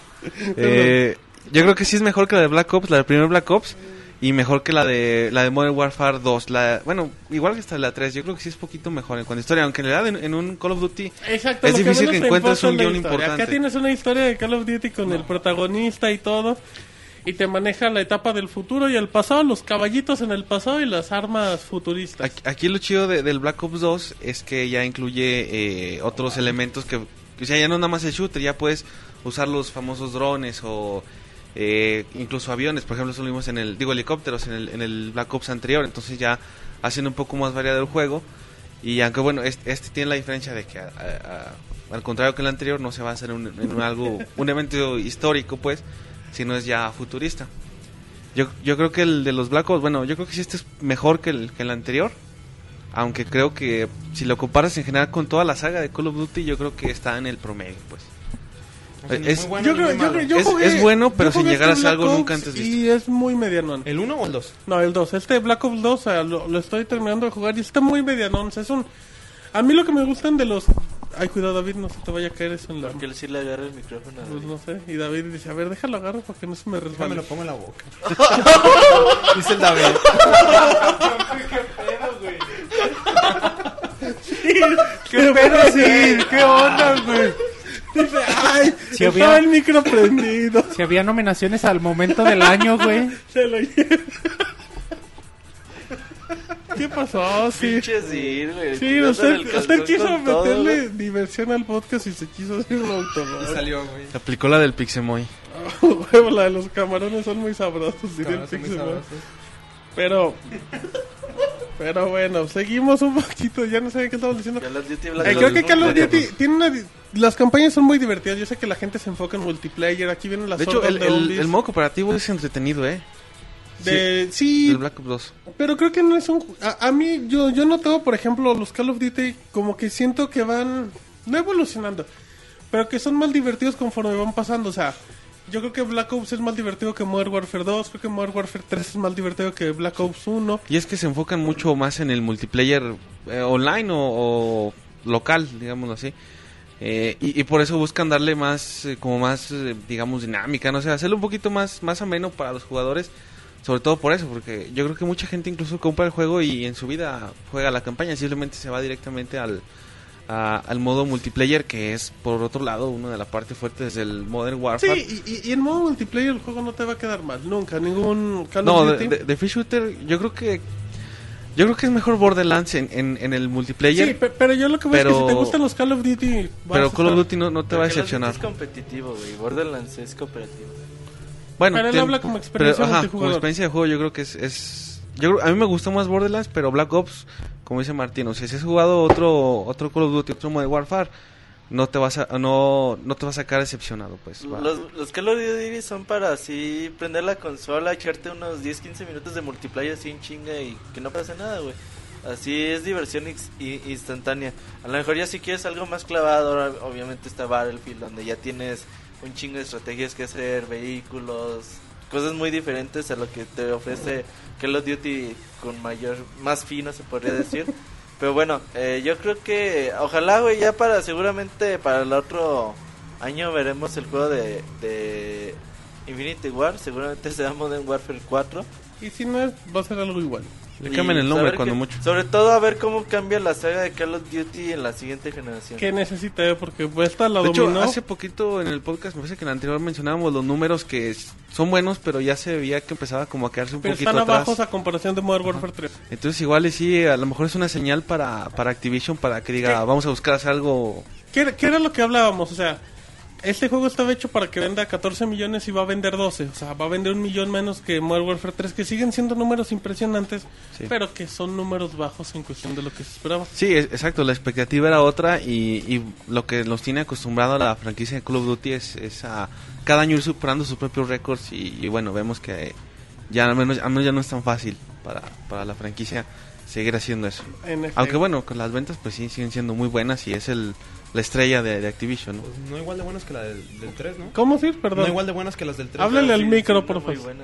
[0.57, 1.17] eh,
[1.51, 3.49] yo creo que sí es mejor que la de Black Ops, la del primer Black
[3.51, 3.75] Ops.
[4.21, 6.49] Y mejor que la de la de Modern Warfare 2.
[6.49, 8.13] La, bueno, igual que hasta la 3.
[8.13, 9.63] Yo creo que sí es poquito mejor en cuanto a historia.
[9.63, 12.61] Aunque en realidad en, en un Call of Duty Exacto, Es difícil que te encuentres
[12.63, 13.41] un guion importante.
[13.43, 16.57] Acá tienes una historia de Call of Duty con el protagonista y todo.
[17.25, 20.81] Y te maneja la etapa del futuro y el pasado, los caballitos en el pasado
[20.81, 22.25] y las armas futuristas.
[22.31, 26.37] Aquí, aquí lo chido de- del Black Ops 2 es que ya incluye eh, otros
[26.37, 27.05] elementos que, o
[27.43, 28.85] sea, ya no nada más el shooter, ya puedes
[29.25, 31.03] usar los famosos drones o
[31.61, 34.81] eh, incluso aviones, por ejemplo, eso lo vimos en el, digo, helicópteros en el, en
[34.81, 36.39] el Black Ops anterior, entonces ya
[36.81, 38.23] hacen un poco más variado el juego
[38.81, 41.51] y aunque bueno, este, este tiene la diferencia de que a-
[41.91, 44.97] al contrario que el anterior no se va a hacer un, un algo, un evento
[44.97, 45.83] histórico pues,
[46.31, 47.47] sino es ya futurista.
[48.35, 50.55] Yo, yo creo que el de los Black Ops, bueno, yo creo que sí este
[50.57, 52.11] es mejor que el, que el anterior.
[52.93, 56.15] Aunque creo que si lo comparas en general con toda la saga de Call of
[56.15, 58.01] Duty, yo creo que está en el promedio, pues.
[59.09, 61.41] Es- muy bueno yo creo, yo creo- yo Es- jugué- es bueno, yo pero sin
[61.41, 63.81] jugué llegar a ser algo nunca antes Y es muy medianón.
[63.85, 64.53] ¿El 1 o el 2?
[64.67, 65.13] No, el 2.
[65.13, 68.01] Este Black Ops 2 o sea, lo, lo estoy terminando de jugar y está muy
[68.03, 68.47] medianón.
[68.47, 68.85] o sea, es un...
[69.53, 70.65] A mí lo que me gustan de los...
[71.17, 72.89] Ay, cuidado David, no se te vaya a caer eso en la...
[72.89, 74.17] Porque sí le agarra el micrófono.
[74.17, 74.45] Pues güey.
[74.45, 74.79] no sé.
[74.91, 77.15] Y David dice, a ver, déjalo agarro para que no se me Déjame resbale.
[77.15, 77.83] lo pongo en la boca.
[79.35, 79.95] Dice el David.
[85.09, 86.25] ¿Qué pedo, sí?
[86.29, 87.33] ¿Qué onda, güey?
[87.95, 90.63] Dice, ay, Si estaba había- el micro prendido.
[90.75, 93.09] Si había nominaciones al momento del año, güey.
[93.33, 93.57] Se lo.
[96.77, 97.51] ¿Qué pasó?
[97.51, 97.71] Sí.
[97.73, 98.75] Pinche Sir, güey.
[98.77, 102.93] Sí, usted, usted quiso todo, meterle diversión al podcast y se quiso hacer un Y
[102.93, 103.47] autogol.
[103.53, 104.03] salió, güey.
[104.13, 105.25] Aplicó la del Pixemoy.
[105.81, 109.03] Huevo, la de los camarones son muy sabrosos, diría el sabrosos.
[109.95, 110.35] Pero,
[111.79, 113.63] pero bueno, seguimos un poquito.
[113.63, 114.59] Ya no sé qué estamos diciendo.
[114.59, 115.95] Call of Duty Black Eh, creo que Call of.
[115.95, 116.73] Duty tiene una.
[117.13, 118.37] Las campañas son muy divertidas.
[118.37, 120.09] Yo sé que la gente se enfoca en multiplayer.
[120.09, 121.07] Aquí vienen las De hecho, el, de
[121.39, 123.01] el, modo cooperativo es entretenido, ¿eh?
[123.85, 125.33] De, sí, El Black Ops 2.
[125.57, 126.43] Pero creo que no es un...
[126.61, 130.29] A, a mí, yo, yo noto, por ejemplo, los Call of Duty como que siento
[130.29, 130.91] que van...
[131.25, 132.05] No evolucionando,
[132.71, 134.69] pero que son más divertidos conforme van pasando.
[134.69, 134.93] O sea,
[135.49, 137.89] yo creo que Black Ops es más divertido que Modern Warfare 2.
[137.89, 140.61] Creo que Modern Warfare 3 es más divertido que Black Ops 1.
[140.69, 142.95] Y es que se enfocan mucho más en el multiplayer
[143.27, 144.73] eh, online o,
[145.05, 146.13] local, digámoslo así.
[146.81, 149.53] Eh, y, por eso buscan darle más, eh, como más,
[149.89, 153.11] digamos, dinámica, no sé, hacerlo un poquito más, más ameno para los jugadores.
[153.61, 156.65] Sobre todo por eso, porque yo creo que mucha gente incluso compra el juego y
[156.65, 159.61] en su vida juega la campaña, simplemente se va directamente al,
[160.29, 164.23] a- al modo multiplayer, que es por otro lado una de las partes fuertes del
[164.23, 164.95] Modern Warfare.
[165.03, 167.79] Sí, y, en modo multiplayer el juego no te va a quedar mal, nunca.
[167.79, 169.07] Ningún Call no, of de, Duty.
[169.07, 170.61] de- de Free Shooter, yo creo que
[171.57, 174.69] yo creo que es mejor Borderlands en, en, en el multiplayer, Sí, pe- pero yo
[174.69, 176.47] lo que veo es que si te gustan los Call of Duty.
[176.71, 178.31] pero Call of Duty no, no te va a decepcionar.
[178.35, 179.35] Es competitivo, güey.
[179.35, 180.69] Borderlands es cooperativo.
[181.57, 184.13] Bueno, Pero él ten- habla como experiencia pero, ajá, como experiencia de juego yo creo
[184.13, 184.88] que es, es
[185.19, 187.27] yo a mí me gustó más Borderlands, pero Black Ops,
[187.63, 190.71] como dice Martín, o sea, si has jugado otro otro Call of Duty, otro Modern
[190.71, 191.09] Warfare,
[191.69, 194.43] no te vas a no no te vas a sacar decepcionado, pues.
[194.43, 199.35] Los, los Call of Duty son para así prender la consola, echarte unos 10-15 minutos
[199.35, 201.73] de multiplayer sin chinga y que no pase nada, güey.
[202.25, 203.25] Así es diversión
[203.59, 204.51] instantánea.
[204.83, 208.83] A lo mejor ya si quieres algo más clavado, obviamente está Battlefield, donde ya tienes
[209.23, 211.65] un chingo de estrategias que hacer, vehículos,
[212.11, 214.25] cosas muy diferentes a lo que te ofrece
[214.59, 217.65] Call of Duty con mayor, más fino se podría decir.
[218.19, 222.73] Pero bueno, eh, yo creo que ojalá, güey, ya para seguramente para el otro
[223.21, 225.55] año veremos el juego de, de
[226.05, 228.65] Infinity War, seguramente sea Modern Warfare 4.
[229.01, 230.43] Y si no es, va a ser algo igual.
[230.81, 232.01] Le cambian el nombre cuando que- mucho.
[232.01, 235.29] Sobre todo a ver cómo cambia la saga de Call of Duty en la siguiente
[235.29, 235.77] generación.
[235.77, 239.35] Que necesita, porque pues, esta la De hecho, hace poquito en el podcast, me parece
[239.37, 241.13] que en el anterior mencionábamos los números que
[241.51, 244.23] son buenos, pero ya se veía que empezaba como a quedarse un pero poquito están
[244.23, 244.47] atrás.
[244.47, 245.91] abajo a comparación de Modern Warfare 3.
[246.11, 249.51] Entonces igual y sí, a lo mejor es una señal para, para Activision para que
[249.51, 249.85] diga, ¿Qué?
[249.85, 251.03] vamos a buscar hacer algo...
[251.33, 252.53] ¿Qué, qué era lo que hablábamos?
[252.53, 252.79] O sea,
[253.43, 256.45] este juego estaba hecho para que venda 14 millones y va a vender 12.
[256.45, 259.35] O sea, va a vender un millón menos que Modern Warfare 3, que siguen siendo
[259.35, 260.43] números impresionantes,
[260.77, 260.85] Sí.
[260.89, 263.45] pero que son números bajos en cuestión de lo que se esperaba.
[263.53, 267.59] Sí, es- exacto, la expectativa era otra y, y lo que nos tiene acostumbrado a
[267.59, 269.49] la franquicia de Call of Duty es, es a
[269.83, 272.73] cada año ir superando sus propios récords y, y bueno, vemos que
[273.29, 276.25] ya al menos, al menos ya no es tan fácil para, para la franquicia
[276.67, 277.43] seguir haciendo eso.
[277.95, 280.75] Aunque bueno, con las ventas pues sí siguen siendo muy buenas y es el,
[281.13, 282.43] la estrella de, de Activision, ¿no?
[282.43, 284.31] Pues no igual de buenas que la del, del 3, ¿no?
[284.33, 284.79] ¿Cómo Sir?
[284.79, 284.99] Perdón.
[285.05, 286.01] No igual de buenas que las del 3.
[286.01, 287.35] Háblale al Sí, micro, sí, por favor.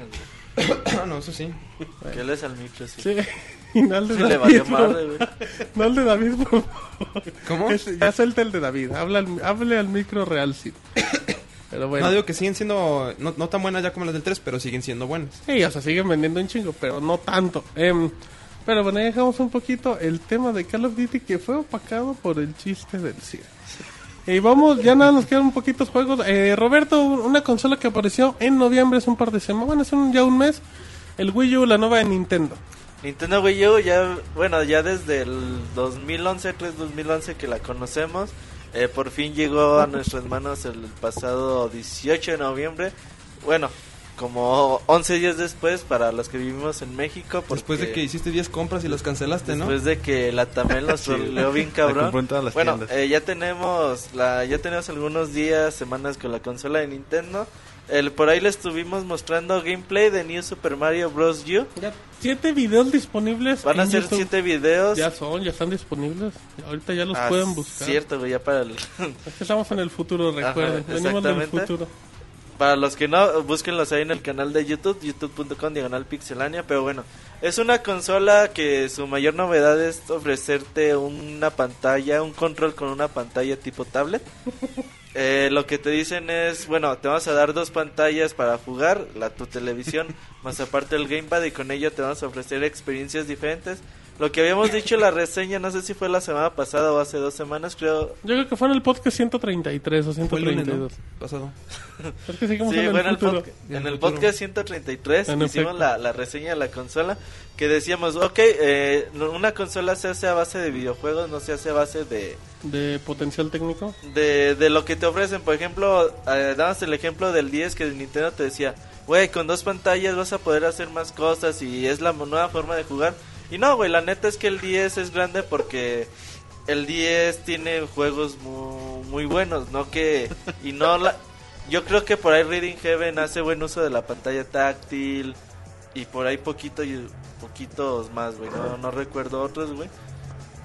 [1.01, 1.49] Ah, no, eso sí.
[2.13, 3.01] Que hables al micro, sí.
[3.01, 3.15] Sí.
[3.73, 4.39] Y no al de Sí, le David.
[4.41, 5.19] valió por- madre, güey.
[5.75, 7.23] No al de David, por favor.
[7.45, 7.71] ¿Cómo?
[7.71, 8.91] Es- ya suelta el de David.
[8.93, 10.71] Habla al, hable al micro real, sí.
[11.71, 12.05] Pero bueno.
[12.05, 14.61] No, digo que siguen siendo, no, no tan buenas ya como las del 3, pero
[14.61, 15.41] siguen siendo buenas.
[15.45, 17.65] Sí, o sea, siguen vendiendo un chingo, pero no tanto.
[17.75, 18.09] Em,
[18.65, 22.13] pero bueno, ahí dejamos un poquito el tema de Call of Duty que fue opacado
[22.15, 23.43] por el chiste del CIR.
[24.27, 26.19] Y vamos, ya nada, nos quedan un poquitos juegos.
[26.25, 29.95] Eh, Roberto, una consola que apareció en noviembre, hace un par de semanas, bueno, hace
[29.95, 30.61] un- ya un mes,
[31.17, 32.55] el Wii U, la nueva de Nintendo.
[33.03, 38.31] Nintendo Wii U ya, bueno, ya desde el 2011, 3 2011 que la conocemos,
[38.73, 42.91] eh, por fin llegó a nuestras manos el pasado 18 de noviembre.
[43.45, 43.69] Bueno,
[44.17, 47.43] como 11 días después para los que vivimos en México.
[47.49, 49.65] Después de que hiciste 10 compras y las cancelaste, ¿no?
[49.65, 52.03] Después de que la Tamel nos Sí, troleó bien la cabrón.
[52.05, 56.31] compró en todas las bueno, eh, ya tenemos la, ya tenemos algunos días, semanas con
[56.31, 57.47] la consola de Nintendo.
[57.87, 61.43] El, por ahí les estuvimos mostrando gameplay de New Super Mario Bros.
[61.43, 61.67] U.
[61.79, 63.63] Ya, siete videos disponibles.
[63.63, 64.15] Van a ser YouTube.
[64.17, 64.97] siete videos.
[64.97, 66.33] Ya son, ya están disponibles.
[66.65, 67.87] Ahorita ya los Ah, pueden buscar.
[67.87, 70.83] Cierto, güey, ya para el- Es que estamos en el futuro, recuerden.
[70.83, 71.87] Ajá, Venimos del futuro.
[72.57, 76.63] Para los que no, búsquenlos ahí en el canal de YouTube, youtube.com diagonal pixelania.
[76.63, 77.03] Pero bueno,
[77.41, 83.09] es una consola que su mayor novedad es ofrecerte una pantalla, un control con una
[83.09, 84.23] pantalla tipo tablet.
[85.17, 89.07] Eh, lo que te dicen es, bueno, te vamos a dar dos pantallas para jugar,
[89.15, 90.07] la tu televisión,
[90.43, 93.79] más aparte el gamepad y con ello te vamos a ofrecer experiencias diferentes.
[94.17, 96.99] Lo que habíamos dicho en la reseña, no sé si fue la semana pasada o
[96.99, 100.45] hace dos semanas, creo, Yo creo que fue en el podcast 133 o Fue el
[100.45, 100.91] lunes, 132.
[100.93, 101.19] ¿no?
[101.19, 101.51] Pasado.
[102.29, 103.43] Es que seguimos Sí, en el el, futuro.
[103.43, 107.17] podca- En en el podcast 133 En hicimos la, la reseña de la consola
[107.57, 111.51] que decíamos, ok, eh, no- una consola se hace a base de videojuegos, no se
[111.53, 113.93] hace a base de, De potencial técnico.
[114.13, 115.41] de, de lo que te ofrecen.
[115.41, 118.75] Por ejemplo, eh, dabas el ejemplo del 10 que Nintendo te decía,
[119.07, 122.75] güey, con dos pantallas vas a poder hacer más cosas y es la nueva forma
[122.77, 123.13] de jugar.
[123.51, 126.07] Y no, güey, la neta es que el 10 es grande porque
[126.67, 129.89] el 10 tiene juegos muy, muy buenos, ¿no?
[129.91, 130.29] Que,
[130.63, 131.15] y no la...
[131.69, 135.35] Yo creo que por ahí Reading Heaven hace buen uso de la pantalla táctil
[135.95, 137.07] y por ahí poquito y
[137.41, 138.49] poquitos más, güey.
[138.51, 139.89] No, no recuerdo otros, güey.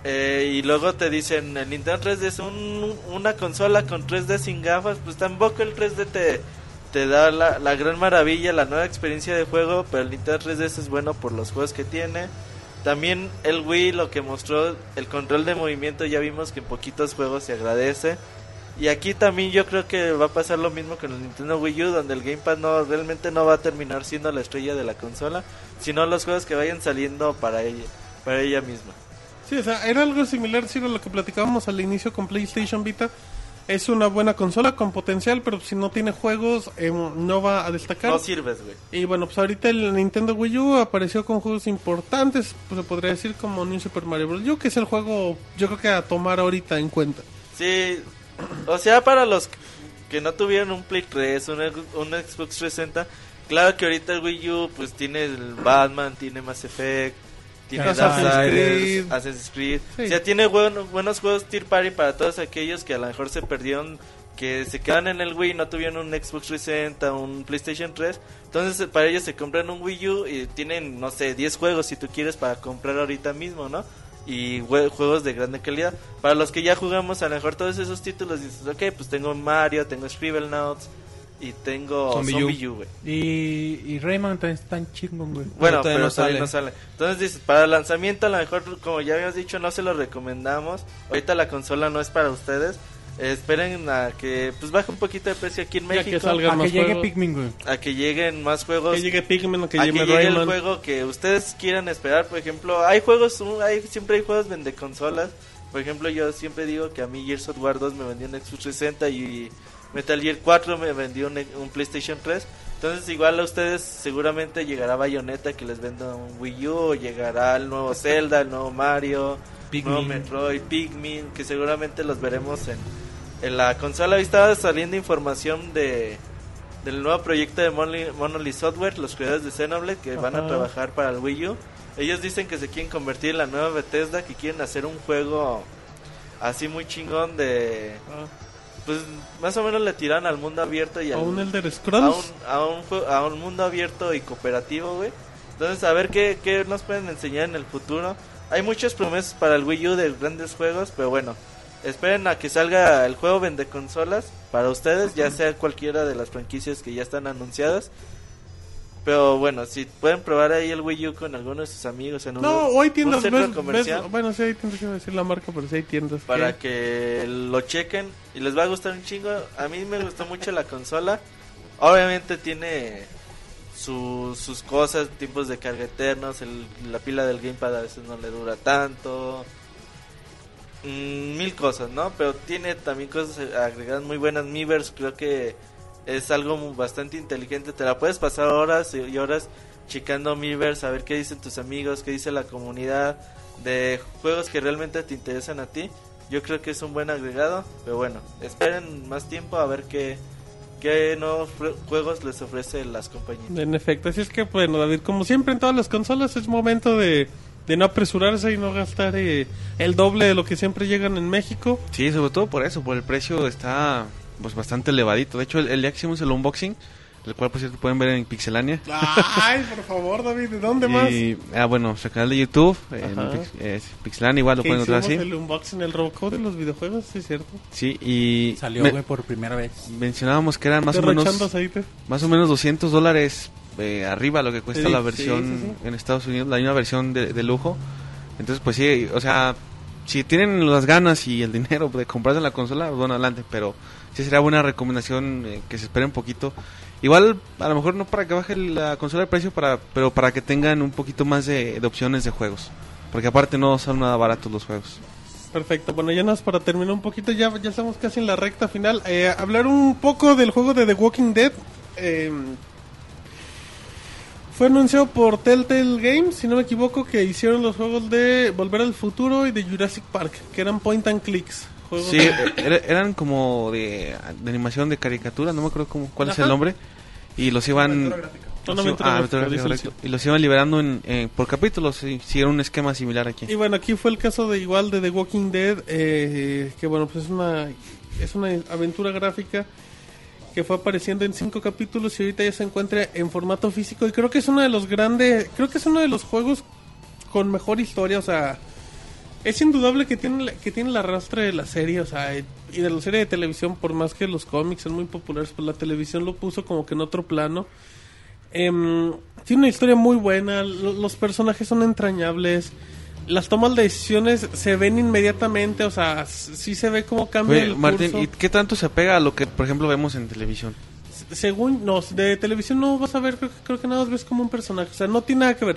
[0.04, 4.62] Eh, y luego te dicen, el Nintendo 3D es un- una consola con 3D sin
[4.62, 6.40] gafas, pues tampoco el 3D te,
[6.92, 10.78] te da la, la gran maravilla, la nueva experiencia de juego, pero el Nintendo 3DS
[10.78, 12.28] es bueno por los juegos que tiene.
[12.84, 17.14] También el Wii lo que mostró, el control de movimiento, ya vimos que en poquitos
[17.14, 18.16] juegos se agradece.
[18.78, 21.82] Y aquí también yo creo que va a pasar lo mismo con el Nintendo Wii
[21.84, 24.94] U, donde el Gamepad no realmente no va a terminar siendo la estrella de la
[24.94, 25.44] consola,
[25.80, 27.84] sino los juegos que vayan saliendo para ella,
[28.24, 28.92] para ella misma.
[29.48, 33.10] Sí, o sea, era algo similar, a lo que platicábamos al inicio con PlayStation Vita.
[33.70, 37.70] Es una buena consola con potencial, pero si no tiene juegos, eh, no va a
[37.70, 38.10] destacar.
[38.10, 38.74] No sirves, güey.
[38.90, 43.12] Y bueno, pues ahorita el Nintendo Wii U apareció con juegos importantes, pues se podría
[43.12, 44.42] decir como New Super Mario Bros.
[44.48, 47.22] U, que es el juego, yo creo que a tomar ahorita en cuenta.
[47.56, 48.00] Sí,
[48.66, 49.48] o sea, para los
[50.08, 53.06] que no tuvieron un Play 3, un, un Xbox 360,
[53.46, 57.14] claro que ahorita el Wii U pues tiene el Batman, tiene Mass Effect,
[57.70, 59.12] tiene Assassin's Creed.
[59.12, 59.80] Assassin's Creed.
[59.96, 60.02] Sí.
[60.04, 63.30] O sea, tiene bueno- buenos juegos Tier Party para todos aquellos que a lo mejor
[63.30, 63.98] se perdieron,
[64.36, 68.20] que se quedan en el Wii no tuvieron un Xbox 360, un PlayStation 3.
[68.44, 71.96] Entonces, para ellos se compran un Wii U y tienen, no sé, 10 juegos si
[71.96, 73.84] tú quieres para comprar ahorita mismo, ¿no?
[74.26, 75.94] Y jue- juegos de grande calidad.
[76.20, 79.34] Para los que ya jugamos, a lo mejor todos esos títulos dices, ok, pues tengo
[79.34, 80.88] Mario, tengo Scribblenauts
[81.40, 82.74] y tengo Zombie Zombie, U.
[82.76, 82.88] Güey.
[83.04, 85.46] Y, y Rayman también es tan chingón, güey.
[85.58, 86.38] Bueno, todavía pero no sale.
[86.40, 86.72] no sale.
[86.92, 89.94] Entonces dices, para el lanzamiento a lo mejor, como ya habíamos dicho, no se lo
[89.94, 90.84] recomendamos.
[91.08, 92.78] Ahorita la consola no es para ustedes.
[93.18, 96.18] Eh, esperen a que pues baje un poquito de precio aquí en México.
[96.20, 97.02] que A más que llegue juegos.
[97.02, 97.48] Pikmin, güey.
[97.66, 98.96] A que lleguen más juegos.
[98.96, 100.46] Que llegue Pikmin o que a llegue que llegue el Rayman.
[100.46, 102.26] juego que ustedes quieran esperar.
[102.26, 105.30] Por ejemplo, hay juegos, hay, siempre hay juegos vende consolas.
[105.72, 108.32] Por ejemplo, yo siempre digo que a mí Gears of War 2 me vendió un
[108.32, 109.50] Xbox 360 y
[109.94, 112.46] Metal Gear 4 me vendió un, un PlayStation 3.
[112.76, 117.56] Entonces, igual a ustedes seguramente llegará Bayonetta que les venda un Wii U, o llegará
[117.56, 119.36] el nuevo Zelda, el nuevo Mario,
[119.70, 119.94] Pikmin.
[119.94, 122.78] nuevo Metroid, Pikmin, que seguramente los veremos en,
[123.42, 124.16] en la consola.
[124.16, 126.16] Hoy estaba saliendo información de
[126.84, 131.10] del nuevo proyecto de Monolith, Software, los creadores de Xenoblade, que van a trabajar para
[131.10, 131.56] el Wii U.
[131.96, 135.62] Ellos dicen que se quieren convertir en la nueva Bethesda, que quieren hacer un juego
[136.40, 137.94] así muy chingón de...
[138.86, 139.00] Pues
[139.40, 142.16] más o menos le tiran al mundo abierto y a un Elder a, Scrolls.
[142.16, 145.12] un, a, un, a un mundo abierto y cooperativo, güey.
[145.52, 148.16] Entonces, a ver qué, qué nos pueden enseñar en el futuro.
[148.50, 151.36] Hay muchas promesas para el Wii U de grandes juegos, pero bueno,
[151.84, 156.30] esperen a que salga el juego vende consolas para ustedes, ya sea cualquiera de las
[156.30, 157.90] franquicias que ya están anunciadas.
[159.04, 162.36] Pero bueno, si pueden probar ahí el Wii U con algunos de sus amigos en
[162.36, 163.22] un, No, un tiendas.
[163.22, 166.20] ves- bueno, sí hay tiendas, decir la marca, pero sí hay tiendas.
[166.22, 169.30] para que- que lo chequen y les va a gustar un chingo.
[169.56, 171.18] A mí me gustó mucho la consola.
[171.78, 173.04] Obviamente tiene
[173.74, 178.18] su- sus cosas, tiempos de carga eternos, el- la pila del gamepad a veces no
[178.18, 179.46] le dura tanto.
[180.84, 182.10] Mm, mil cosas, ¿no?
[182.16, 184.44] Pero tiene también cosas agregadas muy buenas.
[184.44, 185.56] Miiverse creo que
[186.06, 187.72] es algo bastante inteligente.
[187.72, 189.48] Te la puedes pasar horas y horas
[189.88, 193.18] checando Miiverse, a ver qué dicen tus amigos, qué dice la comunidad
[193.64, 195.90] de juegos que realmente te interesan a ti.
[196.30, 200.16] Yo creo que es un buen agregado, pero bueno, esperen más tiempo a ver qué,
[200.80, 201.50] qué nuevos
[201.88, 203.50] juegos les ofrece las compañías.
[203.50, 206.96] En efecto, así es que, bueno, David, como siempre en todas las consolas es momento
[206.96, 207.28] de,
[207.66, 209.48] de no apresurarse y no gastar eh,
[209.78, 211.80] el doble de lo que siempre llegan en México.
[211.90, 214.06] Sí, sobre todo por eso, por el precio está
[214.42, 215.38] pues bastante elevadito.
[215.38, 216.76] De hecho, el, el día que hicimos el unboxing,
[217.26, 218.80] el cual por cierto pueden ver en Pixelania.
[218.88, 221.10] Ay, por favor, David, ¿de dónde más?
[221.10, 223.14] Y, ah, bueno, nuestro canal de YouTube, en.
[223.16, 225.12] Pix- es Pixelania, igual lo pueden encontrar así.
[225.14, 227.46] el unboxing, el Robocop de los videojuegos, sí es cierto.
[227.70, 229.72] Sí, y Salió, güey, por primera vez.
[229.98, 231.84] mencionábamos que eran más o menos aceite.
[232.08, 235.88] más o menos 200 dólares eh, arriba lo que cuesta Sí, la versión sí, sí.
[235.88, 237.76] en Estados Unidos, la misma versión de, de lujo.
[238.38, 239.54] Entonces, pues sí, o sea,
[240.06, 243.74] si tienen las ganas y el dinero de comprarse la consola, pues, bueno, adelante, pero
[244.14, 246.52] sí sería buena recomendación eh, que se espere un poquito.
[247.02, 250.32] Igual, a lo mejor no para que baje la consola de precio, para, pero para
[250.32, 252.70] que tengan un poquito más de, opciones de juegos.
[253.10, 254.98] Porque aparte no son nada baratos los juegos.
[255.52, 258.68] Perfecto, bueno, ya nos para terminar un poquito, ya, ya estamos casi en la recta
[258.68, 259.02] final.
[259.06, 261.52] Eh, hablar un poco del juego de The Walking Dead.
[261.96, 262.30] Eh,
[264.60, 268.82] fue anunciado por Telltale Games, si no me equivoco, que hicieron los juegos de Volver
[268.82, 271.66] al Futuro y de Jurassic Park, que eran point and clicks.
[271.90, 272.18] Juegos Sí,
[272.56, 276.48] era- eran como de, de animación de caricatura, no me acuerdo cómo, cuál es el
[276.48, 276.74] nombre.
[277.36, 278.12] Y los iban...
[278.68, 278.76] Ah,
[279.22, 279.38] gráfica,
[279.68, 279.90] gráfica.
[280.02, 283.46] Y los iban liberando en, eh, por capítulos, y siguieron un esquema similar aquí.
[283.48, 287.06] Y bueno, aquí fue el caso de igual de The Walking Dead, eh, que bueno,
[287.08, 287.68] pues es una,
[288.20, 289.66] es una aventura gráfica
[290.54, 294.12] que fue apareciendo en cinco capítulos y ahorita ya se encuentra en formato físico y
[294.12, 296.62] creo que es uno de los grandes, creo que es uno de los juegos
[297.32, 298.58] con mejor historia, o sea,
[299.44, 302.44] es indudable que tiene, que tiene el arrastre de la serie, o sea, y
[302.80, 305.72] de la serie de televisión, por más que los cómics son muy populares, pues la
[305.72, 307.66] televisión lo puso como que en otro plano.
[308.52, 309.12] Em,
[309.44, 312.72] tiene una historia muy buena, lo- los personajes son entrañables,
[313.28, 317.66] las tomas de decisiones se ven inmediatamente, o sea, sí se ve cómo cambia Oye,
[317.66, 318.24] el Martín, curso.
[318.24, 320.74] ¿y qué tanto se apega a lo que, por ejemplo, vemos en televisión?
[321.32, 324.24] Según, no, de televisión no vas a ver, creo, que- creo que nada más ves
[324.24, 325.76] como un personaje, o sea, no tiene nada que ver.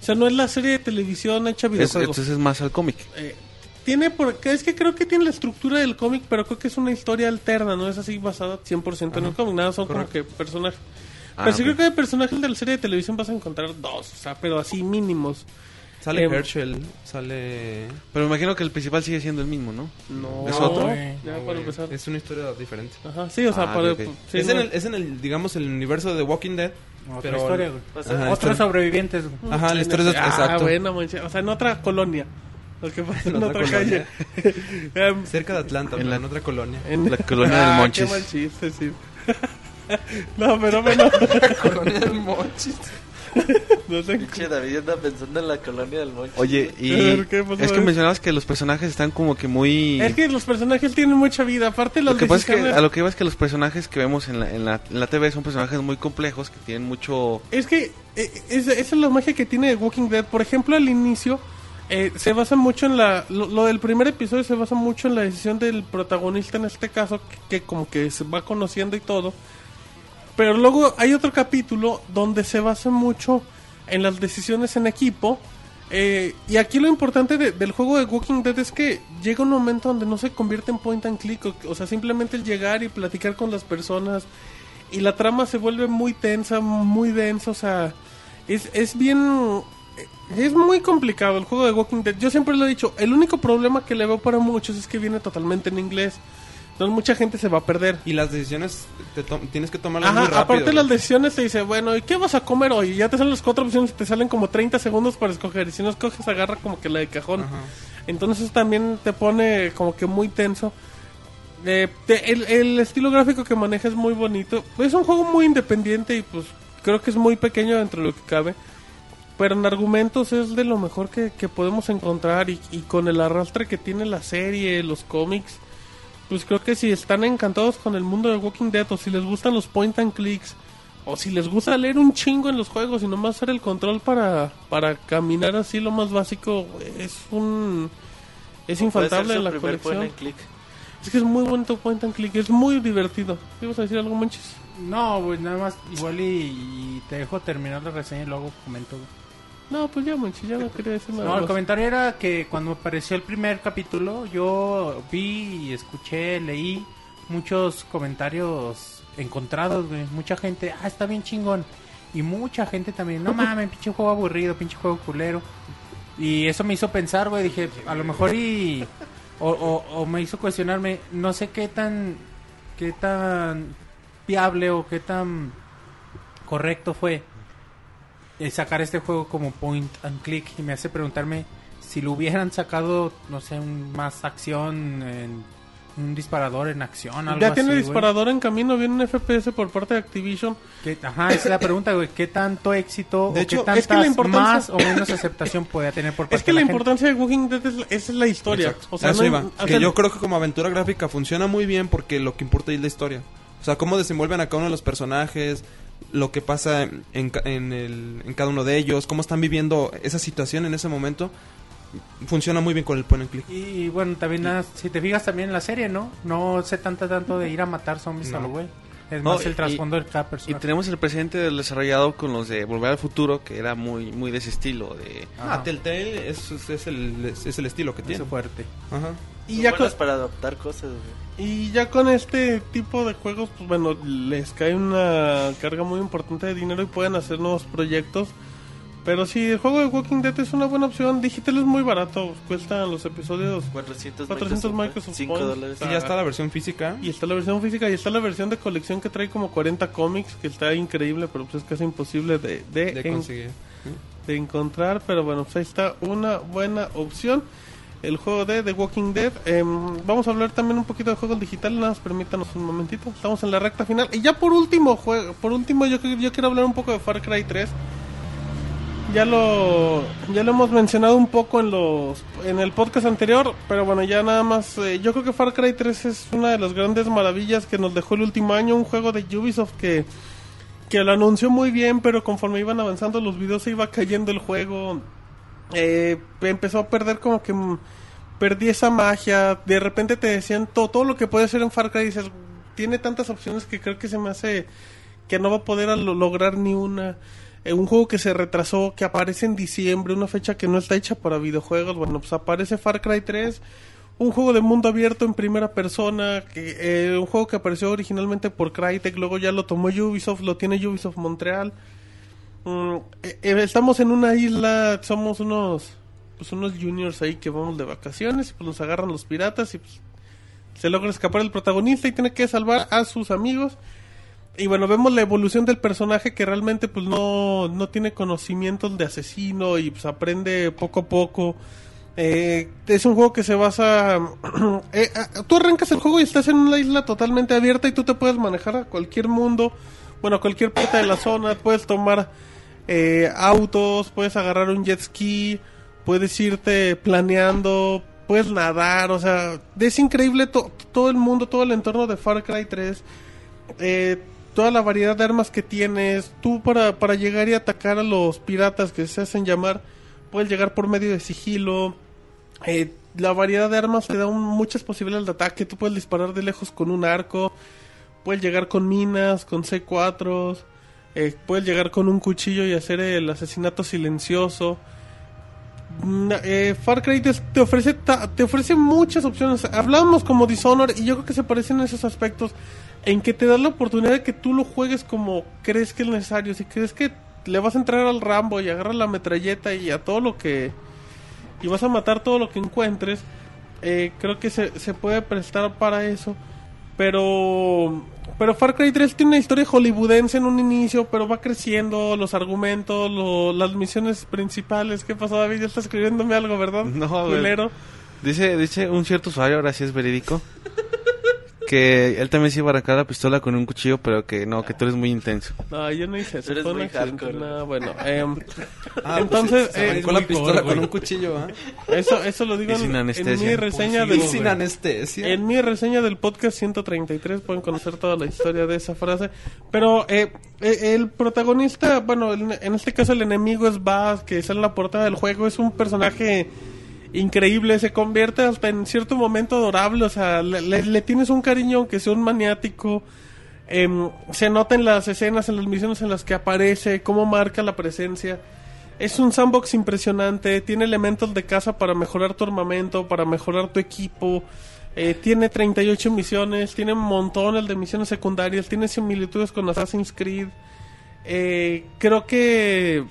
[0.00, 2.00] O sea, no es la serie de televisión hecha Es- videojuego.
[2.12, 2.96] entonces es más al cómic.
[3.16, 3.34] Eh,
[3.84, 6.68] tiene por, que es que creo que tiene la estructura del cómic, pero creo que
[6.68, 10.08] es una historia alterna, no es así basada 100% en el cómic, nada, son como
[10.08, 10.78] que personajes.
[11.36, 13.70] Ah, pero sí creo que de personajes de la serie de televisión vas a encontrar
[13.80, 15.46] dos, o sea, pero así mínimos.
[16.00, 17.88] Sale Herschel, sale...
[18.12, 19.90] Pero me imagino que el principal sigue siendo el mismo, ¿no?
[20.08, 20.86] No, ¿Es otro?
[20.88, 21.92] Ya No, para güey, empezar.
[21.92, 22.94] Es una historia diferente.
[23.04, 24.52] Ajá, sí, o sea, Ah, para, sí, es, no.
[24.52, 26.72] en el, es en el, digamos, el universo de The Walking Dead.
[27.10, 27.80] Otra pero- historia, güey.
[27.94, 29.52] O sea, Ajá, Otros historia- sobrevivientes, güey.
[29.54, 30.16] Ajá, la historia es...
[30.16, 30.62] Ah, exacto.
[30.62, 32.26] bueno, manche, o sea, en otra colonia.
[32.80, 34.06] Lo que pasa en, En otra, otra calle.
[34.94, 36.78] Em, Cerca de Atlanta, En la- en otra colonia.
[36.88, 38.04] en La colonia del Ah, Monchis.
[38.04, 38.92] Qué mal chiste, sí.
[40.36, 41.04] no, pero bueno.
[41.62, 42.76] colonia del Monchis.
[43.88, 44.18] no sé.
[44.18, 46.32] Pinche David anda pensando en la colonia del Monchi.
[46.36, 47.62] Oye, y ver, ¿qué pasó?
[47.62, 50.00] es que mencionabas que los personajes están como que muy...
[50.00, 51.68] Es que los personajes tienen mucha vida.
[51.68, 53.88] Aparte, las Lo que pasa es que a lo que iba es que los personajes
[53.88, 56.88] que vemos en la, en la, en la TV son personajes muy complejos que tienen
[56.88, 57.42] mucho...
[57.50, 60.24] Es que eh, esa, es la magia que tiene The Walking Dead.
[60.24, 61.38] Por ejemplo, al inicio
[61.88, 63.24] eh, se basa mucho en la...
[63.28, 66.88] Lo, lo del primer episodio se basa mucho en la decisión del protagonista en este
[66.88, 69.32] caso, que, que como que se va conociendo y todo.
[70.38, 73.42] Pero luego hay otro capítulo donde se basa mucho
[73.88, 75.38] en las decisiones en equipo.
[75.90, 79.48] eh, y aquí lo importante de- del juego de Walking Dead es que llega un
[79.48, 81.44] momento donde no se convierte en point and click.
[81.46, 84.24] O, o sea, simplemente el llegar y platicar con las personas.
[84.92, 87.50] Y la trama se vuelve muy tensa, muy densa.
[87.50, 87.94] O sea,
[88.46, 89.62] es, es bien...
[90.36, 92.16] Es muy complicado el juego de Walking Dead.
[92.18, 94.98] Yo siempre lo he dicho, el único problema que le veo para muchos es que
[94.98, 96.14] viene totalmente en inglés.
[96.78, 97.98] Entonces mucha gente se va a perder.
[98.04, 100.42] Y las decisiones te tienes que tomarlas Ajá, muy rápido.
[100.42, 100.74] aparte güey.
[100.76, 102.90] las decisiones te dice, bueno, ¿y qué vas a comer hoy?
[102.90, 105.66] Y ya te salen las cuatro opciones te salen como 30 segundos para escoger.
[105.66, 107.42] Y si no escoges, agarra como que la de cajón.
[107.42, 107.56] Ajá.
[108.06, 110.72] Entonces eso también te pone como que muy tenso.
[111.66, 114.62] Eh, te- el, el estilo gráfico que maneja es muy bonito.
[114.78, 116.44] Es un juego muy independiente y pues
[116.84, 118.54] creo que es muy pequeño dentro de lo que cabe.
[119.36, 123.20] Pero en argumentos es de lo mejor que, que podemos encontrar y, y con el
[123.20, 125.58] arrastre que tiene la serie, los cómics.
[126.28, 129.24] Pues creo que si están encantados con el mundo de Walking Dead o si les
[129.24, 130.54] gustan los point and clicks
[131.06, 134.00] o si les gusta leer un chingo en los juegos y nomás hacer el control
[134.00, 136.66] para, para caminar así lo más básico,
[136.98, 137.90] es un...
[138.66, 140.02] Es infaltable en la colección.
[140.02, 143.38] Es que es muy bonito point and click, es muy divertido.
[143.62, 144.54] ¿Ibas a decir algo, Manches?
[144.78, 148.96] No, güey, nada más igual y, y te dejo terminar la reseña y luego comento.
[148.96, 149.17] güey.
[149.70, 151.48] No, pues ya, Manches, ya no quería decir nada No, el más.
[151.48, 156.84] comentario era que cuando apareció el primer capítulo, yo vi y escuché, leí
[157.28, 160.04] muchos comentarios encontrados, güey.
[160.14, 161.64] Mucha gente, ah, está bien chingón.
[162.14, 165.42] Y mucha gente también, no mames, pinche juego aburrido, pinche juego culero.
[166.16, 168.86] Y eso me hizo pensar, güey, dije, a lo mejor y...
[169.40, 172.16] O, o- o me hizo cuestionarme, no sé qué tan...
[172.78, 173.74] qué tan
[174.26, 175.52] viable o qué tan
[176.46, 177.22] correcto fue
[178.50, 181.44] sacar este juego como point and click y me hace preguntarme
[181.80, 185.42] si lo hubieran sacado, no sé, un- más acción, en,
[185.96, 189.68] un disparador en acción, algo Ya tiene así, disparador en camino, viene un FPS por
[189.70, 190.56] parte de Activision.
[190.84, 192.06] Que- Ajá, esa es la pregunta, güey.
[192.14, 195.10] ¿Qué tanto éxito De o hecho, qué es que tantas la importancia- más o menos
[195.10, 196.72] aceptación puede tener por parte Es que de la la gente?
[196.72, 198.68] importancia de Walking Dead es, la- es la historia.
[198.68, 198.86] Exacto.
[198.92, 199.42] O sea, no iba.
[199.64, 202.70] que sea, yo creo que como aventura gráfica funciona muy bien porque lo que importa
[202.70, 203.22] es la historia.
[203.60, 205.64] O sea, cómo desenvuelven a cada uno de los personajes,
[206.12, 209.90] lo que pasa en, ca- en, el- en cada uno de ellos, cómo están viviendo
[210.02, 211.30] esa situación en ese momento.
[212.26, 213.48] Funciona muy bien con el point and click.
[213.48, 216.10] Y bueno, también si te fijas también en la serie, ¿no?
[216.24, 218.66] No se tanto tanto de ir a matar zombies a lo güey.
[219.10, 222.46] Es No, más el trasfondo de cada Y tenemos el presente del desarrollado con los
[222.48, 224.94] de Volver al Futuro, que era muy muy de ese estilo.
[224.96, 228.22] de Ah, Telltale es, es, es el, es, es el estilo que tiene.
[228.26, 228.66] Fuerte.
[228.90, 229.12] Ajá.
[229.48, 230.90] Y, ya con, para adaptar cosas,
[231.36, 231.48] güey.
[231.50, 236.46] y ya con este tipo de juegos, pues bueno, les cae una carga muy importante
[236.46, 238.28] de dinero y pueden hacer nuevos proyectos.
[239.04, 242.34] Pero si el juego de Walking Dead es una buena opción, digital es muy barato,
[242.46, 245.48] cuestan los episodios 400, 400 Microsoft 5 Points.
[245.48, 245.78] dólares.
[245.80, 246.98] Y ya está la versión física.
[247.00, 249.92] Y está la versión física y está la versión de colección que trae como 40
[249.92, 253.50] cómics, que está increíble, pero pues es casi imposible de, de, de en- conseguir.
[254.26, 255.00] de encontrar.
[255.06, 257.44] Pero bueno, pues ahí está una buena opción.
[258.02, 259.32] El juego de The Walking Dead.
[259.44, 263.10] Em, vamos a hablar también un poquito de juegos digitales, nada más permítanos un momentito.
[263.10, 264.08] Estamos en la recta final.
[264.12, 267.20] Y ya por último, juego, por último yo, yo quiero hablar un poco de Far
[267.20, 267.68] Cry 3.
[269.14, 270.02] Ya lo,
[270.32, 274.22] ya lo hemos mencionado un poco en los en el podcast anterior, pero bueno, ya
[274.22, 274.76] nada más.
[274.78, 277.94] eh, yo creo que Far Cry 3 es una de las grandes maravillas que nos
[277.94, 278.76] dejó el último año.
[278.76, 280.04] Un juego de Ubisoft que,
[280.88, 284.38] que lo anunció muy bien, pero conforme iban avanzando los videos se iba cayendo el
[284.38, 285.00] juego.
[285.74, 287.78] Eh, empezó a perder como que mm,
[288.38, 289.60] perdí esa magia.
[289.66, 292.04] De repente te decían todo, todo lo que puede hacer en Far Cry.
[292.04, 292.30] Dices,
[292.74, 294.66] tiene tantas opciones que creo que se me hace
[295.28, 297.18] que no va a poder lograr ni una.
[297.64, 300.94] eh, un juego que se retrasó, que aparece en diciembre, una fecha que no está
[300.96, 301.96] hecha para videojuegos.
[301.96, 303.60] Bueno, pues aparece Far Cry 3,
[304.18, 306.76] un juego de mundo abierto en primera persona, que,
[307.12, 310.84] eh, un juego que apareció originalmente por Crytek, luego ya lo tomó Ubisoft, lo tiene
[310.86, 311.72] Ubisoft Montreal.
[312.64, 315.92] Mm, eh, eh, estamos en una isla, somos unos
[316.36, 319.78] pues unos juniors ahí que vamos de vacaciones y pues nos agarran los piratas y
[319.78, 320.00] pues
[320.78, 323.76] se logra escapar el protagonista y tiene que salvar a sus amigos.
[324.56, 329.04] Y bueno, vemos la evolución del personaje que realmente pues no, no tiene conocimientos de
[329.04, 331.56] asesino y pues aprende poco a poco.
[332.16, 334.16] Eh, es un juego que se basa...
[334.92, 338.02] eh, ah, tú arrancas el juego y estás en una isla totalmente abierta y tú
[338.02, 339.72] te puedes manejar a cualquier mundo,
[340.22, 342.30] bueno, cualquier parte de la zona, puedes tomar
[342.86, 345.60] eh, autos, puedes agarrar un jet ski,
[346.04, 351.72] puedes irte planeando, puedes nadar, o sea, es increíble to- todo el mundo, todo el
[351.72, 353.02] entorno de Far Cry 3,
[353.78, 354.18] eh,
[354.54, 358.38] toda la variedad de armas que tienes, tú para, para llegar y atacar a los
[358.38, 359.82] piratas que se hacen llamar,
[360.32, 361.94] puedes llegar por medio de sigilo,
[362.66, 366.42] eh, la variedad de armas te da muchas posibilidades de ataque, tú puedes disparar de
[366.42, 367.52] lejos con un arco,
[368.28, 370.58] puedes llegar con minas, con C4,
[371.14, 374.76] eh, puedes llegar con un cuchillo y hacer el asesinato silencioso.
[376.44, 379.64] Eh, Far Cry te, ofrece te ofrece muchas opciones.
[379.64, 382.52] Hablábamos como Dishonor y yo creo que se parecen en esos aspectos
[383.06, 386.08] en que te da la oportunidad de que tú lo juegues como crees que es
[386.10, 386.52] necesario.
[386.52, 387.10] Si crees que
[387.46, 390.70] le vas a entrar al Rambo y agarras la metralleta y a todo lo que
[391.62, 393.20] y vas a matar todo lo que encuentres,
[393.80, 396.36] eh, creo que se, se puede prestar para eso.
[396.98, 398.04] Pero
[398.38, 402.34] pero Far Cry 3 tiene una historia hollywoodense en un inicio, pero va creciendo los
[402.34, 405.04] argumentos, lo- las misiones principales.
[405.04, 405.60] ¿Qué pasó, David?
[405.60, 406.84] Ya está escribiéndome algo, ¿verdad?
[406.84, 407.42] No, güey.
[408.22, 410.40] Dice, dice un cierto usuario, ahora sí es verídico,
[411.68, 414.64] que él también se iba a arrancar la pistola con un cuchillo, pero que no,
[414.64, 415.52] que tú eres muy intenso.
[415.70, 416.52] No, yo no hice eso.
[416.52, 417.26] Eres fue un muy accidente.
[417.26, 417.38] hardcore.
[417.38, 418.36] No, bueno, em,
[419.04, 420.78] Ah, Entonces, pues, se eh, arrancó la muy pistola gore, con güey.
[420.80, 421.46] un cuchillo, ¿ah?
[421.88, 423.48] eso, eso lo digo Y en, sin en anestesia.
[423.50, 425.28] mi reseña Y del, sin anestesia.
[425.28, 429.28] En mi reseña del podcast 133 pueden conocer toda la historia de esa frase.
[429.70, 434.42] Pero eh, eh, el protagonista, bueno, en, en este caso el enemigo es Baz, que
[434.42, 435.46] sale en la portada del juego.
[435.46, 436.48] Es un personaje
[437.12, 440.04] increíble, se convierte hasta en cierto momento adorable.
[440.04, 443.02] O sea, le, tienes un cariño aunque sea un maniático.
[443.66, 447.62] Em, se nota en las escenas, en las misiones en las que aparece, cómo marca
[447.62, 448.40] la presencia.
[448.98, 453.78] Es un sandbox impresionante, tiene elementos de caza para mejorar tu armamento, para mejorar tu
[453.78, 454.42] equipo.
[454.96, 460.48] Eh, tiene 38 misiones, tiene montones de misiones secundarias, tiene similitudes con Assassin's Creed.
[461.24, 463.04] Eh, creo que.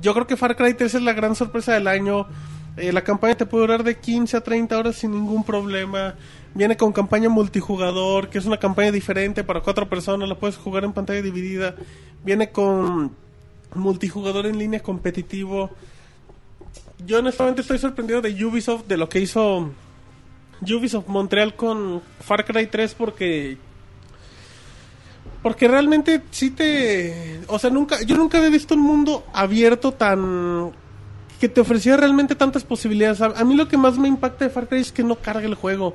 [0.00, 2.26] Yo creo que Far Cry 3 es la gran sorpresa del año.
[2.78, 6.14] Eh, la campaña te puede durar de 15 a 30 horas sin ningún problema.
[6.54, 10.84] Viene con campaña multijugador, que es una campaña diferente para cuatro personas, la puedes jugar
[10.84, 11.74] en pantalla dividida.
[12.24, 13.12] Viene con
[13.74, 15.70] multijugador en línea competitivo.
[17.04, 19.70] Yo honestamente estoy sorprendido de Ubisoft, de lo que hizo
[20.62, 23.56] Ubisoft Montreal con Far Cry 3 porque
[25.42, 30.72] porque realmente sí te o sea, nunca yo nunca había visto un mundo abierto tan
[31.38, 33.20] que te ofrecía realmente tantas posibilidades.
[33.20, 35.54] A, mí lo que más me impacta de Far Cry es que no carga el
[35.54, 35.88] juego.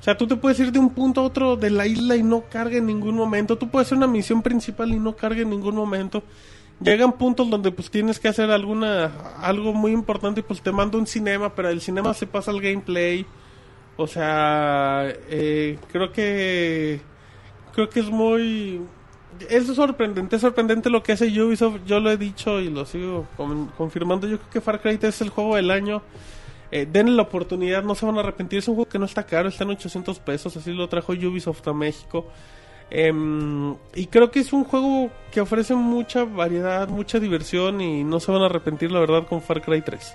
[0.00, 2.22] O sea, tú te puedes ir de un punto a otro de la isla y
[2.22, 3.58] no carga en ningún momento.
[3.58, 6.22] Tú puedes hacer una misión principal y no carga en ningún momento.
[6.80, 10.96] Llegan puntos donde pues tienes que hacer alguna algo muy importante y pues te manda
[10.96, 13.26] un cinema, pero el cinema se pasa al gameplay.
[13.96, 17.00] O sea, eh, creo que
[17.72, 18.80] creo que es muy
[19.50, 21.80] es sorprendente, es sorprendente lo que hace Ubisoft.
[21.86, 24.26] Yo lo he dicho y lo sigo con- confirmando.
[24.26, 26.02] Yo creo que Far Cry 3 es el juego del año.
[26.70, 28.58] Eh, denle la oportunidad, no se van a arrepentir.
[28.58, 30.56] Es un juego que no está caro, está en 800 pesos.
[30.56, 32.26] Así lo trajo Ubisoft a México.
[32.90, 37.80] Em, y creo que es un juego que ofrece mucha variedad, mucha diversión.
[37.80, 40.14] Y no se van a arrepentir, la verdad, con Far Cry 3.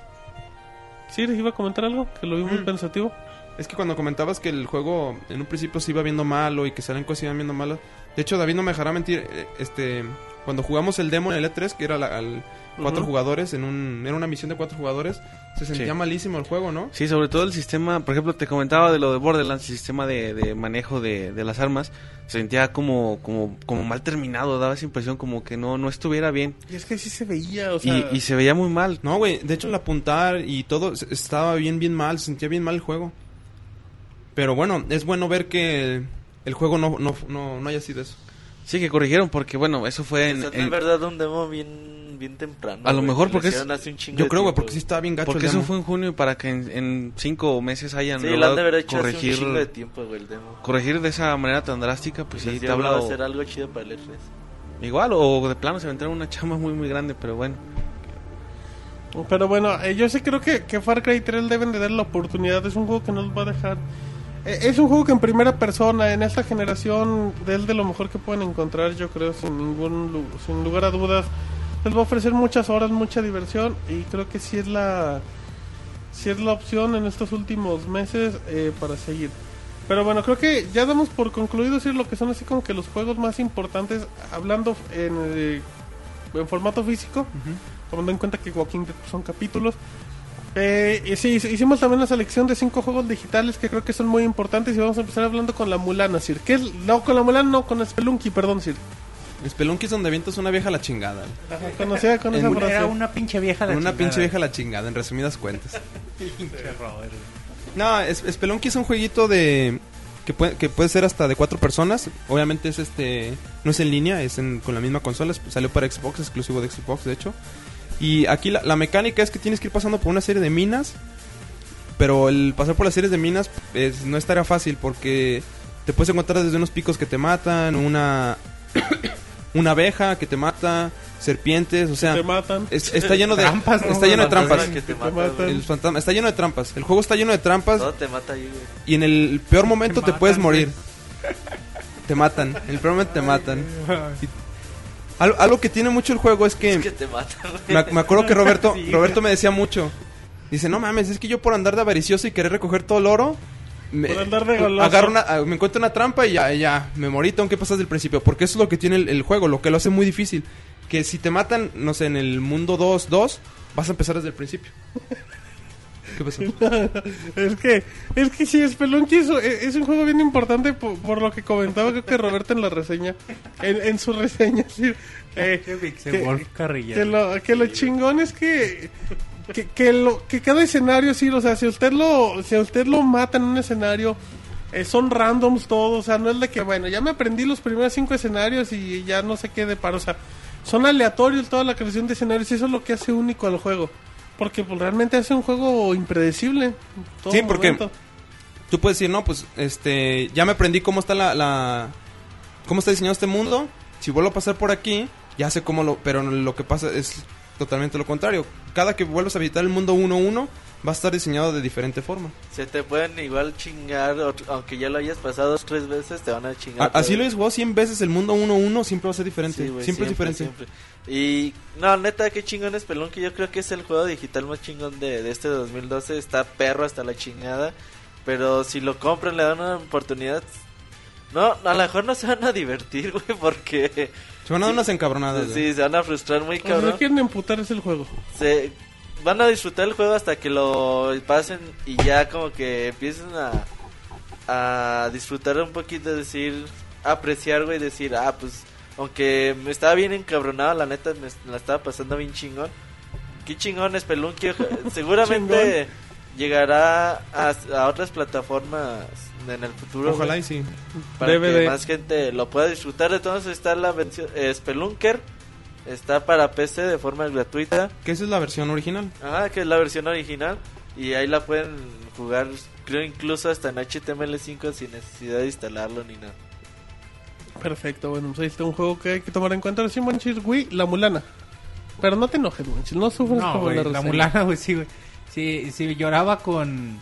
[1.09, 1.27] ¿Sí?
[1.27, 2.07] ¿Les iba a comentar algo?
[2.19, 2.65] Que lo vi muy Mm.
[2.65, 3.11] pensativo.
[3.57, 6.71] Es que cuando comentabas que el juego en un principio se iba viendo malo y
[6.71, 7.77] que salen cosas iban viendo malas.
[8.15, 9.27] De hecho, David no me dejará mentir.
[9.31, 10.03] eh, Este,
[10.45, 12.43] cuando jugamos el demo en el E3, que era la- al
[12.77, 15.21] cuatro jugadores, en un, era una misión de cuatro jugadores,
[15.57, 15.93] se sentía Sí.
[15.93, 16.89] malísimo el juego, ¿no?
[16.91, 20.07] Sí, sobre todo el sistema, por ejemplo, te comentaba de lo de Borderlands, el sistema
[20.07, 21.91] de, de manejo de, de las armas,
[22.25, 26.31] se sentía como, como, como mal terminado, daba esa impresión como que no, no estuviera
[26.31, 26.55] bien.
[26.69, 27.95] Y es que sí se veía, o sea.
[28.11, 28.99] Y, y se veía muy mal.
[29.03, 32.47] No, güey, de hecho el apuntar y todo se- estaba bien, bien mal, se sentía
[32.49, 33.11] bien mal el juego.
[34.35, 36.01] Pero bueno, es bueno ver que
[36.45, 38.15] el, juego no, no, no, no haya sido eso.
[38.65, 40.45] Sí, que corrigieron, porque bueno, eso fue en...
[40.45, 42.81] O sea, en- verdad un demo bien, bien temprano.
[42.85, 45.01] A lo güey, mejor que porque es- hace un Yo creo, güey, porque sí estaba
[45.01, 45.67] bien gacho porque el eso demo.
[45.67, 48.55] fue en junio y para que en, en cinco meses hayan Sí, lo han logrado
[48.55, 50.55] de haber hecho hace un corregir, chingo de tiempo, güey, el demo.
[50.61, 52.87] corregir de esa manera tan drástica, pues Pues sí, te habla...
[52.87, 53.99] hablado de hacer algo chido para el E3.
[54.81, 57.55] Igual, o de plano se aventaron una chama muy, muy grande, pero bueno.
[59.29, 62.01] Pero bueno, eh, yo sí creo que, que Far Cry 3 deben de dar la
[62.01, 62.65] oportunidad.
[62.65, 63.77] Es un juego que no los va a dejar.
[64.45, 68.09] Eh, es un juego que en primera persona, en esta generación, es de lo mejor
[68.09, 71.25] que pueden encontrar, yo creo, sin ningún sin lugar a dudas.
[71.85, 75.21] Les va a ofrecer muchas horas, mucha diversión y creo que sí es la,
[76.13, 79.29] sí es la opción en estos últimos meses eh, para seguir.
[79.87, 82.73] Pero bueno, creo que ya damos por concluido decir lo que son así como que
[82.73, 85.61] los juegos más importantes, hablando en, eh,
[86.33, 87.25] en formato físico,
[87.89, 89.75] tomando en cuenta que Walking Dead son capítulos.
[90.55, 94.05] Eh, y sí, hicimos también una selección de cinco juegos digitales que creo que son
[94.07, 96.39] muy importantes y vamos a empezar hablando con la Mulana, Sir.
[96.39, 96.73] ¿Qué es?
[96.85, 98.75] No, con la Mulana, no, con Spelunky, perdón, Sir.
[99.49, 101.25] Spelunky es donde avientas una vieja a la chingada.
[101.49, 102.73] Ajá, conocida con esa frase.
[102.75, 103.97] Era una pinche vieja la una chingada.
[103.97, 105.73] pinche vieja a la chingada, en resumidas cuentas.
[107.75, 109.79] No, es, Spelunky es un jueguito de
[110.25, 112.09] que puede, que puede ser hasta de cuatro personas.
[112.29, 113.33] Obviamente es este
[113.63, 115.33] no es en línea, es en- con la misma consola.
[115.49, 117.33] Salió para Xbox, exclusivo de Xbox, de hecho.
[118.03, 120.49] Y aquí la, la mecánica es que tienes que ir pasando por una serie de
[120.49, 120.93] minas.
[121.97, 125.41] Pero el pasar por las series de minas es- no es tarea fácil porque
[125.85, 128.37] te puedes encontrar desde unos picos que te matan, una
[129.53, 132.67] una abeja que te mata, serpientes, o sea, Te matan.
[132.71, 133.91] es- está lleno de Trampas, ¿no?
[133.91, 134.65] está lleno de trampas.
[134.69, 135.47] que te matan.
[135.49, 136.73] El fantasma está lleno de trampas.
[136.75, 138.63] El juego está lleno de trampas Todo te mata ahí, güey.
[138.87, 140.43] y en el peor momento te, matan, puedes güey.
[140.65, 140.69] morir.
[142.07, 142.49] Te matan.
[142.67, 143.63] En el peor momento te matan.
[144.21, 144.27] Y-
[145.23, 147.35] algo, algo que tiene mucho el juego es que Es que te mata,
[147.67, 147.85] güey.
[147.85, 149.91] me, me acuerdo que Roberto Sí, Roberto me decía mucho.
[150.51, 153.07] Dice, "No mames, es que yo por andar de avaricioso y querer recoger todo el
[153.07, 153.37] oro
[153.91, 157.09] me, Por andar de agarro una, ah, me encuentro una trampa y ya, ya, me
[157.09, 158.21] morí, tengo que pasar desde el principio.
[158.21, 160.43] Porque eso es lo que tiene el, el juego, lo que lo hace muy difícil.
[160.89, 163.37] Que si te matan, no sé, en el mundo 2-2,
[163.75, 164.71] vas a empezar desde el principio.
[166.23, 167.01] ¿Qué pasó?
[167.35, 167.83] es que,
[168.15, 171.91] es que sí, Spelunky es, es un juego bien importante por, por lo que comentaba
[171.91, 173.15] creo que Roberto en la reseña,
[173.61, 174.93] en, en su reseña, sí,
[175.35, 175.61] eh,
[176.03, 178.89] que lo, que lo chingón es que,
[179.51, 183.01] que, que lo, que cada escenario, sí, o sea, si usted lo, si usted lo
[183.01, 184.15] mata en un escenario,
[184.71, 187.61] eh, son randoms todos, o sea, no es de que, bueno, ya me aprendí los
[187.61, 190.17] primeros cinco escenarios y ya no sé qué de paro, o sea,
[190.63, 193.57] son aleatorios toda la creación de escenarios y eso es lo que hace único al
[193.57, 193.89] juego.
[194.37, 196.73] Porque pues, realmente hace un juego impredecible.
[197.31, 197.91] Sí, porque- momento.
[198.69, 201.89] Tú puedes decir, no, pues, este, ya me aprendí cómo está la, la-
[202.67, 203.67] cómo está diseñado este mundo.
[203.99, 207.23] Si vuelvo a pasar por aquí, ya sé cómo lo, pero lo que pasa es
[207.59, 208.45] totalmente lo contrario.
[208.73, 210.47] Cada que vuelvas a visitar el mundo 1-1,
[210.85, 212.29] va a estar diseñado de diferente forma.
[212.51, 214.15] Se te pueden igual chingar,
[214.47, 216.91] aunque ya lo hayas pasado dos, tres veces, te van a chingar.
[216.93, 219.63] A- así lo es vos 100 veces el mundo 1-1, siempre va a ser diferente.
[219.63, 220.37] Sí, güey, siempre, es diferente.
[220.37, 220.67] siempre.
[221.07, 224.45] Y no, neta, qué chingón es Pelón, que yo creo que es el juego digital
[224.45, 226.17] más chingón de, de este 2012.
[226.17, 227.73] Está perro hasta la chingada.
[228.25, 230.43] Pero si lo compran, le dan una oportunidad.
[231.33, 234.11] No, a lo mejor no se van a divertir, güey, porque
[234.45, 235.47] Se van a dar unas encabronadas.
[235.53, 236.89] sí, se van a frustrar muy O sea, cabrón.
[236.91, 238.05] no quieren emputar es el juego.
[238.37, 238.71] Se
[239.23, 243.51] van a disfrutar el juego hasta que lo pasen y ya como que empiecen a,
[244.47, 246.65] a disfrutar un poquito, decir,
[247.03, 248.63] apreciar, güey, decir, ah, pues,
[248.97, 252.69] aunque me estaba bien encabronado, la neta, me la estaba pasando bien chingón.
[253.45, 255.87] Qué chingón es Pelunky, oja- seguramente
[256.37, 259.05] llegará a, a otras plataformas
[259.47, 260.11] en el futuro.
[260.13, 260.63] Ojalá y sí.
[261.19, 263.13] para que más gente lo pueda disfrutar.
[263.13, 265.19] Entonces está la versión eh, Spelunker,
[265.85, 267.89] está para PC de forma gratuita.
[268.03, 269.11] Que esa es la versión original.
[269.21, 270.57] Ajá, que es la versión original.
[270.95, 271.75] Y ahí la pueden
[272.15, 272.47] jugar,
[272.85, 276.33] creo incluso hasta en HTML5 sin necesidad de instalarlo ni nada.
[277.61, 279.87] Perfecto, bueno, pues ahí está un juego que hay que tomar en cuenta.
[279.89, 281.23] Sí, Monchis, Wii, la mulana.
[282.01, 284.75] Pero no te enojes, Monchis, no sufres No, como güey, la la mulana, güey, sí,
[284.75, 284.87] güey.
[285.29, 286.99] Sí, sí, lloraba con...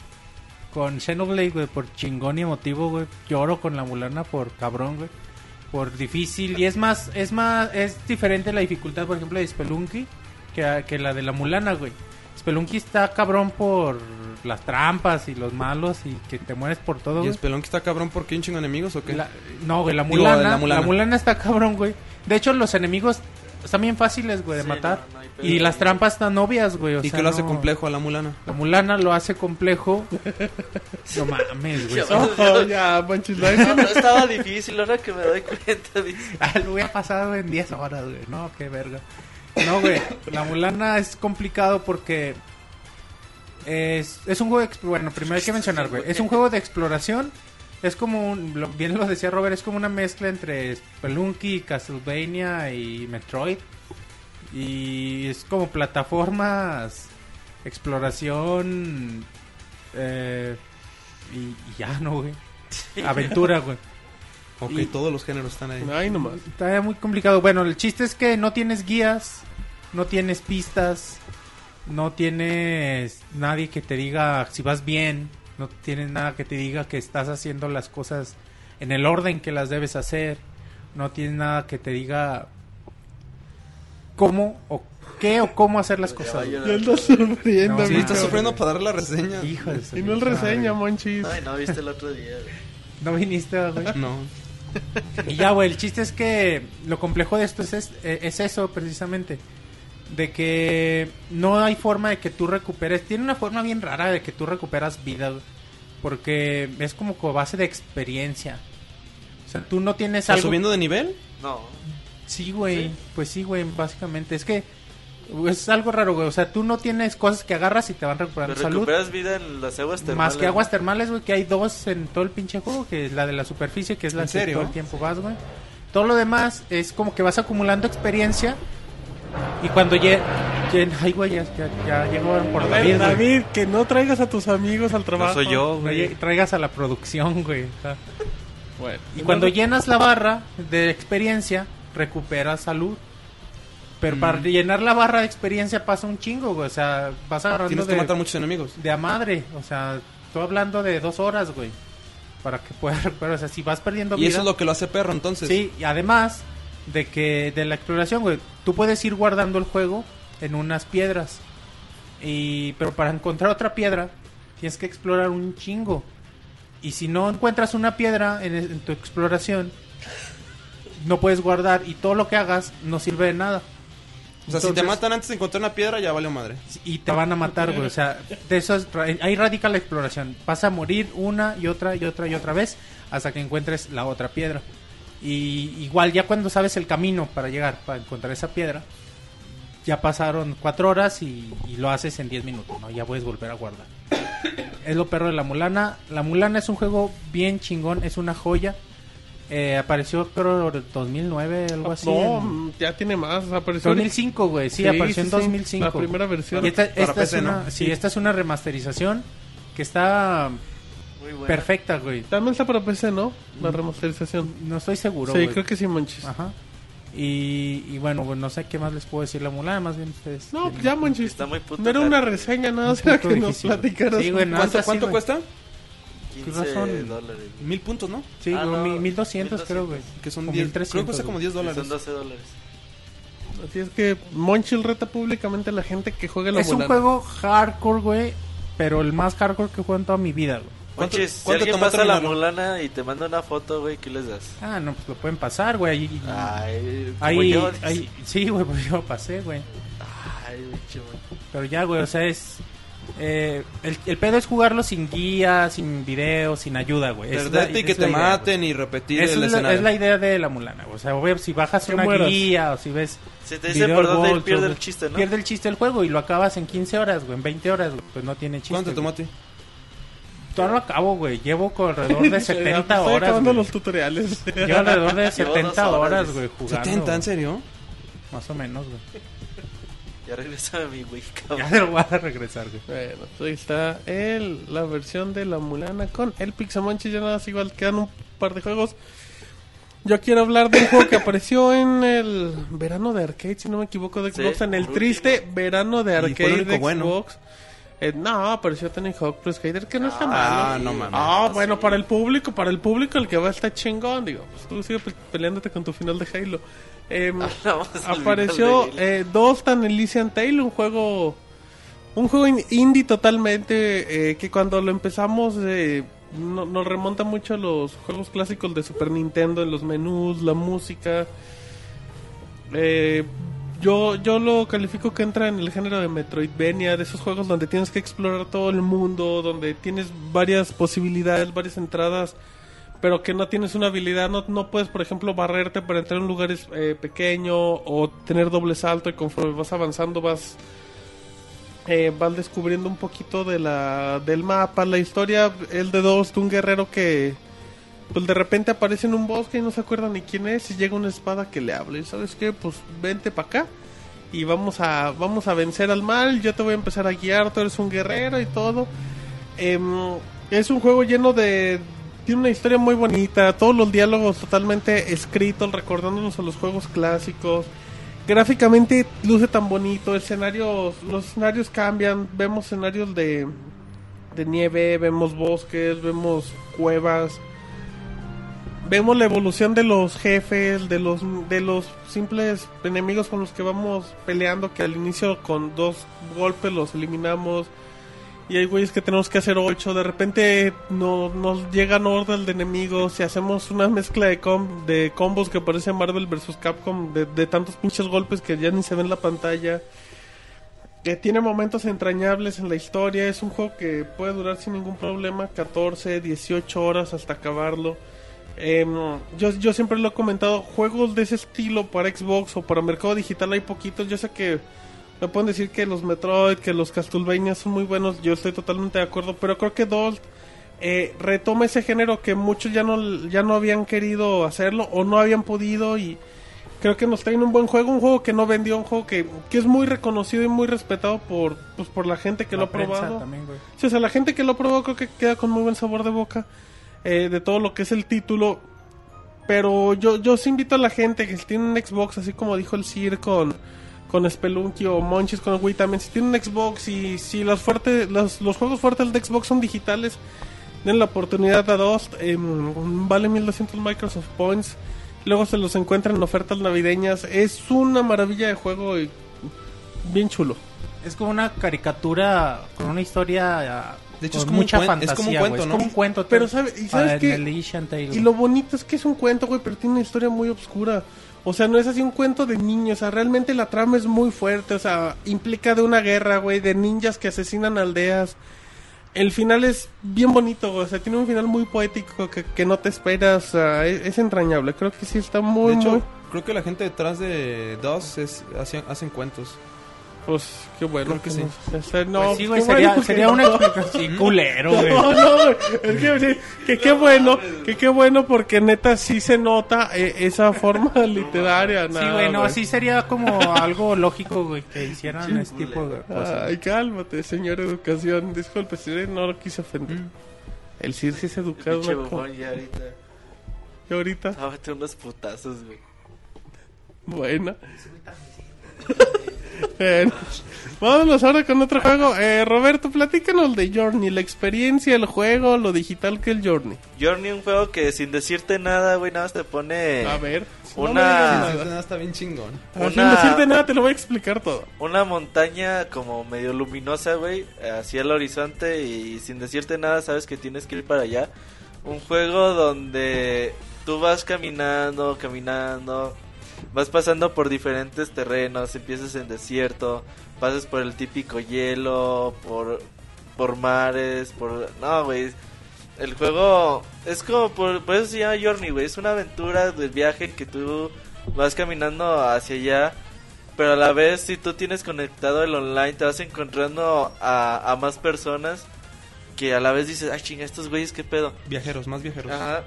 [0.73, 3.05] Con Xenoblade, güey, por chingón y emotivo, güey.
[3.27, 5.09] Lloro con la mulana por cabrón, güey.
[5.71, 6.59] Por difícil.
[6.59, 10.05] Y es más, es más, es diferente la dificultad, por ejemplo, de Spelunky
[10.53, 11.91] que, que la de la mulana, güey.
[12.37, 13.99] Spelunky está cabrón por
[14.43, 17.33] las trampas y los malos y que te mueres por todo, ¿Y güey.
[17.33, 19.13] Spelunky está cabrón porque hay un chingo de enemigos o qué?
[19.13, 19.29] La-
[19.65, 20.81] no, güey, la mulana, la la mulana.
[20.81, 21.15] mulana.
[21.15, 21.93] está cabrón, güey.
[22.25, 23.19] De hecho, los enemigos
[23.63, 25.01] están bien fáciles, güey, de Sí, matar.
[25.13, 25.20] no, no.
[25.43, 26.95] Y las trampas están obvias, güey.
[26.95, 28.33] o ¿Y sea, qué lo hace no- complejo a la mulana?
[28.45, 30.05] La mulana lo hace complejo.
[31.17, 32.03] no mames, güey.
[32.09, 36.01] Ya, Oh, ya, Monchis, la No, no estaba difícil, ahora que me doy cuenta.
[36.01, 36.17] dice.
[36.39, 38.19] Ah, lo hubiera pasado en 10 horas, güey.
[38.27, 38.99] No, qué verga.
[39.65, 40.01] No, güey.
[40.31, 42.35] La mulana es complicado porque.
[43.65, 44.87] Es, es un juego de.
[44.87, 46.03] Bueno, primero hay que mencionar, güey.
[46.07, 47.31] Es un juego de exploración.
[47.83, 48.53] Es como un.
[48.59, 53.57] lo- bien lo decía Robert, es como una mezcla entre Spelunky, Castlevania y Metroid.
[54.53, 57.07] Y es como plataformas.
[57.65, 59.23] Exploración.
[59.93, 60.55] Eh,
[61.33, 62.33] y, y ya, ¿no, güey?
[63.05, 63.77] Aventura, güey.
[64.59, 65.83] Ok, Y- todos los géneros están ahí.
[65.91, 66.35] Ay, nomás.
[66.47, 67.41] Está muy complicado.
[67.41, 69.41] Bueno, el chiste es que no tienes guías,
[69.93, 71.17] no tienes pistas,
[71.87, 76.87] no tienes nadie que te diga si vas bien, no tienes nada que te diga
[76.87, 78.35] que estás haciendo las cosas
[78.79, 80.37] en el orden que las debes hacer,
[80.95, 82.47] no tienes nada que te diga
[84.15, 84.81] cómo o
[85.19, 86.45] qué o cómo hacer las cosas.
[86.45, 86.71] Ya llorar.
[86.75, 88.17] andas sufriendo, No, Sí, cabrón.
[88.17, 89.43] sufriendo para dar la reseña.
[89.43, 91.25] Hijo de Y no el reseña, monchis.
[91.25, 92.55] Ay, no, viste el otro día, güey.
[93.03, 93.85] No viniste, güey.
[93.95, 94.15] No.
[95.27, 98.69] Y ya, güey, el chiste es que lo complejo de esto es, es, es eso
[98.69, 99.37] precisamente.
[100.15, 103.01] De que no hay forma de que tú recuperes.
[103.03, 105.29] Tiene una forma bien rara de que tú recuperas vida.
[105.29, 105.41] güey,
[106.01, 108.59] Porque es como con base de experiencia.
[109.47, 110.47] O sea, tú no tienes ¿Estás algo...
[110.47, 111.15] subiendo de nivel?
[111.41, 111.61] No.
[112.31, 112.85] Sí, güey.
[112.87, 112.91] ¿Sí?
[113.15, 114.35] Pues sí, güey, básicamente.
[114.35, 114.63] Es que
[115.47, 116.27] es algo raro, güey.
[116.27, 118.79] O sea, tú no tienes cosas que agarras y te van recuperando Pero salud.
[118.79, 120.33] recuperas vida en las aguas termales.
[120.33, 123.13] Más que aguas termales, güey, que hay dos en todo el pinche juego, que es
[123.13, 124.57] la de la superficie, que es la ¿En que serio?
[124.57, 125.35] todo el tiempo vas, güey.
[125.93, 128.55] Todo lo demás es como que vas acumulando experiencia
[129.63, 130.19] y cuando ya...
[131.01, 132.95] ay, güey, ya, ya, ya llegó por David.
[132.97, 135.33] David, que no traigas a tus amigos al No trabajo.
[135.33, 136.15] soy yo, No güey.
[136.15, 137.65] traigas a la producción, güey.
[138.79, 142.97] Bueno, Y cuando llenas la barra de experiencia, recuperas salud.
[143.99, 144.43] Pero para Mm.
[144.43, 146.67] llenar la barra de experiencia pasa un chingo, güey.
[146.67, 148.73] O sea, vas agarrando Tienes que de, matar muchos enemigos.
[148.81, 149.43] de a madre.
[149.55, 151.69] O sea, estoy hablando de dos horas, güey.
[152.41, 153.35] Para que puedas recuperar.
[153.35, 154.29] O sea, si vas perdiendo Y vida...
[154.29, 155.47] eso es lo que lo hace perro, entonces.
[155.47, 156.41] Sí, y además
[156.91, 160.03] de que de la exploración, güey, tú puedes ir guardando el juego
[160.41, 161.39] en unas piedras.
[162.23, 164.09] Y pero para encontrar otra piedra
[164.59, 166.03] tienes que explorar un chingo.
[166.81, 169.71] Y si no encuentras una piedra en, en tu exploración,
[171.05, 173.61] no puedes guardar y todo lo que hagas no sirve de nada.
[174.47, 176.55] O sea, si te matan antes de encontrar una piedra, ya valió madre.
[176.83, 177.85] y te van a matar, güey.
[177.85, 178.17] O sea,
[178.49, 180.35] de eso es ra- ahí radica la exploración.
[180.45, 182.75] Vas a morir una y otra y otra y otra vez
[183.11, 184.61] hasta que encuentres la otra piedra.
[185.21, 188.81] Y igual ya cuando sabes el camino para llegar, para encontrar esa piedra,
[189.85, 192.89] ya pasaron cuatro horas y, y lo haces en 10 minutos, ¿no?
[192.89, 193.85] Ya puedes volver a guardar.
[194.85, 195.97] es lo perro de la Mulana.
[196.09, 198.75] La Mulana es un juego bien chingón, es una joya.
[199.53, 202.09] Eh, apareció creo en 2009, algo así.
[202.09, 203.51] No, en- ya tiene más.
[203.51, 204.69] Apareció 2005, güey.
[204.69, 205.41] Sí, Sí, apareció en sí, sí.
[205.41, 205.85] 2005.
[205.85, 206.63] La primera versión.
[206.65, 207.65] Y esta, Para esta PC, es una, ¿no?
[207.65, 207.91] sí, Sí.
[207.91, 209.23] esta es una remasterización
[209.75, 210.49] que está
[211.21, 211.47] Muy buena.
[211.47, 212.21] perfecta, güey.
[212.21, 213.33] También está para PC, ¿no?
[213.61, 214.53] La remasterización.
[214.67, 215.49] No estoy seguro, sí, güey.
[215.49, 216.23] creo que sí, monchis.
[216.23, 216.53] Ajá.
[217.13, 220.09] Y, y bueno, pues no sé qué más les puedo decir la mulana, más bien
[220.11, 220.53] ustedes.
[220.53, 221.25] No, ya, monchis.
[221.31, 223.69] Está muy puto No era una reseña, nada, un o sea, que nos difícil.
[223.71, 224.21] platicaras.
[224.23, 225.11] Sí, güey, ¿Cuánto, así, cuánto güey.
[225.11, 225.39] cuesta?
[226.33, 227.07] 15 razón.
[227.07, 227.43] dólares.
[227.63, 228.23] Mil puntos, ¿no?
[228.41, 229.99] Sí, Ah, no, mi- 1200 creo, güey.
[230.23, 230.65] Que son O 10.
[230.67, 231.41] 1300, Creo que cuesta como güey.
[231.45, 231.77] 10 dólares.
[231.77, 232.41] Son 12 dólares.
[233.69, 237.21] Así es que Monchil reta públicamente a la gente que juegue la Es un juego
[237.21, 238.33] hardcore, güey,
[238.77, 240.69] pero el más hardcore que juego en toda mi vida, güey.
[240.95, 244.09] ¿Cuánto- Monchis, si cuánto alguien pasa la mulana y te manda una foto, güey, ¿qué
[244.09, 244.51] les das?
[244.61, 246.09] Ah, no, pues lo pueden pasar, güey.
[246.27, 249.61] Ahí, ahí, sí, güey, pues yo pasé, güey.
[250.47, 251.39] Ay, bicho, güey.
[251.51, 252.57] Pero ya, güey, o sea, es...
[253.19, 257.31] eh, el, el pedo es jugarlo sin guía, sin video, sin ayuda, güey.
[257.31, 259.29] Perderte y que te idea, maten y repetir güey.
[259.29, 259.77] Esa el es la, escenario.
[259.77, 260.95] es la idea de la mulana, güey.
[260.95, 262.29] O sea, güey, si bajas una mueras.
[262.29, 263.19] guía o si ves...
[263.45, 265.15] Si te video por dónde pierde güey, el chiste, ¿no?
[265.15, 267.89] Pierde el chiste el juego y lo acabas en 15 horas, güey, en 20 horas,
[267.91, 268.03] güey.
[268.13, 268.73] Pues no tiene chiste.
[268.73, 269.25] ¿Cuánto te tomó a güey.
[269.27, 269.33] ti?
[270.55, 271.39] Todavía lo acabo, güey.
[271.41, 273.57] Llevo alrededor de Ya, 70 estoy horas, acabando güey.
[273.57, 274.45] los tutoriales.
[274.45, 276.89] Llevo alrededor de Llevo 70 dos horas, horas, güey, jugando.
[276.89, 276.93] ¿70?
[276.93, 277.21] ¿En güey.
[277.21, 277.61] serio?
[278.31, 278.99] Más o menos, güey.
[280.31, 281.69] Ya regresa mi güey, cabrón.
[281.69, 282.81] Ya lo voy a regresar, güey.
[282.87, 287.11] Bueno, pues ahí está el, la versión de la Mulana con el Pixamonchis.
[287.11, 288.95] Ya nada más igual quedan un par de juegos.
[290.05, 293.77] Yo quiero hablar de un juego que apareció en el verano de arcade, si no
[293.79, 294.61] me equivoco, de Sí, Xbox.
[294.61, 297.05] en el triste verano de Y fue el arcade de bueno.
[297.05, 297.37] Xbox.
[297.99, 300.83] Eh, no, apareció Tony Hawk Pro Skater, que no está Ah, malo.
[300.85, 301.13] no mames.
[301.13, 301.81] Ah, no, bueno, sí.
[301.81, 304.43] para el público, para el público el que va está chingón, digo.
[304.53, 306.61] Pues tú sigue pe- peleándote con tu final de Halo.
[307.11, 311.35] Em, al apareció eh, Dostan Elysian Tale, un juego
[312.15, 316.03] un juego in- indie totalmente eh, que cuando lo empezamos eh,
[316.37, 320.53] no- nos remonta mucho a los juegos clásicos de Super Nintendo, en los menús, la
[320.53, 321.27] música.
[322.73, 323.23] Eh,
[323.81, 327.65] yo, yo lo califico que entra en el género de Metroidvania, de esos juegos donde
[327.67, 332.35] tienes que explorar todo el mundo, donde tienes varias posibilidades, varias entradas,
[333.01, 336.27] pero que no tienes una habilidad, no, no puedes, por ejemplo, barrerte para entrar en
[336.27, 340.55] lugares eh, pequeños o tener doble salto y conforme vas avanzando vas
[341.87, 346.39] eh, vas descubriendo un poquito de la del mapa, la historia, el de dos, de
[346.39, 347.33] un guerrero que
[348.13, 350.75] pues de repente aparece en un bosque y no se acuerda ni quién es y
[350.75, 353.65] llega una espada que le habla y sabes qué, pues vente para acá
[354.31, 357.51] y vamos a vamos a vencer al mal, yo te voy a empezar a guiar,
[357.51, 358.87] tú eres un guerrero y todo.
[359.57, 360.17] Em,
[360.51, 361.79] es un juego lleno de
[362.31, 367.65] tiene una historia muy bonita, todos los diálogos totalmente escritos, recordándonos a los juegos clásicos.
[368.25, 373.49] Gráficamente luce tan bonito, escenarios, los escenarios cambian, vemos escenarios de,
[374.33, 377.37] de nieve, vemos bosques, vemos cuevas,
[378.89, 381.19] vemos la evolución de los jefes, de los
[381.49, 386.05] de los simples enemigos con los que vamos peleando que al inicio con dos
[386.37, 387.67] golpes los eliminamos
[388.51, 392.51] y hay güeyes que tenemos que hacer ocho, de repente no, nos llegan orden de
[392.51, 396.57] enemigos y hacemos una mezcla de, com- de combos que parece Marvel vs.
[396.59, 399.81] Capcom de, de tantos pinches golpes que ya ni se ve en la pantalla.
[401.03, 404.97] Que tiene momentos entrañables en la historia, es un juego que puede durar sin ningún
[404.97, 407.97] problema 14, 18 horas hasta acabarlo.
[408.57, 408.93] Em,
[409.37, 413.15] yo, yo siempre lo he comentado, juegos de ese estilo para Xbox o para mercado
[413.15, 414.07] digital hay poquitos.
[414.09, 414.59] Yo sé que
[415.21, 418.97] me pueden decir que los Metroid, que los Castlevania son muy buenos, yo estoy totalmente
[418.97, 420.19] de acuerdo, pero creo que Dolt
[420.81, 425.19] eh, retoma ese género que muchos ya no, ya no habían querido hacerlo o no
[425.19, 426.17] habían podido y
[426.81, 429.27] creo que nos traen un buen juego, un juego que no vendió, un juego que,
[429.51, 432.65] que es muy reconocido y muy respetado por, pues, por la gente que La lo
[432.65, 433.19] ha probado.
[433.19, 433.43] también.
[433.77, 436.03] Sí, o sea, la gente que lo probó creo que queda con muy buen sabor
[436.03, 436.47] de boca
[437.03, 438.59] eh, de todo lo que es el título.
[439.47, 442.57] Pero yo, yo sí invito a la gente que si tiene un Xbox, así como
[442.57, 443.53] dijo el Sir con,
[444.11, 447.61] con Spelunky o Monchis con el Wii también, si tiene un Xbox y si los,
[447.61, 450.17] fuertes, los, los juegos fuertes de Xbox son digitales,
[450.83, 452.09] den la oportunidad a dos.
[452.19, 454.75] em, vale 1200 Microsoft Points.
[455.23, 457.23] Luego se los encuentran en ofertas navideñas.
[457.23, 459.09] Es una maravilla de juego y
[460.11, 460.55] bien chulo.
[461.05, 463.95] Es como una caricatura con una historia.
[464.19, 465.15] De hecho, es como un mucha es fantasía.
[465.15, 465.71] como un cuento, Es ¿no?
[465.73, 466.27] como un cuento.
[466.27, 466.57] Pero todo.
[466.63, 467.35] sabe- y sabes Ah, qué?
[468.15, 471.03] Y lo bonito es que es un cuento, güey, pero tiene una historia muy oscura.
[471.43, 472.97] O sea, no es así un cuento de niños.
[472.97, 474.73] O sea, realmente la trama es muy fuerte.
[474.75, 478.35] O sea, implica de una guerra, güey, de ninjas que asesinan aldeas.
[479.13, 480.85] El final es bien bonito, güey.
[480.85, 483.49] O sea, tiene un final muy poético que, que no te esperas.
[483.49, 484.73] O sea, es, es entrañable.
[484.73, 486.03] Creo que sí está muy, de hecho, muy...
[486.29, 489.55] creo que la gente detrás de DOS es, hacen, hacen cuentos.
[490.25, 491.09] Pues, qué bueno.
[491.11, 491.41] Creo que sí.
[492.07, 494.89] no- Pues sí, güey, sería, bueno sería una explicación culero, güey.
[494.89, 495.55] No, no, güey.
[495.83, 500.13] Es que, sí, que qué bueno, que qué bueno porque neta sí se nota eh,
[500.19, 501.87] esa forma literaria.
[501.87, 506.01] Sí, nada, güey, no, así sería como algo lógico, güey, que hicieran este tipo de
[506.01, 506.43] cosas.
[506.47, 508.33] Ay, cálmate, señor Educación.
[508.33, 509.97] Disculpe, si no lo quise ofender.
[509.97, 510.09] Mm.
[510.81, 511.81] El Sir sí es educado.
[511.81, 512.79] Una bufón ya ahorita.
[513.89, 515.79] Y ahorita, meter unos putazos, güey.
[517.05, 517.55] bueno.
[519.79, 520.11] Bueno,
[520.79, 522.15] Vámonos ahora con otro juego.
[522.15, 526.75] Eh, Roberto, platícanos de Journey, la experiencia, el juego, lo digital que el Journey.
[526.99, 530.45] Journey, un juego que sin decirte nada, güey, nada más te pone A ver.
[530.75, 531.65] no una- nada.
[531.65, 532.59] nada, está bien chingón.
[532.75, 534.65] Ah, Sin decirte nada, te lo voy a explicar todo.
[534.79, 537.45] una montaña como medio luminosa, güey,
[537.79, 541.29] hacia el horizonte y sin decirte nada sabes que tienes que ir para allá.
[541.83, 543.53] Un juego donde
[543.85, 546.15] tú vas caminando, caminando,
[546.73, 550.03] vas pasando por diferentes terrenos, empiezas en desierto,
[550.39, 552.81] pasas por el típico hielo, por
[553.37, 555.31] por mares, por no, güey.
[555.97, 559.89] El juego es como por, por eso se llama Journey, güey, es una aventura del
[559.89, 560.89] viaje que tú
[561.35, 562.93] vas caminando hacia allá
[563.57, 567.75] pero a la vez si tú tienes conectado el online te vas encontrando a, a
[567.75, 568.65] más personas
[569.35, 571.33] que a la vez dices, ay chinga, estos güeyes qué pedo.
[571.47, 572.31] Viajeros, más viajeros.
[572.31, 572.63] Ajá.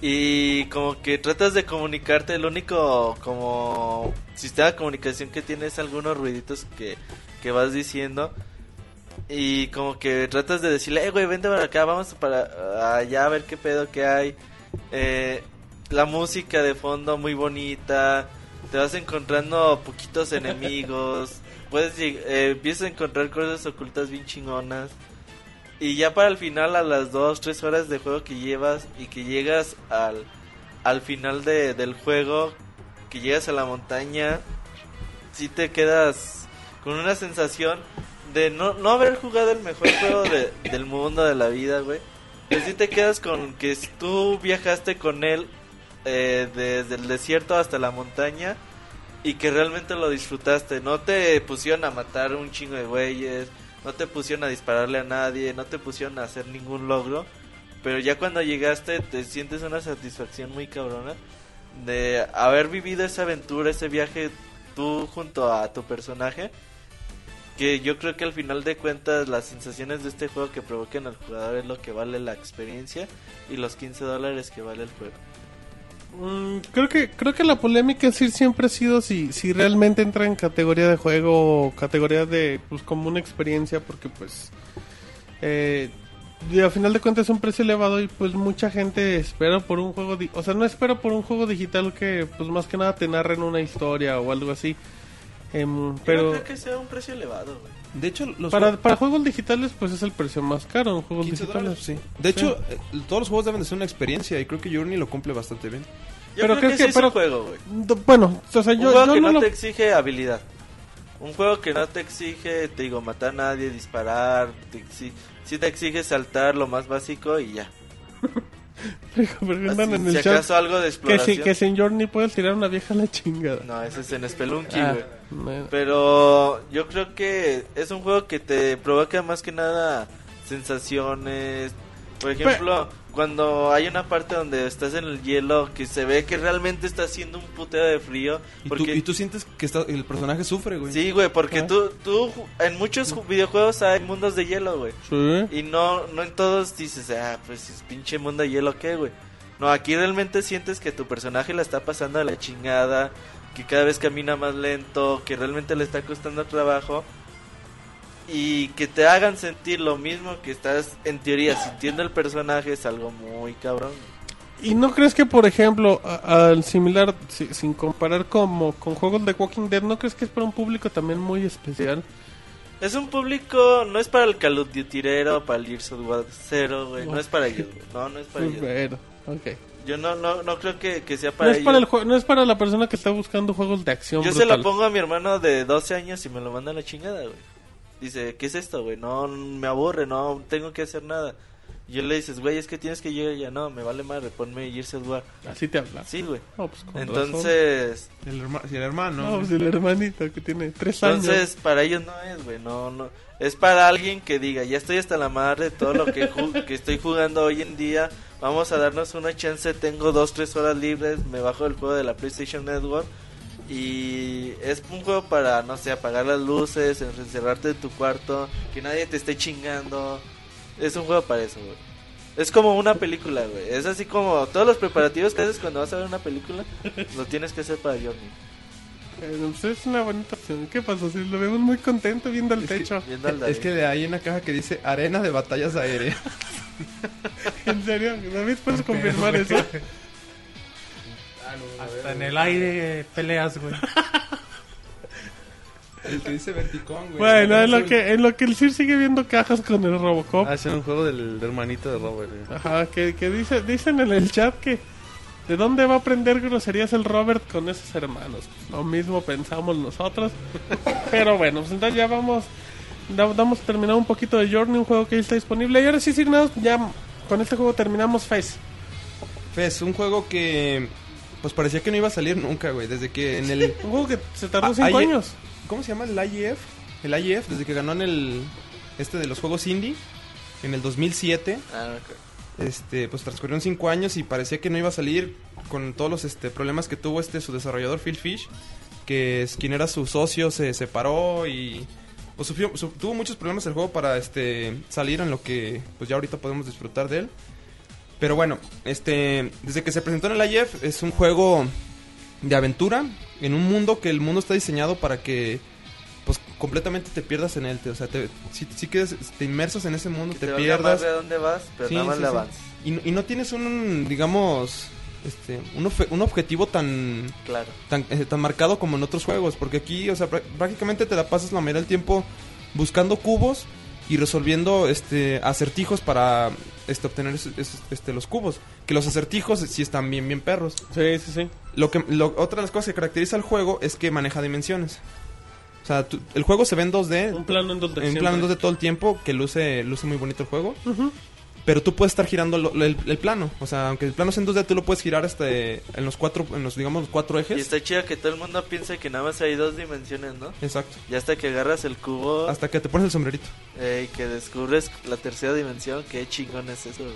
[0.00, 5.78] Y como que tratas de comunicarte, el único como sistema de comunicación que tienes es
[5.80, 6.96] algunos ruiditos que,
[7.42, 8.32] que vas diciendo.
[9.28, 13.28] Y como que tratas de decirle, eh, güey, vente para acá, vamos para allá a
[13.28, 14.36] ver qué pedo que hay.
[14.92, 15.42] Eh,
[15.90, 18.28] la música de fondo muy bonita.
[18.70, 21.40] Te vas encontrando poquitos enemigos.
[21.70, 24.90] Puedes eh, empiezas a encontrar cosas ocultas bien chingonas.
[25.80, 29.06] Y ya para el final, a las 2, 3 horas de juego que llevas y
[29.06, 30.24] que llegas al,
[30.84, 32.52] al final de, del juego,
[33.10, 34.40] que llegas a la montaña,
[35.32, 36.46] si te quedas
[36.82, 37.78] con una sensación
[38.34, 42.00] de no, no haber jugado el mejor juego de- del mundo, de la vida, güey.
[42.48, 45.46] Pero sí te quedas con que si tú viajaste con él
[46.04, 48.56] eh, desde el desierto hasta la montaña
[49.22, 50.80] y que realmente lo disfrutaste.
[50.80, 53.48] No te pusieron a matar un chingo de güeyes,
[53.88, 57.24] no te pusieron a dispararle a nadie, no te pusieron a hacer ningún logro.
[57.82, 61.14] Pero ya cuando llegaste te sientes una satisfacción muy cabrona
[61.86, 64.28] de haber vivido esa aventura, ese viaje
[64.76, 66.50] tú junto a tu personaje.
[67.56, 71.06] Que yo creo que al final de cuentas las sensaciones de este juego que provoquen
[71.06, 73.08] al jugador es lo que vale la experiencia
[73.48, 75.14] y los 15 dólares que vale el juego.
[76.18, 80.26] Mm, creo que creo que la polémica sí siempre ha sido si si realmente entra
[80.26, 84.50] en categoría de juego o categoría de pues como una experiencia porque pues
[85.42, 85.90] eh,
[86.50, 89.78] y a final de cuentas es un precio elevado y pues mucha gente espera por
[89.78, 92.94] un juego, o sea, no espera por un juego digital que pues más que nada
[92.94, 94.76] te narren una historia o algo así.
[95.52, 97.72] Em, Yo pero no creo que sea un precio elevado, güey.
[97.94, 101.02] De hecho, los para, juegos- para juegos digitales pues es el precio más caro en
[101.02, 101.64] juegos 15 digitales.
[101.64, 101.96] dólares, sí.
[102.18, 104.96] De hecho, eh, todos los juegos deben de ser una experiencia y creo que Journey
[104.98, 105.82] lo cumple bastante bien.
[106.36, 107.98] Yo Pero creo creo que, que- sí es pero- un juego, güey.
[108.06, 109.40] Bueno, o sea, Un yo, juego yo que no no lo...
[109.40, 110.40] te exige habilidad.
[111.20, 114.50] Un juego que no te exige, te digo, matar a nadie, disparar.
[114.70, 115.10] Te exi-
[115.44, 117.68] sí te exige saltar lo más básico y ya.
[119.16, 121.36] Así, en el si acaso algo de que exploración.
[121.36, 123.60] si, que si en Journey puedes tirar una vieja a la chingada.
[123.64, 125.02] No, ese es en Spelunky, Ah, güey.
[125.02, 125.17] bueno.
[125.70, 130.08] Pero yo creo que es un juego que te provoca más que nada
[130.46, 131.72] sensaciones.
[132.20, 136.36] Por ejemplo, cuando hay una parte donde estás en el hielo que se ve que
[136.36, 138.40] realmente está haciendo un puteo de frío.
[138.64, 140.92] Y, Porque tú, y tú sientes que está, el personaje sufre, güey.
[140.92, 141.66] Sí, güey, porque Ah.
[141.68, 144.92] tú, tú, en muchos ju- videojuegos hay mundos de hielo, güey.
[145.08, 145.58] Sí.
[145.58, 149.12] Y no, no en todos dices, ah, pues es pinche mundo de hielo, ¿qué, güey?
[149.60, 153.10] No, aquí realmente sientes que tu personaje la está pasando a la chingada,
[153.58, 157.04] que cada vez camina más lento, que realmente le está costando trabajo.
[158.30, 162.84] Y que te hagan sentir lo mismo que estás, en teoría, sintiendo el personaje es
[162.84, 163.92] algo muy cabrón.
[164.60, 169.32] ¿Y no crees que, por ejemplo, al similar, si- sin comparar como con juegos de
[169.32, 172.02] Walking Dead, ¿no crees que es para un público también muy especial?
[172.80, 176.24] Es un público, no es para el Call of Duty-ero, para el Gears of War
[176.48, 177.66] 0, güey, no es para ellos.
[177.94, 178.60] No, no es para ellos.
[178.60, 179.56] Bueno, ok.
[179.88, 182.24] Yo no, no, no creo que, que sea No para es, para el no es
[182.24, 184.98] para la persona que está buscando juegos de acción Yo se lo pongo a mi
[184.98, 187.34] hermano de 12 años y me lo manda a la chingada, güey.
[188.00, 188.96] Dice, ¿qué es esto, güey?
[188.98, 191.34] No, me aburre, no tengo que hacer nada.
[191.88, 193.50] Y yo le dices, güey, es que tienes que llegar ya.
[193.50, 195.24] No, me vale madre, ponme Gears of War.
[195.50, 196.04] Así te habla.
[196.04, 196.38] Sí, güey.
[196.58, 199.30] No, pues con Entonces, El, herma- si el hermano.
[199.30, 201.24] No, pues el hermanito que tiene tres años.
[201.24, 203.08] entonces para ellos no es, güey, no, no.
[203.40, 206.64] Es para alguien que diga, ya estoy hasta la madre de todo lo que, ju-
[206.66, 208.10] que estoy jugando hoy en día.
[208.40, 212.04] Vamos a darnos una chance, tengo dos, tres horas libres, me bajo el juego de
[212.04, 213.06] la PlayStation Network.
[213.68, 218.80] Y es un juego para, no sé, apagar las luces, encerrarte en tu cuarto, que
[218.80, 220.20] nadie te esté chingando.
[220.78, 221.76] Es un juego para eso, güey.
[222.36, 223.70] Es como una película, güey.
[223.70, 226.64] Es así como todos los preparativos que haces cuando vas a ver una película,
[227.16, 228.30] lo tienes que hacer para Journey.
[229.20, 230.68] Eh, pues es una bonita opción.
[230.70, 231.10] ¿Qué pasó?
[231.10, 233.02] Si lo vemos muy contento viendo el Es que-.
[233.06, 236.16] Viendo al Es que hay una caja que dice arena de batallas aéreas.
[237.66, 239.56] En serio, David, ¿puedes confirmar eso?
[241.80, 243.74] Hasta en el aire peleas, güey.
[246.04, 247.18] El que dice verticón, güey.
[247.18, 250.46] Bueno, en lo que, en lo que el Sir sigue viendo cajas con el Robocop.
[250.48, 252.30] Ah, es un juego del hermanito de Robert.
[252.30, 252.56] güey.
[252.56, 254.78] Ajá, que, que dice, dicen en el chat que
[255.48, 258.44] ¿de dónde va a aprender groserías el Robert con esos hermanos?
[258.70, 260.30] Lo mismo pensamos nosotros.
[261.10, 262.44] Pero bueno, pues entonces ya vamos,
[263.16, 265.82] da- damos terminado un poquito de Journey, un juego que ya está disponible.
[265.82, 266.78] Y ahora sí, signados, ya
[267.28, 268.56] con este juego terminamos Fez.
[269.54, 270.88] Fez, un juego que
[271.42, 272.86] pues parecía que no iba a salir nunca, güey.
[272.86, 273.74] Desde que en el...
[273.84, 275.32] Un juego que se tardó Ah, 5 ahí- años.
[275.68, 276.04] ¿Cómo se llama?
[276.04, 276.58] El IEF.
[277.04, 278.42] El IEF, desde que ganó en el...
[278.98, 279.94] Este de los juegos indie.
[280.64, 281.58] En el 2007.
[281.72, 282.16] Ah, ok.
[282.58, 285.36] Este, pues transcurrieron cinco años y parecía que no iba a salir
[285.68, 288.48] con todos los este, problemas que tuvo este su desarrollador Phil Fish,
[289.06, 291.86] que quien era su socio, se separó y
[292.36, 296.08] pues sufrió- su- tuvo muchos problemas el juego para este salir en lo que pues
[296.10, 297.30] ya ahorita podemos disfrutar de él.
[298.18, 301.64] Pero bueno, este desde que se presentó en el IF es un juego
[302.42, 303.04] de aventura
[303.40, 305.60] en un mundo que el mundo está diseñado para que
[306.28, 309.86] pues completamente te pierdas en él, te- o sea, te, si, si quedas te inmersos
[309.86, 311.02] en ese mundo, Que te, te pierdas.
[311.02, 312.34] a dónde vas, pero Sí, nada más sí, le sí.
[312.84, 314.88] Y, no- y no tienes un, digamos,
[315.24, 317.66] este, un, ofe- un objetivo tan, Claro.
[317.88, 319.56] tan, eh, tan marcado como en otros juegos.
[319.56, 322.24] Porque aquí, o sea, prá- prácticamente te la pasas la mayoría del tiempo
[322.74, 323.64] buscando cubos
[324.10, 326.50] y resolviendo este acertijos para
[326.86, 328.60] este, obtener esos- esos- este, los cubos.
[328.86, 330.74] Que los acertijos sí están bien, bien perros.
[330.94, 331.50] Sí, sí, sí.
[331.74, 334.98] Lo que, lo- otra de las cosas que caracteriza al juego es que maneja dimensiones.
[335.82, 338.20] O sea, tú- el juego se ve en 2D, Un plano en donde en siempre.
[338.20, 340.74] plan 2D todo el tiempo, que luce, luce muy bonito el juego.
[340.84, 341.10] Ujú.
[341.64, 343.50] Pero tú puedes estar girando lo- lo- el, el plano.
[343.60, 346.16] O sea, aunque el plano sea en 2D, tú lo puedes girar este, en los
[346.16, 347.58] cuatro, en los, digamos, los cuatro Y ejes.
[347.60, 350.52] está chido que todo el mundo piense que nada más hay dos dimensiones, ¿no?
[350.62, 350.96] Exacto.
[351.10, 353.46] Y hasta que agarras el cubo Hasta que te pones el sombrerito.
[353.78, 357.14] eh, y que descubres la tercera dimensión, qué chingón es eso, güey.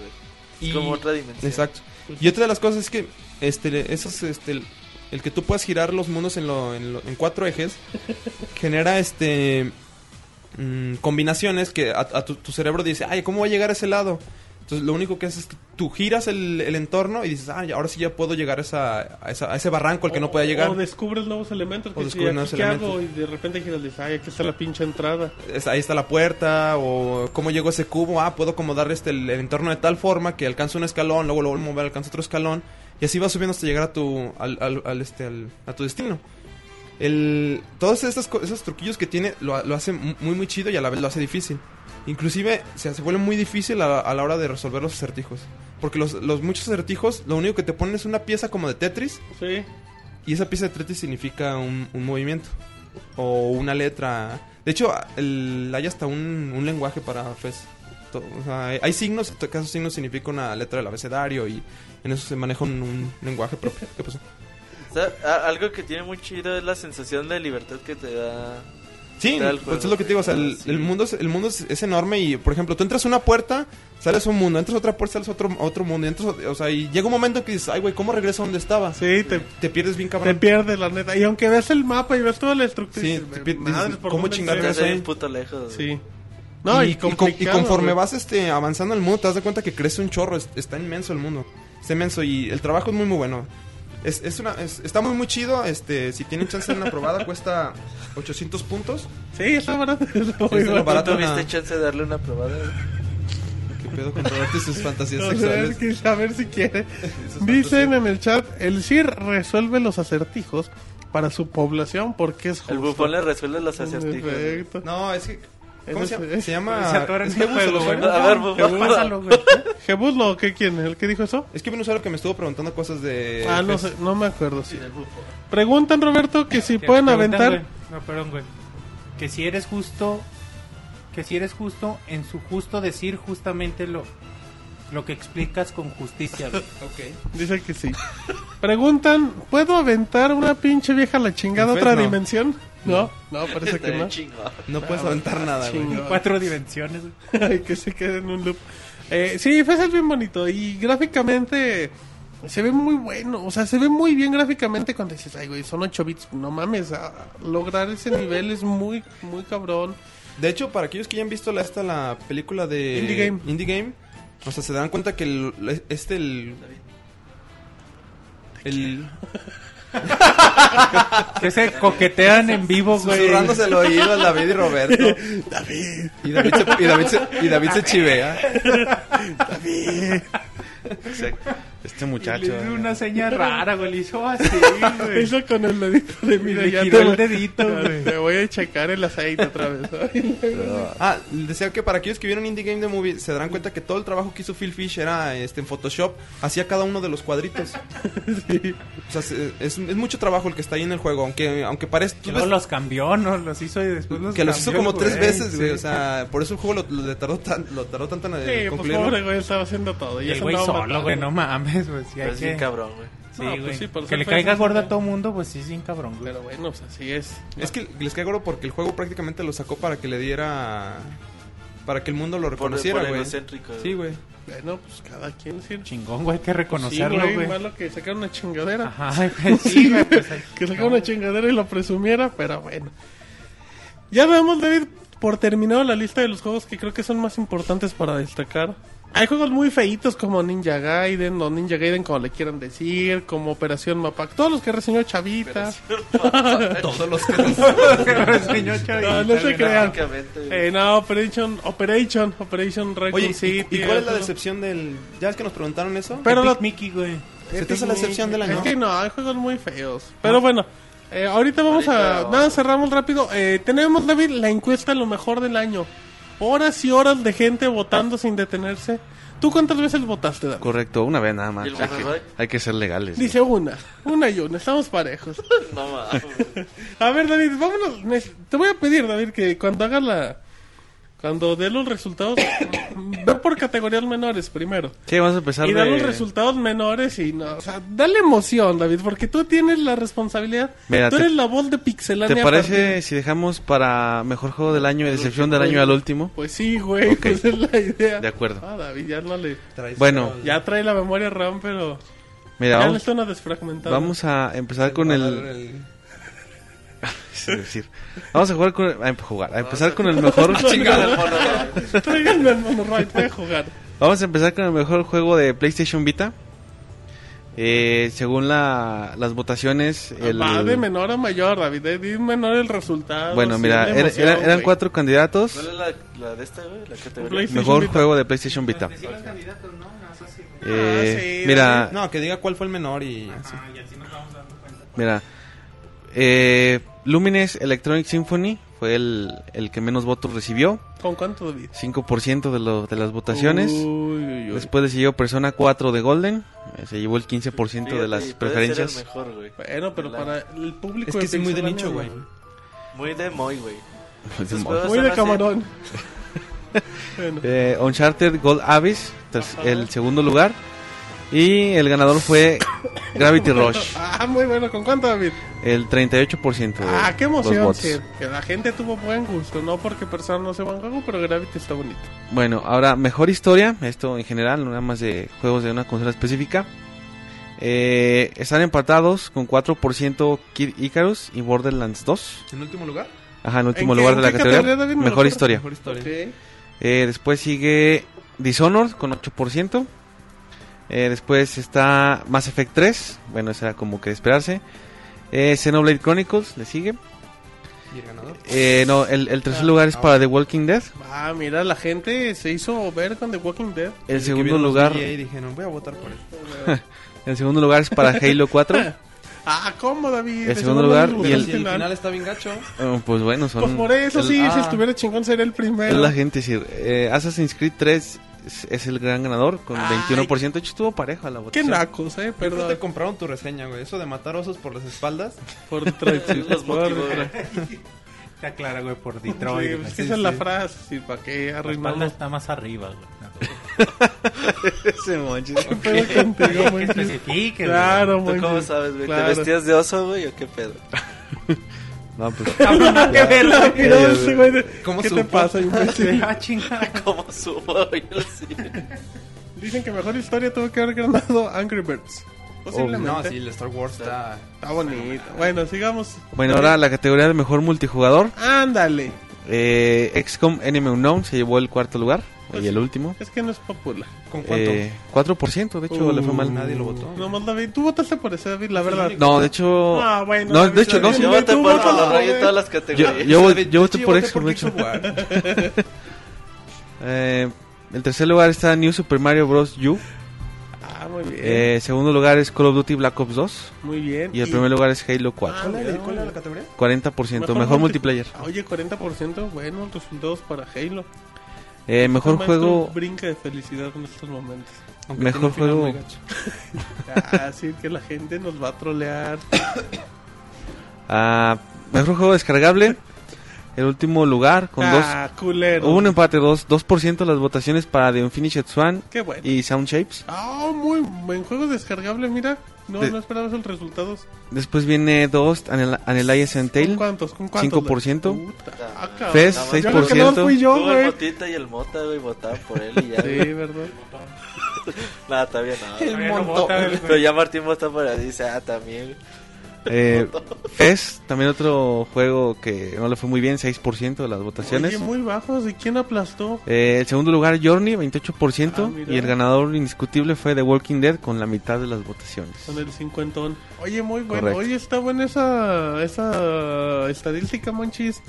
[0.61, 1.51] Es Y- como otra dimensión.
[1.51, 1.81] Exacto.
[2.21, 3.07] Y otra de las cosas es que
[3.41, 4.61] este, esos, este,
[5.13, 7.77] el, que tú puedas girar los mundos en, lo, en, lo- en cuatro ejes
[8.55, 9.71] genera este
[10.59, 13.75] mm, combinaciones que a, a tu, tu cerebro dice, ay, ¿cómo voy a llegar a
[13.75, 14.19] ese lado?
[14.63, 17.65] Entonces lo único que haces es que tú giras el, el entorno y dices, ah,
[17.75, 20.31] ahora sí ya puedo llegar a, esa, a, esa- a ese barranco al que no
[20.31, 20.69] podía llegar.
[20.71, 21.93] O descubres nuevos elementos.
[21.93, 23.01] O Que descubres nuevos ¿qué hago?
[23.01, 25.33] Y de repente giras y dices, ay, aquí está la pinche entrada.
[25.53, 29.11] Es- ahí está la puerta, o cómo llego a ese cubo, ah, puedo acomodar este,
[29.11, 31.85] el, el entorno de tal forma que alcanzo un escalón, luego lo vuelvo a mover,
[31.87, 32.63] alcanzo otro escalón,
[33.01, 35.83] y así vas subiendo hasta llegar a tu, al, al- al, este, al- a tu
[35.85, 36.19] destino.
[37.01, 40.77] El, todos estos, esos truquillos que tiene lo, lo hace mu- muy muy chido y
[40.77, 41.59] a la vez lo hace difícil.
[42.07, 45.41] Inclusive se, se vuelve muy difícil a, a la hora de resolver los acertijos.
[45.81, 48.75] Porque los, los muchos acertijos, lo único que te ponen es una pieza como de
[48.75, 49.65] Tetris, Sí.
[50.27, 52.49] y esa pieza de Tetris significa un, un movimiento
[53.17, 54.41] o una letra.
[54.65, 57.65] De hecho, el- hay hasta un, un lenguaje para FES.
[58.13, 61.63] To- o sea, hay, signos, to- cada signo significa una letra del abecedario y
[62.05, 63.87] en eso se maneja un, un lenguaje propio.
[63.97, 64.19] ¿Qué pasó?
[64.91, 68.15] O sea, a- algo que tiene muy chido es la sensación de libertad que te
[68.15, 68.63] da.
[69.19, 70.69] Sí, el pues es lo que te digo, o sea, el, Sí.
[70.69, 73.21] el mundo, es, el mundo es, es enorme y, por ejemplo, tú entras a una
[73.21, 73.67] puerta,
[74.01, 76.09] sales a un mundo, entras a otra puerta, sales a otro, a otro mundo, y
[76.09, 78.47] entras, a- o sea, y llega un momento que dices, ay, güey, ¿cómo regreso a
[78.47, 78.93] donde estaba?
[78.95, 80.39] Sí, te, Te pierdes bien te cabrón.
[80.41, 81.17] pierdes, la neta.
[81.17, 83.97] Y aunque ves el mapa y ves toda la estructura, Sí, te pier- madres, dices,
[84.01, 84.99] ¿por ¿cómo chingar Te ahí?
[85.03, 85.73] puto lejos.
[85.73, 86.01] Sí.
[86.65, 86.99] No, y, y,
[87.39, 87.97] y conforme güey.
[87.97, 90.37] vas este, avanzando en el mundo, te das de cuenta que crece un chorro.
[90.37, 91.47] es- está inmenso el mundo.
[91.83, 93.47] Está inmenso y el trabajo es muy, muy bueno.
[94.05, 95.65] Es, es una, es- está muy, muy chido.
[95.65, 97.73] Este, si tienen chance de una probada, cuesta
[98.17, 99.07] 800 puntos.
[99.37, 100.05] Sí, está barato.
[100.15, 101.13] está muy lo barato.
[101.13, 102.57] ¿Tuviste una- chance de darle una probada?
[103.83, 105.77] ¿Qué pedo con Roberto y sus fantasías sexuales?
[105.77, 106.87] que a ver si quiere.
[107.43, 110.71] Dicen en el chat, el CIR resuelve los acertijos
[111.13, 112.73] para su población porque es justo.
[112.73, 114.31] El bufón le resuelve los acertijos.
[114.31, 114.83] Perfecto.
[114.85, 115.41] No, es que.
[115.91, 116.41] ¿Cómo se llama?
[116.41, 116.91] Se llama.
[116.91, 118.11] Se es usuario- güey.
[118.11, 119.39] A ver, güey.
[119.87, 120.79] Jebuslo, ¿qué quién?
[120.79, 121.47] ¿El que dijo eso?
[121.53, 123.47] Es que hubo un usuario que me estuvo preguntando cosas de.
[123.49, 124.63] ah, no sé, no me acuerdo.
[124.65, 124.79] Sí.
[125.51, 127.63] Preguntan, Roberto, que si pueden aventar.
[127.91, 128.45] No, perdón, güey.
[129.19, 130.21] Que si eres justo.
[131.15, 134.05] Que si eres justo en su justo decir justamente lo.
[134.93, 136.63] Lo que explicas con justicia, güey.
[136.83, 137.35] Ok.
[137.35, 137.91] Dice que sí.
[138.61, 142.03] Preguntan, ¿puedo aventar una pinche vieja a la chingada a En otra no.
[142.03, 142.55] dimensión?
[142.85, 144.09] No, no, parece que no.
[144.69, 145.87] No puedes aventar nada, güey.
[146.09, 147.43] Cuatro dimensiones, güey.
[147.53, 148.57] Ay, que se quede en un loop.
[149.11, 151.91] Eh, sí, Fez es bien bonito y gráficamente
[152.47, 153.45] se ve muy bueno.
[153.45, 156.29] O sea, se ve muy bien gráficamente cuando dices, ay, güey, son 8 bits.
[156.33, 157.13] No mames, a-
[157.45, 159.95] lograr ese nivel es muy, muy cabrón.
[160.41, 163.41] De hecho, para aquellos que ya han visto la, esta, la película de Indie Game.
[163.47, 163.93] Indie Game,
[164.45, 166.55] o sea, se dan cuenta que el, este, el...
[168.65, 169.09] El...
[171.41, 173.19] Que se coquetean en vivo, güey.
[173.19, 175.05] Susurrándose el oído a David y Roberto.
[175.51, 178.39] David, Y David se, y David se, y David se chivea.
[179.37, 180.23] David.
[181.85, 182.43] Este Y muchacho.
[182.47, 183.91] Le hizo una seña rara, güey.
[183.91, 184.49] Le hizo así,
[185.05, 185.23] güey.
[185.23, 188.05] Eso con el dedito de ya giró te, el dedito, güey.
[188.05, 189.83] te voy a checar el aceite otra vez.
[191.01, 193.81] Ah, decía que para aquellos que vieron Indie Game The Movie se darán cuenta que
[193.81, 197.09] todo el trabajo que hizo Phil Fish era este, en Photoshop, hacía cada uno de
[197.09, 197.73] los cuadritos.
[199.09, 201.65] O sea, se- es, es mucho trabajo el que está ahí en el juego, aunque
[201.65, 203.37] aunque parece Que luego los cambió, ¿no?
[203.37, 205.69] Los hizo y después los que los hizo como tres veces, güey.
[205.71, 205.75] sí.
[205.75, 208.35] O sea, por eso el juego lo, lo- le tardó, tan, lo tardó tanto en
[208.35, 209.05] Sí, eh, pues concluirlo.
[209.05, 210.23] pobre güey, estaba haciendo todo.
[210.23, 211.03] Y el güey solo, matando.
[211.03, 212.05] güey, no mames, güey.
[212.05, 212.59] Sí, Pero hay es bien que...
[212.61, 213.09] cabrón, güey.
[213.35, 213.77] Sí, No, pues güey.
[213.79, 216.25] sí, por que le caiga gordo a todo mundo, pues sí es bien cabrón, güey.
[216.33, 217.35] Pero bueno, pues así es.
[217.57, 220.99] Es que les cae gordo porque el juego prácticamente lo sacó para que le diera.
[221.87, 223.21] Para que el mundo lo reconociera, por güey.
[223.23, 223.73] egocéntrico.
[223.83, 224.13] Sí, güey.
[224.47, 225.79] Bueno, pues cada quien sí.
[225.83, 227.47] Chingón, güey, hay que Sí, reconocerlo, güey, güey.
[227.49, 228.87] malo que sacara una chingadera.
[228.97, 232.91] Ajá, güey, sí, güey, pues hay- que sacara una chingadera y lo presumiera, pero bueno.
[234.11, 234.89] Ya damos, David,
[235.21, 238.75] por terminado la lista de los juegos que creo que son más importantes para destacar.
[239.15, 243.53] Hay juegos muy feitos como Ninja Gaiden o Ninja Gaiden como le quieran decir, como
[243.53, 245.73] Operación Mapak, todos los que reseñó Chavita.
[246.83, 247.33] Todos los que.
[248.25, 249.93] reseñó Chavita, No, no se crean.
[250.51, 253.67] Eh, no, Operation, Operation, Operation Raccoon Oye, ¿y, City.
[253.77, 254.97] y cuál es la decepción del.?
[255.21, 256.19] ¿Ya es que nos preguntaron eso?
[256.25, 257.17] Pero Epic la- Mickey, güey.
[257.51, 258.55] ¿Se te hace la decepción del año?
[258.57, 260.05] Es que no, hay juegos muy feos.
[260.23, 260.65] Pero bueno,
[261.11, 262.21] eh, ahorita vamos a...
[262.21, 263.29] Ahorita- Nada, cerramos rápido.
[263.33, 265.85] Eh, tenemos, David, la encuesta lo mejor del año.
[266.45, 268.99] Horas y horas de gente votando sin detenerse.
[269.41, 270.61] ¿Tú cuántas veces votaste, David?
[270.61, 271.67] Correcto, una vez nada más.
[271.67, 272.23] ¿Y el Hay que, Butterfly?
[272.37, 273.17] hay que ser legales.
[273.19, 275.41] Dice una, una y una, estamos parejos.
[275.73, 276.23] No mames.
[276.99, 278.25] A ver, David, vámonos.
[278.49, 280.37] Te voy a pedir, David, que cuando hagas la...
[281.23, 282.35] Cuando dé los resultados,
[283.25, 284.91] ve por categorías menores primero.
[285.07, 288.19] Sí, vamos a empezar Y da de- los resultados menores y no, o sea, dale
[288.19, 290.71] emoción, David, porque tú tienes la responsabilidad.
[290.89, 292.35] Mira, tú te- eres la voz de Pixelania.
[292.35, 296.31] ¿Te parece si dejamos para mejor juego del año y decepción del año al último?
[296.35, 297.27] Pues sí, güey, Ok.
[297.27, 298.21] esa es la idea.
[298.21, 298.61] De acuerdo.
[298.63, 299.57] Ah, David, ya no le...
[299.99, 300.33] Bueno.
[300.45, 301.99] Ya trae la memoria RAM, pero...
[302.59, 303.91] Mira, ya vamos, necesita una desfragmentada.
[303.97, 305.81] vamos a empezar con el...
[307.35, 307.87] es decir,
[308.33, 308.89] vamos a jugar con...
[309.05, 310.57] A jugar, a empezar con el mejor...
[312.03, 313.65] Tráiganme el monorail, voy a jugar.
[313.99, 316.33] Vamos a empezar con el mejor juego de PlayStation Vita.
[317.55, 320.41] Eh, según la, las votaciones, el...
[320.41, 321.85] Va de menor a mayor, David.
[321.85, 323.35] eh, Di menor el resultado.
[323.35, 325.53] Bueno, mira, la era- emoción, era- eran cuatro candidatos.
[325.53, 325.93] ¿Cuál es la,
[326.29, 326.63] la de esta?
[326.65, 327.49] La categoría.
[327.53, 327.93] Mejor Vita.
[327.93, 328.89] juego de PlayStation Vita.
[330.65, 333.55] Eh, Ah, sí, mira, No, que diga cuál fue el menor y así.
[334.97, 335.21] mira.
[336.15, 340.79] Eh, Lumines Electronic Symphony fue el, el que menos votos recibió.
[341.01, 341.69] ¿Con cuánto, David?
[341.73, 343.71] 5% de, lo- de las votaciones.
[343.73, 344.55] Uy, uy, uy.
[344.55, 346.45] Después le siguió Persona 4 de Golden.
[346.79, 348.97] eh, Se llevó el 15% Fíjate, de las ser preferencias.
[348.99, 349.51] el mejor, güey.
[349.57, 352.11] Bueno, pero La- para el público Es que muy de nicho, güey.
[352.97, 353.75] Muy de Moy, güey.
[354.87, 355.65] Muy de camarón.
[357.17, 357.41] bueno.
[357.43, 359.13] Eh, Uncharted Gold Abyss,
[359.65, 360.53] el segundo lugar.
[361.33, 362.59] Y el ganador fue
[363.15, 364.71] Gravity Rush, Ah, muy bueno.
[364.71, 365.33] ¿Con cuánto, David?
[365.63, 367.75] el 38% de Ah, qué emoción.
[367.75, 369.63] sí, Que la gente tuvo buen gusto.
[369.63, 371.99] No porque Persona no sea buen juego, pero Gravity está bonito.
[372.33, 376.11] Bueno, ahora mejor historia, esto en general, no nada más de juegos de una consola
[376.11, 376.65] específica.
[377.61, 382.47] Eh, están empatados con 4% Kid Icarus y Borderlands 2.
[382.53, 383.07] ¿En último lugar?
[383.45, 384.59] Ajá, en último ¿En qué- lugar en de la qué categoría.
[384.63, 384.95] categoría, David?
[384.97, 385.33] ¿Me lo Mejor recuerdas?
[385.33, 385.57] historia.
[385.59, 386.03] Mejor historia.
[386.03, 386.35] Ok.
[386.81, 388.05] Eh, después sigue
[388.39, 389.87] Dishonored con 8%.
[390.89, 393.19] Eh, después está Mass Effect 3.
[393.33, 394.61] Bueno, eso era como que de esperarse.
[395.31, 396.95] Eh, Xenoblade Chronicles le sigue.
[397.95, 398.37] ¿Y el ganador?
[398.51, 400.83] Eh, no, el, el tercer Ah, lugar es ah, para The Walking Dead.
[401.11, 403.91] Ah, mira, la gente se hizo ver con The Walking Dead.
[404.09, 406.81] El Desde segundo lugar, y dijeron, voy a votar por él.
[407.27, 408.79] el segundo lugar es para Halo 4.
[409.45, 410.43] Ah, ¿cómo, David?
[410.43, 412.53] El De segundo lugar no y el- el final está bien gacho.
[412.79, 413.63] Eh, pues bueno, son.
[413.63, 414.61] Pues por eso el- sí, si ah.
[414.61, 415.91] estuviera chingón sería el primero.
[415.93, 416.57] Es la gente, sí.
[416.69, 419.97] Eh, Assassin's Creed 3 es, es el gran ganador con Ay.
[420.09, 420.53] 21%.
[420.53, 421.71] De hecho, estuvo pareja la Qué votación.
[421.71, 422.69] nacos, eh, Perdón.
[422.69, 423.83] te compraron tu reseña, güey.
[423.83, 425.35] Eso de matar osos por las espaldas.
[425.71, 427.31] Por Detroit, sí, Los Detroit.
[428.37, 429.69] Está clara, güey, por Sí, Detroit.
[429.71, 429.95] pues, güey.
[429.95, 432.03] que esa es la frase, sí, para que La espalda arruinamos.
[432.13, 433.13] está más arriba, güey.
[434.85, 435.57] Ese monchis.
[435.65, 436.89] ¿Qué pedo contigo, Que Monchis?
[436.91, 439.07] especifique, Claro, ¿Tú cómo sabes, güey?
[439.07, 439.29] Claro.
[439.29, 440.75] ¿Te vestías de oso, güey, o qué pedo?
[442.19, 442.49] No, pues.
[442.61, 446.23] Ese güey de- ¿Cómo ¿Qué te pasa, imbécil?
[446.27, 446.91] Ah, chingada.
[447.05, 447.91] ¿Cómo subo?
[447.91, 448.47] Yo sí.
[449.57, 452.25] Dicen que mejor historia tuvo que haber ganado Angry Birds.
[452.65, 453.07] Posiblemente.
[453.09, 454.39] No, sí, el Star Wars está...
[454.55, 455.23] Está bonito.
[455.37, 456.17] Bueno, sigamos.
[456.33, 458.31] Bueno, ahora la categoría de mejor multijugador.
[458.37, 459.11] Ándale.
[459.49, 462.23] Eh, XCOM Enemy Unknown se llevó el cuarto lugar.
[462.51, 463.17] Pues y el último.
[463.19, 464.07] Es que no es popular.
[464.31, 464.71] ¿Con cuánto?
[464.71, 466.53] Eh, 4%, de hecho, le fue mal.
[466.53, 467.11] nadie lo votó.
[467.17, 467.71] No más David.
[467.73, 469.11] Tú votaste por ese, David, la verdad.
[469.19, 470.03] No, de hecho.
[470.03, 471.17] Ah, bueno, no, de hecho, no.
[471.17, 473.27] Yo voté por todas las Yo, categorías.
[473.71, 474.73] yo, voté por XCOM, de hecho.
[477.05, 477.49] Eh,
[477.93, 479.77] el tercer lugar está New Super Mario Bros.
[479.77, 479.99] U.
[480.95, 481.37] Ah, muy bien.
[481.43, 483.73] Eh, segundo lugar es Call of Duty Black Ops 2.
[483.83, 484.31] muy bien.
[484.35, 485.59] Y el primer lugar es Halo 4.
[485.59, 486.65] Ah, ¿Cuál era, mira, cuál era la categoría?
[486.77, 487.55] 40%.
[487.55, 488.27] Mejor, multiplayer.
[488.35, 489.51] Ah, Oye, 40%.
[489.51, 491.05] Bueno, resultados para Halo.
[491.89, 492.91] Eh, mejor El maestro juego.
[492.95, 494.71] Brinca de felicidad en estos momentos.
[495.09, 495.93] Aunque Mejor juego.
[497.33, 499.39] Así que la gente nos va a trolear.
[501.09, 501.59] ah,
[501.93, 502.97] mejor juego descargable.
[503.77, 505.03] El último lugar con dos.
[505.07, 505.89] ah, culero.
[505.89, 509.41] Hubo un empate, 2%, 2% de las votaciones para The Unfinished Swan Qué bueno.
[509.45, 510.25] y Sound Shapes.
[510.29, 512.59] Ah, muy buen juego descargable, mira.
[512.89, 514.27] No, De- no esperabas los resultados.
[514.51, 516.97] Después viene 2, Anel Anelias and ¿Con Tail.
[516.97, 517.33] cuántos?
[517.33, 517.83] ¿Con cuántos?
[517.85, 518.21] 5%.
[518.35, 519.09] Puta, ah.
[519.33, 519.83] Fez, Nada más.
[519.83, 520.43] Yo creo que no 6%.
[520.45, 521.07] fui yo, el.
[521.07, 523.23] Motita y el Mota, güey, votaban por él y ya.
[523.23, 523.87] Sí, verdad.
[525.29, 525.99] Nada, está bien, no.
[526.05, 526.67] El montón.
[526.67, 526.99] güey.
[527.03, 529.17] Pero ya Martín vota por él y dice, ah, también.
[529.87, 530.29] Eh,
[530.73, 534.95] Fez, también otro juego que no le fue muy bien, 6% de las votaciones.
[534.95, 535.69] Oye, muy bajos.
[535.69, 536.61] ¿Y quién aplastó?
[536.67, 538.73] Eh, el segundo lugar, Journey, 28%.
[538.77, 542.55] Ah, y el ganador indiscutible fue The Walking Dead con la mitad de las votaciones.
[542.67, 543.57] Con el cincuentón.
[543.81, 544.43] Oye, muy bueno.
[544.43, 544.59] Correcto.
[544.61, 548.23] Oye, está buena esa, esa estadística, Monchis.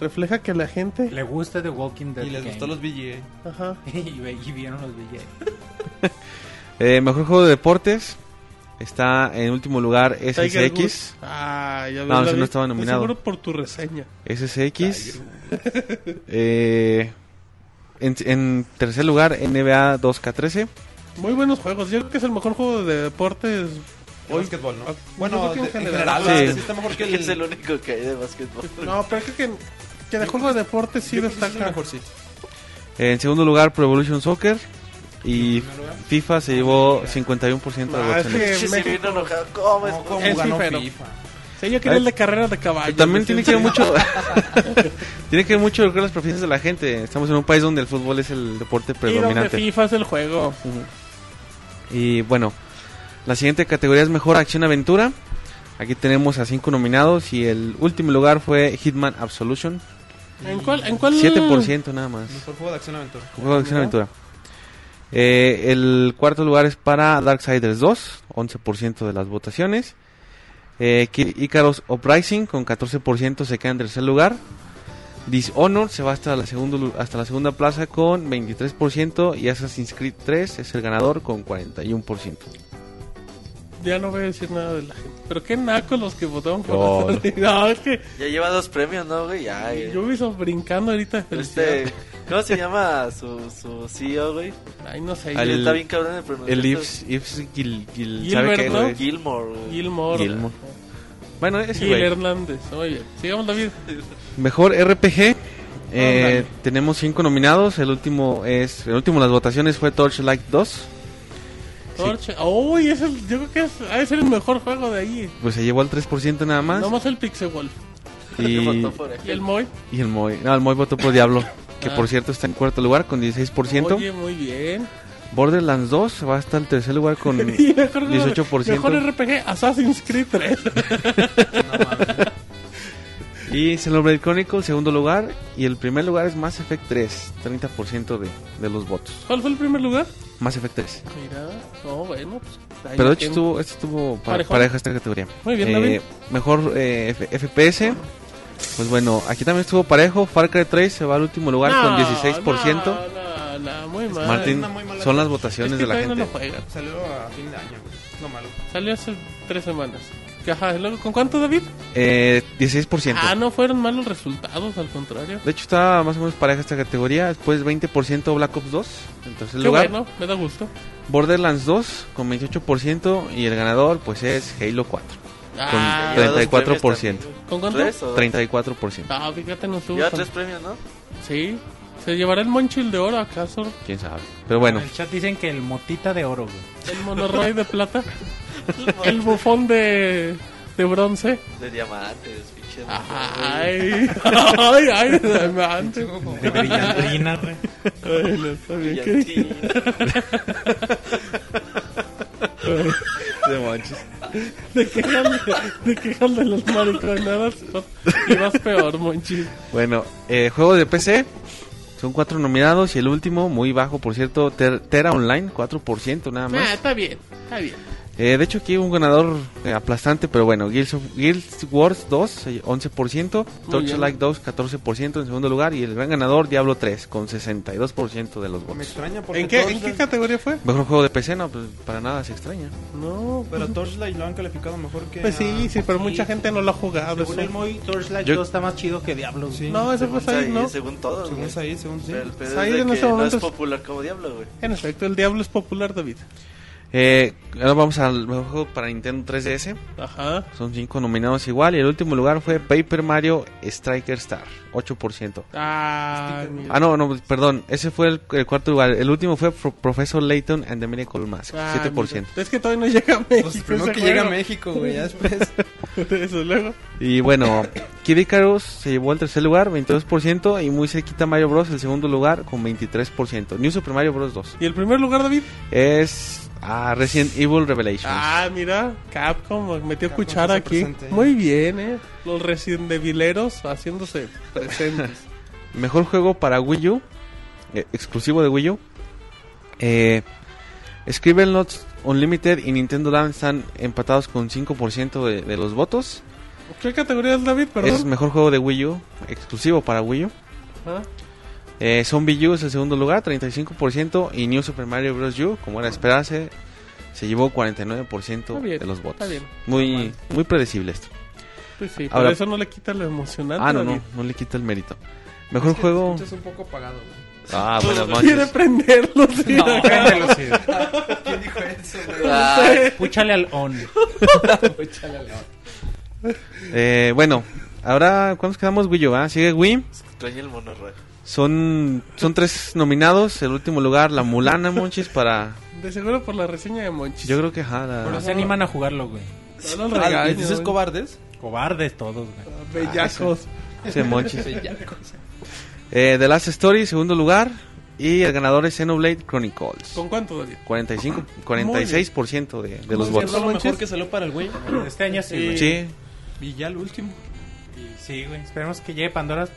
[0.00, 1.10] Refleja que la gente...
[1.10, 2.24] Le gusta The Walking Dead.
[2.24, 2.50] Y les Game.
[2.50, 3.16] gustó los VGA.
[3.48, 3.76] Ajá.
[3.92, 6.10] y, vieron los VJ.
[6.78, 8.18] Eh, mejor juego de deportes.
[8.78, 11.14] Está en último lugar SSX.
[11.22, 12.98] Ah, ya No, no estaba nominado.
[12.98, 14.04] Seguro por tu reseña.
[14.28, 15.20] SSX.
[16.28, 17.10] Eh,
[18.00, 20.68] en, en tercer lugar, NBA 2K13.
[21.18, 21.90] Muy buenos juegos.
[21.90, 23.68] Yo creo que es el mejor juego de deportes.
[24.28, 24.84] Hoy- básquetbol, ¿no?
[24.88, 26.22] Ah, Bueno, de- en en general.
[26.24, 26.58] general, Sí.
[26.60, 27.14] está mejor que el...
[27.14, 28.64] Es el único que hay de básquetbol.
[28.84, 29.50] No, pero creo que,
[30.10, 31.64] que de juego de deportes sí destaca.
[31.66, 31.98] mejor, sí.
[32.98, 34.58] En segundo lugar, Pro Evolution Soccer.
[35.26, 35.62] Y?
[36.08, 38.84] FIFA se llevó 51% de Ah, es votaciones.
[38.84, 39.46] que enojado.
[39.52, 39.94] ¿Cómo es?
[40.08, 40.58] ¿cómo Es ganó.
[40.58, 41.04] FIFA?
[41.60, 42.96] Sí, yo quería el de carreras de caballos.
[42.96, 43.92] También tiene que ver mucho
[45.30, 47.02] tiene que ver mucho con las preferencias de la gente.
[47.02, 49.56] Estamos en un país donde el fútbol es el deporte Y donde predominante.
[49.56, 50.52] FIFA es el juego.
[51.90, 52.52] Y bueno,
[53.24, 55.12] la siguiente categoría es mejor acción aventura.
[55.78, 59.80] Aquí tenemos a cinco nominados y el último lugar fue Hitman Absolution,
[60.44, 60.84] ¿En cuál?
[60.86, 61.14] ¿En cuál?
[61.14, 62.30] 7% nada más.
[62.30, 63.24] Mejor juego de acción aventura.
[63.36, 64.08] Juego de acción aventura.
[65.12, 69.94] Eh, el cuarto lugar es para Darksiders 2, 11% de las votaciones.
[70.78, 74.36] Eh, Ki- Icaros Uprising con 14% se queda en tercer lugar.
[75.26, 80.14] Dishonored se va hasta la, segundo, hasta la segunda plaza con 23% y Assassin's Creed
[80.24, 82.36] 3 es el ganador con 41%.
[83.86, 85.10] Ya no voy a decir nada de la gente.
[85.28, 87.36] Pero qué naco los que votaron por No, Assassin's Creed.
[87.38, 89.44] No, es que Ya lleva dos premios, ¿no, güey?
[89.44, 91.74] Ya, yo me hizo brincando ahorita de felicidad.
[91.74, 91.92] Este,
[92.28, 94.52] ¿Cómo se llama su, su CEO, güey?
[94.86, 95.34] Ay, no sé.
[95.34, 96.58] Yo- Está bien cabrón de pronunciar.
[96.58, 98.82] El Ives, Ives Gil, Gil- Gilbert, ¿sabe qué, ¿no?
[98.82, 98.94] güey?
[98.94, 99.70] Gilmore, güey.
[99.70, 100.22] Gilmore.
[100.24, 100.54] Gilmore.
[101.40, 102.02] Bueno, ese Gil güey.
[102.02, 102.58] Hernández.
[102.72, 103.02] Muy bien.
[103.20, 103.68] Sigamos, David.
[104.36, 105.36] Mejor RPG.
[105.92, 107.78] eh, tenemos cinco nominados.
[107.78, 110.80] El último es el último en las votaciones fue Torchlight 2.
[111.96, 112.30] Torch.
[112.44, 115.30] Uy, es el, yo creo que es, ha de ser el mejor juego de ahí.
[115.42, 116.80] Pues se llevó al 3% nada más.
[116.80, 117.70] Nomás el Pixel Wolf.
[118.38, 118.42] y.
[119.26, 119.66] Y el Moy.
[119.92, 120.38] y el Moy.
[120.44, 121.42] No, el Moy votó por Diablo.
[121.80, 121.96] Que Ah.
[121.96, 123.96] por cierto está en cuarto lugar con 16%.
[123.96, 124.86] Oye, muy bien.
[125.32, 127.56] Borderlands 2 va hasta el tercer lugar con mejor,
[128.08, 128.66] 18%.
[128.70, 130.58] Mejor RPG, Assassin's Creed 3.
[133.56, 135.30] Y Xenoblade Chronicles segundo lugar.
[135.56, 137.32] Y el primer lugar es Mass Effect 3.
[137.44, 138.28] 30% de,
[138.60, 139.14] de los votos.
[139.26, 140.06] ¿Cuál fue el primer lugar?
[140.40, 141.02] Mass Effect 3.
[141.22, 141.48] Mira.
[141.84, 142.40] No, bueno.
[142.82, 144.54] Pues, Pero de hecho estuvo, estuvo pa- Parejón.
[144.56, 145.26] pareja esta categoría.
[145.44, 146.00] Muy bien, Eh, David.
[146.30, 147.94] Mejor eh, FPS.
[148.76, 150.26] Pues bueno, aquí también estuvo parejo.
[150.26, 152.84] Far Cry 3 se va al último lugar con No, 16%.
[152.84, 154.26] No, no, muy mal.
[154.28, 156.08] Martín, una muy mala son las votaciones Es que de la gente.
[156.14, 156.60] no lo juegan.
[156.72, 157.96] Salió a fin de año, güey.
[158.22, 158.48] No malo.
[158.72, 159.14] Salió hace
[159.48, 160.00] tres semanas.
[160.46, 161.60] Que, Ajá, ¿y luego con cuánto, David?
[161.94, 163.16] Eh, 16%.
[163.20, 165.40] Ah, no fueron malos resultados, al contrario.
[165.44, 167.26] De hecho está más o menos pareja esta categoría.
[167.26, 168.88] Después 20% Black Ops 2
[169.26, 169.88] en tercer Qué lugar.
[169.90, 170.68] bueno, me da gusto.
[171.08, 175.06] Borderlands 2 con 28% y el ganador pues es Halo 4
[175.58, 176.48] Ah, dos 34%.
[176.48, 177.34] premios también, güey.
[177.48, 177.78] ¿Con cuánto?
[177.78, 178.16] ¿Tres o dos?
[178.16, 179.04] 34%.
[179.08, 180.76] Ah, fíjate, no estuvo Lleva tan- tres premios, ¿no?
[181.26, 181.58] Sí.
[182.04, 183.66] ¿Se llevará el Monchil de oro acaso?
[183.84, 184.20] Quién sabe.
[184.46, 186.96] Pero bueno, En el chat dicen que el motita de oro, güey.
[186.96, 188.04] ¿El monorroy de plata?
[189.04, 190.36] ¿El bufón de,
[190.76, 191.38] de bronce?
[191.60, 192.84] De diamantes, pinche.
[192.88, 196.06] Ay, ay, ay, de diamante.
[196.42, 197.54] De brillantrina, güey.
[198.02, 199.04] Bueno, está bien.
[199.04, 199.46] ¿qué.
[204.74, 205.24] Te quejan
[205.84, 207.54] de, quejan de los mariconadas
[208.28, 209.48] y vas peor, Monchil.
[209.72, 211.24] bueno, eh, juego de PC
[212.00, 216.46] son cuatro nominados y el último muy bajo, por cierto, Ter- Terra Online 4% nada
[216.46, 216.72] Ah, más.
[216.74, 217.74] está bien, está bien.
[218.18, 219.36] Eh, de hecho aquí un ganador
[219.66, 225.74] eh, aplastante, pero bueno, Guild, Wars 2 eh, 11%, Torchlight 2 14% en segundo lugar
[225.74, 228.82] y el gran ganador Diablo 3 con 62% de los Me votos.
[228.86, 230.56] extraña porque ¿En qué, ¿En qué categoría fue?
[230.64, 232.70] Mejor juego de PC, no, pues para nada se extraña.
[232.98, 235.20] No, Pero Torchlight lo han calificado mejor que.
[235.20, 237.16] pues sí, a- sí, pero mucha gente no lo ha jugado.
[237.18, 239.52] Según el Moy, Torchlight Yo- 2 está más chido que Diablo.
[239.52, 239.68] Sí.
[239.68, 240.70] No, eso fue ahí, ¿no?
[240.70, 242.14] Según todos, Según ahí, según sí.
[242.38, 244.46] Pero Said es de en que ese no es- popular como Diablo, güey.
[244.62, 246.16] En efecto, el diablo es popular, David.
[246.92, 249.76] Eh, ahora vamos al mejor juego para Nintendo 3DS.
[249.98, 250.44] Ajá.
[250.56, 255.42] Son cinco nominados igual y el último lugar fue Paper Mario Striker Star, 8%.
[255.52, 256.44] Ah.
[256.70, 258.92] Ah, no, no, perdón, ese fue el, el cuarto lugar.
[258.92, 261.92] El último fue Pro- Professor Layton and the Miracle Mask, Ah, 7%.
[262.14, 262.26] mira.
[262.36, 263.48] Es que todavía no llega a México.
[263.52, 264.30] Pues primero que llega a.
[264.30, 265.32] México, güey, ya después.
[266.10, 266.72] Eso luego.
[267.00, 267.64] Y bueno,
[268.04, 271.68] Kid Icarus se llevó el tercer lugar, 22%, y muy cerquita Mario Bros.
[271.70, 273.58] el segundo lugar con 23%.
[273.58, 274.32] New Super Mario Bros.
[274.34, 275.42] 2 ¿Y el primer lugar, David?
[275.70, 278.06] es ah, Resident Evil Revelations.
[278.06, 280.68] Ah, mira, Capcom metió Capcom cuchara aquí.
[280.80, 281.08] presente.
[281.10, 281.98] Muy bien, eh.
[282.24, 285.10] Los Resident Evileros haciéndose presentes.
[285.74, 287.02] Mejor juego para Wii U,
[287.74, 288.78] eh, exclusivo de Wii U.
[289.78, 290.22] Eh,
[291.10, 296.22] Scribblenauts Unlimited y Nintendo Land están empatados con 5% de, de los votos.
[296.80, 297.68] ¿Qué categoría es David?
[297.84, 300.30] Es mejor juego de Wii U, exclusivo para Wii U.
[300.86, 301.02] Ah,
[301.80, 304.30] Eh, Zombie U es el segundo lugar, 35%.
[304.34, 305.38] Y New Super Mario Bros.
[305.40, 306.50] U, como era de esperarse,
[307.12, 309.20] se llevó 49% Está bien, de los votos.
[309.20, 309.42] está bien.
[309.66, 311.08] Muy, muy predecible esto.
[311.78, 313.62] Pues sí, Ahora- pero eso no le quita lo emocionante.
[313.66, 314.96] Ah, no, no, no le quita el mérito.
[315.50, 316.14] Mejor Es que juego.
[316.14, 317.26] escuchas un poco apagado, güey.
[317.52, 318.50] Ah, buenas Quiere noches.
[318.50, 319.52] prenderlo, sí.
[319.54, 320.42] No, préndelo, sí.
[321.24, 322.18] ¿Quién dijo eso, güey?
[322.32, 323.78] Ah, Púchale al on.
[326.72, 327.44] Eh, bueno,
[327.84, 329.14] ahora, ¿cuántos quedamos Wii U?
[329.14, 329.28] ah?
[329.28, 329.84] Sigue Wii.
[330.10, 330.92] extraña el monorroy.
[331.26, 333.42] Son, son tres nominados.
[333.42, 335.54] El último lugar, la Mulana Monchis para.
[335.82, 337.26] De seguro por la reseña de Monchis.
[337.26, 339.22] Yo creo que ajá, la- No se animan a jugarlo, güey.
[339.76, 340.64] No los Ah, regaño, ¿les dices güey.
[340.64, 341.18] cobardes?
[341.40, 342.14] Cobardes todos,
[342.72, 342.86] güey.
[342.86, 343.40] Bellacos.
[343.92, 344.44] Sí, Monchis.
[345.92, 347.50] Eh, The Last Story, segundo lugar.
[347.98, 349.92] Y el ganador es Xenoblade Chronicles.
[349.94, 350.56] ¿Con cuánto, David?
[350.66, 353.24] 45, 46% de, de los ¿Cómo se votos.
[353.34, 354.50] ¿Es lo mejor que salió para el güey?
[354.86, 355.56] Este año sí, güey.
[355.58, 355.86] Sí,
[356.40, 357.10] Y ya el último.
[357.76, 358.40] Y Sí, güey.
[358.42, 359.48] Esperemos que llegue Pandora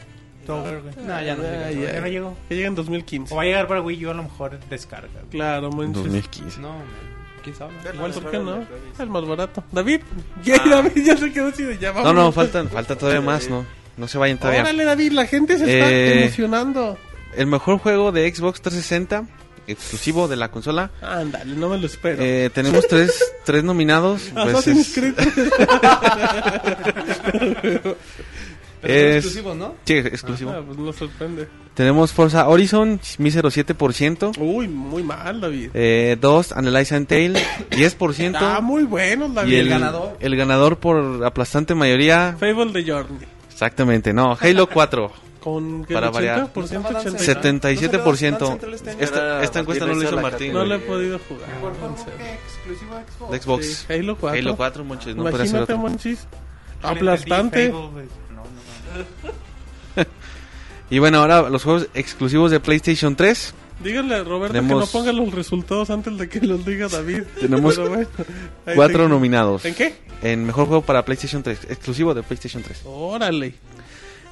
[0.50, 1.44] No, ya no.
[1.44, 1.72] Ya, llega.
[1.72, 1.94] ya.
[1.94, 2.38] Ya no llegó.
[2.50, 3.34] Que llega en 2015.
[3.34, 5.08] O va a llegar para Wii U a lo mejor en descarga.
[5.14, 5.26] güey.
[5.30, 6.04] Claro, manches.
[6.04, 6.60] 2015.
[6.62, 6.82] No, man.
[7.44, 7.74] ¿quién sabe?
[7.94, 8.66] Igual, ¿por qué no?
[9.00, 9.64] El más barato.
[9.72, 10.02] David.
[10.44, 11.04] ¿Qué, David?
[11.06, 12.16] Ya se quedó así de ya No, vamos.
[12.16, 13.66] no, faltan, falta todavía más, no.
[13.98, 14.62] No se vayan todavía.
[14.62, 16.98] Órale, David, la gente se está Eh, emocionando.
[17.36, 19.26] El mejor juego de Xbox 360,
[19.68, 20.92] exclusivo de la consola.
[21.02, 22.22] Ándale, no me lo espero.
[22.24, 24.30] Eh, tenemos tres, tres nominados.
[24.34, 25.16] Pues Assassin's es- Creed.
[28.82, 29.76] Pero Es- son exclusivos, ¿no?
[29.86, 30.52] Sí, exclusivo.
[30.52, 31.48] Ah, pues no sorprende.
[31.74, 34.32] Tenemos Forza Horizon, mísero 7%.
[34.38, 35.70] Uy, muy mal, David.
[35.74, 37.38] Eh, dos, Analyze and Tail,
[37.72, 38.38] 10%.
[38.40, 39.52] Ah, muy bueno, David.
[39.52, 40.18] y el, ganador?
[40.20, 42.36] el ganador por aplastante mayoría.
[42.40, 43.20] Fable de Journey.
[43.52, 44.38] Exactamente, no.
[44.40, 46.54] Halo 4, Con ¿qué, Para el variar.
[46.54, 47.18] 80%, No, 80%.
[47.18, 48.40] 77%.
[48.62, 49.42] ¿No este Esta, año?
[49.44, 50.52] esta encuesta no lo hizo Martín.
[50.52, 51.48] No le he podido jugar.
[52.46, 53.32] Exclusivo de Xbox?
[53.32, 53.66] De Xbox.
[53.88, 54.40] Sí, Halo 4.
[54.40, 55.76] Halo 4, monches, no Imagínate.
[55.76, 56.28] Monchis.
[56.84, 57.72] Aplastante.
[57.72, 58.08] Fable,
[60.92, 63.54] Y bueno, ahora los juegos exclusivos de PlayStation 3.
[63.84, 67.24] Díganle a Roberto que no ponga los resultados antes de que los diga David.
[67.40, 68.08] Tenemos bueno,
[68.74, 69.64] Cuatro nominados.
[69.66, 69.94] ¿En qué?
[70.24, 72.82] En mejor juego para PlayStation 3, exclusivo de PlayStation 3.
[72.86, 73.54] Órale.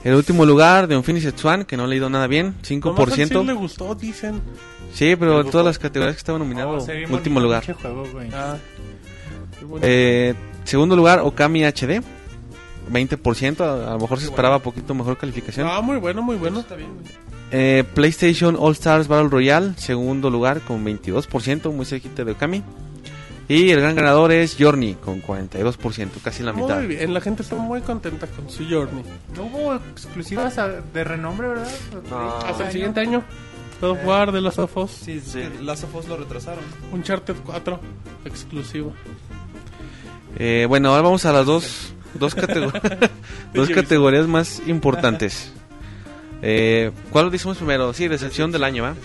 [0.03, 3.27] El último lugar de Unfinished Swan, que no he leído nada bien, Nomás al 5%.
[3.27, 4.41] Sid le gustó, dicen.
[4.93, 7.63] Sí, pero en todas las categorías que estaba Oh, nominado, se ve último lugar.
[7.71, 8.03] juego.
[8.33, 8.57] Ah.
[9.81, 12.01] Eh, segundo lugar, Okami HD,
[12.91, 13.61] 20%.
[13.61, 15.67] A, a lo mejor se esperaba poquito mejor calificación.
[15.69, 16.63] Ah, muy bueno, muy bueno.
[17.51, 22.63] Eh, PlayStation All Stars Battle Royale, segundo lugar con 22%, muy cerquita de Okami.
[23.49, 26.79] Y el gran ganador es Journey con 42%, casi la mitad.
[26.79, 29.03] Muy bien, la gente está muy contenta con su Journey.
[29.37, 30.57] No hubo exclusivas
[30.93, 31.71] de renombre, ¿verdad?
[32.09, 32.29] No.
[32.39, 33.23] Hasta el siguiente año.
[33.79, 34.91] God of War de los of Us.
[34.91, 35.43] Sí, Sí.
[35.43, 35.63] sí.
[35.63, 36.63] Last of Us lo retrasaron.
[36.91, 37.79] Uncharted 4,
[38.25, 38.91] exclusivo.
[40.37, 42.71] Eh, bueno, ahora vamos a las dos, dos, catego-
[43.53, 45.51] dos categorías más importantes.
[46.43, 47.91] Eh, ¿Cuál decimos primero?
[47.93, 48.95] Sí, decepción del año,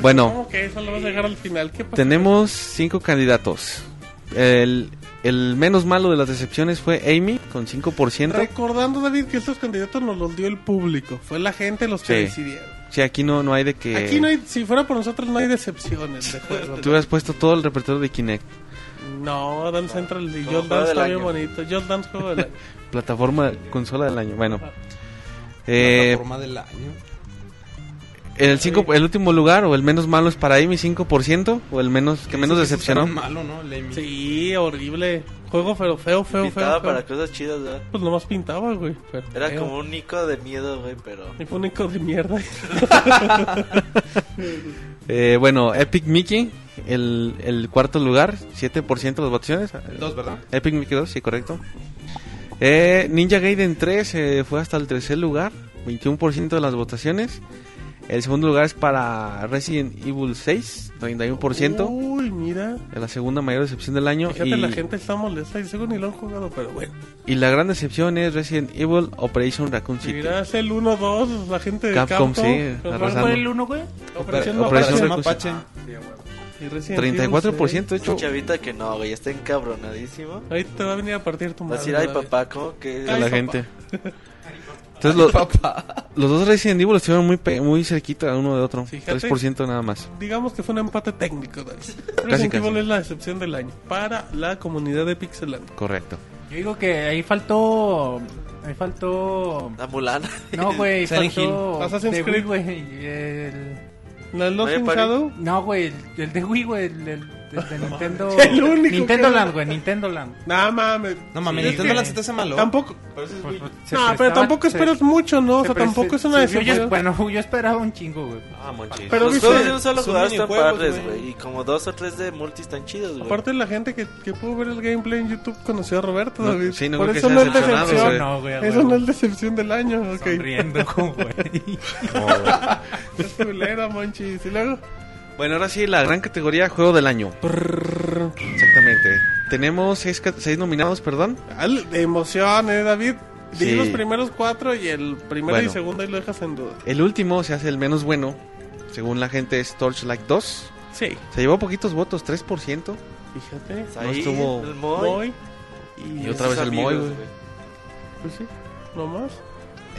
[0.00, 0.28] Bueno.
[0.30, 1.70] ¿cómo que eso lo vas a dejar al final?
[1.70, 1.96] ¿Qué pasa?
[1.96, 3.82] Tenemos cinco candidatos.
[4.34, 4.88] El,
[5.24, 8.32] el menos malo de las decepciones fue Amy, con 5%.
[8.32, 11.20] Recordando, David, que estos candidatos nos los dio el público.
[11.22, 12.22] Fue la gente los que Sí.
[12.24, 12.64] decidieron.
[12.88, 13.94] Sí, aquí no, no hay de que...
[13.96, 16.40] Aquí no hay, si fuera por nosotros, no hay decepciones de.
[16.80, 18.44] Tú puesto todo el repertorio de Kinect.
[19.22, 21.62] No, Dance Central y Just Dance está bien bonito.
[21.68, 22.48] Just Dance juego del año.
[22.90, 24.36] Plataforma, consola del año.
[24.36, 24.60] Bueno.
[25.66, 26.92] Eh, Plataforma del año.
[28.36, 31.60] el, cinco, el último lugar o el menos malo es para Amy, 5%.
[31.70, 33.06] O el menos que menos sí decepcionó.
[33.06, 33.60] malo, ¿no?
[33.60, 33.94] El Amy.
[33.94, 35.22] Sí, horrible.
[35.52, 36.80] Juego feo, feo, feo, Pintaba feo.
[36.80, 36.90] feo.
[36.90, 37.82] para cosas chidas, ¿verdad?
[37.92, 38.96] Pues nomás pintaba, güey.
[39.12, 39.60] pero Era feo.
[39.60, 41.26] como un Nico de miedo, güey, pero...
[41.38, 42.40] Y fue un icono de mierda.
[45.08, 46.50] Eh, bueno, Epic Mickey,
[46.86, 49.72] el, el cuarto lugar, 7% de las votaciones.
[49.98, 50.38] Dos, ¿verdad?
[50.52, 51.58] Epic Mickey 2, sí, correcto.
[52.60, 55.50] Eh, Ninja Gaiden 3 eh, fue hasta el tercer lugar,
[55.86, 57.42] 21% de las votaciones.
[58.08, 61.86] El segundo lugar es para Resident Evil 6, 31%.
[61.88, 62.76] Uy, mira.
[62.92, 64.30] Es la segunda mayor decepción del año.
[64.30, 66.92] Fíjate, y, la gente está molesta y según ni lo han jugado, pero bueno.
[67.26, 70.14] y la gran decepción es Resident Evil Operation Raccoon City.
[70.14, 72.44] Mira, es el 1-2, la gente de Capcom, Capcom.
[72.44, 72.76] sí.
[72.82, 73.82] ¿Cuál fue el uno, güey?
[74.18, 75.50] Operación Operación Mapache.
[75.50, 76.22] Raccoon Mapache.
[76.60, 78.16] Y Resident Evil 34% de hecho.
[78.16, 80.42] chavita que no, güey, está encabronadísimo.
[80.50, 81.92] Ahí te va a venir a partir tu Va a madre.
[81.92, 83.06] decir, ay, papá, ¿cómo que...?
[83.08, 83.30] a Ay, la papá.
[83.30, 83.64] gente.
[85.04, 85.34] Entonces los,
[86.14, 88.86] los dos Resident Evil estuvieron muy, pe- muy cerquita uno de otro.
[88.86, 89.28] Fíjate.
[89.28, 90.08] 3% nada más.
[90.20, 91.62] Digamos que fue un empate técnico.
[92.24, 92.56] Resident casi.
[92.66, 95.68] Evil es la decepción del año para la comunidad de Pixeland.
[95.74, 96.16] Correcto.
[96.50, 98.20] Yo digo que ahí faltó.
[98.64, 99.72] Ahí faltó.
[99.76, 100.28] La mulana.
[100.56, 101.82] No, güey, faltó.
[101.82, 102.46] Assassin's Creed.
[102.46, 102.60] Güey.
[103.04, 103.78] El...
[104.34, 104.72] ¿La Lost?
[105.38, 106.84] No, güey, el, el de Wii, güey.
[106.86, 108.36] El, el- de Nintendo.
[108.38, 110.32] El único Nintendo que- Land, güey, Nintendo Land.
[110.46, 111.16] No mames.
[111.34, 112.56] No mames, Sí, Nintendo es la que se te hace malo.
[112.56, 112.96] Tampoco.
[113.14, 113.30] Pues,
[113.84, 115.58] se No, pero tampoco se- esperas mucho, ¿no?
[115.58, 116.88] O se sea, tampoco es una decepción.
[116.88, 118.40] Bueno, yo esperaba un chingo, güey.
[118.62, 119.06] Ah, monchis.
[119.10, 121.28] Pero Los viste- juegos de un solo jugador están padres, güey.
[121.30, 123.24] Y como dos o tres de multi están chidos, güey.
[123.26, 126.48] Aparte la gente que, que pudo ver el gameplay en YouTube conoció a Roberto, No,
[126.52, 126.72] David.
[126.72, 128.06] sí, no Por eso no es decepción.
[128.06, 128.18] güey.
[128.18, 130.24] No, güey, Eso no es decepción del año, ok.
[130.24, 131.78] Sonriendo, güey.
[133.18, 134.44] Es culera, monchis.
[134.46, 134.78] Y luego...
[135.42, 137.32] Bueno, ahora sí, la gran categoría Juego del Año.
[137.42, 139.20] Exactamente.
[139.50, 140.22] Tenemos seis,
[140.56, 141.36] nominados, perdón.
[141.58, 143.14] Al- De emoción, eh, David.
[143.52, 143.72] Sí.
[143.74, 146.74] los primeros cuatro y el primero y segundo ahí lo dejas en duda.
[146.86, 148.36] El último se hace el menos bueno.
[148.92, 150.70] Según la gente es Torchlight 2.
[150.92, 151.18] Sí.
[151.34, 152.94] Se llevó poquitos votos, 3%.
[153.34, 153.84] Fíjate.
[153.98, 155.10] Ahí, no estuvo el Moy.
[155.10, 155.32] Moy.
[156.22, 157.00] Y otra vez el Moy.
[158.22, 158.46] Pues sí,
[158.94, 159.32] nomás.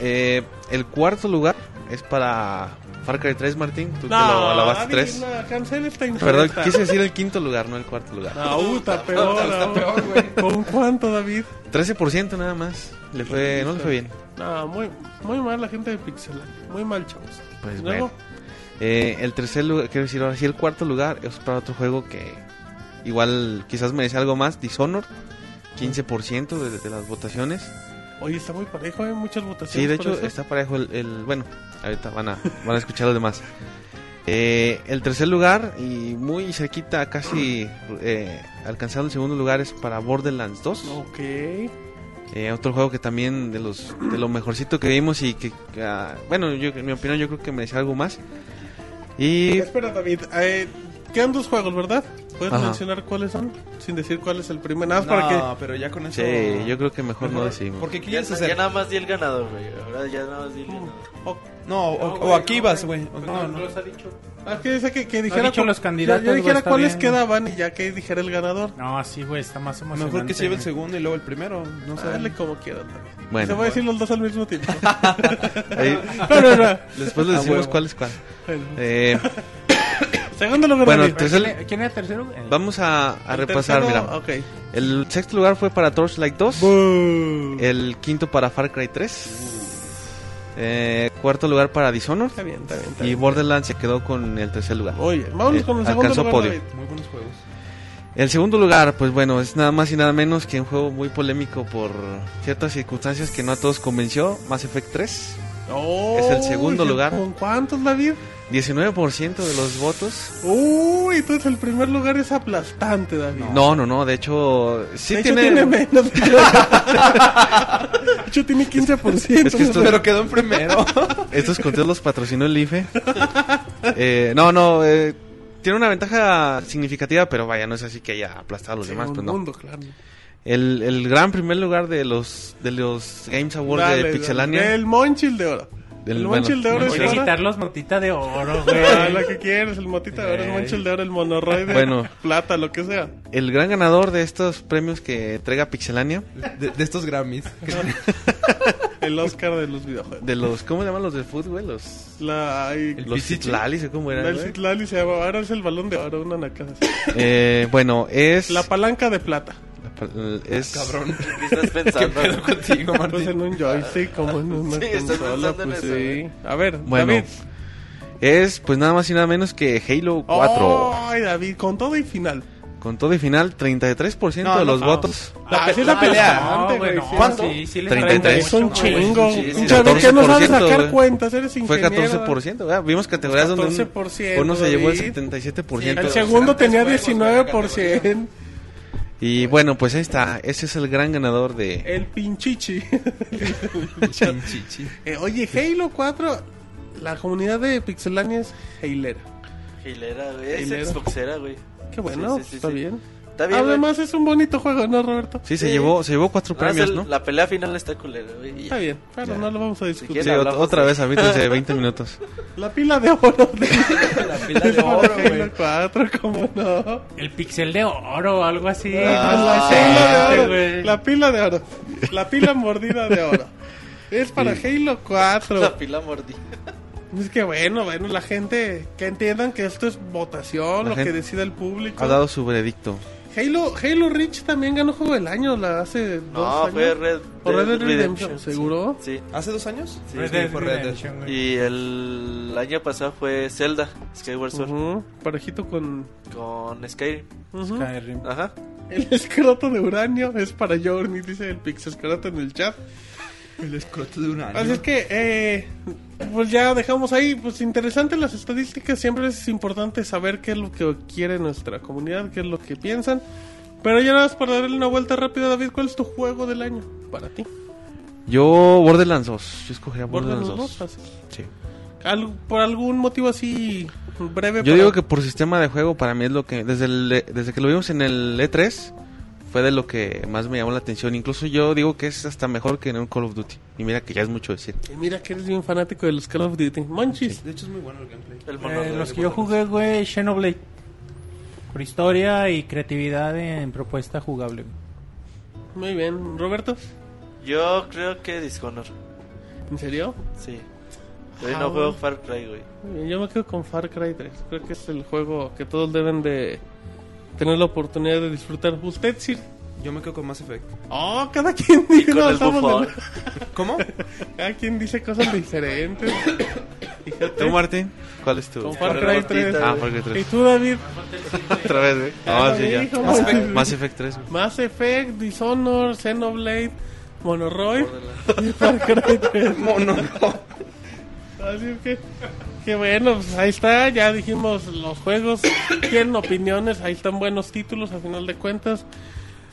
[0.00, 1.54] Eh, el cuarto lugar
[1.90, 3.90] es para Far Cry 3, Martín.
[3.92, 5.20] Tú que No, lo alabaste David, 3.
[5.20, 8.34] no, cancela esta Perdón, quise decir el quinto lugar, no el cuarto lugar.
[8.36, 9.36] No, uh, está peor.
[10.36, 10.42] no.
[10.42, 11.44] ¿Con cuánto, David?
[11.72, 12.92] 13% nada más.
[13.12, 14.08] Le fue, no le fue bien.
[14.38, 14.90] No, muy,
[15.22, 16.34] muy mal la gente de Pixel.
[16.72, 17.28] Muy mal, chavos.
[17.62, 18.10] Pues bueno.
[18.80, 22.04] Eh, el tercer lugar, quiero decir ahora sí, el cuarto lugar es para otro juego
[22.08, 22.34] que
[23.04, 25.04] igual quizás merece algo más, Dishonored,
[25.78, 27.70] 15% de, de las votaciones.
[28.20, 29.72] Oye, está muy parejo, hay muchas votaciones.
[29.72, 30.26] Sí, de hecho eso.
[30.26, 31.44] está parejo el, el- bueno,
[31.82, 33.42] ahorita van a, van a escuchar los demás.
[34.26, 37.68] Eh, el tercer lugar y muy cerquita, casi
[38.00, 40.84] eh, alcanzando el segundo lugar es para Borderlands 2.
[40.88, 41.18] Ok.
[42.32, 45.52] Eh, otro juego que también de los de lo mejorcito que vimos y que,
[45.82, 48.18] ah, bueno, yo en mi opinión yo creo que merece algo más.
[49.18, 50.20] Y Espera, David.
[50.40, 50.66] eh,
[51.12, 52.02] quedan dos juegos, ¿verdad?
[52.38, 52.64] ¿Puedes Ajá.
[52.64, 53.52] mencionar cuáles son?
[53.78, 54.86] Sin decir cuál es el primero.
[54.88, 55.34] Nada más para que.
[55.36, 56.20] No, pero ya con eso...
[56.20, 57.78] sí, yo creo que mejor no decimos.
[57.80, 58.56] Porque ¿qué Ya, quieres ya hacer?
[58.56, 59.66] nada más di el ganador, güey.
[59.86, 60.88] Ahora ya nada más di el ganador.
[61.26, 63.06] Oh, No, o, o aquí vas, güey.
[63.14, 63.58] O- No, no.
[63.60, 64.10] los ha dicho.
[64.46, 65.44] ah, que dice que, que dijera.
[65.44, 67.12] dicho los candidatos, Ya, ya dijera cuáles bien.
[67.12, 68.70] quedaban y ya que dijera el ganador.
[68.76, 70.12] No, así, güey, está más emocionante.
[70.12, 71.62] Mejor que se lleve el segundo y luego el primero.
[71.86, 72.06] No sé.
[72.08, 73.28] Dale como quieras, David.
[73.30, 73.46] Bueno.
[73.46, 74.70] Se va a decir los dos al mismo tiempo.
[75.78, 75.98] Ahí-
[76.30, 76.78] no, no, no.
[76.96, 78.10] después les decimos cuál es cuál.
[78.46, 79.18] Bueno, Eh,
[80.38, 82.26] Segundo lugar, Bueno, ¿Quién era- ¿Quién era tercero?
[82.36, 84.16] El- vamos a, a El repasar, tercero, mira.
[84.16, 84.28] Ok.
[84.72, 86.60] El sexto lugar fue para Torchlight 2.
[86.60, 87.56] Boo.
[87.60, 89.50] El quinto para Far Cry 3.
[90.56, 92.30] Eh, cuarto lugar para Dishonored.
[92.30, 92.88] Está bien, está bien.
[92.90, 93.20] Está Y bien.
[93.20, 94.94] Borderlands se quedó con el tercer lugar.
[94.98, 96.50] Oye, vámonos Eh, con el segundo alcanzó lugar, podio.
[96.50, 96.62] David.
[96.76, 97.28] Muy buenos juegos.
[98.14, 101.08] El segundo lugar, pues bueno, es nada más y nada menos que un juego muy
[101.08, 101.90] polémico por
[102.44, 104.38] ciertas circunstancias que no a todos convenció.
[104.48, 105.36] Mass Effect 3.
[106.20, 107.10] Es el segundo lugar.
[107.10, 108.12] ¿Con cuántos, David?
[108.52, 110.30] 19% de los votos.
[110.42, 113.44] Uy, entonces el primer lugar es aplastante, David.
[113.52, 115.62] No, no, no, de hecho, sí de hecho, tiene...
[115.62, 116.12] tiene menos.
[116.12, 116.20] de
[118.28, 119.46] hecho, tiene 15%.
[119.46, 120.84] Es que esto- Pero quedó en primero.
[121.32, 122.86] Estos conteos los patrocinó el IFE.
[123.96, 125.14] Eh, no, no, eh,
[125.62, 129.10] tiene una ventaja significativa, pero vaya, no es así que haya aplastado a los demás,
[129.14, 129.32] pues no.
[129.32, 129.78] mundo, claro.
[130.44, 134.12] El, el gran primer lugar de los de los Games Awards Dale, de.
[134.12, 134.74] Pixelania.
[134.74, 135.68] El Monchil de oro.
[136.06, 137.06] El Monchil de oro es Voy a Monchil.
[137.18, 137.20] para...
[137.22, 138.76] quitar los notita de oro, güey.
[138.84, 140.50] Ah, lo que quieres, el motita de oro, el.
[140.50, 142.06] Monchil de oro, el monorroide, Bueno.
[142.22, 143.08] plata, lo que sea.
[143.32, 146.22] El gran ganador de estos premios que entrega Pixelania,
[146.58, 147.44] De, de estos Grammys.
[149.00, 150.24] El Oscar de los videojuegos.
[150.24, 151.66] de los, ¿cómo se llaman los del fútbol, güey?
[151.66, 154.26] Los, La, ay, El los ¿o ¿cómo era?
[154.28, 154.38] el?
[154.38, 156.50] Citlali se llama, ahora es el balón de oro, una.
[157.14, 158.50] Eh, bueno, es...
[158.50, 159.54] La palanca de plata.
[160.48, 161.16] Es Cabrón.
[161.48, 162.20] ¿Qué estás pensando?
[162.20, 165.92] ¿Qué pedo contigo, Pues en un joystick, como en una Sí, consola, pues eso, sí.
[165.92, 166.30] ¿eh?
[166.44, 167.24] A ver, Bueno, David.
[168.20, 170.94] es pues nada más y nada menos que Halo 4.
[171.08, 172.42] Ay, David, con todo y final.
[172.80, 174.86] Con todo y final, 33% No, de los no.
[174.86, 175.32] votos.
[175.50, 176.36] La, Ah, sí es la pelea.
[176.36, 177.02] aplastante, No, güey, güey, no.
[177.10, 177.16] sí.
[177.16, 177.42] ¿Cuánto?
[177.50, 178.46] Sí, sí les 33.
[178.46, 178.94] Es un mucho, güey.
[179.00, 179.30] chingo.
[179.32, 180.90] Sí, sí, Pinche David, que no sabe 14%, sacar güey.
[180.90, 182.26] cuentas, eres Fue ingeniero.
[182.26, 182.82] 14%, ¿verdad?
[182.82, 185.12] Vimos categorías donde un- 14%, uno se llevó el David.
[185.14, 185.98] 77%.
[186.00, 188.26] El segundo tenía 19%.
[189.20, 190.38] Y bueno, pues ahí está.
[190.42, 191.76] Ese es el gran ganador de...
[191.86, 192.82] El pinchichi.
[194.10, 194.86] Chinchichi.
[195.04, 196.36] Eh, oye, Halo 4,
[197.02, 198.52] la comunidad de Pixelania es
[198.82, 199.20] Hailera.
[199.84, 200.72] Hilera, güey.
[200.72, 200.88] Es.
[200.88, 201.56] Xboxera, güey.
[201.92, 202.74] Qué bueno, Sí, sí, sí, está sí.
[202.74, 203.00] bien.
[203.34, 203.70] Está bien, güey.
[203.72, 205.40] Además es un bonito juego, ¿no, Roberto?
[205.42, 205.72] Sí, se Sí.
[205.72, 207.04] llevó se llevó cuatro más premios, el- ¿no?
[207.04, 208.62] La pelea final está culera, güey.
[208.62, 210.22] Está bien, pero no lo vamos a discutir.
[210.22, 212.18] Sí, otra de- vez, avítense 20 minutos.
[212.56, 213.50] La pila de oro.
[213.54, 213.68] De...
[214.28, 215.40] La pila de oro, güey.
[215.42, 217.02] Halo 4, ¿cómo no?
[217.16, 218.94] El pixel de oro o algo así.
[218.96, 220.48] Ah, no la, pila de oro.
[220.48, 220.82] güey.
[220.84, 221.62] la pila de oro.
[222.12, 223.46] La pila mordida de oro.
[224.12, 225.60] Es para Halo 4.
[225.60, 226.38] La pila mordida.
[227.18, 231.12] Es que bueno, bueno, la gente que entiendan que esto es votación, La lo que
[231.12, 232.02] decida el público.
[232.04, 232.96] Ha dado su veredicto.
[233.36, 236.70] Halo, Halo Reach también ganó juego del año la hace dos No, años.
[236.72, 238.96] fue Red, O Red Dead Redemption, ¿seguro?
[239.00, 239.20] Sí.
[239.32, 240.00] ¿Hace dos años?
[240.12, 240.76] Sí, Red sí, Dead fue Red.
[240.78, 241.28] Redemption.
[241.28, 246.06] Y el año pasado fue Zelda, Skyward Sword, Ujú, Parejito con...
[246.34, 247.24] con Skyrim.
[247.52, 247.76] ujú.
[247.76, 248.20] Skyrim.
[248.26, 248.52] Ajá.
[248.90, 252.76] El escroto de uranio es para Journey, dice el Pixescroto en el chat.
[253.64, 254.58] El escroto de un año.
[254.58, 255.68] Así es que, eh,
[256.32, 260.70] pues ya dejamos ahí, pues interesante las estadísticas, siempre es importante saber qué es lo
[260.72, 263.22] que quiere nuestra comunidad, qué es lo que piensan.
[263.82, 266.62] Pero ya nada más para darle una vuelta rápida, David, ¿cuál es tu juego del
[266.62, 267.44] año para ti?
[268.26, 269.64] Yo, Borderlands 2.
[269.68, 270.88] Yo escogería Borderlands, Borderlands 2.
[270.90, 271.10] 2, así.
[271.28, 271.42] Sí.
[272.04, 273.86] Al- por algún motivo así
[274.18, 274.60] breve.
[274.60, 276.64] Yo para- digo que por sistema de juego, para mí es lo que.
[276.64, 278.92] Desde, el- desde que lo vimos en el E3,
[279.54, 281.14] fue de lo que más me llamó la atención.
[281.14, 283.54] Incluso yo digo que es hasta mejor que en un Call of Duty.
[283.78, 284.74] Y mira que ya es mucho decir.
[284.92, 286.80] Y Mira que eres bien fanático de los Call of Duty.
[286.80, 287.44] Monchis.
[287.44, 288.38] De hecho, es muy bueno el gameplay.
[288.48, 290.56] El Eh, mono los que yo jugué, güey, Xenoblade.
[291.72, 294.64] Por historia y creatividad en propuesta jugable.
[294.64, 294.74] güey.
[295.92, 296.36] Muy bien.
[296.36, 296.76] Roberto.
[297.46, 298.90] Yo creo que Dishonored.
[299.70, 300.16] ¿En serio?
[300.36, 300.58] Sí.
[301.46, 301.92] Hoy Ah, no juego.
[301.92, 303.08] Far Cry, güey.
[303.08, 304.32] Yo me quedo con Far Cry 3.
[304.48, 306.58] Creo que es el juego que todos deben de
[307.38, 308.78] tener la oportunidad de disfrutar.
[308.82, 309.38] ¿Usted, Sir?
[309.82, 310.64] Yo me quedo con Mass Effect.
[310.88, 312.84] Oh, cada quien dice, con no, el estamos bufón.
[312.84, 313.76] en- ¿Cómo?
[314.36, 316.10] cada quien dice cosas diferentes.
[317.38, 317.90] ¿Tú, Martín?
[318.22, 318.62] ¿Cuál es tu?
[318.62, 319.42] Con Far Cry el 3.
[319.52, 320.26] Bautista, Ah, Far Cry ¿Y 3.
[320.26, 320.76] tú, David?
[321.64, 322.12] Otra vez, güey.
[322.24, 323.00] Ya Ah, lo sí, ya.
[323.02, 324.30] Mass Effect, Mass Effect 3, güey.
[324.30, 326.70] Mass Effect, Dishonored, Xenoblade,
[327.22, 327.84] Monoroid
[328.42, 329.58] y Far Cry 3.
[329.58, 329.96] Mono.
[331.42, 331.98] Así que,
[332.64, 335.42] que bueno, pues ahí está, ya dijimos los juegos,
[335.90, 338.86] tienen opiniones, ahí están buenos títulos a final de cuentas.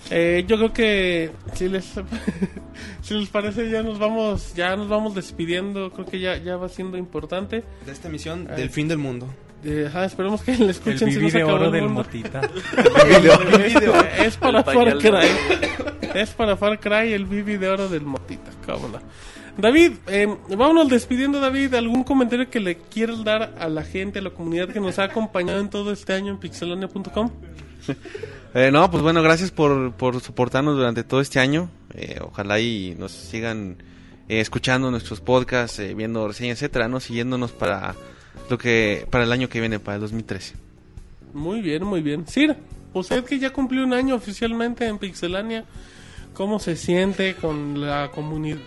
[0.09, 1.85] Eh, yo creo que si les
[3.01, 6.69] si les parece ya nos vamos ya nos vamos despidiendo, creo que ya ya va
[6.69, 7.63] siendo importante.
[7.85, 9.27] De esta misión del fin del mundo.
[9.63, 11.83] Eh, ajá, esperemos que le El escuchen si no se de acabó oro el del
[11.83, 12.03] mundo.
[12.03, 12.41] motita.
[14.25, 15.27] es para El Far Cry.
[16.15, 18.99] Es para Far Cry el Vivi de oro del Motita, cómo no.
[19.57, 21.73] David, eh, vámonos despidiendo, David.
[21.73, 25.03] ¿Algún comentario que le quieras dar a la gente, a la comunidad que nos ha
[25.05, 27.31] acompañado en todo este año en pixelania.com?
[28.53, 31.69] Eh, no, pues bueno, gracias por, por soportarnos durante todo este año.
[31.93, 33.77] Eh, ojalá y nos sigan
[34.27, 36.99] eh, escuchando nuestros podcasts, eh, viendo reseñas, etcétera, ¿no?
[36.99, 37.95] Siguiéndonos para
[38.49, 40.55] lo que para el año que viene, para el 2013.
[41.33, 42.27] Muy bien, muy bien.
[42.27, 42.55] Sir,
[42.93, 45.65] usted que ya cumplió un año oficialmente en Pixelania,
[46.33, 48.59] ¿cómo se siente con la comunidad?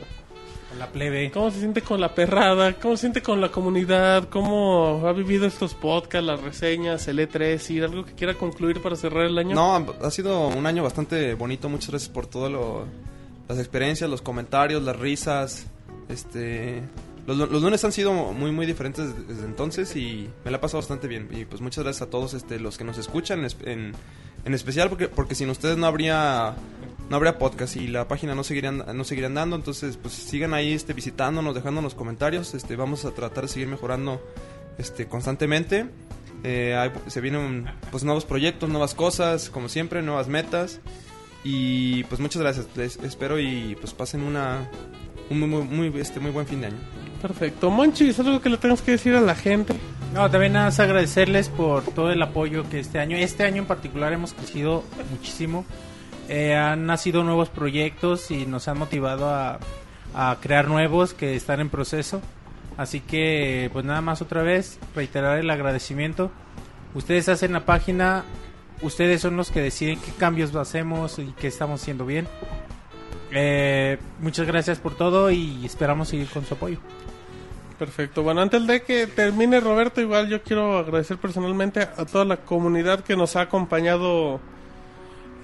[0.75, 1.31] Con la plebe.
[1.31, 2.73] ¿Cómo se siente con la perrada?
[2.73, 4.29] ¿Cómo se siente con la comunidad?
[4.29, 7.71] ¿Cómo ha vivido estos podcasts, las reseñas, el E3?
[7.71, 9.55] ¿Y algo que quiera concluir para cerrar el año?
[9.55, 11.69] No, ha sido un año bastante bonito.
[11.69, 12.87] Muchas gracias por todo lo,
[13.49, 15.69] las experiencias, los comentarios, las risas.
[16.09, 16.83] Este,
[17.25, 20.81] los, los lunes han sido muy muy diferentes desde, entonces y me la he pasado
[20.81, 21.29] bastante bien.
[21.31, 23.93] Y pues muchas gracias a todos este, los que nos escuchan, en,
[24.45, 26.57] en especial porque porque sin ustedes no habría
[27.11, 29.57] no habría podcast y la página no seguiría no seguiría andando.
[29.57, 32.55] Entonces pues sigan ahí este visitándonos, dejándonos comentarios.
[32.55, 34.21] Este, vamos a tratar de seguir mejorando
[34.79, 35.87] este constantemente.
[36.43, 40.81] Eh, hay- se vienen pues nuevos proyectos, nuevas cosas, como siempre, nuevas metas.
[41.43, 42.67] Y pues muchas gracias.
[42.75, 44.69] Les espero y pues pasen una
[45.31, 46.77] un muy, muy, muy, este, muy buen fin de año.
[47.23, 47.71] Perfecto.
[47.71, 49.75] Monchi, ¿es algo que le tengas que decir a la gente?
[50.13, 53.67] No, también nada más agradecerles por todo el apoyo que este año, este año en
[53.67, 55.65] particular hemos crecido muchísimo.
[56.29, 59.59] Eh, han nacido nuevos proyectos y nos han motivado a,
[60.15, 62.21] a crear nuevos que están en proceso.
[62.77, 66.31] Así que, pues nada más otra vez, reiterar el agradecimiento.
[66.95, 68.25] Ustedes hacen la página,
[68.83, 72.27] ustedes son los que deciden qué cambios hacemos y qué estamos haciendo bien.
[73.31, 76.79] Eh, muchas gracias por todo y esperamos seguir con su apoyo.
[77.79, 78.23] Perfecto.
[78.23, 83.01] Bueno, antes de que termine Roberto, igual yo quiero agradecer personalmente a toda la comunidad
[83.01, 84.41] que nos ha acompañado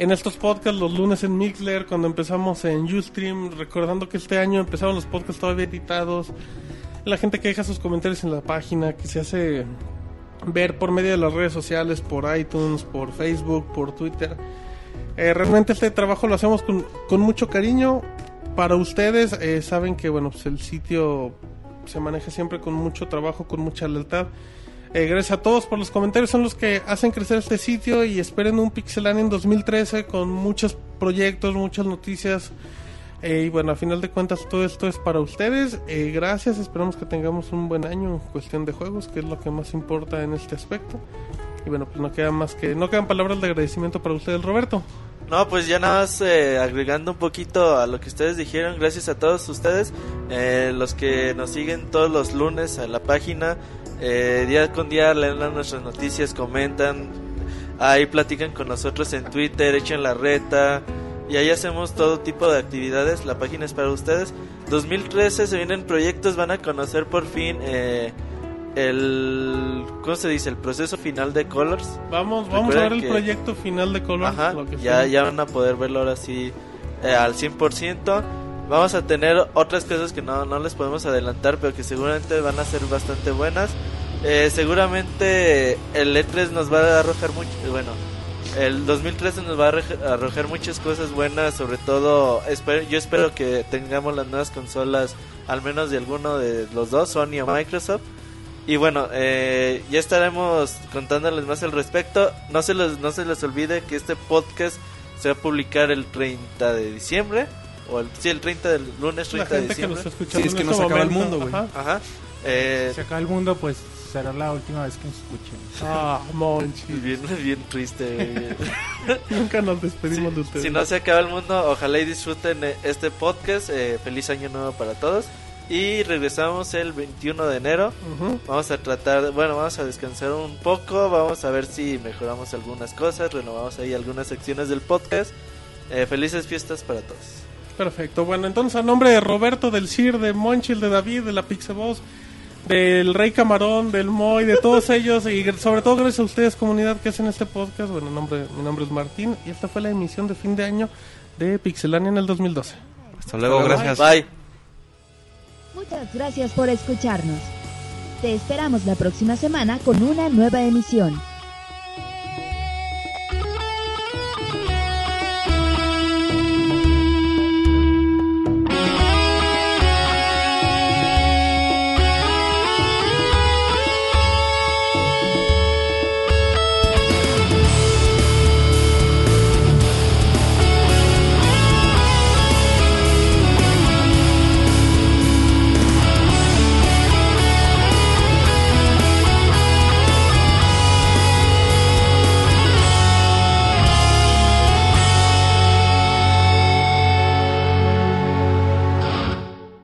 [0.01, 4.61] en estos podcasts los lunes en Mixler, cuando empezamos en Ustream, recordando que este año
[4.61, 6.33] empezaron los podcasts todavía editados,
[7.05, 9.67] la gente que deja sus comentarios en la página, que se hace
[10.47, 14.39] ver por medio de las redes sociales, por iTunes, por Facebook, por Twitter.
[15.19, 18.01] Eh, realmente este trabajo lo hacemos con, con mucho cariño
[18.57, 19.35] para ustedes.
[19.35, 21.35] eh, saben que bueno, pues el sitio
[21.85, 24.29] se maneja siempre con mucho trabajo, con mucha lealtad.
[24.93, 28.19] Eh, gracias a todos por los comentarios, son los que hacen crecer este sitio y
[28.19, 32.51] esperen un Pixelania en 2013 con muchos proyectos, muchas noticias.
[33.23, 35.79] Eh, y bueno, a final de cuentas todo esto es para ustedes.
[35.87, 39.39] Eh, gracias, esperamos que tengamos un buen año en cuestión de juegos, que es lo
[39.39, 40.99] que más importa en este aspecto.
[41.65, 44.83] Y bueno, pues no queda más que no quedan palabras de agradecimiento para ustedes, Roberto.
[45.31, 49.09] No, pues ya nada más eh, agregando un poquito a lo que ustedes dijeron, gracias
[49.09, 49.93] a todos ustedes,
[50.29, 53.57] eh, los que nos siguen todos los lunes a la página,
[54.01, 57.11] eh, día con día leen nuestras noticias, comentan,
[57.79, 60.83] ahí platican con nosotros en Twitter, echan la reta,
[61.29, 64.35] y ahí hacemos todo tipo de actividades, la página es para ustedes.
[64.69, 68.13] 2013 se vienen proyectos, van a conocer por fin eh,
[68.77, 70.49] el, ¿cómo se dice?
[70.49, 71.99] El proceso final de Colors.
[72.11, 74.29] Vamos, vamos a ver el que- proyecto final de Color.
[74.29, 76.53] Ajá, lo que ya, ya van a poder verlo ahora sí
[77.03, 78.23] eh, al 100%.
[78.71, 82.59] Vamos a tener otras cosas que no, no les podemos adelantar, pero que seguramente van
[82.59, 83.71] a ser bastante buenas.
[84.25, 87.91] Eh, seguramente el E3 nos va a arrojar mucho, bueno,
[88.59, 92.43] el 2013 nos va a arroj- arrojar muchas cosas buenas, sobre todo,
[92.89, 95.15] yo espero que tengamos las nuevas consolas,
[95.49, 98.03] al menos de alguno de los dos, Sony o Microsoft.
[98.67, 102.31] Y bueno, eh, ya estaremos contándoles más al respecto.
[102.51, 104.77] No se, les, no se les olvide que este podcast
[105.19, 107.47] se va a publicar el 30 de diciembre.
[107.91, 110.27] O el, sí, el 30 del lunes La 30 de que nos diciembre.
[110.31, 111.49] Sí, es que este no se acaba el mundo, güey.
[111.55, 111.69] ajá.
[111.75, 112.01] Ajá.
[112.45, 113.77] Eh, Si acaba el mundo, pues
[114.13, 115.59] será la última vez que nos escuchen.
[115.83, 116.85] Ah, Monchi.
[116.89, 118.57] bien, bien triste.
[119.07, 119.19] güey.
[119.41, 120.63] Nunca nos despedimos de ustedes.
[120.65, 123.69] si no se acaba el mundo, ojalá y disfruten eh, este podcast.
[123.71, 125.27] Eh, feliz año nuevo para todos.
[125.69, 127.93] Y regresamos el 21 de enero.
[128.49, 132.93] Vamos a tratar, bueno, vamos a descansar un poco, vamos a ver si mejoramos algunas
[132.93, 135.31] cosas, renovamos ahí algunas secciones del podcast.
[135.93, 137.40] Eh, felices fiestas para todos.
[137.81, 138.27] Perfecto.
[138.27, 142.03] Bueno, entonces a nombre de Roberto, del Sir, de Monchil, de David, de la Pixeboss,
[142.69, 147.01] del Rey Camarón, del Moy, de todos ellos y sobre todo gracias a ustedes, comunidad,
[147.01, 147.91] que hacen este podcast.
[147.91, 150.91] Bueno, nombre, mi nombre es Martín y esta fue la emisión de fin de año
[151.39, 152.75] de Pixelania en el 2012.
[153.19, 153.99] Hasta luego, gracias.
[153.99, 154.27] Bye.
[155.75, 157.41] Muchas gracias por escucharnos.
[158.21, 161.19] Te esperamos la próxima semana con una nueva emisión.